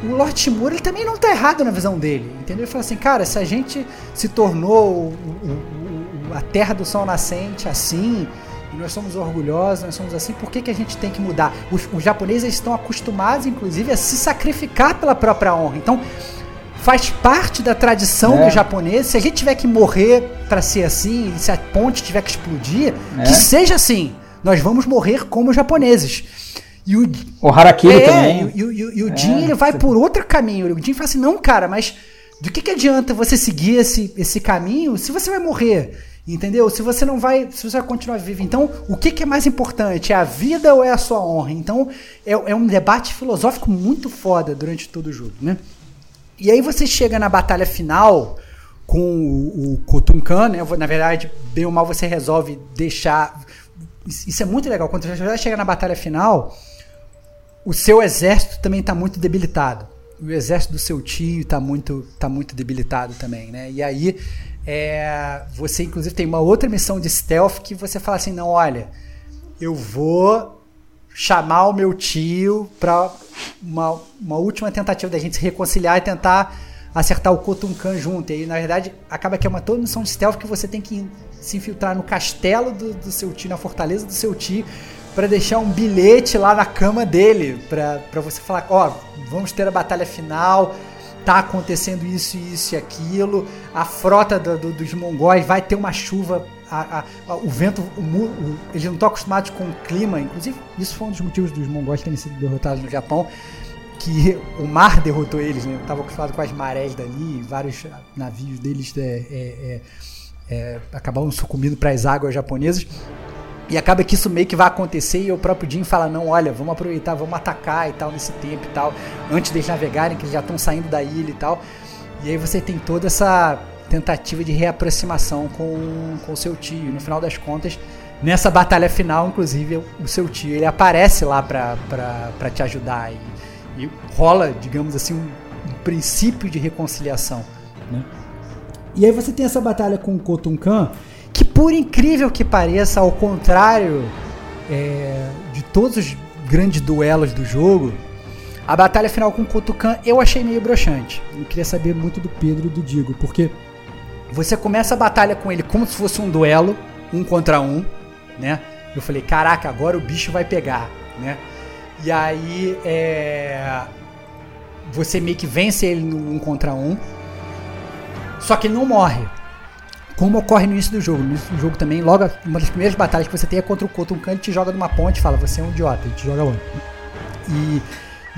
[0.04, 2.64] o Lord Timur ele também não tá errado na visão dele, entendeu?
[2.64, 6.84] Ele fala assim, cara, se a gente se tornou o, o, o, a terra do
[6.84, 8.28] sol nascente assim,
[8.76, 11.52] nós somos orgulhosos, nós somos assim, por que, que a gente tem que mudar?
[11.70, 15.76] Os, os japoneses estão acostumados, inclusive, a se sacrificar pela própria honra.
[15.76, 16.00] Então,
[16.76, 18.44] faz parte da tradição é.
[18.44, 19.06] do japonês.
[19.06, 22.94] Se a gente tiver que morrer para ser assim, se a ponte tiver que explodir,
[23.18, 23.22] é.
[23.24, 24.14] que seja assim.
[24.44, 26.22] Nós vamos morrer como japoneses.
[26.86, 27.10] E o,
[27.42, 28.52] o Harakiri é, também.
[28.54, 30.72] E, e, e, e o é, Jin ele vai por outro caminho.
[30.72, 31.96] O Jin fala assim: não, cara, mas
[32.40, 35.98] do que, que adianta você seguir esse, esse caminho se você vai morrer?
[36.26, 36.68] Entendeu?
[36.68, 39.46] Se você não vai, se você vai continuar vivo, então o que, que é mais
[39.46, 40.12] importante?
[40.12, 41.52] É a vida ou é a sua honra?
[41.52, 41.88] Então
[42.26, 45.56] é, é um debate filosófico muito foda durante todo o jogo, né?
[46.38, 48.38] E aí você chega na batalha final
[48.86, 50.58] com o, o Kotunkan, né?
[50.76, 53.44] Na verdade, bem ou mal você resolve deixar.
[54.04, 54.88] Isso é muito legal.
[54.88, 56.56] Quando você chega na batalha final,
[57.64, 59.86] o seu exército também está muito debilitado.
[60.20, 63.70] O exército do seu tio está muito, tá muito debilitado também, né?
[63.70, 64.18] E aí
[64.66, 68.88] é, você, inclusive, tem uma outra missão de stealth que você fala assim: não, olha,
[69.60, 70.60] eu vou
[71.14, 73.10] chamar o meu tio para
[73.62, 76.54] uma, uma última tentativa da gente se reconciliar e tentar
[76.92, 78.32] acertar o Kotunkan junto.
[78.32, 80.80] E aí, na verdade, acaba que é uma toda missão de stealth que você tem
[80.80, 81.08] que
[81.40, 84.64] se infiltrar no castelo do, do seu tio, na fortaleza do seu tio,
[85.14, 89.68] para deixar um bilhete lá na cama dele, para você falar: ó, oh, vamos ter
[89.68, 90.74] a batalha final
[91.26, 95.92] tá acontecendo isso, isso e aquilo, a frota do, do, dos mongóis vai ter uma
[95.92, 100.56] chuva, a, a, o vento, o, o, eles não estão acostumados com o clima, inclusive
[100.78, 103.26] isso foi um dos motivos dos mongóis terem sido derrotados no Japão,
[103.98, 105.76] que o mar derrotou eles, né?
[105.80, 107.84] Estavam com as marés dali, vários
[108.16, 109.80] navios deles é, é,
[110.48, 112.86] é, é acabaram sucumbindo para as águas japonesas.
[113.68, 116.52] E acaba que isso meio que vai acontecer e o próprio Jim fala, não, olha,
[116.52, 118.94] vamos aproveitar, vamos atacar e tal nesse tempo e tal,
[119.30, 121.60] antes deles navegarem, que eles já estão saindo da ilha e tal.
[122.22, 126.88] E aí você tem toda essa tentativa de reaproximação com o seu tio.
[126.88, 127.78] E no final das contas,
[128.22, 133.12] nessa batalha final, inclusive, o seu tio ele aparece lá pra, pra, pra te ajudar.
[133.12, 133.18] E,
[133.82, 135.26] e rola, digamos assim, um,
[135.70, 137.44] um princípio de reconciliação.
[137.90, 138.04] Né?
[138.94, 140.90] E aí você tem essa batalha com o Kotunkan
[141.36, 144.08] que por incrível que pareça, ao contrário
[144.70, 146.16] é, de todos os
[146.48, 147.92] grandes duelos do jogo,
[148.66, 151.22] a batalha final com o Kotukan eu achei meio broxante.
[151.36, 153.50] Eu queria saber muito do Pedro e do Digo, porque
[154.32, 156.74] você começa a batalha com ele como se fosse um duelo,
[157.12, 157.84] um contra um,
[158.38, 158.58] né?
[158.94, 160.88] Eu falei, caraca, agora o bicho vai pegar,
[161.20, 161.36] né?
[162.02, 163.82] E aí é,
[164.90, 166.96] você meio que vence ele no um contra um,
[168.40, 169.35] só que ele não morre
[170.16, 171.22] como ocorre no início do jogo.
[171.22, 173.86] No início do jogo também, logo uma das primeiras batalhas que você tem é contra
[173.86, 173.90] o
[174.26, 176.60] ele te joga numa ponte e fala, você é um idiota, ele te joga onde?
[177.48, 177.82] E,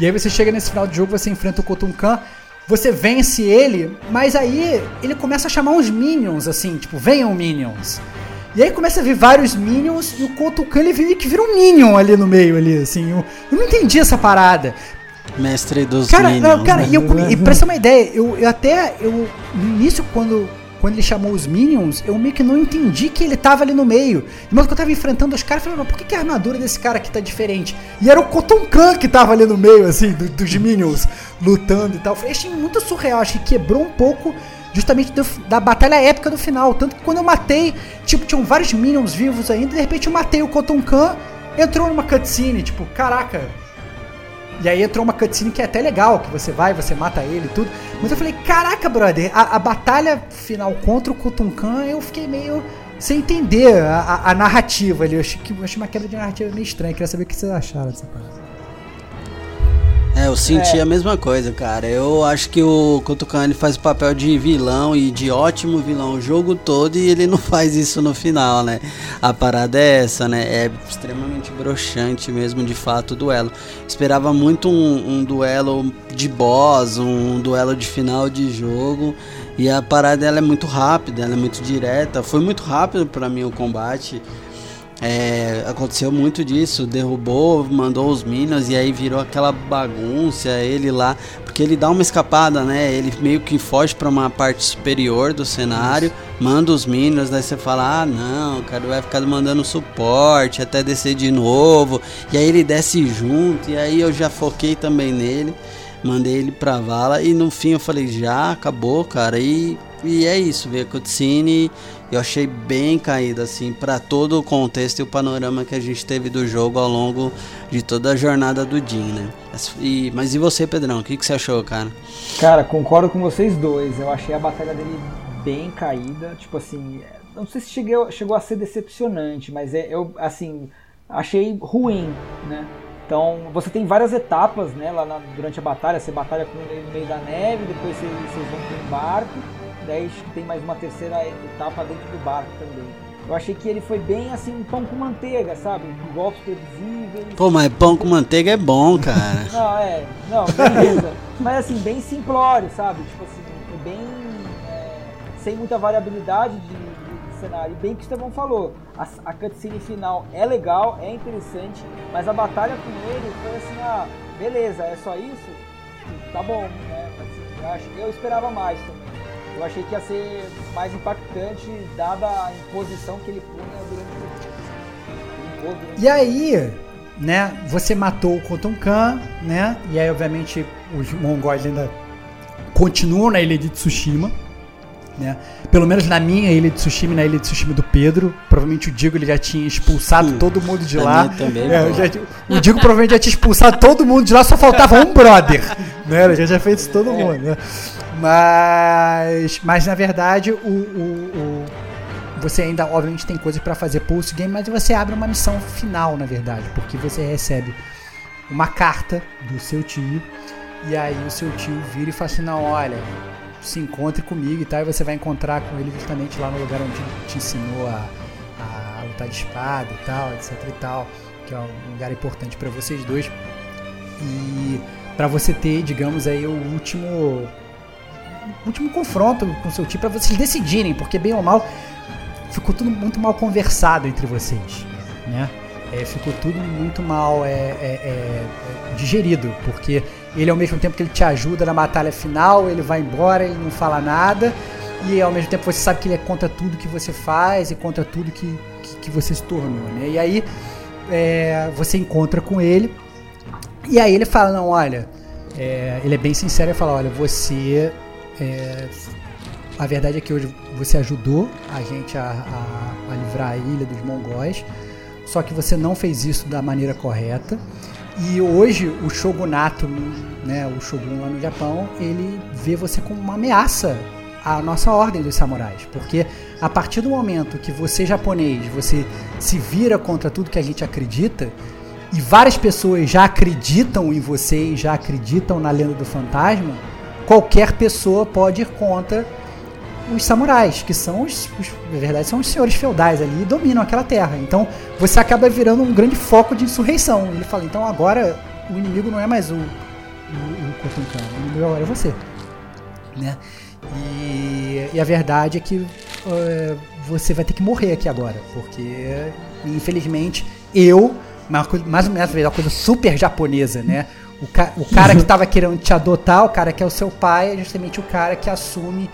[0.00, 2.20] e aí você chega nesse final do jogo, você enfrenta o Kotunkan,
[2.66, 8.00] você vence ele, mas aí ele começa a chamar uns minions, assim, tipo, venham minions.
[8.54, 11.54] E aí começa a vir vários minions e o Kotukan ele vira, que vira um
[11.54, 13.10] minion ali no meio, ali, assim.
[13.10, 14.74] Eu, eu não entendi essa parada.
[15.38, 16.42] Mestre dos cara, minions.
[16.42, 16.88] Não, cara, né?
[16.90, 20.48] e, eu, e pra ter uma ideia, eu, eu até, eu, no início, quando
[20.80, 23.84] quando ele chamou os Minions, eu meio que não entendi que ele tava ali no
[23.84, 24.24] meio.
[24.50, 26.78] Mas que eu tava enfrentando os caras, eu falei, mas por que, a armadura desse
[26.78, 27.76] cara aqui tá diferente?
[28.00, 31.06] E era o Cotton Khan que tava ali no meio, assim, do, dos Minions,
[31.42, 32.16] lutando e tal.
[32.22, 34.34] Eu achei muito surreal, acho que quebrou um pouco
[34.72, 36.74] justamente do, da batalha épica do final.
[36.74, 37.74] Tanto que quando eu matei,
[38.06, 41.16] tipo, tinham vários Minions vivos ainda, e de repente eu matei o Cotton Khan,
[41.58, 43.48] entrou numa cutscene, tipo, caraca,
[44.60, 47.46] e aí entrou uma cutscene que é até legal, que você vai, você mata ele
[47.46, 47.70] e tudo.
[48.02, 52.62] Mas eu falei, caraca, brother, a, a batalha final contra o Kutunkan, eu fiquei meio
[52.98, 55.14] sem entender a, a, a narrativa ali.
[55.14, 56.90] Eu achei, que, eu achei uma quebra de narrativa meio estranha.
[56.90, 58.37] Eu queria saber o que vocês acharam dessa parada.
[60.16, 60.80] É, eu senti É.
[60.80, 61.86] a mesma coisa, cara.
[61.86, 63.02] Eu acho que o
[63.44, 67.26] ele faz o papel de vilão e de ótimo vilão o jogo todo e ele
[67.26, 68.80] não faz isso no final, né?
[69.22, 70.42] A parada é essa, né?
[70.42, 73.52] É extremamente broxante mesmo, de fato, o duelo.
[73.86, 79.14] Esperava muito um, um duelo de boss, um duelo de final de jogo.
[79.56, 82.22] E a parada ela é muito rápida, ela é muito direta.
[82.22, 84.20] Foi muito rápido pra mim o combate.
[85.00, 91.16] É, aconteceu muito disso, derrubou, mandou os Minions e aí virou aquela bagunça, ele lá,
[91.44, 92.92] porque ele dá uma escapada, né?
[92.92, 96.10] Ele meio que foge para uma parte superior do cenário,
[96.40, 100.82] manda os Minions, daí você fala: "Ah, não, o cara vai ficar mandando suporte até
[100.82, 102.02] descer de novo".
[102.32, 105.54] E aí ele desce junto, e aí eu já foquei também nele,
[106.02, 109.38] mandei ele pra vala e no fim eu falei: "Já acabou, cara".
[109.38, 111.70] E e é isso, veio a cutscene
[112.10, 116.04] eu achei bem caído, assim, para todo o contexto e o panorama que a gente
[116.06, 117.30] teve do jogo ao longo
[117.70, 119.30] de toda a jornada do Jin, né?
[119.78, 121.00] E, mas e você, Pedrão?
[121.00, 121.90] O que, que você achou, cara?
[122.40, 123.98] Cara, concordo com vocês dois.
[124.00, 124.98] Eu achei a batalha dele
[125.44, 126.34] bem caída.
[126.38, 127.00] Tipo assim,
[127.36, 130.70] não sei se cheguei, chegou a ser decepcionante, mas é, eu, assim,
[131.08, 132.08] achei ruim,
[132.48, 132.66] né?
[133.06, 135.98] Então, você tem várias etapas, né, lá na- durante a batalha.
[135.98, 139.32] Você batalha com ele no meio da neve, depois vocês, vocês vão para um barco,
[139.88, 142.84] daí acho que tem mais uma terceira etapa dentro do barco também.
[143.26, 145.84] Eu achei que ele foi bem assim, um pão com manteiga, sabe?
[146.06, 147.26] Com golpes previsíveis.
[147.36, 149.44] Pô, mas pão com manteiga é bom, cara.
[149.52, 151.12] Não, é, não, beleza.
[151.40, 153.02] Mas assim, bem simplório, sabe?
[153.02, 153.42] Tipo assim,
[153.84, 153.98] bem.
[154.68, 154.96] é,
[155.42, 157.72] sem muita variabilidade de, de- de cenário.
[157.72, 162.26] E bem que o Estevão falou, a, a cutscene final é legal, é interessante, mas
[162.28, 164.06] a batalha com ele foi assim, ah,
[164.38, 165.50] beleza, é só isso?
[166.32, 167.10] Tá bom, né?
[167.20, 168.97] Assim, eu, acho, eu esperava mais também.
[169.58, 174.08] Eu achei que ia ser mais impactante, dada a imposição que ele punha durante
[175.58, 176.70] o durante E aí,
[177.18, 179.76] né, você matou o Koton Khan, né?
[179.90, 180.64] E aí, obviamente,
[180.96, 181.90] os mongóis ainda
[182.72, 184.30] continuam na ilha de Tsushima,
[185.18, 185.36] né?
[185.72, 188.32] Pelo menos na minha ilha de Tsushima e na ilha de Tsushima do Pedro.
[188.48, 190.38] Provavelmente o Digo ele já tinha expulsado Sim.
[190.38, 191.28] todo mundo de Na lá.
[191.36, 194.94] também, É, já- o Digo provavelmente já tinha expulsado todo mundo de lá, só faltava
[195.00, 195.60] um brother.
[196.06, 196.24] Né?
[196.26, 197.56] Ele já tinha feito isso todo mundo, né?
[198.20, 201.32] Mas, mas na verdade, o, o-
[201.64, 201.66] o-
[202.40, 206.16] você ainda, obviamente, tem coisas pra fazer pulse game, mas você abre uma missão final,
[206.16, 207.74] na verdade, porque você recebe
[208.50, 210.22] uma carta do seu tio,
[210.88, 212.96] e aí o seu tio vira e fala assim: Não, olha,
[213.60, 216.80] se encontre comigo e tal, e você vai encontrar com ele justamente lá no lugar
[216.80, 218.04] onde te ensinou a,
[218.60, 221.06] a lutar de espada e tal, etc e tal,
[221.46, 223.28] que é um lugar importante pra vocês dois.
[224.22, 224.80] E
[225.16, 227.48] pra você ter, digamos aí, o último
[228.66, 231.66] último confronto com seu tio pra vocês decidirem, porque bem ou mal
[232.50, 234.86] ficou tudo muito mal conversado entre vocês,
[235.26, 235.48] né?
[235.92, 238.44] É, ficou tudo muito mal é, é, é,
[238.90, 240.02] é, digerido, porque
[240.36, 243.54] ele ao mesmo tempo que ele te ajuda na batalha final, ele vai embora, ele
[243.54, 244.52] não fala nada,
[245.08, 247.74] e ao mesmo tempo você sabe que ele é contra tudo que você faz e
[247.74, 250.08] contra tudo que, que, que você se tornou, né?
[250.10, 250.44] E aí
[251.10, 252.94] é, você encontra com ele,
[253.88, 255.08] e aí ele fala, não, olha,
[256.04, 257.90] ele é bem sincero e fala, olha, você
[258.40, 258.88] é,
[259.78, 263.86] a verdade é que hoje você ajudou a gente a, a- a livrar a ilha
[263.86, 264.64] dos mongóis,
[265.26, 267.58] só que você não fez isso da maneira correta.
[268.32, 269.86] E hoje o shogunato,
[270.44, 273.96] né, o shogun lá no Japão, ele vê você como uma ameaça
[274.44, 276.26] à nossa ordem dos samurais, porque
[276.60, 279.06] a partir do momento que você japonês, você
[279.38, 281.48] se vira contra tudo que a gente acredita,
[282.12, 286.74] e várias pessoas já acreditam em você e já acreditam na lenda do fantasma,
[287.28, 289.26] qualquer pessoa pode ir contra
[290.14, 293.82] os samurais, que são os, os- na verdade, são os senhores feudais ali e dominam
[293.82, 294.38] aquela terra.
[294.38, 294.66] Então
[294.98, 297.26] você acaba virando um grande foco de insurreição.
[297.26, 298.40] Ele fala, então agora
[298.70, 302.14] o inimigo não é mais o, o, o o inimigo agora é você.
[303.14, 303.36] Né?
[303.94, 305.86] E, e a verdade é que
[306.26, 306.74] eh,
[307.06, 309.30] você vai ter que morrer aqui agora, porque
[309.66, 311.14] infelizmente eu,
[311.48, 314.06] mais ou menos uma coisa super japonesa, né?
[314.40, 317.10] O, ca- o cara que estava querendo te adotar, o cara que é o seu
[317.10, 319.10] pai, é justamente o cara que assume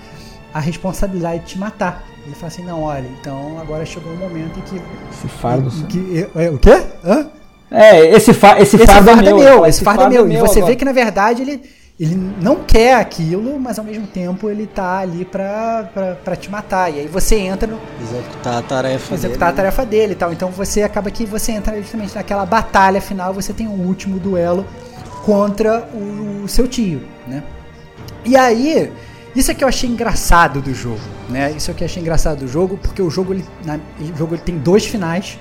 [0.52, 2.04] a responsabilidade de te matar.
[2.26, 4.76] Ele fala assim, não, olha, então agora chegou um momento em que...
[5.12, 5.68] esse fardo.
[5.70, 6.82] em que é, o quê?
[7.04, 7.28] Hã?
[7.70, 9.66] É, esse, fa esse, Esse fardo, fardo é meu.
[9.66, 10.28] esse fardo é meu.
[10.30, 10.66] E você agora.
[10.72, 11.62] vê que na verdade ele,
[11.98, 16.50] ele não quer aquilo, mas ao mesmo tempo ele tá ali pra, pra, pra te
[16.50, 16.90] matar.
[16.92, 19.56] E aí você entra no, Executar a tarefa executar a dele.
[19.56, 20.32] tarefa dele e tal.
[20.32, 24.64] Então você acaba que você entra justamente naquela batalha final, você tem um último duelo
[25.24, 27.42] contra o, seu tio, né?
[28.24, 28.92] E aí,
[29.34, 31.52] isso é que eu achei engraçado do jogo, né?
[31.52, 34.34] Isso é que eu achei engraçado do jogo, porque o jogo ele, na- o jogo
[34.34, 35.38] ele tem dois finais,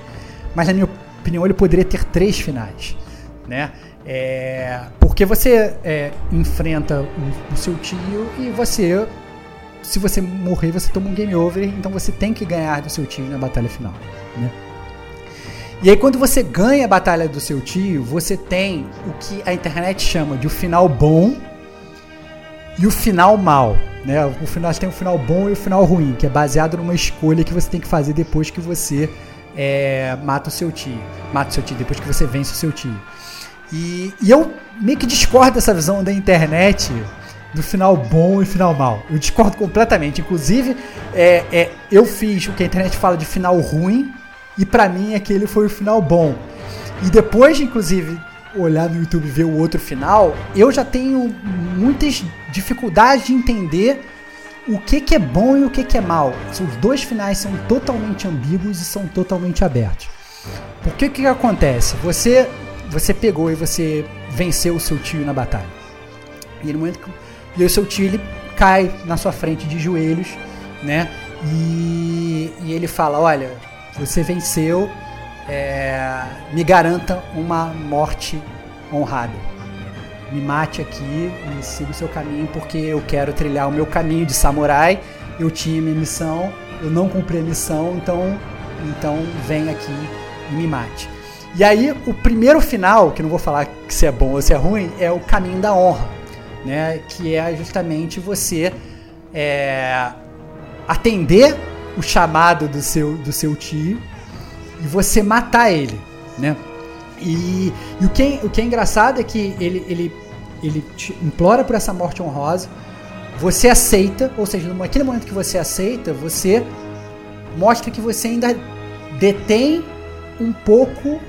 [0.54, 0.88] mas na minha
[1.20, 2.96] opinião ele poderia ter três finais,
[3.46, 3.72] né?
[4.06, 9.06] É, porque você é, enfrenta o, o, seu tio e você,
[9.82, 13.06] se você morrer, você toma um game over, então você tem que ganhar do seu
[13.06, 13.94] tio na batalha final.
[14.36, 14.50] Né?
[15.82, 19.52] E aí quando você ganha a batalha do seu tio, você tem o que a
[19.52, 21.36] internet chama de o final bom
[22.78, 23.76] e o final mal.
[24.04, 24.24] Né?
[24.24, 27.42] O final tem o final bom e o final ruim, que é baseado numa escolha
[27.42, 29.08] que você tem que fazer depois que você
[29.56, 30.98] é, mata o seu tio.
[31.32, 32.94] Mata o seu tio, depois que você vence o seu tio.
[33.72, 36.92] E, e eu meio que discordo dessa visão da internet
[37.54, 39.02] do final bom e final mal.
[39.08, 40.20] Eu discordo completamente.
[40.20, 40.76] Inclusive,
[41.14, 44.12] é, é, eu fiz o que a internet fala de final ruim
[44.58, 46.34] e para mim aquele foi o final bom.
[47.04, 48.18] E depois, inclusive,
[48.56, 51.34] olhar no YouTube e ver o outro final, eu já tenho
[51.76, 54.04] muitas dificuldades de entender
[54.66, 56.32] o que, que é bom e o que, que é mal.
[56.50, 60.08] Os dois finais são totalmente ambíguos e são totalmente abertos.
[60.82, 61.96] Porque o que, que acontece?
[61.96, 62.48] Você
[62.90, 65.66] você pegou e você venceu o seu tio na batalha.
[66.62, 67.10] E no momento que
[67.56, 68.20] e o seu tio ele
[68.56, 70.28] cai na sua frente de joelhos,
[70.82, 71.10] né?
[71.52, 73.50] E, e ele fala: Olha,
[73.98, 74.90] você venceu,
[75.48, 78.42] é, me garanta uma morte
[78.92, 79.32] honrada.
[80.32, 84.26] Me mate aqui e siga o seu caminho, porque eu quero trilhar o meu caminho
[84.26, 85.00] de samurai.
[85.38, 88.38] Eu tinha minha missão, eu não cumpri a missão, então,
[88.88, 89.92] então vem aqui
[90.50, 91.08] e me mate.
[91.56, 94.56] E aí, o primeiro final, que não vou falar se é bom ou se é
[94.56, 96.08] ruim, é o caminho da honra,
[96.64, 97.00] né?
[97.08, 98.72] Que é justamente você
[99.32, 100.10] é,
[100.88, 101.54] atender
[101.96, 104.00] o chamado do seu, do seu tio
[104.80, 106.00] e você matar ele,
[106.38, 106.56] né?
[107.20, 110.12] E, e o, que é, o que é engraçado é que ele, ele,
[110.62, 110.84] ele
[111.22, 112.68] implora por essa morte honrosa,
[113.38, 116.64] você aceita, ou seja, naquele momento que você aceita, você
[117.56, 118.56] mostra que você ainda
[119.18, 119.84] detém
[120.40, 121.20] um pouco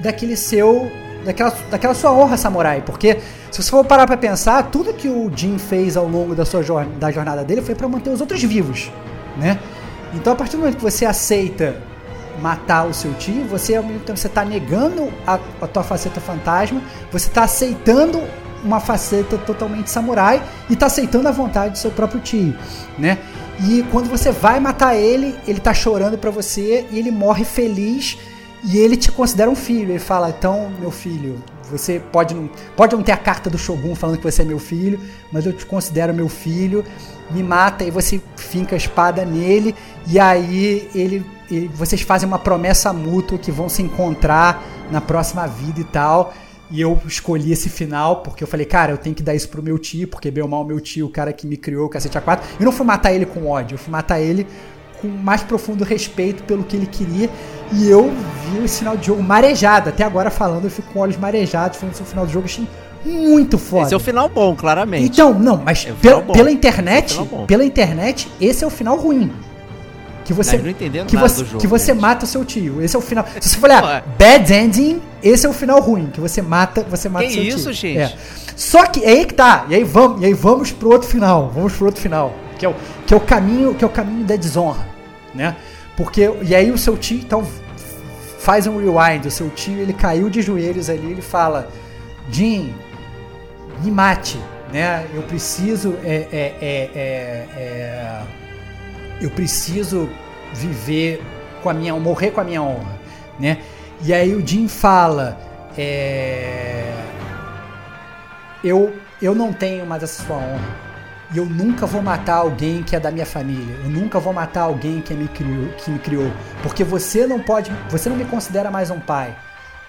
[0.00, 0.90] daquele seu.
[1.24, 2.82] Daquela, daquela sua honra samurai.
[2.86, 3.18] Porque
[3.50, 6.62] se você for parar pra pensar, tudo que o Jin fez ao longo da sua
[7.00, 8.92] da jornada dele foi para manter os outros vivos,
[9.36, 9.58] né?
[10.14, 11.76] Então a partir do momento que você aceita
[12.40, 16.20] matar o seu tio, você ao mesmo tempo você tá negando a, a tua faceta
[16.20, 18.22] fantasma, você tá aceitando
[18.62, 22.54] uma faceta totalmente samurai e tá aceitando a vontade do seu próprio tio,
[22.98, 23.18] né?
[23.68, 28.18] E quando você vai matar ele, ele tá chorando para você e ele morre feliz
[28.62, 29.92] e ele te considera um filho.
[29.92, 33.94] Ele fala: então, meu filho, você pode não, pode não ter a carta do Shogun
[33.94, 35.00] falando que você é meu filho,
[35.32, 36.84] mas eu te considero meu filho.
[37.30, 39.74] Me mata e você finca a espada nele.
[40.06, 45.46] E aí ele, ele, vocês fazem uma promessa mútua que vão se encontrar na próxima
[45.46, 46.32] vida e tal.
[46.70, 49.62] E eu escolhi esse final porque eu falei, cara, eu tenho que dar isso pro
[49.62, 52.18] meu tio, porque bem ou mal meu tio, o cara que me criou, o cacete
[52.18, 52.40] A4.
[52.58, 54.46] Eu não fui matar ele com ódio, eu fui matar ele
[55.00, 57.30] com mais profundo respeito pelo que ele queria.
[57.72, 58.12] E eu
[58.44, 59.88] vi esse final de jogo marejado.
[59.88, 62.66] Até agora falando, eu fico com olhos marejados, falando sobre o final do jogo, achei
[63.04, 63.84] muito foda.
[63.84, 65.04] Esse é o final bom, claramente.
[65.04, 69.32] Então, não, mas é pela, pela internet, é pela internet, esse é o final ruim.
[70.24, 72.82] Que você, não, que você, jogo, que você mata o seu tio.
[72.82, 73.24] Esse é o final.
[73.40, 77.08] Se você for olhar, bad ending, esse é o final ruim, que você mata, você
[77.08, 77.72] mata que seu isso, tio.
[77.72, 77.98] gente?
[77.98, 78.12] É.
[78.56, 79.66] Só que é aí que tá.
[79.68, 81.52] E aí vamos, e aí vamos pro outro final.
[81.54, 82.74] Vamos pro outro final, que é o
[83.06, 84.86] que é o caminho, que é o caminho da desonra,
[85.34, 85.56] né?
[85.96, 87.46] Porque e aí o seu tio então
[88.40, 91.68] faz um rewind, o seu tio ele caiu de joelhos ali, ele fala:
[92.30, 92.74] "Jim,
[93.82, 94.38] me mate,
[94.72, 95.06] né?
[95.14, 98.22] Eu preciso é, é, é, é, é
[99.20, 100.10] eu preciso
[100.52, 101.22] viver
[101.62, 102.98] com a minha morrer com a minha honra,
[103.38, 103.58] né?
[104.02, 105.38] E aí o Jim fala
[105.78, 106.92] é,
[108.64, 110.85] eu eu não tenho mais essa sua honra
[111.36, 113.76] e eu nunca vou matar alguém que é da minha família.
[113.84, 116.32] Eu nunca vou matar alguém que me criou, que me criou,
[116.62, 119.36] porque você não pode, você não me considera mais um pai,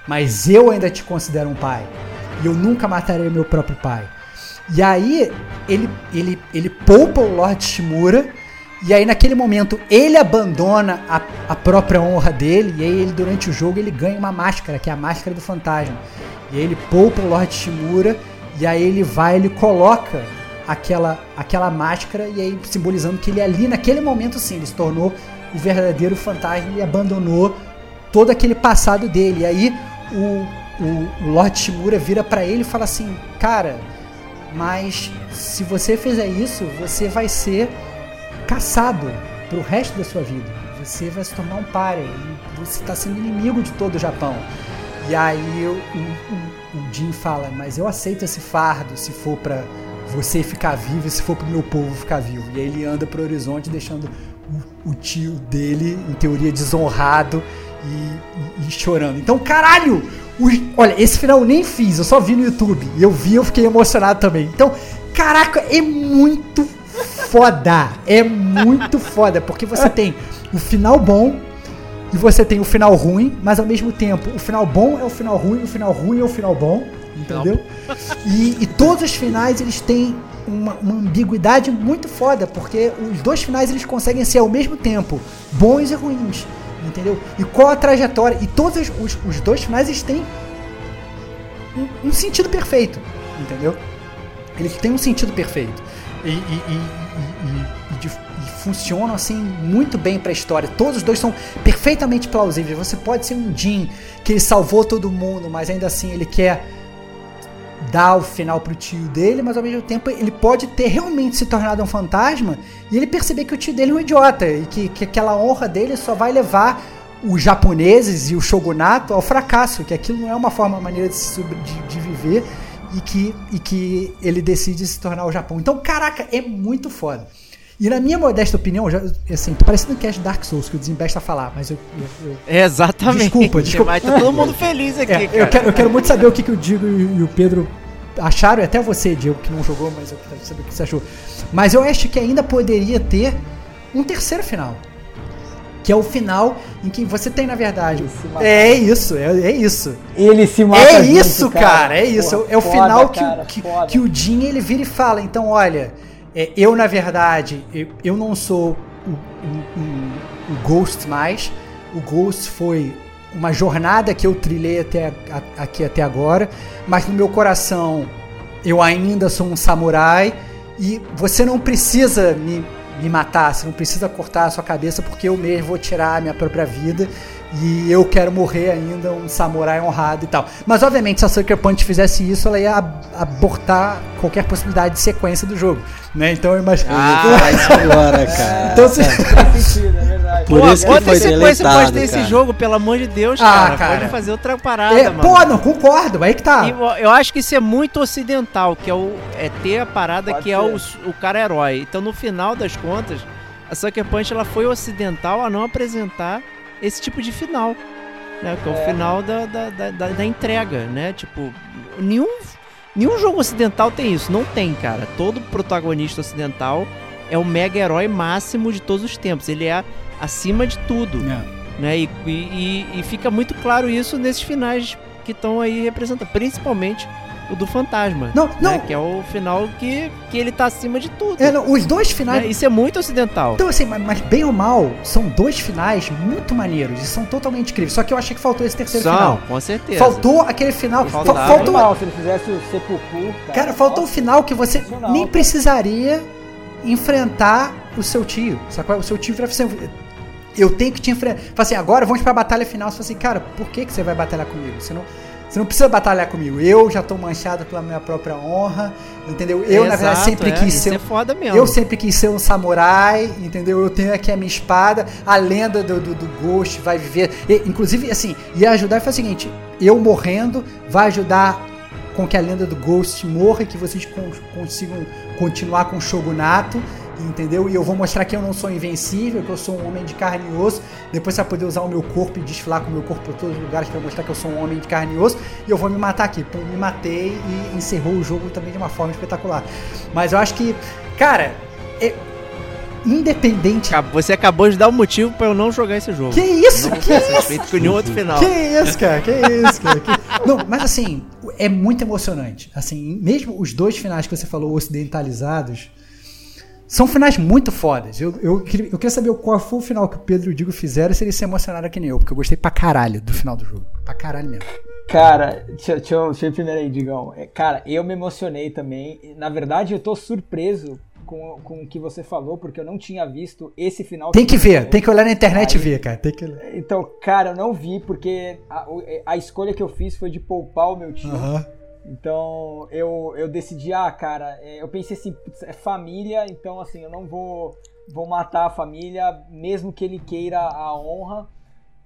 [0.06, 1.88] mas eu ainda te considero um pai.
[2.44, 4.06] E eu nunca matarei meu próprio pai.
[4.76, 5.32] E aí
[5.70, 8.28] ele ele ele poupa o Lord Shimura
[8.86, 13.50] e aí naquele momento ele abandona a, a própria honra dele e aí ele durante
[13.50, 15.98] o jogo ele ganha uma máscara, que é a máscara do fantasma.
[16.52, 18.18] E aí ele poupa o Lord Shimura
[18.60, 20.22] e aí ele vai, ele coloca
[20.68, 25.14] aquela, aquela máscara e aí simbolizando que ele ali naquele momento sim, ele se tornou
[25.54, 27.56] o verdadeiro fantasma e abandonou
[28.12, 29.42] todo aquele passado dele.
[29.42, 29.74] E aí
[30.12, 33.80] o, o, o Lord Shimura vira para ele e fala assim, cara,
[34.54, 37.70] mas se você fizer isso, você vai ser
[38.46, 39.12] caçado
[39.50, 40.52] pro resto da sua vida.
[40.84, 42.08] Você vai se tornar um páreo.
[42.58, 44.36] Você está sendo inimigo de todo o Japão.
[45.10, 49.64] E aí o, o, o fala, mas eu aceito esse fardo se for para
[50.14, 52.44] você ficar vivo se for pro meu povo ficar vivo.
[52.56, 54.10] E aí ele anda pro horizonte deixando
[54.86, 57.42] o, o tio dele, em teoria, desonrado.
[57.86, 59.20] e, e- e chorando.
[59.20, 60.02] Então, caralho!
[60.40, 62.86] os- olha, esse final eu nem fiz, eu só vi no YouTube.
[62.98, 64.50] E eu vi eu fiquei emocionado também.
[64.54, 64.72] Então,
[65.14, 66.68] caraca, é muito
[67.30, 67.90] foda.
[68.06, 70.14] É muito foda, porque você tem
[70.54, 71.40] o final bom
[72.14, 75.10] e você tem o final ruim, mas ao mesmo tempo, o final bom é o
[75.10, 76.84] final ruim, o final ruim é o final bom,
[77.22, 77.60] entendeu?
[78.26, 80.16] E, e todos os finais eles têm
[80.48, 85.20] uma, uma ambiguidade muito foda, porque os dois finais eles conseguem ser ao mesmo tempo
[85.54, 86.46] bons e ruins,
[86.86, 87.20] entendeu?
[87.38, 88.38] E qual a trajetória?
[88.42, 90.24] E todos os, os- dois finais eles têm
[91.76, 93.00] um, um sentido perfeito,
[93.40, 93.76] entendeu?
[94.60, 95.82] Eles têm um sentido perfeito.
[96.24, 98.28] E, e- e- e-
[98.64, 100.68] funcionam assim muito bem pra história.
[100.78, 102.78] Todos os dois são perfeitamente plausíveis.
[102.78, 103.90] Você pode ser um Jin
[104.26, 106.66] que ele salvou todo mundo, mas ainda assim ele quer
[107.92, 111.46] dar o final pro tio dele, mas ao mesmo tempo ele pode ter realmente se
[111.46, 112.58] tornado um fantasma
[112.92, 115.68] e ele perceber que o tio dele é um idiota e que, que aquela honra
[115.68, 116.82] dele só vai levar
[117.24, 121.10] os japoneses e o shogunato ao fracasso, que aquilo não é uma forma, uma maneira
[121.10, 122.44] de, de, de viver
[122.96, 125.60] e que, e que ele decide se tornar o Japão.
[125.60, 127.28] Então, caraca, é muito foda.
[127.80, 130.80] E na minha modesta opinião, já, assim, tô parecendo um cast Dark Souls, que o
[130.80, 131.78] desembesta falar, mas eu-
[132.26, 133.24] eu- eu, Exatamente.
[133.26, 133.92] Desculpa, desculpa.
[133.92, 135.38] Vai tá todo mundo feliz aqui, é, cara.
[135.38, 137.68] eu, quero, eu quero muito saber o que, que o Diego e, e o Pedro
[138.18, 140.84] acharam, e até você, Diego, que não jogou, mas eu quero saber o que você
[140.84, 141.04] achou.
[141.54, 143.36] Mas eu acho que ainda poderia ter
[143.94, 144.76] um terceiro final.
[145.84, 148.04] Que é o final em que você tem, na verdade.
[148.34, 148.44] Mata.
[148.46, 149.96] É isso, é, é isso.
[150.18, 152.38] Ele se mata É junto, isso, cara, é isso.
[152.40, 154.86] Porra, é o foda, final que, cara, o- que, que o Jin ele vira e
[154.86, 155.94] fala: então, olha,
[156.36, 158.76] é, eu na verdade, eu, eu não sou
[159.06, 159.82] o, o-
[160.54, 161.52] o- Ghost mais.
[161.94, 162.94] O Ghost foi
[163.34, 166.50] uma jornada que eu trilhei até a- aqui até agora,
[166.88, 168.06] mas no meu coração
[168.66, 170.34] eu ainda sou um samurai.
[170.80, 172.64] E você não precisa me,
[173.02, 176.22] me matar, você não precisa cortar a sua cabeça porque eu mesmo vou tirar a
[176.22, 177.08] minha própria vida
[177.62, 180.46] e eu quero morrer ainda um samurai honrado e tal.
[180.66, 185.00] Mas obviamente se a Sucker Punch fizesse isso, ela ia ab- abortar qualquer possibilidade de
[185.00, 185.82] sequência do jogo,
[186.14, 186.34] né?
[186.34, 186.90] Então eu imagino.
[186.94, 188.70] Ah, isso agora, cara.
[188.74, 190.46] então, se- Faz sentido, é verdade.
[190.48, 193.40] Por Pô, isso que foi sequência deletado, pode ter esse jogo, pelo amor de Deus,
[193.42, 193.78] Ah, cara.
[193.78, 194.00] cara.
[194.00, 195.22] Pode fazer outra parada, é, mano.
[195.22, 196.66] pô, não concordo, aí que tá.
[196.68, 200.32] E eu- acho que isso é muito ocidental, que é, o, é ter a parada
[200.32, 200.98] Pode que é o, ser.
[201.06, 201.86] o cara herói.
[201.90, 203.20] Então, no final das contas,
[203.72, 206.42] a Sucker Punch ela foi ocidental a não apresentar
[206.82, 207.76] esse tipo de final.
[208.42, 208.58] Né?
[208.62, 208.86] Que é o É.
[208.86, 211.12] final da, da, da, da- entrega, né?
[211.14, 211.52] Tipo,
[211.98, 212.28] nenhum,
[212.96, 214.32] nenhum jogo ocidental tem isso.
[214.32, 215.08] Não tem, cara.
[215.18, 216.88] Todo protagonista ocidental
[217.32, 219.50] é o mega herói máximo de todos os tempos.
[219.50, 219.84] Ele é
[220.22, 221.82] acima de tudo É.
[221.82, 221.98] né?
[221.98, 222.32] E, e-
[222.96, 227.08] e- e fica muito claro isso nesses finais que estão aí representando, principalmente
[227.50, 228.32] o do fantasma.
[228.36, 228.56] Não, né?
[228.62, 228.80] não.
[228.80, 231.42] Que é o final que, que ele tá acima de tudo.
[231.42, 232.48] É, não, os dois finais né?
[232.50, 233.54] Isso é muito ocidental.
[233.56, 237.72] Então, assim, mas, mas bem ou mal, são dois finais muito maneiros e são totalmente
[237.72, 237.94] incríveis.
[237.94, 239.40] Só que eu achei que faltou esse terceiro São, final.
[239.48, 240.00] com certeza.
[240.00, 241.04] Faltou aquele final.
[241.06, 241.48] fa- Faltava.
[241.48, 243.54] faltou, Animal, se ele fizesse o sepulcro, cara.
[243.54, 244.14] cara, faltou um nossa.
[244.14, 245.32] final que você sensacional, nem cara.
[245.32, 246.24] precisaria
[246.84, 248.60] enfrentar o seu tio.
[248.70, 248.98] Sacou?
[248.98, 249.70] O seu tio vira assim,
[250.58, 251.40] eu tenho que te enfrentar.
[251.40, 252.90] Fala assim, agora vamos pra batalha final.
[252.90, 254.80] Você fala assim, cara, por que, que você vai batalhar comigo?
[254.80, 255.04] Você não,
[255.50, 256.60] você não precisa batalhar comigo.
[256.60, 258.94] Eu já tô manchado pela minha própria honra,
[259.30, 259.64] entendeu?
[259.64, 261.58] Eu, na verdade, Exato, sempre é, quis ser é.
[261.58, 263.82] Eu sempre quis ser um samurai, entendeu?
[263.82, 267.32] Eu tenho aqui a minha espada, a lenda do, do, do Ghost vai viver.
[267.48, 271.66] E, inclusive, assim, ia ajudar e foi o seguinte: eu morrendo vai ajudar
[272.16, 275.06] com que a lenda do Ghost morra e que vocês con- consigam
[275.38, 276.82] continuar com o Shogunato,
[277.20, 277.70] entendeu?
[277.70, 280.14] E eu vou mostrar que eu não sou invencível, que eu sou um homem de
[280.14, 280.82] carne e osso.
[281.12, 283.34] Depois você vai poder usar o meu corpo e desfilar com o meu corpo por
[283.36, 285.38] todos os lugares para mostrar que eu sou um homem de carne e osso.
[285.68, 286.44] E eu vou me matar aqui.
[286.44, 287.38] Pum, me matei
[287.74, 289.64] e encerrou o jogo também de uma forma espetacular.
[290.14, 290.76] Mas eu acho que,
[291.18, 291.54] cara,
[292.02, 292.14] é-
[293.06, 293.92] independente.
[294.12, 296.34] Você acabou de dar um motivo pra eu não jogar esse jogo.
[296.34, 296.90] Que isso?
[296.90, 298.40] Não Que satisfeito com nenhum outro final.
[298.40, 299.22] Que isso, cara?
[299.22, 300.00] Que isso, cara?
[300.00, 300.12] Que-
[300.48, 301.24] Não, mas assim,
[301.58, 302.70] é muito emocionante.
[302.76, 305.90] Assim, mesmo os dois finais que você falou ocidentalizados
[306.88, 308.20] são finais muito fodas.
[308.22, 310.56] Eu, eu, queria- eu queria saber qual foi o final que o Pedro e o
[310.56, 313.34] Digo fizeram se eles se emocionaram que nem eu, porque eu gostei pra caralho do
[313.34, 313.86] final do jogo.
[314.06, 314.66] Pra caralho mesmo.
[315.08, 317.34] Cara, deixa, deixa eu, deixa eu ir primeiro aí, Digão.
[317.36, 319.36] É, Cara, eu me emocionei também.
[319.38, 323.26] Na verdade, eu tô surpreso com, com o que você falou, porque eu não tinha
[323.26, 324.32] visto esse final.
[324.32, 326.18] Tem que você ver, tem que olhar na internet e ver, cara.
[326.18, 328.86] Tem que Então, cara, eu não vi, porque a,
[329.26, 331.30] a escolha que eu fiz foi de poupar o meu tio.
[331.32, 331.66] Aham.
[332.08, 337.10] Então eu, eu decidi, ah, cara, é, eu pensei assim, é família, então assim, eu
[337.10, 337.78] não vou,
[338.14, 341.48] vou matar a família, mesmo que ele queira a honra.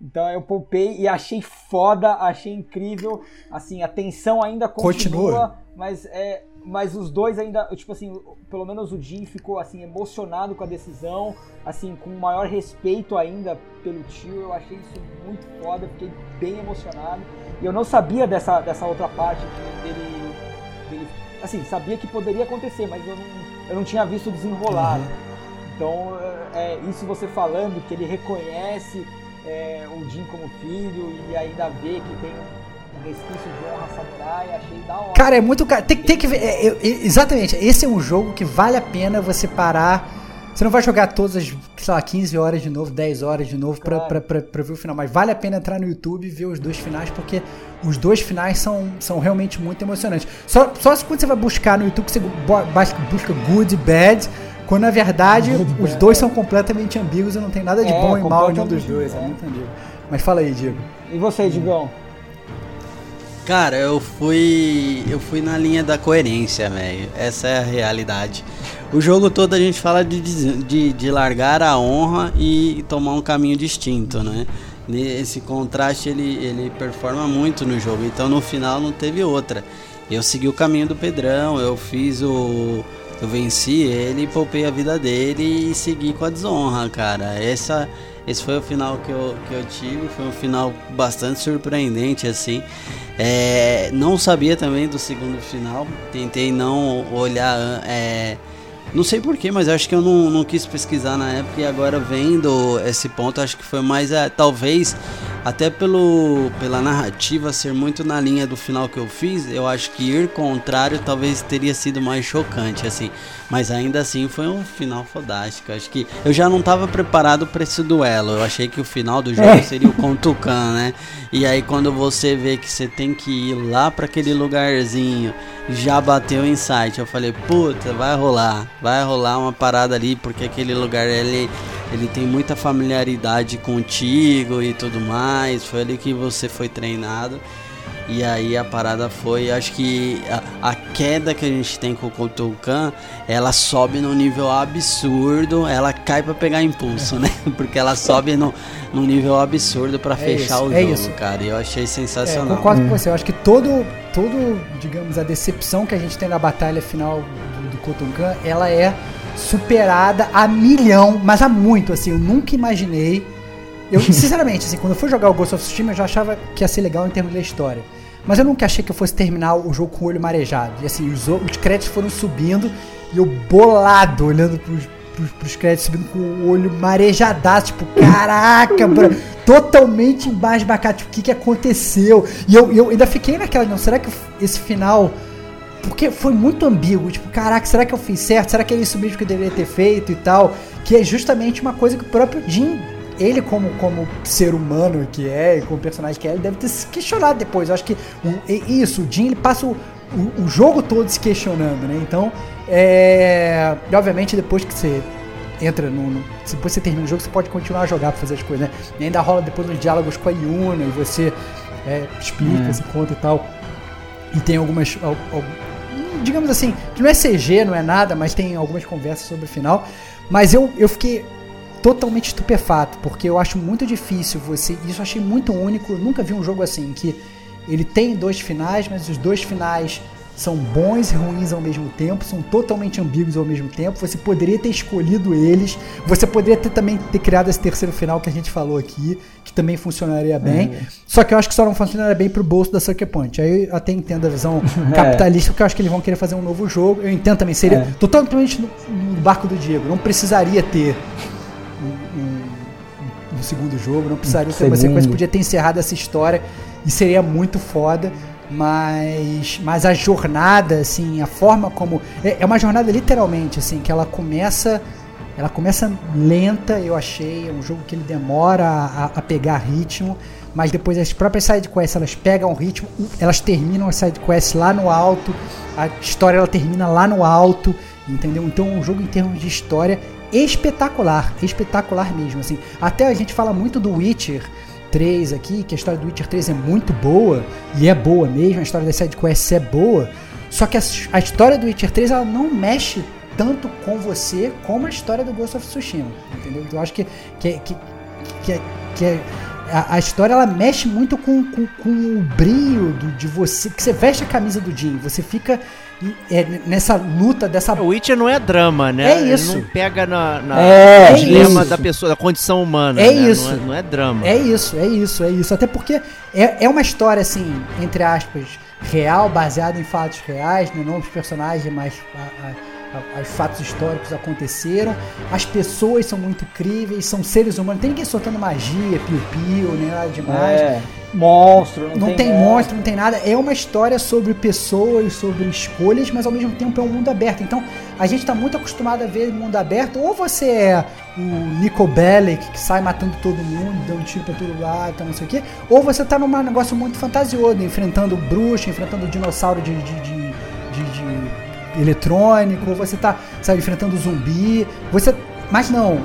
[0.01, 3.21] Então eu poupei e achei foda, achei incrível.
[3.51, 5.57] Assim, a tensão ainda continua, Continua.
[5.75, 10.53] mas é, mas os dois ainda, tipo assim, pelo menos o Jim ficou assim emocionado
[10.53, 14.41] com a decisão, assim, com maior respeito ainda pelo tio.
[14.41, 17.21] Eu achei isso muito foda, fiquei bem emocionado.
[17.61, 19.41] E eu não sabia dessa, dessa outra parte
[19.83, 20.33] dele,
[20.89, 21.07] dele
[21.41, 23.25] assim, sabia que poderia acontecer, mas eu não,
[23.69, 24.99] eu não tinha visto desenrolar.
[24.99, 25.31] Uhum.
[25.75, 26.17] Então,
[26.53, 29.05] é, isso você falando que ele reconhece
[29.45, 32.31] é, o Jim como filho e ainda vê que tem
[33.01, 35.13] resquício de honra samurai, achei da hora.
[35.13, 35.65] Cara, é muito.
[35.65, 36.37] Tem, tem que ver.
[36.37, 40.19] É, é, exatamente, esse é um jogo que vale a pena você parar.
[40.53, 43.57] Você não vai jogar todas as, sei lá, 15 horas de novo, 10 horas de
[43.57, 44.05] novo claro.
[44.07, 44.93] pra, pra, pra, pra, ver o final.
[44.93, 47.41] Mas vale a pena entrar no YouTube e ver os dois finais, porque
[47.83, 50.27] os dois finais são, são realmente muito emocionantes.
[50.45, 54.29] Só, só quando você vai buscar no YouTube, você busca good, bad
[54.71, 58.17] quando na verdade os dois são completamente ambíguos e não tem nada de é, bom
[58.17, 59.13] e mal em nenhum dos dois.
[59.13, 59.17] É.
[59.17, 59.67] é muito ambíguo.
[60.09, 60.77] Mas fala aí, Diego.
[61.11, 61.89] E você, Digão?
[63.45, 65.03] Cara, eu fui.
[65.09, 67.09] Eu fui na linha da coerência, velho.
[67.17, 68.43] Essa é a realidade.
[68.93, 70.21] O jogo todo a gente fala de,
[70.63, 74.45] de, de largar a honra e tomar um caminho distinto, né?
[74.89, 78.03] Esse contraste ele, ele performa muito no jogo.
[78.03, 79.63] Então no final não teve outra.
[80.09, 82.83] Eu segui o caminho do Pedrão, eu fiz o
[83.21, 87.35] eu venci ele, poupei a vida dele e segui com a desonra, cara.
[87.35, 87.87] Essa,
[88.27, 92.61] esse foi o final que eu, que eu tive, foi um final bastante surpreendente, assim.
[93.17, 97.57] É, não sabia também do segundo final, tentei não olhar.
[97.85, 98.37] É,
[98.93, 101.97] não sei porquê, mas acho que eu não, não quis pesquisar na época e agora
[101.97, 104.95] vendo esse ponto, acho que foi mais, é, talvez,
[105.45, 109.91] até pelo, pela narrativa ser muito na linha do final que eu fiz, eu acho
[109.91, 113.09] que ir contrário talvez teria sido mais chocante, assim.
[113.51, 115.73] Mas ainda assim foi um final fodástico.
[115.73, 118.31] Acho que eu já não estava preparado para esse duelo.
[118.31, 119.61] Eu achei que o final do jogo é.
[119.61, 120.93] seria o com Tucan, né?
[121.33, 125.33] E aí quando você vê que você tem que ir lá para aquele lugarzinho,
[125.67, 126.97] já bateu o insight.
[126.97, 128.65] Eu falei, puta, vai rolar.
[128.81, 131.49] Vai rolar uma parada ali, porque aquele lugar ele
[131.91, 135.65] ele tem muita familiaridade contigo e tudo mais.
[135.65, 137.37] Foi ali que você foi treinado.
[138.11, 142.07] E aí a parada foi, acho que a, a queda que a gente tem com
[142.07, 142.91] o Kotokan,
[143.25, 147.31] ela sobe num nível absurdo, ela cai para pegar impulso, né?
[147.55, 148.53] Porque ela sobe no,
[148.93, 151.09] num nível absurdo para é fechar isso, o é jogo, isso.
[151.11, 151.41] cara.
[151.41, 152.51] E eu achei sensacional.
[152.51, 156.17] É, concordo com você, eu acho que todo, todo, digamos, a decepção que a gente
[156.17, 158.93] tem na batalha final do, do Kotokan, ela é
[159.37, 163.25] superada a milhão, mas a muito, assim, eu nunca imaginei
[163.89, 166.63] eu, sinceramente, assim, quando eu fui jogar o Ghost of Tsushima, eu já achava que
[166.63, 167.83] ia ser legal em termos da história.
[168.25, 170.73] Mas eu nunca achei que eu fosse terminar o jogo com o olho marejado.
[170.81, 172.71] E assim, os, os créditos foram subindo
[173.13, 178.87] e eu bolado, olhando pros, pros, pros créditos, subindo com o olho marejadaço, tipo, caraca,
[178.87, 179.09] bro,
[179.45, 182.25] totalmente embasbacado, tipo, o que que aconteceu?
[182.47, 184.09] E eu, eu ainda fiquei naquela, não, será que
[184.41, 185.11] esse final...
[185.81, 188.51] Porque foi muito ambíguo, tipo, caraca, será que eu fiz certo?
[188.51, 190.55] Será que é isso mesmo que eu deveria ter feito e tal?
[190.85, 192.79] Que é justamente uma coisa que o próprio Jim
[193.21, 196.67] ele como, como ser humano que é, e como personagem que é, ele deve ter
[196.67, 197.69] se questionado depois.
[197.69, 199.75] Eu acho que o, isso, o Jim ele passa o,
[200.13, 201.99] o, o, jogo todo se questionando, né?
[202.01, 202.31] Então,
[202.67, 205.01] é, e obviamente depois que você
[205.61, 208.35] entra no, no, depois você termina o jogo, você pode continuar a jogar pra fazer
[208.35, 208.73] as coisas, né?
[208.99, 211.31] E ainda rola depois uns diálogos com a Yuna e você
[211.85, 212.73] é, explica, é.
[212.73, 213.45] se conta e tal.
[214.35, 214.97] E tem algumas,
[216.23, 219.47] digamos assim, que não é CG, não é nada, mas tem algumas conversas sobre o
[219.47, 219.87] final.
[220.29, 221.25] Mas eu, eu fiquei
[221.81, 224.77] totalmente estupefato, porque eu acho muito difícil você.
[224.87, 225.93] Isso eu achei muito único.
[225.93, 227.15] Eu nunca vi um jogo assim, que
[227.67, 230.01] ele tem dois finais, mas os dois finais
[230.35, 233.99] são bons e ruins ao mesmo tempo, são totalmente ambíguos ao mesmo tempo.
[233.99, 235.77] Você poderia ter escolhido eles,
[236.07, 239.53] você poderia ter também ter criado esse terceiro final que a gente falou aqui, que
[239.53, 240.71] também funcionaria bem.
[240.73, 240.81] É.
[241.05, 243.39] Só que eu acho que só não funcionaria bem pro bolso da Sucker Punch.
[243.39, 244.95] Aí eu até entendo a visão é.
[244.95, 247.01] capitalista, porque eu acho que eles vão querer fazer um novo jogo.
[247.01, 247.87] Eu entendo também, seria é.
[247.99, 249.87] totalmente no, no barco do Diego.
[249.87, 250.95] Não precisaria ter
[253.41, 256.41] no segundo jogo, não precisaria ter uma sequência, podia ter encerrado essa história
[256.85, 258.13] e seria muito foda.
[258.49, 262.01] Mas, mas a jornada, assim, a forma como.
[262.23, 264.81] É, é uma jornada literalmente, assim, que ela começa.
[265.37, 267.47] Ela começa lenta, eu achei.
[267.47, 270.17] É um jogo que ele demora a, a pegar ritmo
[270.53, 272.85] mas depois as próprias sidequests elas pegam o ritmo,
[273.19, 275.33] elas terminam as sidequests lá no alto,
[275.77, 277.73] a história ela termina lá no alto,
[278.05, 278.43] entendeu?
[278.43, 279.97] Então o jogo em termos de história
[280.31, 282.57] espetacular, espetacular mesmo, assim.
[282.79, 284.43] Até a gente fala muito do Witcher
[284.91, 287.43] 3 aqui, que a história do Witcher 3 é muito boa,
[287.77, 290.09] e é boa mesmo, a história das sidequests é boa,
[290.49, 290.81] só que a,
[291.13, 293.03] a história do Witcher 3 ela não mexe
[293.37, 296.65] tanto com você como a história do Ghost of Tsushima, entendeu?
[296.71, 297.05] Eu acho que,
[297.39, 297.75] que, que,
[298.43, 298.61] que,
[298.95, 299.19] que
[299.71, 303.69] a, a história ela mexe muito com, com, com o brilho do, de você.
[303.69, 305.59] Que você veste a camisa do Jim, você fica
[306.31, 307.73] é, nessa luta dessa.
[307.73, 309.11] O Witcher não é drama, né?
[309.11, 309.53] É isso.
[309.53, 311.69] Ele não pega na, na É, no dilema isso.
[311.69, 312.99] da pessoa, da condição humana.
[313.01, 313.29] É né?
[313.29, 313.47] isso.
[313.49, 314.27] Não é, não é drama.
[314.27, 315.53] É isso, é isso, é isso.
[315.53, 316.01] Até porque
[316.33, 318.45] é, é uma história, assim, entre aspas,
[318.91, 320.83] real, baseada em fatos reais, né?
[320.85, 322.70] não os personagens, mas a- a-
[323.21, 324.95] os fatos históricos aconteceram.
[325.31, 327.75] As pessoas são muito críveis, são seres humanos.
[327.75, 330.59] Não tem ninguém soltando magia, piu-piu, nem nada demais.
[330.61, 330.81] É,
[331.13, 333.17] monstro, não, Não tem, monstro, não tem nada.
[333.17, 337.41] É uma história sobre pessoas, sobre escolhas, mas ao mesmo tempo é um mundo aberto.
[337.43, 337.63] Então
[337.97, 339.99] a gente tá muito acostumado a ver mundo aberto.
[339.99, 340.85] Ou você é
[341.17, 341.21] o
[341.61, 345.27] Nico Bellic, que sai matando todo mundo, dando tiro pra todo lado, tá, não sei
[345.27, 345.43] o quê.
[345.69, 350.21] Ou você tá num negócio muito fantasioso, enfrentando bruxa, enfrentando dinossauro de, de, de-
[350.71, 350.81] de
[351.81, 352.73] eletrônico.
[352.75, 354.67] Você tá, sabe, enfrentando zumbi.
[354.91, 355.13] Você.
[355.49, 355.99] Mas não.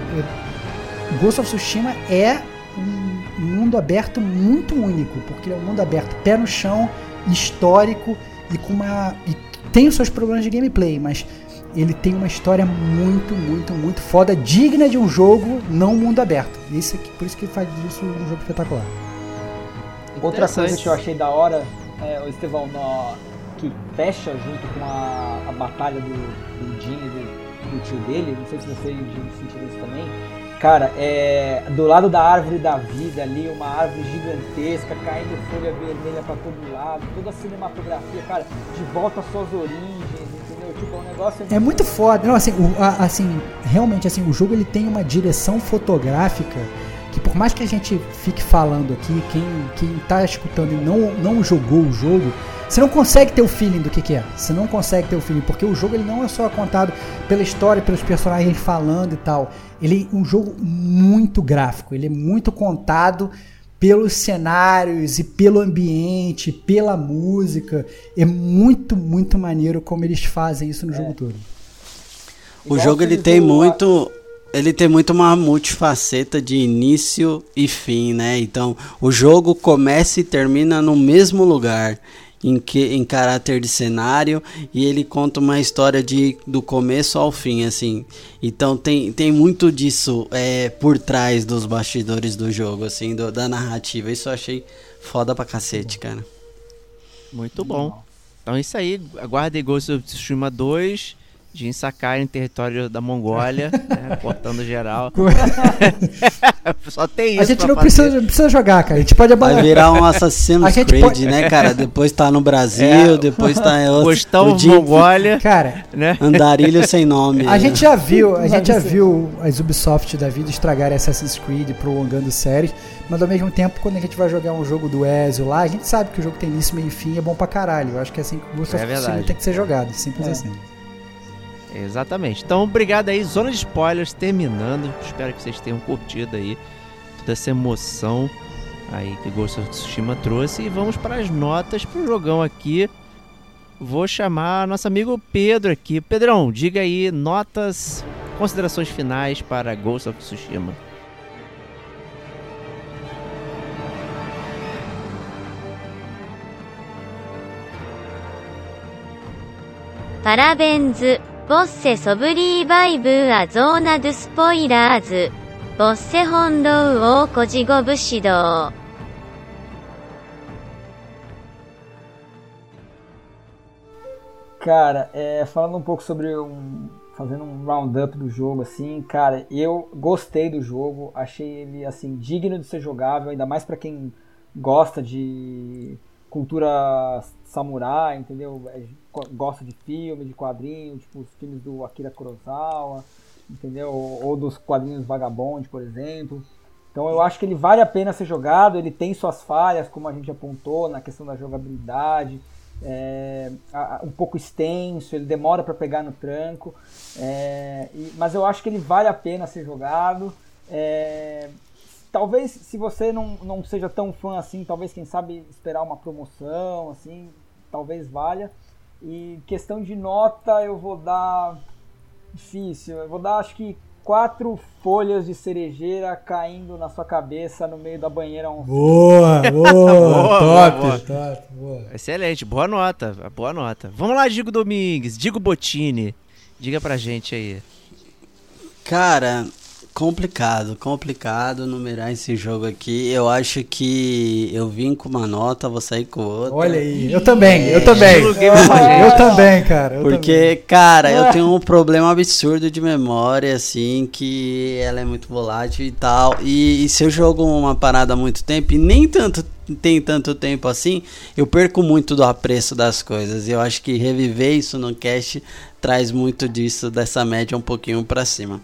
[1.21, 2.41] Ghost of Tsushima é
[2.77, 6.91] um mundo aberto muito único, porque ele é um mundo aberto pé no chão,
[7.29, 8.17] histórico
[8.53, 9.37] e com uma e
[9.73, 11.25] tem os seus problemas de gameplay, mas
[11.77, 16.59] ele tem uma história muito, muito, muito foda, digna de um jogo não mundo aberto.
[16.73, 18.85] Isso aqui, por isso que faz disso um jogo espetacular.
[20.23, 21.63] Outra coisa que eu achei da hora,
[22.03, 23.15] é, o Estevão, no-
[23.57, 28.37] que fecha junto com a, a batalha do, do Jin e do, do tio dele,
[28.39, 28.89] não sei se você
[29.39, 30.05] sentiram isso também.
[30.61, 36.23] Cara, é, do lado da árvore da vida ali, uma árvore gigantesca, caindo folha vermelha
[36.25, 40.75] pra todo lado, toda a cinematografia, cara, de volta às suas origens, entendeu?
[40.81, 42.27] Tipo, é um negócio É muito foda.
[42.27, 46.59] Não, assim, o- a- assim, realmente assim, o jogo ele tem uma direção fotográfica
[47.17, 49.43] que por mais que a gente fique falando aqui, quem,
[49.77, 52.31] quem tá escutando e não, não jogou o jogo,
[52.69, 54.25] você não consegue ter o feeling do que, que é.
[54.37, 56.93] Você não consegue ter o feeling, porque o jogo ele não é só contado
[57.27, 59.51] pela história, pelos personagens falando e tal.
[59.81, 63.31] Ele é um jogo muito gráfico, ele é muito contado
[63.81, 67.87] pelos cenários e pelo ambiente, pela música.
[68.15, 71.35] É muito, muito maneiro como eles fazem isso no jogo todo.
[72.67, 74.13] O Igual jogo ele tem muito.
[74.53, 78.39] Ele tem muito uma multifaceta de início e fim, né?
[78.39, 81.99] Então, o jogo começa e termina no mesmo lugar.
[82.45, 84.43] Em, que, em caráter de cenário
[84.73, 88.05] e ele conta uma história de do começo ao fim assim
[88.43, 93.49] então tem, tem muito disso é, por trás dos bastidores do jogo assim do- da
[93.49, 94.65] narrativa isso eu achei
[95.01, 96.25] foda pra cacete cara
[97.33, 98.03] Muito bom.
[98.43, 99.01] Então é isso aí.
[99.19, 101.17] Aguardem Ghost of Tsushima 2.
[101.57, 105.13] Jin Sakai em território da Mongólia, né, cortando geral.
[106.89, 107.87] Só tem isso a gente pra não fazer.
[107.87, 108.97] precisa, não precisa jogar, cara.
[108.97, 109.63] A gente pode vai abandonar.
[109.65, 113.19] virar um Assassin's Creed pode- né cara depois tá no Brasil É.
[113.19, 116.17] depois tá em outro Postão o Jim- Mongólia, Cara, né?
[116.21, 117.47] Andarilho sem nome.
[117.47, 121.39] a gente já viu, a Vai gente já viu as Ubisoft da vida estragarem Assassin's
[121.39, 122.75] Creed prolongando séries,
[123.09, 125.67] mas ao mesmo tempo, quando a gente vai jogar um jogo do Ezio lá, a
[125.69, 127.91] gente sabe que o jogo tem início, meio e fim e é bom pra caralho.
[127.95, 129.27] Eu acho que é assim que o Ghost É of Tsushima verdade.
[129.27, 130.31] tem que ser jogado, simples É.
[130.33, 130.51] assim.
[131.85, 132.43] Exatamente.
[132.45, 134.93] Então, obrigado aí, Zona de Spoilers terminando.
[135.03, 136.57] Espero que vocês tenham curtido aí
[137.19, 138.31] toda essa emoção
[138.93, 140.63] aí que Ghost of Tsushima trouxe.
[140.63, 142.89] E vamos para as notas para o jogão aqui.
[143.79, 146.01] Vou chamar nosso amigo Pedro aqui.
[146.01, 148.05] Pedrão, diga aí notas,
[148.39, 150.73] considerações finais para Ghost of Tsushima.
[160.23, 161.36] Parabéns!
[161.48, 165.32] ボッセソブリーバイブーアゾーナドゥスポイラーズ、
[165.78, 168.82] ボッセ本ロウオーコジゴブシドウ。
[174.64, 176.88] Cara, é, falando um pouco sobre um.
[177.18, 182.58] Fazendo um roundup do jogo, assim, cara, eu gostei do jogo, achei ele, assim, digno
[182.58, 184.14] de ser jogável, ainda mais pra quem
[184.56, 185.98] gosta de
[186.31, 188.63] cultura samurai, entendeu?
[188.75, 188.83] É,
[189.13, 193.05] go- Gosta de filme, de quadrinho, tipo os filmes do Akira Kurosawa,
[193.51, 193.93] entendeu?
[193.93, 196.43] Ou, dos quadrinhos Vagabond, por exemplo.
[196.91, 200.09] Então eu acho que ele vale a pena ser jogado, ele tem suas falhas, como
[200.09, 202.41] a gente apontou, na questão da jogabilidade,
[202.83, 203.53] é,
[204.03, 206.75] um pouco extenso, ele demora para pegar no tranco,
[207.19, 210.33] é, e- mas eu acho que ele vale a pena ser jogado.
[210.69, 211.49] é,
[212.17, 216.89] talvez se você não, não seja tão fã assim, talvez quem sabe esperar uma promoção,
[216.89, 217.29] assim,
[217.71, 218.51] talvez valha.
[219.03, 221.59] E questão de nota eu vou dar
[222.33, 227.77] difícil, eu vou dar acho que quatro folhas de cerejeira caindo na sua cabeça no
[227.77, 228.51] meio da banheira.
[228.51, 228.63] Um...
[228.63, 230.99] Boa, boa, Boa, top, boa.
[231.01, 231.83] top, boa.
[231.93, 233.93] Excelente, boa nota, boa nota.
[233.95, 236.15] Vamos lá, Digo Domingues, Digo Botini.
[236.59, 237.63] Diga pra gente aí.
[238.85, 239.45] Cara,
[239.97, 243.11] Complicado, complicado numerar esse jogo aqui.
[243.11, 246.55] Eu acho que eu vim com uma nota, vou sair com outra.
[246.55, 248.23] Olha aí, eu também, eu também.
[248.27, 248.69] Of Thrones.
[249.01, 249.95] Eu também, cara.
[249.95, 255.29] eu Porque, cara, eu tenho um problema absurdo de memória, assim, que ela é muito
[255.29, 256.37] volátil e tal.
[256.43, 259.43] E, e se eu jogo uma parada há muito tempo, e nem tanto
[259.75, 261.03] tem tanto tempo assim,
[261.37, 263.49] eu perco muito do apreço das coisas.
[263.49, 265.43] E eu acho que reviver isso no cast
[265.87, 268.61] traz muito disso, dessa média um pouquinho pra cima.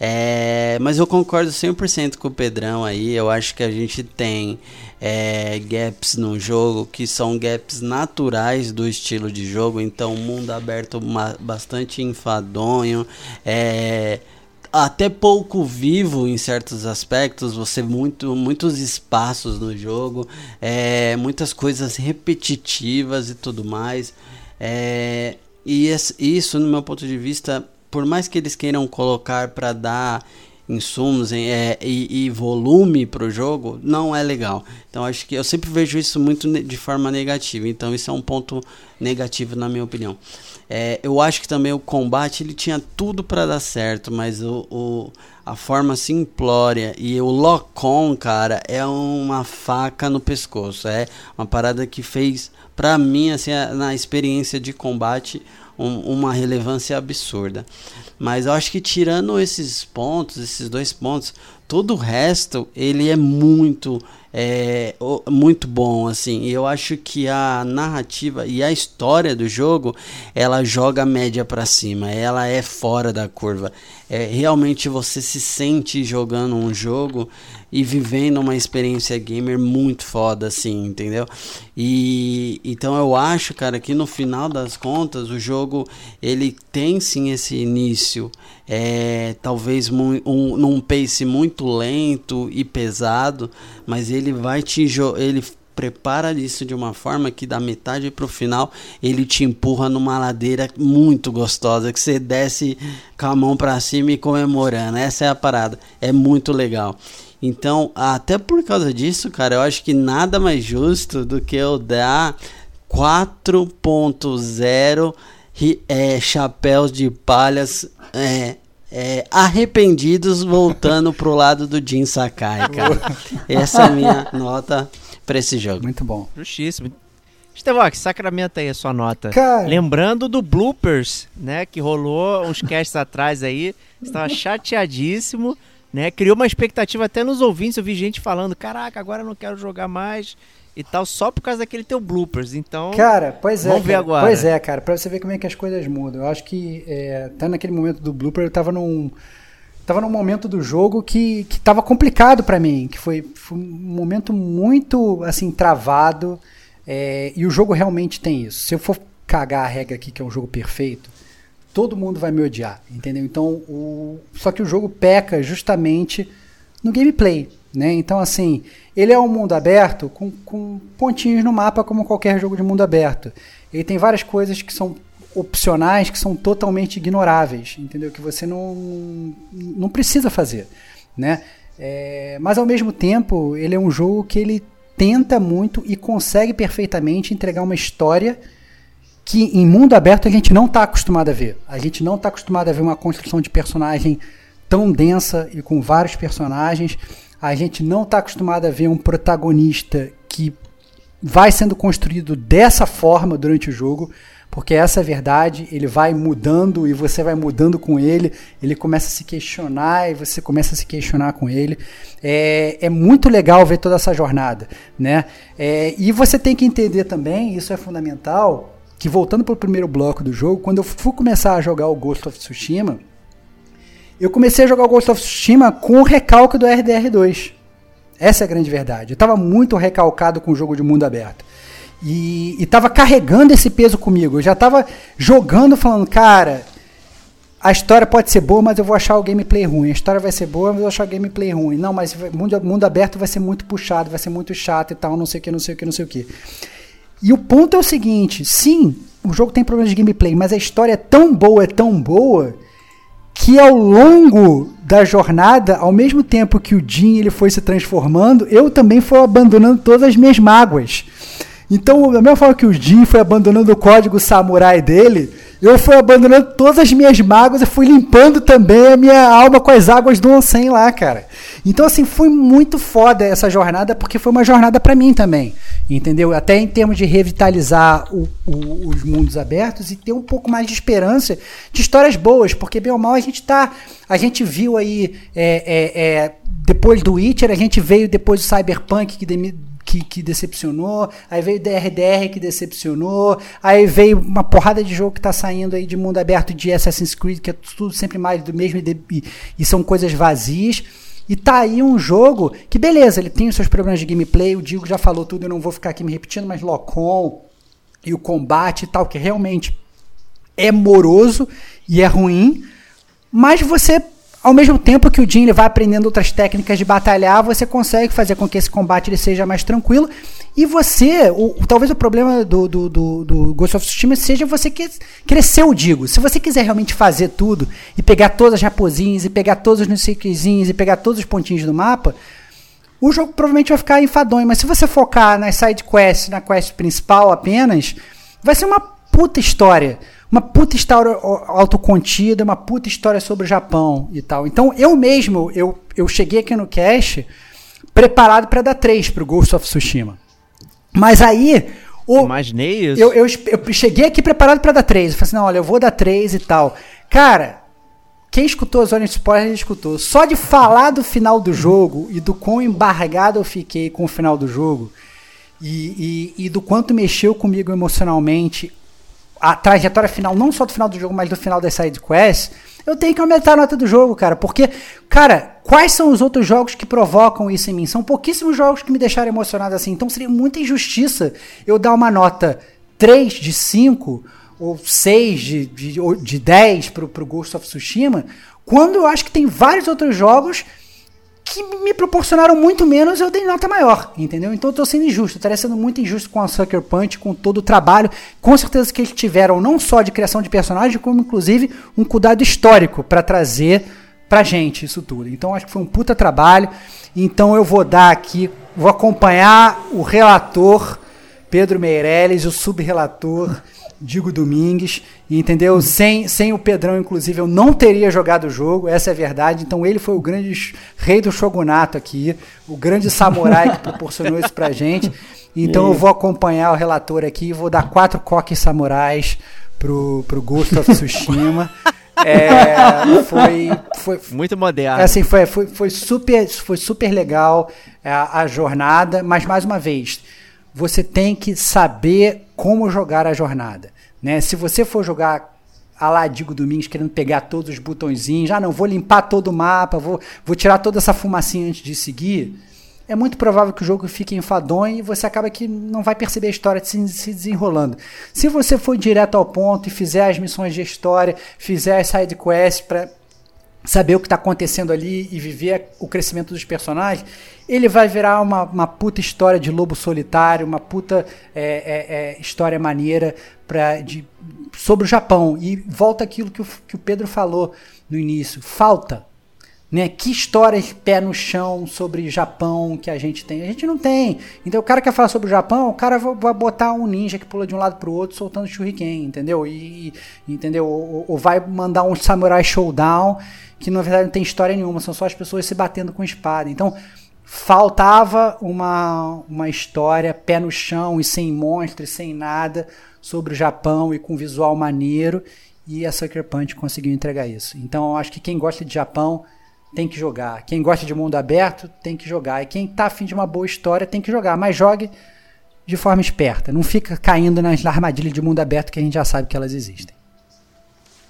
[0.00, 3.12] É, mas eu concordo 100% com o Pedrão aí.
[3.12, 4.58] Eu acho que a gente tem
[4.98, 9.78] é, gaps no jogo que são gaps naturais do estilo de jogo.
[9.78, 10.98] Então, mundo aberto
[11.38, 13.06] bastante enfadonho.
[13.44, 14.20] É,
[14.72, 20.26] até pouco vivo em certos aspectos, você muito muitos espaços no jogo,
[20.62, 24.14] é, muitas coisas repetitivas e tudo mais.
[24.58, 29.72] É, e isso, no meu ponto de vista, por mais que eles queiram colocar para
[29.72, 30.24] dar
[30.68, 34.64] insumos é, e, e volume para o jogo, não é legal.
[34.88, 37.68] Então acho que eu sempre vejo isso muito de forma negativa.
[37.68, 38.62] Então isso é um ponto
[38.98, 40.16] negativo na minha opinião.
[40.68, 44.66] É, eu acho que também o combate ele tinha tudo para dar certo, mas o,
[44.70, 45.12] o-
[45.44, 50.88] a forma simplória e o lock-on, cara, é uma faca no pescoço.
[50.88, 55.42] É uma parada que fez, pra mim, assim, a- na experiência de combate,
[55.78, 57.64] um- uma relevância absurda.
[58.18, 61.34] Mas eu acho que tirando esses pontos, esses dois pontos,
[61.74, 64.00] todo o resto ele é muito
[64.32, 64.94] é,
[65.28, 66.46] muito bom assim.
[66.46, 69.94] Eu acho que a narrativa e a história do jogo
[70.36, 72.12] ela joga a média para cima.
[72.12, 73.72] Ela é fora da curva.
[74.08, 77.28] É realmente você se sente jogando um jogo
[77.72, 81.26] e vivendo uma experiência gamer muito foda assim, entendeu?
[81.76, 85.88] E então eu acho, cara, que no final das contas o jogo
[86.22, 88.30] ele tem sim esse início
[88.68, 93.50] é, talvez mu- um, num pace muito lento e pesado,
[93.86, 94.86] mas ele vai te
[95.16, 95.42] ele
[95.76, 98.70] prepara isso de uma forma que da metade pro final
[99.02, 102.78] ele te empurra numa ladeira muito gostosa que você desce
[103.18, 104.96] com a mão para cima e comemorando.
[104.96, 105.78] Essa é a parada.
[106.00, 106.96] É muito legal.
[107.42, 111.76] Então, até por causa disso, cara, eu acho que nada mais justo do que eu
[111.78, 112.36] dar
[112.88, 115.14] 4.0 ri-
[115.88, 118.56] é, chapéus de palhas é,
[118.90, 123.00] é, arrependidos voltando pro lado do Jin Sakai, cara.
[123.48, 124.90] Essa é a minha nota
[125.24, 125.82] pra esse jogo.
[125.82, 126.28] Muito bom.
[126.36, 126.92] Justíssimo.
[127.54, 129.30] Estevox, sacramenta aí a sua nota.
[129.30, 129.66] Cara.
[129.66, 135.56] Lembrando do bloopers, né, que rolou uns casts atrás aí, estava chateadíssimo,
[135.92, 139.36] né, criou uma expectativa até nos ouvintes, eu vi gente falando, caraca, agora eu não
[139.36, 140.36] quero jogar mais
[140.76, 142.90] e tal, só por causa daquele teu bloopers, então...
[142.92, 143.68] Cara, pois é.
[143.68, 144.04] Vamos ver cara.
[144.04, 144.26] agora.
[144.26, 146.22] Pois é, cara, pra você ver como é que as coisas mudam.
[146.22, 149.10] Eu acho que é, até naquele momento do blooper eu tava num.
[149.86, 153.60] Tava num momento do jogo que, que tava complicado pra mim, que foi, foi um
[153.60, 156.40] momento muito assim, travado.
[156.86, 158.60] é, e o jogo realmente tem isso.
[158.60, 161.10] Se eu for cagar a regra aqui, que é um jogo perfeito,
[161.72, 163.24] todo mundo vai me odiar, entendeu?
[163.24, 166.30] Então, o, só que o jogo peca justamente
[166.82, 167.92] no gameplay, né?
[167.92, 168.62] Então, assim,
[168.96, 172.82] ele é um mundo aberto com, com pontinhos no mapa como qualquer jogo de mundo
[172.82, 173.32] aberto.
[173.72, 174.94] Ele tem várias coisas que são
[175.34, 178.10] opcionais, que são totalmente ignoráveis, entendeu?
[178.10, 180.68] Que você não, não precisa fazer,
[181.16, 181.42] né?
[181.76, 184.62] É, mas ao mesmo tempo, ele é um jogo que ele
[184.96, 188.38] tenta muito e consegue perfeitamente entregar uma história
[189.24, 191.58] que em mundo aberto a gente não está acostumado a ver.
[191.66, 194.20] A gente não está acostumado a ver uma construção de personagem
[194.68, 196.98] tão densa e com vários personagens.
[197.44, 200.50] A gente não está acostumado a ver um protagonista que
[201.22, 204.10] vai sendo construído dessa forma durante o jogo,
[204.50, 208.32] porque essa é a verdade, ele vai mudando e você vai mudando com ele,
[208.62, 211.76] ele começa a se questionar e você começa a se questionar com ele.
[212.22, 214.66] É, é muito legal ver toda essa jornada,
[214.98, 215.26] né?
[215.58, 219.86] É, e você tem que entender também, isso é fundamental, que voltando para o primeiro
[219.86, 223.00] bloco do jogo, quando eu fui começar a jogar o Ghost of Tsushima,
[224.24, 227.52] eu comecei a jogar o Ghost of Tsushima com o recalque do RDR2.
[228.18, 229.12] Essa é a grande verdade.
[229.12, 231.44] Eu estava muito recalcado com o jogo de mundo aberto.
[232.02, 234.38] E estava carregando esse peso comigo.
[234.38, 234.86] Eu já estava
[235.18, 236.62] jogando, falando, cara,
[237.60, 239.90] a história pode ser boa, mas eu vou achar o gameplay ruim.
[239.90, 241.76] A história vai ser boa, mas eu vou achar o gameplay ruim.
[241.76, 245.18] Não, mas mundo, mundo aberto vai ser muito puxado, vai ser muito chato e tal,
[245.18, 246.26] não sei o que, não sei o que, não sei o que.
[247.22, 250.56] E o ponto é o seguinte: sim, o jogo tem problemas de gameplay, mas a
[250.56, 252.54] história é tão boa, é tão boa,
[253.34, 258.46] que ao longo da jornada, ao mesmo tempo que o Jin ele foi se transformando,
[258.46, 261.04] eu também fui abandonando todas as minhas mágoas.
[261.74, 265.96] Então, da mesma forma que o Jin foi abandonando o código samurai dele, eu fui
[265.96, 270.20] abandonando todas as minhas mágoas e fui limpando também a minha alma com as águas
[270.20, 271.26] do onsen lá, cara.
[271.66, 275.52] Então, assim, foi muito foda essa jornada, porque foi uma jornada para mim também,
[275.90, 276.32] entendeu?
[276.32, 280.68] Até em termos de revitalizar o, o, os mundos abertos e ter um pouco mais
[280.68, 281.36] de esperança
[281.72, 283.72] de histórias boas, porque bem ou mal a gente tá.
[284.08, 286.32] A gente viu aí, é, é, é,
[286.64, 289.26] depois do Witcher, a gente veio depois do Cyberpunk, que
[289.84, 295.20] que, que, decepcionou, aí veio DRDR que decepcionou, aí veio uma porrada de jogo que
[295.20, 298.54] está saindo aí de mundo aberto de Assassin's Creed, que é tudo sempre mais do
[298.54, 299.24] mesmo e, e,
[299.58, 300.82] e são coisas vazias.
[301.28, 304.62] E tá aí um jogo que, beleza, ele tem os seus problemas de gameplay, o
[304.62, 307.42] Diego já falou tudo, eu não vou ficar aqui me repetindo, mas Locom
[308.04, 309.78] e o combate e tal, que realmente
[310.56, 311.48] é moroso
[311.88, 312.64] e é ruim,
[313.32, 314.02] mas você
[314.44, 318.36] ao mesmo tempo que o Jin vai aprendendo outras técnicas de batalhar, você consegue fazer
[318.36, 320.06] com que esse combate ele seja mais tranquilo.
[320.54, 324.70] E você, o, talvez o problema do, do, do, do, Ghost of Tsushima seja você
[324.70, 324.90] que
[325.26, 326.06] crescer digo.
[326.06, 327.66] Se você quiser realmente fazer tudo
[327.96, 331.64] e pegar todas as raposinhas e pegar todos os nusiquezinhos e pegar todos os pontinhos
[331.64, 332.14] do mapa,
[333.00, 334.46] o jogo provavelmente vai ficar enfadonho.
[334.46, 337.96] Mas se você focar nas side quests, na quest principal apenas,
[338.42, 339.98] vai ser uma puta história
[340.30, 341.12] uma puta história
[341.46, 344.46] autocontida, uma puta história sobre o Japão e tal.
[344.46, 347.26] Então eu mesmo, eu, eu cheguei aqui no cast
[347.92, 350.18] preparado para dar 3 pro Ghost of Tsushima.
[350.92, 351.70] Mas aí.
[352.06, 353.02] O, Imaginei isso.
[353.02, 355.12] Eu, eu, eu cheguei aqui preparado para dar 3.
[355.12, 356.76] Eu falei assim: não, olha, eu vou dar 3 e tal.
[357.08, 357.62] Cara,
[358.30, 359.98] quem escutou a Zona de Spoiler escutou.
[359.98, 364.08] Só de falar do final do jogo e do quão embargado eu fiquei com o
[364.08, 364.92] final do jogo
[365.60, 368.72] e, e, e do quanto mexeu comigo emocionalmente
[369.44, 372.00] a trajetória final, não só do final do jogo, mas do final das side
[372.86, 374.34] eu tenho que aumentar a nota do jogo, cara.
[374.36, 374.70] Porque,
[375.08, 377.86] cara, quais são os outros jogos que provocam isso em mim?
[377.86, 379.92] São pouquíssimos jogos que me deixaram emocionado assim.
[379.92, 381.34] Então seria muita injustiça
[381.66, 382.58] eu dar uma nota
[382.96, 384.24] 3 de 5
[384.58, 388.24] ou 6 de, de, de 10 pro, pro Ghost of Tsushima,
[388.64, 390.64] quando eu acho que tem vários outros jogos
[391.44, 394.54] que me proporcionaram muito menos, eu dei nota maior, entendeu?
[394.54, 397.58] Então eu tô sendo injusto, estaria sendo muito injusto com a Sucker Punch, com todo
[397.58, 401.70] o trabalho, com certeza que eles tiveram não só de criação de personagem, como inclusive
[401.96, 403.84] um cuidado histórico para trazer
[404.26, 405.28] pra gente isso tudo.
[405.28, 406.68] Então acho que foi um puta trabalho.
[407.14, 410.98] Então eu vou dar aqui, vou acompanhar o relator
[411.50, 413.54] Pedro Meirelles, o sub-relator
[414.00, 415.80] Digo Domingues, entendeu?
[415.80, 419.64] Sem, sem o Pedrão, inclusive, eu não teria jogado o jogo, essa é a verdade.
[419.64, 422.36] Então ele foi o grande rei do shogunato aqui,
[422.68, 425.10] o grande samurai que proporcionou isso pra gente.
[425.56, 429.38] Então eu vou acompanhar o relator aqui e vou dar quatro coques samurais
[429.78, 431.70] pro, pro Ghost of Tsushima.
[432.24, 435.02] É, foi, foi muito moderno.
[435.02, 437.70] Assim, foi, foi, foi, super, foi super legal
[438.04, 440.22] a, a jornada, mas mais uma vez,
[440.74, 443.92] você tem que saber como jogar a jornada.
[444.20, 444.40] Né?
[444.40, 445.54] Se você for jogar
[445.98, 449.52] a lá Digo Domingos querendo pegar todos os botõezinhos, ah, não, vou limpar todo o
[449.52, 452.58] mapa, vou, vou tirar toda essa fumacinha antes de seguir,
[453.06, 456.46] é muito provável que o jogo fique enfadonho e você acaba que não vai perceber
[456.46, 457.98] a história se, se desenrolando.
[458.32, 462.34] Se você for direto ao ponto e fizer as missões de história, fizer as side
[462.34, 463.10] quests para
[463.84, 467.24] saber o que está acontecendo ali e viver o crescimento dos personagens,
[467.68, 472.40] ele vai virar uma, uma puta história de lobo solitário, uma puta é, é, é,
[472.40, 473.34] história maneira
[473.68, 474.24] pra, de,
[474.76, 475.58] sobre o Japão.
[475.60, 477.74] E volta aquilo que o, que o Pedro falou
[478.08, 479.26] no início: falta.
[479.92, 480.08] Né?
[480.08, 483.62] Que histórias pé no chão sobre Japão que a gente tem?
[483.62, 484.38] A gente não tem.
[484.66, 487.44] Então o cara quer falar sobre o Japão, o cara vai botar um ninja que
[487.46, 489.64] pula de um lado pro outro soltando shuriken, entendeu?
[489.64, 490.12] E,
[490.48, 490.84] entendeu?
[490.84, 493.38] Ou, ou vai mandar um samurai showdown
[493.84, 496.70] que na verdade não tem história nenhuma, são só as pessoas se batendo com espada.
[496.70, 496.96] Então
[497.44, 502.88] faltava uma, uma história pé no chão e sem monstros, sem nada
[503.20, 505.42] sobre o Japão e com visual maneiro.
[505.86, 507.76] E a Sucker Punch conseguiu entregar isso.
[507.76, 509.44] Então eu acho que quem gosta de Japão
[509.94, 510.64] tem que jogar.
[510.64, 512.62] Quem gosta de mundo aberto tem que jogar.
[512.62, 514.56] E quem tá afim de uma boa história tem que jogar.
[514.56, 515.10] Mas jogue
[515.86, 516.72] de forma esperta.
[516.72, 519.74] Não fica caindo nas armadilhas de mundo aberto que a gente já sabe que elas
[519.74, 520.13] existem.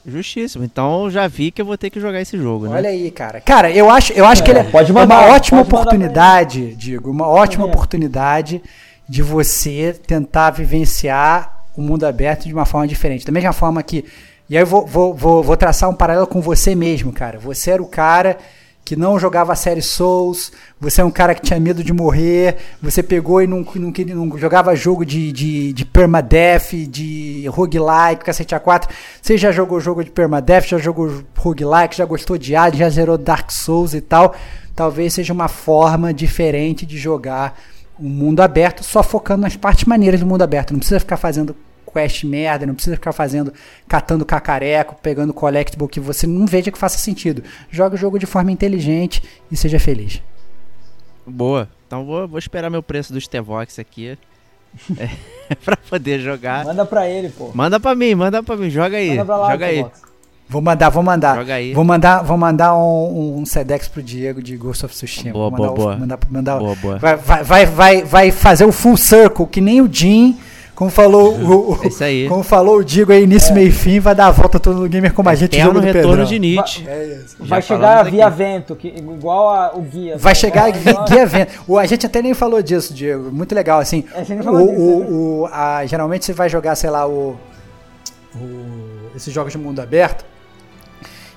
[0.07, 0.65] Justíssimo.
[0.65, 2.76] Então já vi que eu vou ter que jogar esse jogo, né?
[2.76, 3.41] Olha aí, cara.
[3.41, 7.10] Cara, eu acho, eu acho é, que ele é pode mandar, uma ótima oportunidade, digo,
[7.10, 7.66] uma ótima é.
[7.66, 8.62] oportunidade
[9.08, 13.24] de você tentar vivenciar o mundo aberto de uma forma diferente.
[13.24, 14.05] Da mesma forma que.
[14.49, 17.39] E aí eu vou, vou, vou, vou traçar um paralelo com você mesmo, cara.
[17.39, 18.36] Você era o cara
[18.84, 22.56] que não jogava a série Souls, você é um cara que tinha medo de morrer,
[22.82, 28.54] você pegou e não, não, não jogava jogo de, de, de permadeath, de roguelike, cacete
[28.54, 28.88] A4.
[29.22, 33.16] Você já jogou jogo de permadeath, já jogou roguelike, já gostou de Hades, já zerou
[33.16, 34.34] Dark Souls e tal.
[34.76, 37.58] Talvez seja uma forma diferente de jogar
[37.98, 40.72] o um mundo aberto, só focando nas partes maneiras do mundo aberto.
[40.72, 41.56] Não precisa ficar fazendo
[41.94, 43.52] quest merda, não precisa ficar fazendo,
[43.89, 47.42] catando cacareco, pegando collectible que você não veja que faça sentido.
[47.70, 50.20] Joga o jogo de forma inteligente e seja feliz.
[51.26, 51.68] Boa.
[51.86, 54.18] Então vou, vou esperar meu preço do Stevox aqui.
[54.98, 56.64] É, pra poder jogar.
[56.64, 57.50] Manda pra ele, pô.
[57.55, 58.68] Manda pra mim, manda pra mim.
[58.70, 59.10] Joga aí.
[59.10, 59.86] Manda pra lá, joga aí.
[60.48, 61.36] Vou mandar, vou mandar.
[61.36, 61.73] Joga aí.
[61.73, 65.32] Vou mandar, vou mandar um, um Sedex pro Diego de Ghost of Tsushima.
[65.32, 65.97] Boa, Vou mandar boa, o- boa.
[65.97, 66.98] Mandar, mandar, Boa, boa.
[66.98, 70.36] Vai, vai, vai, vai, vai fazer o full circle, que nem o Jim,
[70.75, 72.28] como falou o, o- É isso aí.
[72.28, 74.89] como falou o Digo aí, início, meio e fim, vai dar a volta todo no
[74.89, 76.25] gamer como a gente Eterno jogo do retorno Pedrão.
[76.27, 76.85] de Nietzsche.
[76.89, 77.36] É isso.
[77.41, 78.36] Vai chegar via aqui.
[78.36, 80.17] vento, que, igual a- o guia.
[80.19, 81.09] Vai chegar ligado?
[81.09, 81.62] guia evento.
[81.69, 83.31] O, a gente até nem falou disso, Diego.
[83.33, 84.05] Muito legal, assim.
[84.15, 87.07] É, a gente o, falou disso, o, o- a- geralmente você vai jogar, sei lá,
[87.07, 87.36] o,
[88.35, 90.25] o- esses jogos de mundo aberto.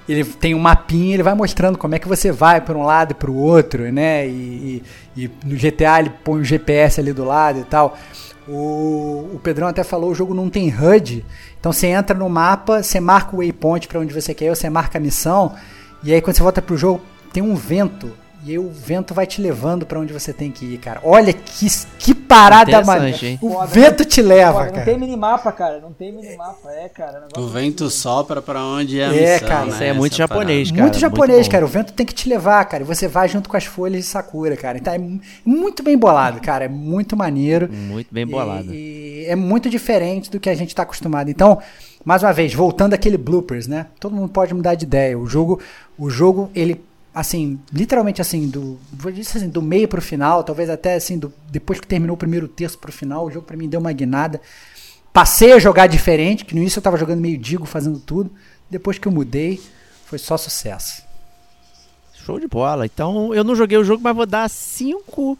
[0.10, 3.12] Ele tem um mapinha, ele vai mostrando como é que você vai para um lado
[3.12, 4.26] e para o outro, né?
[4.26, 4.82] E,
[5.18, 7.98] e- e no GTA ele põe o GPS ali do lado e tal.
[8.48, 11.26] O, o Pedrão até falou, o jogo não tem HUD.
[11.59, 14.98] Então você entra no mapa, você marca o waypoint para onde você quer, você marca
[14.98, 15.56] a missão.
[16.03, 17.01] E aí quando você volta pro jogo,
[17.34, 18.11] tem um vento.
[18.48, 21.01] E aí o vento vai te levando para onde você tem que ir, cara.
[21.03, 21.67] Olha que,
[22.00, 23.26] que parada Interessante, maneira.
[23.27, 23.40] hein?
[23.42, 24.85] O Foda, vento te leva, Foda, não cara.
[24.85, 25.80] tem minimapa, cara.
[25.82, 26.72] Não tem minimapa.
[26.72, 27.27] É, cara.
[27.38, 29.66] O vento sopra pra onde é a É, missão, cara.
[29.66, 29.72] né?
[29.74, 30.76] Isso aí é muito Essa japonês, parada.
[30.77, 30.82] cara.
[30.84, 31.51] muito japonês, bom.
[31.51, 31.66] cara.
[31.66, 32.84] O vento tem que te levar, cara.
[32.84, 34.77] E você vai junto com as folhas de Sakura, cara.
[34.77, 36.64] Então é mu- muito bem bolado, cara.
[36.66, 37.69] É muito maneiro.
[37.72, 38.74] Muito bem bolado.
[38.74, 41.30] E, e é muito diferente do que a gente está acostumado.
[41.30, 41.59] Então,
[42.06, 43.88] mais uma vez, voltando àquele bloopers, né?
[44.00, 45.19] Todo mundo pode mudar de ideia.
[45.19, 45.59] O jogo,
[45.98, 46.82] o jogo, ele,
[47.20, 51.34] assim, literalmente assim, do, vou dizer assim, do meio pro final, talvez até assim, do,
[51.50, 54.40] depois que terminou o primeiro terço pro final, o jogo para mim deu uma guinada.
[55.12, 58.32] Passei a jogar diferente, que no início eu tava jogando meio digo, fazendo tudo.
[58.70, 59.60] Depois que eu mudei,
[60.06, 61.02] foi só sucesso.
[62.14, 62.86] Show de bola.
[62.86, 65.36] Então, eu não joguei o jogo, mas vou dar cinco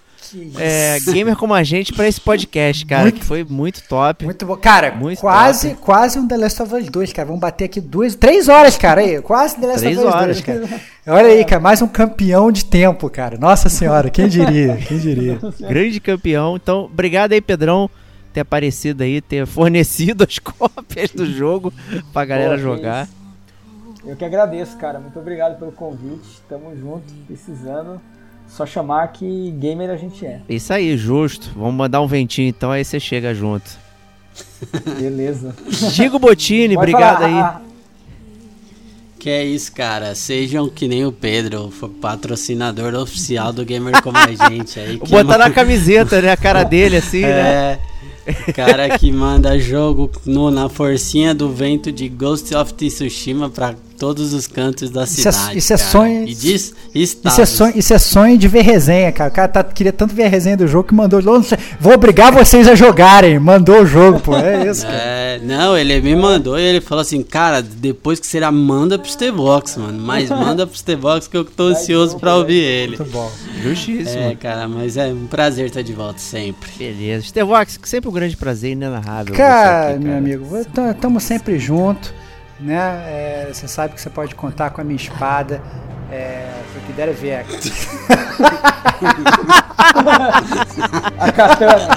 [0.58, 4.26] é, gamer como a gente pra esse podcast, cara, Muito- que foi muito top.
[4.26, 4.58] Muito bom.
[4.58, 7.26] Cara, Muito quase, quase um The Last of Us 2, cara.
[7.28, 9.02] Vamos bater aqui duas, três horas, cara.
[9.02, 10.42] Aí, quase The Last Três of Us horas.
[10.42, 10.82] 2, cara.
[11.08, 11.62] Olha aí, cara.
[11.62, 13.38] Mais um campeão de tempo, cara.
[13.38, 14.76] Nossa senhora, quem diria?
[14.78, 15.40] Quem diria?
[15.62, 16.56] Grande campeão.
[16.56, 17.90] Então, obrigado aí, Pedrão,
[18.34, 21.72] ter aparecido aí, ter fornecido as cópias do jogo
[22.12, 23.06] pra galera Pô, jogar.
[23.06, 23.18] isso.
[24.06, 25.00] Eu que agradeço, cara.
[25.00, 26.42] Muito obrigado pelo convite.
[26.48, 28.00] Tamo junto, precisando.
[28.48, 30.42] Só chamar que gamer a gente é.
[30.50, 31.52] Isso aí, justo.
[31.56, 33.70] Vamos mandar um ventinho então, aí você chega junto.
[35.00, 35.56] Beleza.
[35.94, 37.68] Digo Botini, Pode obrigado falar, aí.
[39.20, 40.16] Que é isso, cara.
[40.16, 45.00] Sejam que nem o Pedro, o patrocinador oficial do Gamer Como a Gente aí.
[45.00, 46.32] que Botar na camiseta, né?
[46.32, 47.80] A cara dele assim, né?
[48.26, 53.76] É, cara que manda jogo no, na forcinha do vento de Ghost of Tsushima pra
[53.98, 55.58] todos os cantos da Isso é- cidade.
[55.58, 55.90] isso é cara.
[55.90, 59.30] sonho- E diz Isso é, sonho, isso é sonho de ver resenha, cara.
[59.30, 61.20] O cara tá- queria tanto ver a resenha do jogo que mandou.
[61.20, 63.40] "Ô, não sei, Vou obrigar vocês a jogarem.
[63.40, 64.36] Mandou o jogo, pô.
[64.36, 64.98] É isso, cara.
[64.98, 69.10] É, não, ele me mandou e ele falou assim, cara, depois que será, manda pro
[69.10, 70.00] Stevox, mano.
[70.02, 72.98] Mas manda pro Stevox que eu tô ansioso pra ouvir ele.
[72.98, 73.32] Muito bom.
[73.64, 74.22] Justíssimo.
[74.22, 76.70] É, cara, mas é um prazer estar de volta sempre.
[76.78, 77.26] Beleza.
[77.28, 79.36] Stevox, sempre um grande prazer inenarrável.
[79.36, 80.18] Cara, aqui, meu cara.
[80.18, 80.58] amigo,
[80.92, 82.14] estamos sempre junto,
[82.60, 83.04] né?
[83.08, 85.62] É, você sabe que você pode contar com a minha espada.
[86.12, 87.46] É, foi que der é ver.
[91.20, 91.88] a katana.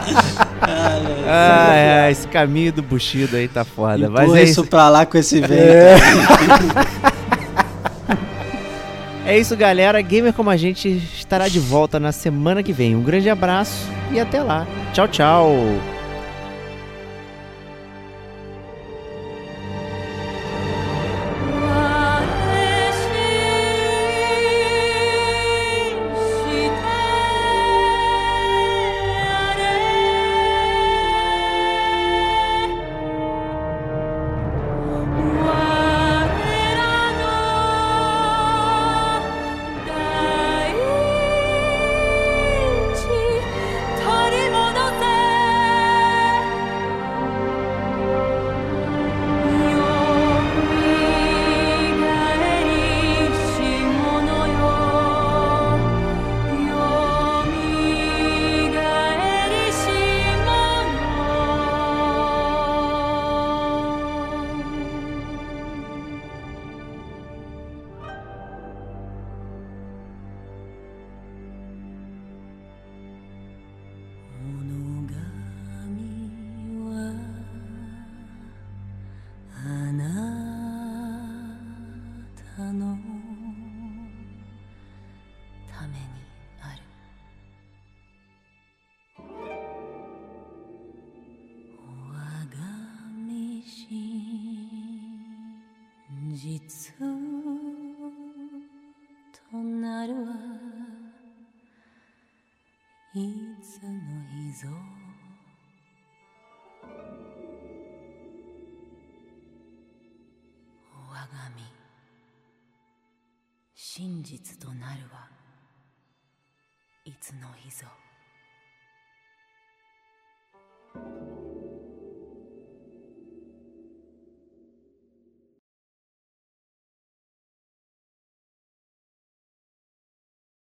[1.27, 4.11] Ah, é, esse caminho do Bushido aí tá foda.
[4.11, 5.55] Mas Empurra é isso pra lá com esse vento.
[9.25, 10.03] é isso, galera.
[10.03, 12.97] Gamer como a gente estará de volta na semana que vem.
[12.97, 14.67] Um grande abraço e até lá.
[14.93, 16.00] Tchau, tchau.「
[103.89, 104.71] の秘蔵
[111.09, 111.63] 我が身。
[113.75, 115.29] 真実となるは
[117.05, 117.87] いつの日ぞ。